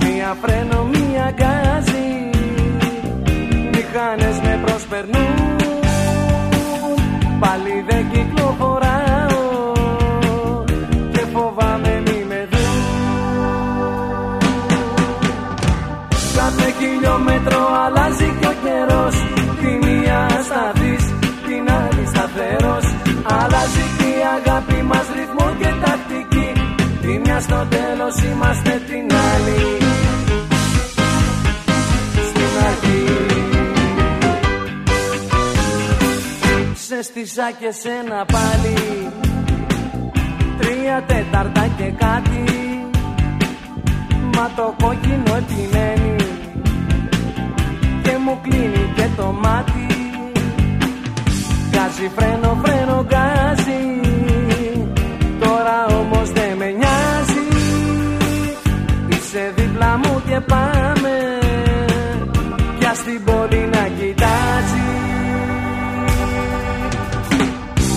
Μία 0.00 0.36
φρένο, 0.42 0.84
μία 0.84 1.34
γκάζι. 1.36 2.30
Μηχάνες 3.72 4.36
με 4.42 4.60
προσπερνούν. 4.64 5.56
Πάλι 7.40 7.84
δεν 7.88 8.10
κυκλοφοράω. 8.12 9.72
Και 11.12 11.24
φοβάμαι 11.32 12.02
μη 12.06 12.24
με 12.28 12.48
δουν. 12.50 12.76
Κάθε 16.36 16.74
χιλιόμετρο 16.78 17.58
αλλάζει 17.86 18.36
και 18.40 18.46
ο 18.46 18.54
καιρός. 18.64 19.14
Τη 19.60 19.86
μία 19.86 20.28
σταθείς, 20.28 21.04
την 21.46 21.72
άλλη 21.72 22.06
σταθερός 22.06 22.84
Αλλάζει 23.30 23.84
και 23.98 24.04
η 24.04 24.22
αγάπη 24.36 24.82
μας 24.82 25.06
ρυθμός. 25.14 25.37
και 25.37 25.37
τακτική 25.37 25.37
Τη 27.38 27.44
μια 27.44 27.56
στο 27.56 27.76
τέλος 27.76 28.22
είμαστε 28.22 28.82
την 28.86 29.16
άλλη. 29.32 29.78
Στην 32.28 32.52
αρχή. 32.66 33.26
Σε 36.74 37.02
στήσα 37.02 37.50
και 37.58 37.70
σένα 37.70 38.24
πάλι. 38.24 39.08
Τρία 40.58 41.04
τέταρτα 41.06 41.68
και 41.76 41.84
κάτι. 41.84 42.44
Μα 44.34 44.50
το 44.56 44.74
κόκκινο 44.82 45.36
επιμένει. 45.36 46.16
Και 48.02 48.16
μου 48.24 48.38
κλείνει 48.42 48.92
και 48.96 49.06
το 49.16 49.34
μάτι. 49.42 49.86
Γκάζι 51.70 52.10
φρένο 52.16 52.60
φρένο 52.62 53.06
γκάζι 53.08 53.97
πάμε 60.40 61.14
Πια 62.78 62.94
στην 62.94 63.24
πόλη 63.24 63.68
να 63.72 63.88
κοιτάζει. 63.98 64.86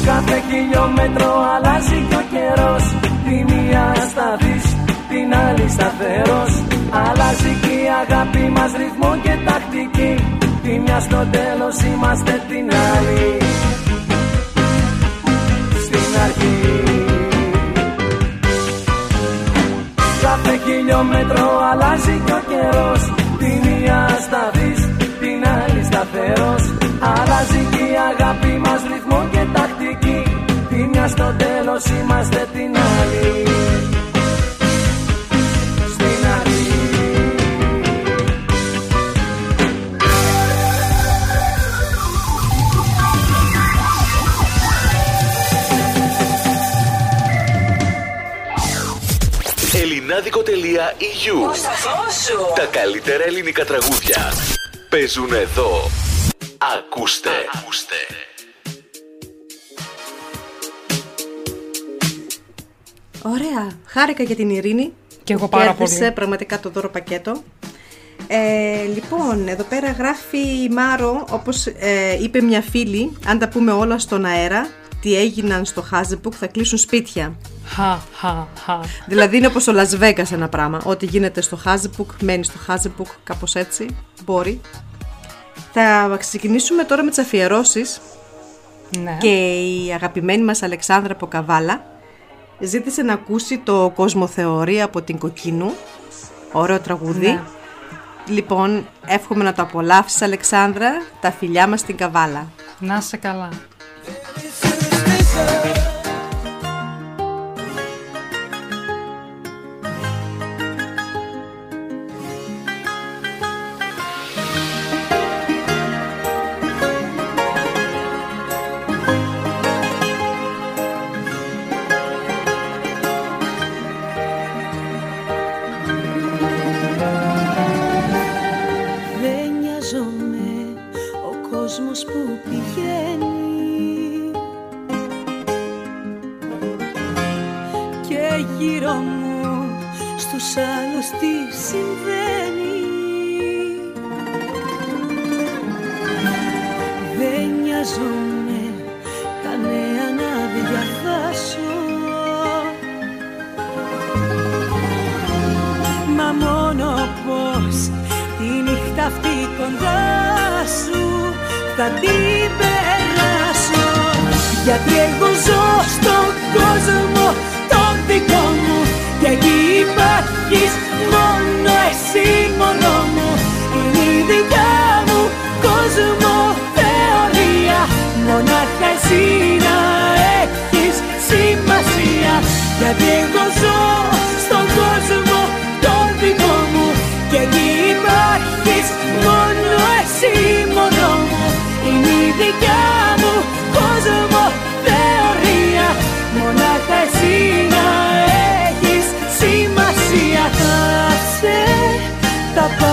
Κάθε 0.05 0.41
χιλιόμετρο 0.49 1.29
αλλάζει 1.55 2.05
και 2.09 2.15
ο 2.15 2.23
καιρός. 2.31 2.95
Τη 3.25 3.53
μία 3.53 3.95
σταθείς, 4.09 4.75
την 5.09 5.35
άλλη 5.35 5.69
σταθερός 5.69 6.63
Αλλάζει 6.93 7.57
και 7.61 7.73
η 7.83 7.87
αγάπη 8.01 8.51
μας 8.55 8.71
ρυθμό 8.71 9.17
και 9.23 9.33
τακτική. 9.45 10.13
Τη 10.63 10.79
μια 10.79 10.99
στο 10.99 11.27
τέλος 11.31 11.75
είμαστε 11.81 12.41
την 12.49 12.71
άλλη. 12.93 13.37
Στην 15.85 16.19
αρχή. 16.25 16.59
Κάθε 20.21 20.59
χιλιόμετρο 20.65 21.60
σταθερός 26.11 26.73
Αλλάζει 26.99 27.67
και 27.71 27.83
η 27.83 27.95
αγάπη 28.11 28.47
μας 28.47 28.81
ρυθμό 28.93 29.29
και 29.31 29.45
τακτική. 29.53 30.23
Τη 30.69 30.75
μια 30.75 31.07
στο 31.07 31.35
τέλος 31.37 31.85
είμαστε 31.85 32.47
την 32.53 32.75
άλλη. 32.77 33.43
Στην 35.93 36.27
αρχή 36.39 36.79
Ελληνάδικο.eu 49.73 51.37
Τα 52.55 52.65
καλύτερα 52.65 53.23
ελληνικά 53.23 53.65
τραγούδια 53.65 54.33
παίζουν 54.91 55.33
εδώ. 55.33 55.89
Ακούστε. 56.77 57.29
Ακούστε. 57.53 57.95
Ωραία. 63.21 63.71
Χάρηκα 63.85 64.23
για 64.23 64.35
την 64.35 64.49
Ειρήνη. 64.49 64.93
Και 65.23 65.33
εγώ 65.33 65.43
που 65.43 65.49
πάρα 65.49 65.73
κέρδισε 65.73 65.99
πολύ. 65.99 66.11
πραγματικά 66.11 66.59
το 66.59 66.69
δώρο 66.69 66.89
πακέτο. 66.89 67.43
Ε, 68.27 68.83
λοιπόν, 68.83 69.47
εδώ 69.47 69.63
πέρα 69.63 69.91
γράφει 69.91 70.37
η 70.37 70.69
Μάρο, 70.69 71.25
όπως 71.31 71.65
ε, 71.65 72.17
είπε 72.21 72.41
μια 72.41 72.61
φίλη, 72.61 73.17
αν 73.25 73.39
τα 73.39 73.49
πούμε 73.49 73.71
όλα 73.71 73.99
στον 73.99 74.25
αέρα, 74.25 74.67
τι 75.01 75.15
έγιναν 75.15 75.65
στο 75.65 75.81
Χάζεπουκ, 75.81 76.33
θα 76.39 76.47
κλείσουν 76.47 76.77
σπίτια. 76.77 77.35
Χα, 77.75 77.99
χα, 78.15 78.47
χα. 78.65 78.79
Δηλαδή 79.05 79.37
είναι 79.37 79.47
όπως 79.47 79.63
το 79.63 79.73
Las 79.75 80.03
Vegas 80.03 80.31
ένα 80.31 80.49
πράγμα. 80.49 80.81
Ό,τι 80.83 81.05
γίνεται 81.05 81.41
στο 81.41 81.59
Hazebook 81.65 82.05
μένει 82.21 82.43
στο 82.43 82.59
Hazebook, 82.67 83.09
κάπως 83.23 83.55
έτσι. 83.55 83.95
Μπορεί. 84.25 84.61
Θα 85.73 86.15
ξεκινήσουμε 86.19 86.83
τώρα 86.83 87.03
με 87.03 87.09
τις 87.09 87.19
αφιερώσεις. 87.19 88.01
Ναι. 88.97 89.17
Και 89.19 89.61
η 89.61 89.93
αγαπημένη 89.93 90.43
μας 90.43 90.63
Αλεξάνδρα 90.63 91.13
από 91.13 91.27
Καβάλα 91.27 91.85
ζήτησε 92.59 93.01
να 93.01 93.13
ακούσει 93.13 93.57
το 93.57 93.91
Κοσμοθεωρία 93.95 94.85
από 94.85 95.01
την 95.01 95.17
Κοκκίνου. 95.17 95.71
Ωραίο 96.51 96.79
τραγούδι. 96.79 97.27
Ναι. 97.27 97.41
Λοιπόν, 98.27 98.87
εύχομαι 99.05 99.43
να 99.43 99.53
το 99.53 99.61
απολαύσεις 99.61 100.21
Αλεξάνδρα. 100.21 100.91
Τα 101.21 101.31
φιλιά 101.31 101.67
μας 101.67 101.79
στην 101.79 101.97
Καβάλα. 101.97 102.47
Να 102.79 102.97
είσαι 102.97 103.17
καλά. 103.17 103.49
Στους 140.41 140.57
άλλους 140.57 141.07
τι 141.19 141.33
συμβαίνει. 141.67 142.77
Δεν 147.17 147.47
νοιάζομαι 147.63 148.61
τα 149.43 149.53
νέα 149.65 150.05
να 150.19 150.31
διαβάσω 150.53 151.73
Μα 156.15 156.31
μόνο 156.45 156.93
πως 157.25 157.75
τη 158.37 158.43
νύχτα 158.43 159.03
αυτή 159.05 159.35
κοντά 159.57 160.65
σου 160.83 161.01
θα 161.77 161.87
την 162.01 162.49
περάσω. 162.59 163.87
Γιατί 164.63 164.93
εγώ 165.05 165.29
ζω 165.45 165.65
στον 165.95 166.27
κόσμο 166.55 167.25
τον 167.69 167.93
δικό 168.07 168.43
μου 168.65 168.80
Και 169.21 169.27
εκεί 169.27 169.59
υπάρχεις 169.85 170.73
μόνο 171.13 171.73
εσύ 171.89 172.27
μόνο 172.59 172.91
μου. 173.13 173.29
Είναι 173.77 174.03
η 174.17 174.19
δικιά 174.29 174.77
μου 175.07 175.21
κόσμο 175.67 176.35
θεωρία. 176.77 177.79
Μονάχα 178.27 178.89
εσύ 178.95 179.23
να 179.65 179.77
έχεις 180.41 180.95
σημασία. 181.29 182.33
Γιατί 182.79 183.07
εγώ 183.23 183.45
ζω 183.61 183.81
στον 184.43 184.65
κόσμο 184.79 185.39
τον 185.83 186.05
δικό 186.21 186.55
μου. 186.73 186.87
Και 187.31 187.39
εκεί 187.45 187.69
υπάρχεις 187.95 188.87
μόνο 189.25 189.71
εσύ 189.99 190.33
μόνο 190.75 191.07
μου. 191.29 191.43
Είναι 191.87 192.13
η 192.27 192.31
τα 202.55 202.90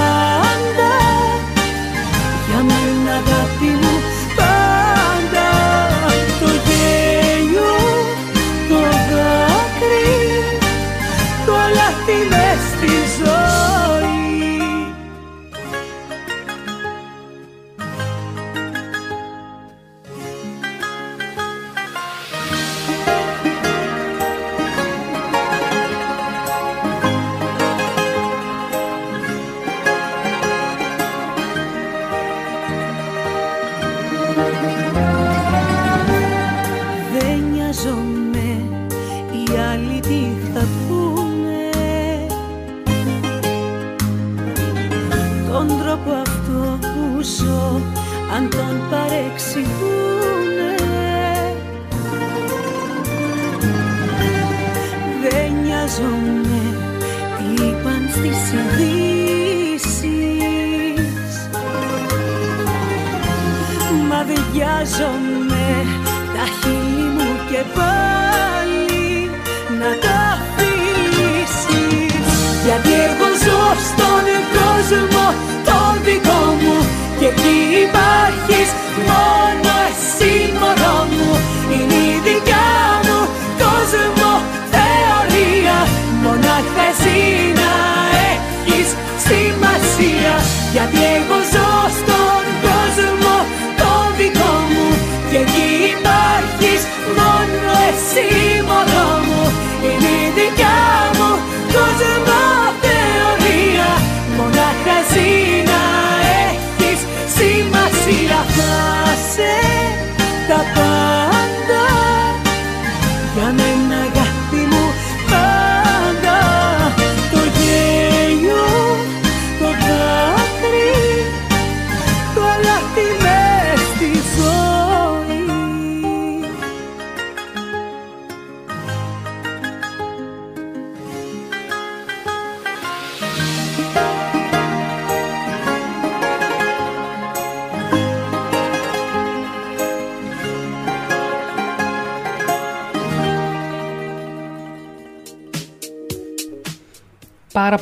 εκεί 77.83 78.58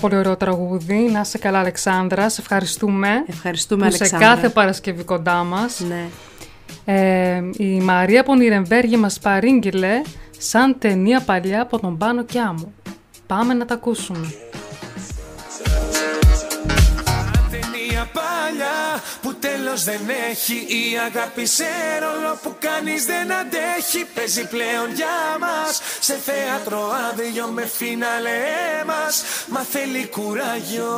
πολύ 0.01 0.17
ωραίο 0.17 0.37
τραγούδι. 0.37 1.09
Να 1.13 1.21
είσαι 1.21 1.39
καλά, 1.39 1.59
Αλεξάνδρα. 1.59 2.29
Σε 2.29 2.41
ευχαριστούμε. 2.41 3.09
Ευχαριστούμε, 3.27 3.81
που 3.81 3.95
Αλεξάνδρα. 3.95 4.29
Σε 4.29 4.35
κάθε 4.35 4.49
Παρασκευή 4.49 5.03
κοντά 5.03 5.45
μας. 5.45 5.81
Ναι. 5.81 6.05
Ε, 6.85 7.43
η 7.57 7.81
Μαρία 7.81 8.21
από 8.21 8.35
Νιρεμβέργη 8.35 8.97
μας 8.97 9.19
παρήγγειλε 9.19 10.03
σαν 10.39 10.77
ταινία 10.79 11.21
παλιά 11.21 11.63
από 11.63 11.81
τον 11.81 11.99
Πάνο 11.99 12.25
και 12.25 12.41
Άμμο. 12.41 12.73
Πάμε 13.27 13.55
να 13.55 13.65
τα 13.65 13.75
ακούσουμε. 13.75 14.35
Ταινία 18.57 18.67
παλιά 18.67 19.03
που 19.23 19.35
τέλος 19.35 19.85
δεν 19.85 20.01
έχει 20.31 20.55
Η 20.55 20.99
αγάπη 21.07 21.47
σε 21.47 21.65
ρόλο 22.01 22.39
που 22.43 22.55
κανείς 22.59 23.05
δεν 23.05 23.33
αντέχει. 23.33 24.07
Παίζει 24.15 24.49
πλέον 24.49 24.89
για 24.95 25.17
μας 25.41 25.81
σε 26.01 26.15
θέατρο 26.15 26.93
άδειο 27.11 27.47
με 27.47 27.67
φίναλε 27.67 28.41
μας. 28.87 29.23
Μα 29.49 29.61
θέλει 29.61 30.09
κουράγιο. 30.09 30.95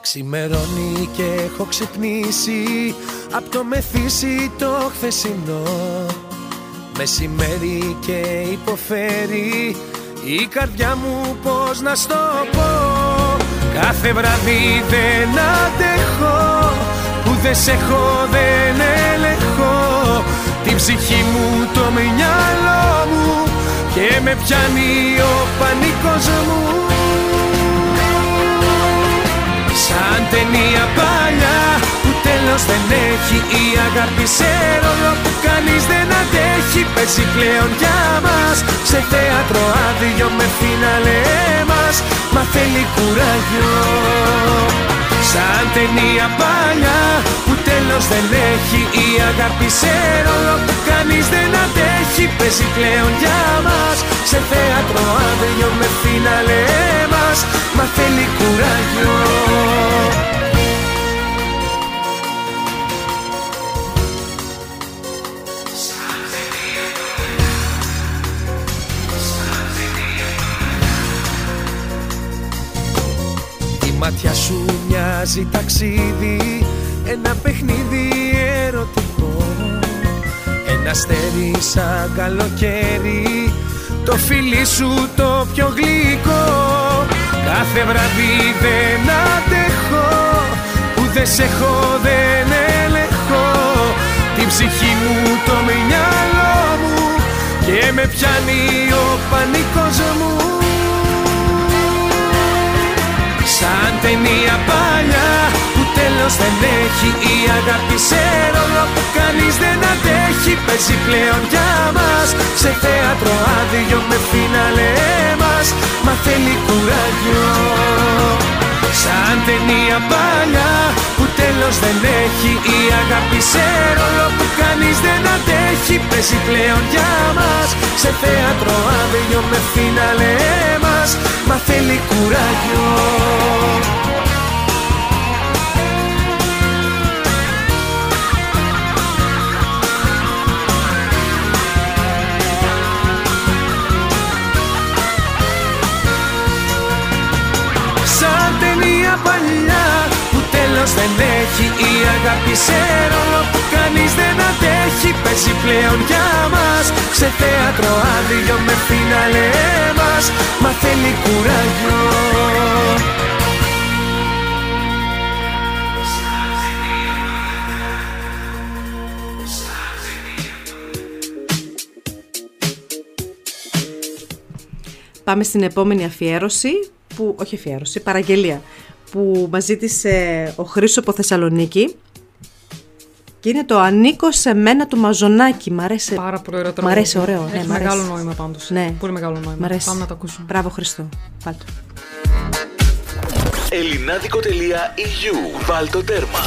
Ξημερώνει 0.00 1.08
και 1.16 1.22
έχω 1.22 1.64
ξυπνήσει 1.64 2.94
Απ' 3.32 3.48
το 3.48 3.64
μεθύσι 3.64 4.52
το 4.58 4.90
χθεσινό. 4.94 5.62
Μεσημέρι 6.96 7.96
και 8.06 8.46
υποφέρει 8.52 9.76
Η 10.24 10.46
καρδιά 10.46 10.96
μου 10.96 11.36
πως 11.42 11.80
να 11.80 11.94
στο 11.94 12.16
πω 12.52 13.27
Κάθε 13.74 14.12
βράδυ 14.12 14.84
δεν 14.92 15.28
αντέχω 15.62 16.72
Που 17.24 17.32
δεν 17.42 17.54
σε 17.54 17.70
έχω 17.70 18.26
δεν 18.30 18.74
ελεγχώ 19.12 20.24
Την 20.64 20.76
ψυχή 20.76 21.24
μου 21.32 21.68
το 21.74 21.84
μυαλό 21.96 22.86
μου 23.10 23.34
Και 23.94 24.20
με 24.24 24.36
πιάνει 24.42 25.20
ο 25.32 25.46
πανικός 25.58 26.26
μου. 26.46 26.62
Σαν 29.84 30.20
ταινία 30.30 30.84
παλιά 30.96 31.60
που 31.97 31.97
τέλος 32.48 32.64
δεν 32.72 32.84
έχει 33.10 33.38
Η 33.62 33.64
αγάπη 33.86 34.26
σε 34.38 34.52
ρόλο 34.82 35.10
που 35.22 35.30
κανείς 35.46 35.82
δεν 35.92 36.08
αντέχει. 36.20 36.82
Παίζει 36.94 37.24
πλέον 37.34 37.70
για 37.80 38.00
μας 38.24 38.56
σε 38.90 39.00
θέατρο 39.10 39.62
άδειο 39.86 40.28
με 40.38 40.46
φίναλε 40.58 41.20
μας. 41.70 41.96
Μα 42.34 42.42
θέλει 42.52 42.84
κουράγιο 42.94 43.76
Σαν 45.30 45.64
ταινία 45.74 46.26
παλιά 46.40 47.02
που 47.44 47.54
τέλος 47.68 48.04
δεν 48.12 48.26
έχει 48.52 48.80
Η 49.04 49.08
αγάπη 49.30 49.68
σε 49.80 49.94
ρόλο 50.26 50.54
που 50.66 50.74
κανείς 50.90 51.26
δεν 51.34 51.50
αντέχει. 51.64 52.24
Παίζει 52.38 52.66
πλέον 52.76 53.12
για 53.22 53.42
μας 53.66 53.98
σε 54.30 54.38
θέατρο 54.50 55.02
άδειο 55.28 55.68
με 55.78 55.88
φίναλε 56.00 56.62
μας. 57.12 57.38
Μα 57.76 57.84
θέλει 57.96 58.24
κουράγιο 58.38 59.16
μάτια 74.22 74.34
σου 74.34 74.64
μοιάζει 74.88 75.46
ταξίδι 75.50 76.66
Ένα 77.04 77.34
παιχνίδι 77.42 78.10
ερωτικό. 78.66 79.44
Ένα 80.68 80.90
αστέρι 80.90 81.52
σαν 81.58 82.12
καλοκαίρι 82.16 83.52
Το 84.04 84.16
φιλί 84.16 84.64
σου 84.66 85.08
το 85.16 85.46
πιο 85.54 85.72
γλυκό. 85.76 86.44
Κάθε 87.46 87.80
βράδυ 87.88 88.34
δεν 88.62 89.14
αντέχω 89.34 90.08
Που 90.94 91.02
δεν 91.14 91.26
σε 91.26 91.42
έχω 91.42 91.98
δεν 92.02 92.46
ελεγχώ 92.84 93.50
Την 94.36 94.46
ψυχή 94.48 94.92
μου 95.00 95.38
το 95.46 95.54
μυαλό 95.66 96.58
μου 96.80 96.98
Και 97.66 97.92
με 97.92 98.02
πιάνει 98.12 98.92
ο 98.92 99.18
πανικός 99.30 99.98
μου 100.18 100.67
Σαν 103.58 103.92
ταινία 104.02 104.56
παλιά 104.68 105.30
που 105.74 105.82
τέλος 105.98 106.34
δεν 106.42 106.54
έχει 106.82 107.08
Η 107.32 107.36
αγάπη 107.58 107.98
σε 108.08 108.24
ρόλο 108.54 108.82
που 108.94 109.02
κανείς 109.18 109.54
δεν 109.62 109.78
αντέχει 109.92 110.54
Παίζει 110.66 110.96
πλέον 111.06 111.42
για 111.52 111.72
μας. 111.96 112.28
Σε 112.62 112.70
θέατρο 112.82 113.34
άδειο 113.58 113.98
με 114.08 114.18
φίναλε 114.28 114.92
μας 115.42 115.66
Μα 116.04 116.12
θέλει 116.24 116.54
κουράγιο 116.66 117.46
Σαν 119.02 119.36
ταινία 119.46 119.98
παλιά 120.10 120.74
που 121.16 121.24
τέλος 121.40 121.74
δεν 121.84 121.98
έχει 122.22 122.52
Η 122.76 122.78
αγάπη 123.02 123.40
σε 123.52 123.66
ρόλο 123.98 124.26
που 124.36 124.46
κανείς 124.60 124.98
δεν 125.06 125.22
αντέχει. 125.34 125.96
Παίζει 126.08 126.38
πλέον 126.46 126.82
για 126.92 127.12
μας 127.38 127.68
σε 128.02 128.10
θέατρο 128.22 128.74
άδειο 129.00 129.40
με 129.50 129.58
φίναλε 129.72 130.34
μας 130.84 131.10
Μα 131.48 131.56
θέλει 131.66 131.98
κουράγιο 132.08 132.86
Σαν 148.88 148.96
ταινία 148.96 149.18
παλιά 149.24 149.86
που 150.30 150.40
τέλος 150.54 150.90
δεν 150.98 151.12
έχει 151.40 151.66
Η 151.90 151.92
αγάπη 152.16 152.54
σε 152.66 152.80
ρόλο 153.12 153.40
που 153.52 153.60
κανείς 153.74 154.12
δεν 154.20 154.36
αντέχει 154.48 155.10
Παίζει 155.22 155.54
πλέον 155.62 155.98
για 156.08 156.28
μας. 156.54 156.86
Σε 157.18 157.28
θέατρο 157.38 157.92
άδειο 158.16 158.56
με 158.66 158.74
φίναλε 158.86 159.48
μας 159.98 160.24
Μα 160.62 160.70
θέλει 160.82 161.12
κουράγιο. 161.24 162.00
Πάμε 175.24 175.44
στην 175.44 175.62
επόμενη 175.62 176.04
αφιέρωση, 176.04 176.72
που, 177.18 177.34
όχι 177.38 177.54
αφιέρωση, 177.54 178.00
παραγγελία, 178.00 178.62
που 179.10 179.48
μας 179.52 179.64
ζήτησε 179.64 180.12
ο 180.56 180.62
Χρήσος 180.62 180.96
από 180.98 181.12
Θεσσαλονίκη. 181.12 181.94
Και 183.40 183.48
είναι 183.48 183.64
το 183.64 183.78
«Ανήκω 183.78 184.32
σε 184.32 184.54
μένα» 184.54 184.86
του 184.86 184.96
Μαζονάκη. 184.96 185.70
Μ' 185.72 185.80
αρέσει. 185.80 186.14
Πάρα 186.14 186.40
πολύ 186.40 186.56
ωραίο 186.58 186.72
Μ' 186.82 186.86
αρέσει, 186.86 187.12
τραγούδι. 187.12 187.32
ωραίο. 187.32 187.46
Έχει 187.54 187.66
μ' 187.66 187.72
αρέσει. 187.72 187.82
μεγάλο 187.84 188.02
νόημα 188.02 188.32
πάντως. 188.32 188.70
Ναι. 188.70 188.94
Πολύ 189.00 189.12
μεγάλο 189.12 189.34
νόημα. 189.34 189.56
Μ' 189.58 189.64
αρέσει. 189.64 189.86
Πάμε 189.86 190.00
να 190.00 190.06
το 190.06 190.14
ακούσουμε. 190.14 190.44
Μπράβο 190.48 190.68
Χριστό. 190.68 191.08
Βάλτε. 191.44 191.64
Ελληνάδικο.eu 193.70 195.66
Βάλτο 195.66 196.04
τέρμα. 196.04 196.38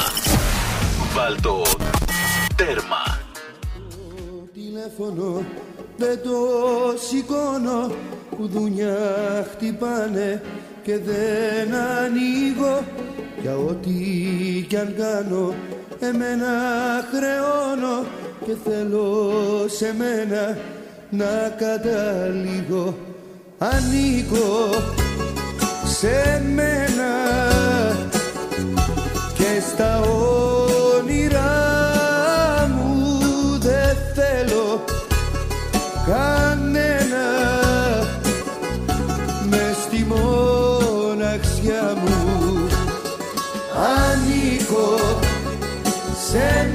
Βάλτο 1.13 1.61
τέρμα. 2.55 3.19
τηλέφωνο 4.53 5.43
δεν 6.01 6.19
το 6.23 6.37
σηκώνω 7.07 7.91
που 8.37 8.47
δουλειά 8.47 9.47
χτυπάνε 9.51 10.41
και 10.83 10.97
δεν 10.97 11.75
ανοίγω. 11.75 12.83
Για 13.41 13.57
ό,τι 13.57 13.91
κι 14.67 14.77
αν 14.77 14.95
κάνω 14.97 15.53
εμένα 15.99 16.47
χρεώνω 17.11 18.05
και 18.45 18.55
θέλω 18.63 19.33
σε 19.67 19.93
μένα 19.97 20.57
να 21.09 21.55
καταλήγω. 21.57 22.97
Ανήκω 23.57 24.69
σε 25.85 26.43
μένα 26.55 27.11
και 29.33 29.61
στα 29.71 29.99
όνειρά 29.99 30.60
κανένα 36.11 37.27
μες 39.49 39.77
στη 39.83 40.05
μοναξιά 40.09 41.93
μου. 42.03 42.17
Ανήκω 43.97 44.97
σε 46.29 46.69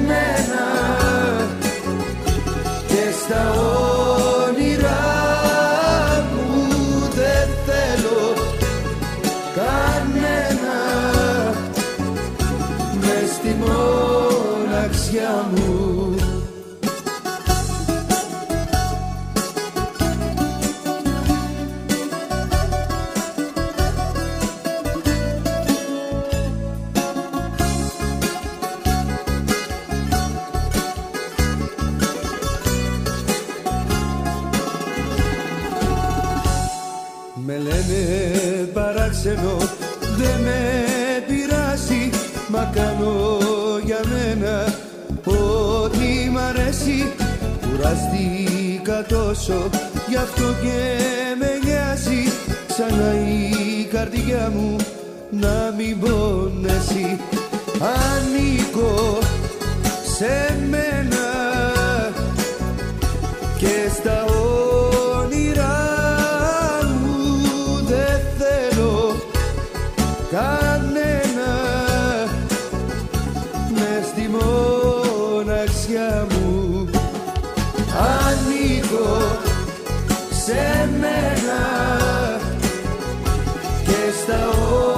Κουραστήκα 47.87 49.05
τόσο 49.09 49.69
Γι' 50.09 50.17
αυτό 50.17 50.45
και 50.63 50.99
με 51.39 51.59
νοιάζει. 51.65 52.33
Ξανά 52.69 53.15
η 53.15 53.85
καρδιά 53.85 54.53
μου 54.55 54.77
Να 55.31 55.75
μην 55.77 56.01
πονέσει. 56.01 57.21
Ανήκω 57.81 59.19
σε 60.17 60.57
μένα 60.71 61.06
ανήκω 77.99 79.39
σε 80.31 80.89
μένα 81.01 81.63
και 83.85 84.13
στα 84.23 84.49
όνειρά 84.49 84.96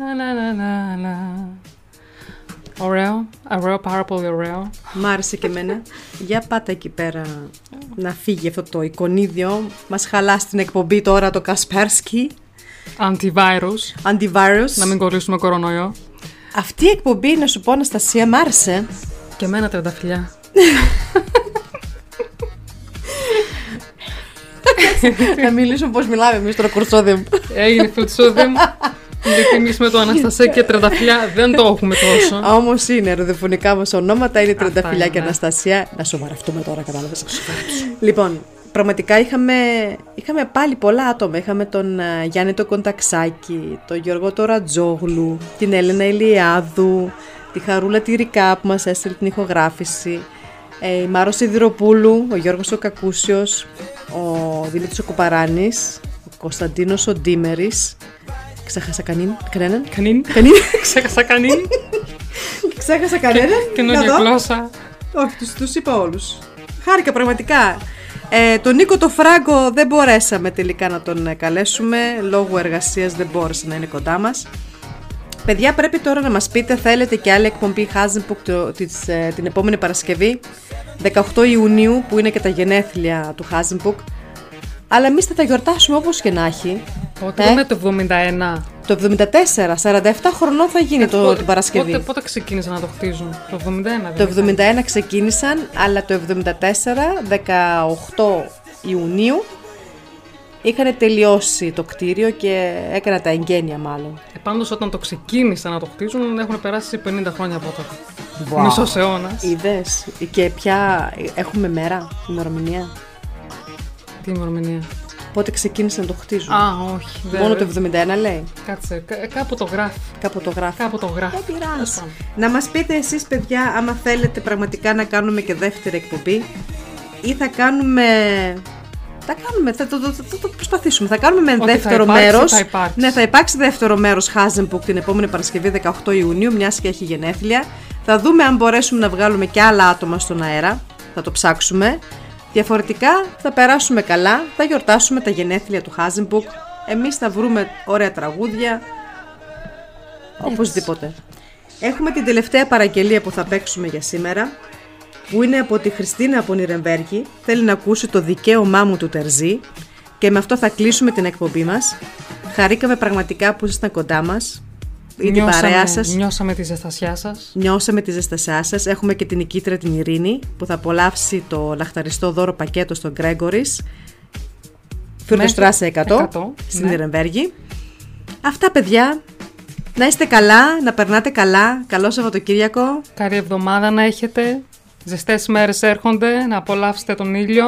λα, 0.00 0.14
λα, 0.14 0.32
λα, 0.32 0.52
λα, 0.52 0.96
λα. 1.00 1.48
Ωραίο, 2.78 3.26
ωραίο, 3.60 3.78
πάρα 3.78 4.04
πολύ 4.04 4.26
ωραίο. 4.26 4.70
Μ' 4.92 5.06
άρεσε 5.06 5.36
και 5.36 5.46
εμένα. 5.46 5.82
Για 6.18 6.42
πάτε 6.48 6.72
εκεί 6.72 6.88
πέρα 6.88 7.22
να 7.94 8.10
φύγει 8.10 8.48
αυτό 8.48 8.62
το 8.62 8.82
εικονίδιο. 8.82 9.66
Μας 9.88 10.06
χαλάς 10.06 10.42
στην 10.42 10.58
εκπομπή 10.58 11.02
τώρα 11.02 11.30
το 11.30 11.40
Κασπέρσκι. 11.40 12.30
Antivirus. 12.98 14.02
Antivirus. 14.02 14.74
Να 14.74 14.86
μην 14.86 14.98
κολλήσουμε 14.98 15.36
κορονοϊό. 15.36 15.94
Αυτή 16.54 16.84
η 16.84 16.88
εκπομπή, 16.88 17.36
να 17.36 17.46
σου 17.46 17.60
πω 17.60 17.72
Αναστασία, 17.72 18.26
μ' 18.26 18.34
άρεσε. 18.34 18.86
Και 19.36 19.44
εμένα 19.44 19.68
τρενταφυλιά. 19.68 20.30
να 25.42 25.50
μιλήσουμε 25.50 25.90
πώς 25.90 26.06
μιλάμε 26.06 26.36
εμείς 26.36 26.56
τώρα 26.56 26.68
κουρσόδι 26.68 27.24
Έγινε 27.54 27.90
φουτσούδι 27.94 28.42
μου. 29.24 29.34
Γιατί 29.34 29.56
εμεί 29.56 29.70
με 29.78 29.88
το 29.88 29.98
Αναστασία 29.98 30.46
και 30.46 30.62
τρενταφυλιά 30.62 31.30
δεν 31.34 31.56
το 31.56 31.66
έχουμε 31.66 31.94
τόσο. 31.94 32.54
Όμως 32.56 32.88
είναι, 32.88 33.14
ραδιοφωνικά 33.14 33.74
μας 33.74 33.92
ονόματα 33.92 34.42
είναι 34.42 34.54
Τρενταφυλιά 34.54 35.06
και 35.06 35.18
είναι. 35.18 35.26
Αναστασία. 35.26 35.88
Να 35.96 36.04
σοβαρευτούμε 36.04 36.60
τώρα, 36.60 36.82
κατάλαβες. 36.82 37.24
λοιπόν, 38.00 38.40
πραγματικά 38.72 39.20
είχαμε, 39.20 39.54
είχαμε 40.14 40.48
πάλι 40.52 40.74
πολλά 40.74 41.06
άτομα. 41.06 41.36
Είχαμε 41.36 41.64
τον 41.64 41.98
ε, 41.98 42.24
Γιάννη 42.30 42.52
το 42.52 42.64
Κονταξάκη, 42.64 43.78
τον 43.86 43.96
Γιώργο 43.96 44.32
το 44.32 44.44
Ρατζόγλου, 44.44 45.38
την 45.58 45.72
Έλενα 45.72 46.04
Ηλιάδου, 46.04 47.12
τη 47.52 47.58
Χαρούλα 47.58 48.00
τη 48.00 48.14
Ρικά 48.14 48.58
που 48.62 48.68
μας 48.68 48.86
έστειλε 48.86 49.14
την 49.14 49.26
ηχογράφηση, 49.26 50.20
ε, 50.80 51.02
η 51.02 51.06
Μάρο 51.06 51.30
Σιδηροπούλου, 51.30 52.26
ο 52.30 52.36
Γιώργος 52.36 52.72
ο 52.72 52.78
Κακούσιος, 52.78 53.66
ο 54.12 54.64
Δημήτρης 54.70 54.98
ο 54.98 55.02
Κουπαράνης, 55.02 56.00
ο 56.26 56.36
Κωνσταντίνος 56.38 57.06
ο 57.06 57.12
Ντίμερης, 57.12 57.96
ξέχασα 58.70 59.02
κανήν, 59.02 59.30
κανέναν, 59.50 59.84
Κανήν. 59.94 60.22
κανήν, 60.34 60.52
Ξέχασα 60.82 61.22
κανήν. 61.22 61.54
ξέχασα 62.78 63.18
κανέναν, 63.18 63.58
Καινούργια 63.74 64.00
Να 64.00 64.16
δω. 64.16 64.22
γλώσσα. 64.22 64.70
Όχι, 65.14 65.36
τους, 65.38 65.52
τους 65.52 65.74
είπα 65.74 65.96
όλους. 66.00 66.38
Χάρηκα 66.84 67.12
πραγματικά. 67.12 67.76
Ε, 68.28 68.58
τον 68.58 68.74
Νίκο 68.74 68.98
το 68.98 69.08
Φράγκο 69.08 69.70
δεν 69.70 69.86
μπορέσαμε 69.86 70.50
τελικά 70.50 70.88
να 70.88 71.00
τον 71.00 71.26
ε, 71.26 71.34
καλέσουμε. 71.34 71.96
Λόγω 72.20 72.58
εργασίας 72.58 73.12
δεν 73.14 73.28
μπόρεσε 73.32 73.66
να 73.66 73.74
είναι 73.74 73.86
κοντά 73.86 74.18
μας. 74.18 74.46
Παιδιά 75.46 75.74
πρέπει 75.74 75.98
τώρα 75.98 76.20
να 76.20 76.30
μας 76.30 76.48
πείτε 76.48 76.76
θέλετε 76.76 77.16
και 77.16 77.32
άλλη 77.32 77.46
εκπομπή 77.46 77.88
Hazenbook 77.94 78.36
το, 78.44 78.72
της, 78.72 79.08
ε, 79.08 79.32
την 79.34 79.46
επόμενη 79.46 79.76
Παρασκευή 79.76 80.40
18 81.02 81.22
Ιουνίου 81.50 82.04
που 82.08 82.18
είναι 82.18 82.30
και 82.30 82.40
τα 82.40 82.48
γενέθλια 82.48 83.32
του 83.36 83.44
Hazenbook 83.52 83.94
αλλά 84.92 85.06
εμείς 85.06 85.24
θα 85.24 85.34
τα 85.34 85.42
γιορτάσουμε 85.42 85.96
όπως 85.96 86.20
και 86.20 86.30
να 86.30 86.44
έχει 86.46 86.82
Πότε 87.20 87.42
Ε; 87.42 87.46
λέμε 87.48 87.64
το 87.64 87.78
71. 87.84 88.62
Το 88.86 88.96
74, 89.00 89.74
47 89.82 90.12
χρονών 90.34 90.68
θα 90.68 90.78
γίνει 90.78 91.06
το, 91.06 91.18
Πότε- 91.22 91.36
την 91.36 91.46
Παρασκευή 91.46 91.92
Πότε, 91.92 92.04
πότε 92.04 92.20
ξεκίνησαν 92.22 92.72
να 92.72 92.80
το 92.80 92.86
χτίζουν; 92.96 93.36
Το 93.50 93.56
71 93.56 93.82
δεν 94.14 94.14
Το 94.16 94.22
ήταν. 94.22 94.78
71 94.78 94.82
ξεκίνησαν, 94.84 95.68
αλλά 95.84 96.04
το 96.04 96.14
74, 96.14 97.22
18 97.28 98.44
Ιουνίου, 98.82 99.44
είχαν 100.62 100.94
τελειώσει 100.98 101.72
το 101.72 101.82
κτίριο 101.82 102.30
και 102.30 102.72
έκανα 102.92 103.20
τα 103.20 103.30
εγγένεια 103.30 103.78
μάλλον. 103.78 104.20
Ε, 104.36 104.38
πάντως 104.42 104.70
όταν 104.70 104.90
το 104.90 104.98
ξεκίνησαν 104.98 105.72
να 105.72 105.78
το 105.78 105.88
χτίζουν 105.94 106.38
έχουν 106.38 106.60
περάσει 106.60 107.00
50 107.06 107.32
χρόνια 107.34 107.56
από 107.56 107.66
τότε. 107.76 107.94
Wow. 108.54 108.62
Μισός 108.64 108.96
αιώνας. 108.96 109.42
Είδες, 109.42 110.06
και 110.30 110.50
πια 110.54 111.12
έχουμε 111.34 111.68
μέρα, 111.68 112.08
ημερομηνία. 112.28 112.88
Τι 114.24 114.30
ημερομηνία; 114.30 114.80
Πότε 115.32 115.50
ξεκίνησαν 115.50 116.00
να 116.06 116.12
το 116.12 116.16
χτίζουν; 116.20 116.52
Α, 116.52 116.76
όχι. 116.94 117.20
δεν- 117.30 117.40
Μόνο 117.40 117.54
το 117.54 117.64
71 117.64 118.16
λέει. 118.20 118.44
Κάτσε, 118.66 119.02
κα- 119.06 119.26
κάπου 119.34 119.54
το 119.54 119.64
γράφει. 119.64 119.98
Κάπου 120.20 120.40
το 120.40 120.50
γράφει. 120.50 120.76
Κάπου 120.78 120.98
το 120.98 121.06
γράφει. 121.06 121.36
Δεν 121.36 121.44
πειράζει. 121.46 121.72
Τέλος 121.72 121.94
πάντων. 121.94 122.10
Να 122.36 122.48
μας 122.50 122.68
πείτε 122.68 122.94
εσείς 122.94 123.22
παιδιά 123.22 123.74
άμα 123.76 123.98
θέλετε 124.02 124.40
πραγματικά 124.40 124.94
να 124.94 125.04
κάνουμε 125.04 125.40
και 125.40 125.54
δεύτερη 125.54 125.96
εκπομπή 125.96 126.44
ή 127.20 127.32
θα 127.34 127.46
κάνουμε... 127.46 128.04
Θα 129.26 129.36
κάνουμε, 129.48 129.72
θα 129.72 129.86
το, 129.86 130.00
το, 130.00 130.12
θα 130.12 130.38
το 130.40 130.48
προσπαθήσουμε. 130.48 131.08
Θα 131.08 131.16
κάνουμε 131.16 131.42
με 131.42 131.52
Ότι 131.52 131.60
θα 131.60 131.66
δεύτερο 131.66 132.02
υπάρξει, 132.02 132.24
μέρος. 132.24 132.50
θα 132.52 132.58
υπάρξει. 132.58 133.00
Ναι, 133.00 133.10
θα 133.10 133.22
υπάρξει 133.22 133.56
δεύτερο 133.56 133.96
μέρος 133.96 134.30
Hazenbook 134.34 134.80
την 134.84 134.96
επόμενη 134.96 135.28
Παρασκευή 135.28 135.72
18 136.04 136.12
Ιουνίου, 136.12 136.52
μιας 136.52 136.80
και 136.80 136.88
έχει 136.88 137.04
γενέθλια. 137.04 137.64
Θα 138.04 138.18
δούμε 138.18 138.44
αν 138.44 138.56
μπορέσουμε 138.56 139.00
να 139.00 139.08
βγάλουμε 139.08 139.46
και 139.46 139.62
άλλα 139.62 139.88
άτομα 139.88 140.18
στον 140.18 140.42
αέρα. 140.42 140.80
Θα 141.14 141.22
το 141.22 141.30
ψάξουμε. 141.30 141.98
Διαφορετικά 142.52 143.24
θα 143.38 143.52
περάσουμε 143.52 144.02
καλά, 144.02 144.40
θα 144.56 144.64
γιορτάσουμε 144.64 145.20
τα 145.20 145.30
γενέθλια 145.30 145.82
του 145.82 145.92
Hazenbook. 145.96 146.44
Εμείς 146.86 147.16
θα 147.16 147.30
βρούμε 147.30 147.68
ωραία 147.86 148.12
τραγούδια, 148.12 148.80
Οπωσδήποτε. 150.42 151.12
Έχουμε 151.80 152.10
την 152.10 152.24
τελευταία 152.24 152.66
παραγγελία 152.66 153.20
που 153.20 153.30
θα 153.30 153.44
παίξουμε 153.44 153.86
για 153.86 154.00
σήμερα, 154.00 154.50
που 155.30 155.42
είναι 155.42 155.58
από 155.58 155.78
τη 155.78 155.90
Χριστίνα 155.90 156.38
από 156.38 156.54
Νιρεμβέργη. 156.54 157.24
Θέλει 157.42 157.62
να 157.62 157.72
ακούσει 157.72 158.08
το 158.08 158.20
δικαίωμά 158.20 158.84
μου 158.84 158.96
του 158.96 159.08
Τερζή 159.08 159.60
και 160.18 160.30
με 160.30 160.38
αυτό 160.38 160.56
θα 160.56 160.68
κλείσουμε 160.68 161.10
την 161.10 161.24
εκπομπή 161.24 161.64
μας. 161.64 161.96
Χαρήκαμε 162.54 162.96
πραγματικά 162.96 163.54
που 163.54 163.64
ήσασταν 163.64 163.90
κοντά 163.90 164.22
μας. 164.22 164.62
Ή 165.20 165.30
την 165.30 165.44
παρέα 165.44 165.86
σας. 165.86 166.14
Νιώσαμε 166.14 166.54
τη 166.54 166.62
ζεστασιά 166.62 167.14
σας. 167.14 167.50
Νιώσαμε 167.54 168.00
τη 168.00 168.10
ζεστασιά 168.10 168.62
σας. 168.62 168.86
Έχουμε 168.86 169.14
και 169.14 169.24
την 169.24 169.38
νικήτρια 169.38 169.78
την 169.78 169.98
Ειρήνη 169.98 170.38
που 170.58 170.66
θα 170.66 170.74
απολαύσει 170.74 171.42
το 171.48 171.74
λαχταριστό 171.78 172.32
δώρο 172.32 172.54
πακέτο 172.54 172.94
στον 172.94 173.12
Γκρέγκορης. 173.12 173.82
Φύρτο 175.26 175.48
Στράσε 175.48 175.92
100, 175.94 176.28
100, 176.32 176.52
στην 176.68 176.84
ναι. 176.84 176.88
Νιρεμβέργη. 176.88 177.52
Αυτά 178.40 178.70
παιδιά. 178.70 179.22
Να 179.96 180.06
είστε 180.06 180.24
καλά, 180.24 180.82
να 180.82 180.92
περνάτε 180.92 181.30
καλά. 181.30 181.84
Καλό 181.86 182.10
Σαββατοκύριακο. 182.10 183.00
Καλή 183.14 183.36
εβδομάδα 183.36 183.90
να 183.90 184.02
έχετε. 184.02 184.62
Ζεστές 185.04 185.46
μέρες 185.46 185.82
έρχονται, 185.82 186.46
να 186.46 186.56
απολαύσετε 186.56 187.14
τον 187.14 187.34
ήλιο. 187.34 187.66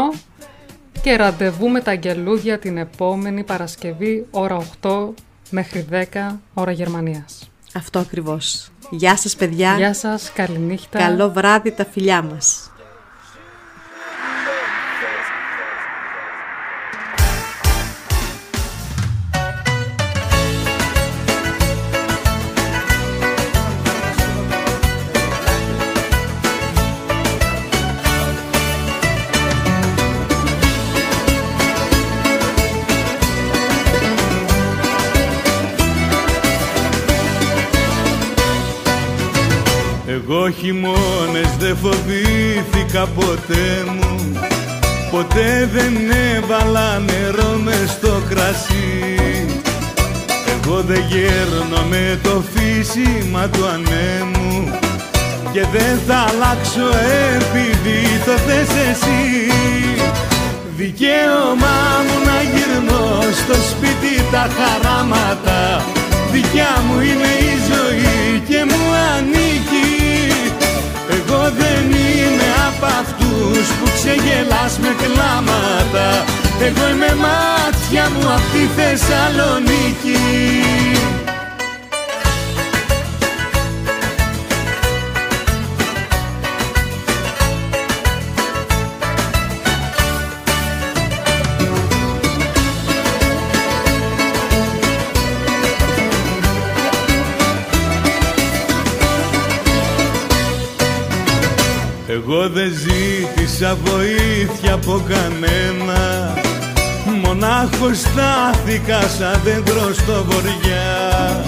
Και 1.02 1.16
ραντεβού 1.16 1.68
με 1.68 1.80
τα 1.80 1.90
αγγελούδια 1.90 2.58
την 2.58 2.76
επόμενη 2.76 3.44
Παρασκευή, 3.44 4.26
ώρα 4.30 4.66
8 4.80 5.14
μέχρι 5.52 5.86
10, 5.90 6.40
ώρα 6.54 6.72
Γερμανίας. 6.72 7.50
Αυτό 7.74 7.98
ακριβώς. 7.98 8.70
Γεια 8.90 9.16
σας 9.16 9.36
παιδιά. 9.36 9.76
Γεια 9.76 9.94
σας, 9.94 10.32
καληνύχτα. 10.34 10.98
Καλό 10.98 11.30
βράδυ 11.30 11.72
τα 11.72 11.84
φιλιά 11.84 12.22
μας. 12.22 12.70
Εγώ 40.34 40.50
χειμώνες 40.50 41.56
δεν 41.58 41.76
φοβήθηκα 41.76 43.06
ποτέ 43.06 43.84
μου. 43.86 44.32
Ποτέ 45.10 45.68
δεν 45.72 45.94
έβαλα 46.34 46.98
νερό 46.98 47.60
μες 47.64 47.90
στο 47.90 48.22
κρασί. 48.28 49.16
Εγώ 50.54 50.80
δεν 50.80 51.04
γέρνω 51.08 51.82
με 51.90 52.18
το 52.22 52.42
φύσιμα 52.52 53.48
του 53.48 53.66
ανέμου. 53.66 54.70
Και 55.52 55.64
δεν 55.72 55.98
θα 56.06 56.24
αλλάξω 56.28 56.86
επειδή 57.34 58.00
το 58.24 58.32
θες 58.32 58.70
εσύ. 58.90 59.52
Δικαίωμά 60.76 61.80
μου 62.06 62.16
να 62.26 62.38
γυρνώ 62.52 63.20
στο 63.20 63.54
σπίτι 63.54 64.24
τα 64.30 64.48
χαράματα. 64.56 65.84
Δικιά 66.32 66.82
μου 66.86 67.00
είναι 67.00 67.32
η 67.50 67.54
ζωή 67.70 68.42
και 68.48 68.64
μου 68.68 68.82
ανήκει. 69.16 69.42
Εγώ 69.42 69.51
δεν 71.60 71.84
είμαι 71.90 72.48
απ' 72.68 72.84
αυτούς 73.00 73.66
που 73.78 73.86
ξεγελάς 73.96 74.78
με 74.82 74.90
κλάματα. 75.02 76.06
Εγώ 76.66 76.84
είμαι 76.92 77.14
μάτια 77.24 78.04
μου 78.10 78.28
απ' 78.36 78.48
τη 78.52 78.64
Θεσσαλονίκη 78.76 80.20
Εγώ 102.12 102.48
δεν 102.48 102.72
ζήτησα 102.72 103.76
βοήθεια 103.84 104.72
από 104.72 105.02
κανένα. 105.08 106.34
Μονάχος 107.24 107.98
στάθηκα 107.98 109.00
σαν 109.00 109.40
δέντρο 109.44 109.92
στο 109.92 110.24
βοριά 110.28 111.44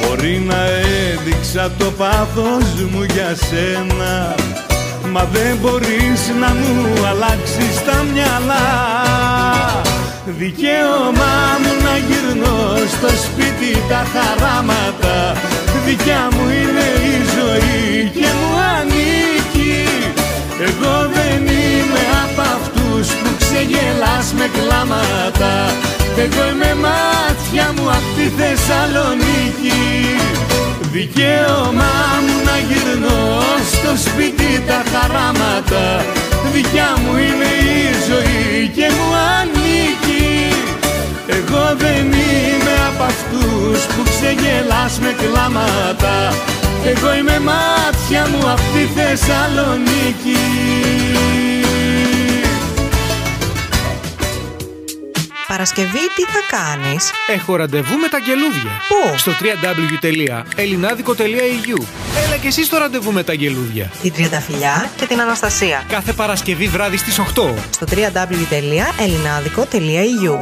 Μπορεί 0.00 0.42
να 0.46 0.64
έδειξα 0.64 1.70
το 1.78 1.90
πάθος 1.90 2.64
μου 2.90 3.02
για 3.02 3.36
σένα 3.48 4.34
Μα 5.12 5.24
δεν 5.32 5.56
μπορείς 5.60 6.20
να 6.40 6.54
μου 6.54 7.06
αλλάξεις 7.06 7.84
τα 7.86 8.04
μυαλά. 8.12 8.66
Δικαίωμά 10.38 11.36
μου 11.62 11.72
να 11.84 11.96
γυρνώ 11.96 12.76
στο 12.76 13.08
σπίτι 13.08 13.72
τα 13.88 14.06
χαράματα. 14.12 15.36
Δικιά 15.86 16.28
μου 16.32 16.44
είναι 16.48 16.86
η 17.12 17.16
ζωή 17.34 18.10
και 18.10 18.28
μου 18.40 18.58
ανήκει 18.78 18.93
Εγώ 20.60 21.10
δεν 21.16 21.46
είμαι 21.46 22.02
απ' 22.24 22.40
αυτούς 22.54 23.06
που 23.08 23.30
ξεγελάς 23.38 24.26
με 24.38 24.46
κλάματα. 24.56 25.54
Εγώ 26.24 26.42
είμαι 26.52 26.74
μάτια 26.84 27.66
μου 27.76 27.90
απ' 27.90 28.10
τη 28.16 28.26
Θεσσαλονίκη. 28.38 29.82
Δικαίωμά 30.92 31.96
μου 32.24 32.36
να 32.48 32.56
γυρνώ 32.68 33.40
στο 33.72 33.92
σπίτι 34.04 34.62
τα 34.68 34.80
χαράματα. 34.92 36.04
Δικιά 36.52 36.90
μου 37.00 37.12
είναι 37.26 37.50
η 37.78 37.84
ζωή 38.08 38.68
και 38.76 38.86
μου 38.96 39.08
ανήκει 39.38 40.13
Εγώ 41.36 41.74
δεν 41.76 42.12
είμαι 42.12 42.76
απ' 42.88 43.02
αυτούς 43.02 43.86
που 43.86 44.02
ξεγελάς 44.10 44.98
με 44.98 45.14
κλάματα 45.18 46.34
Εγώ 46.84 47.14
είμαι 47.14 47.40
μάτια 47.40 48.28
μου 48.28 48.50
απ' 48.50 48.58
τη 48.58 49.00
Θεσσαλονίκη 49.00 50.38
Παρασκευή 55.46 55.98
τι 56.16 56.22
θα 56.22 56.40
κάνεις; 56.56 57.10
Έχω 57.26 57.56
ραντεβού 57.56 57.96
με 57.96 58.08
τα 58.08 58.16
αγγελούδια. 58.16 58.70
Πού; 58.88 59.18
Στο 59.18 59.32
www.elinadico.eu 59.32 61.82
Έλα 62.26 62.36
και 62.40 62.46
εσύ 62.46 62.64
στο 62.64 62.78
ραντεβού 62.78 63.12
με 63.12 63.22
τα 63.22 63.32
αγγελούδια. 63.32 63.90
Την 64.02 64.12
Τριανταφυλιά 64.12 64.90
και 64.96 65.06
την 65.06 65.20
Αναστασία 65.20 65.84
Κάθε 65.88 66.12
Παρασκευή 66.12 66.66
βράδυ 66.66 66.96
στις 66.96 67.18
8. 67.18 67.22
στο 67.70 67.86
www.elinadico.eu 67.90 70.38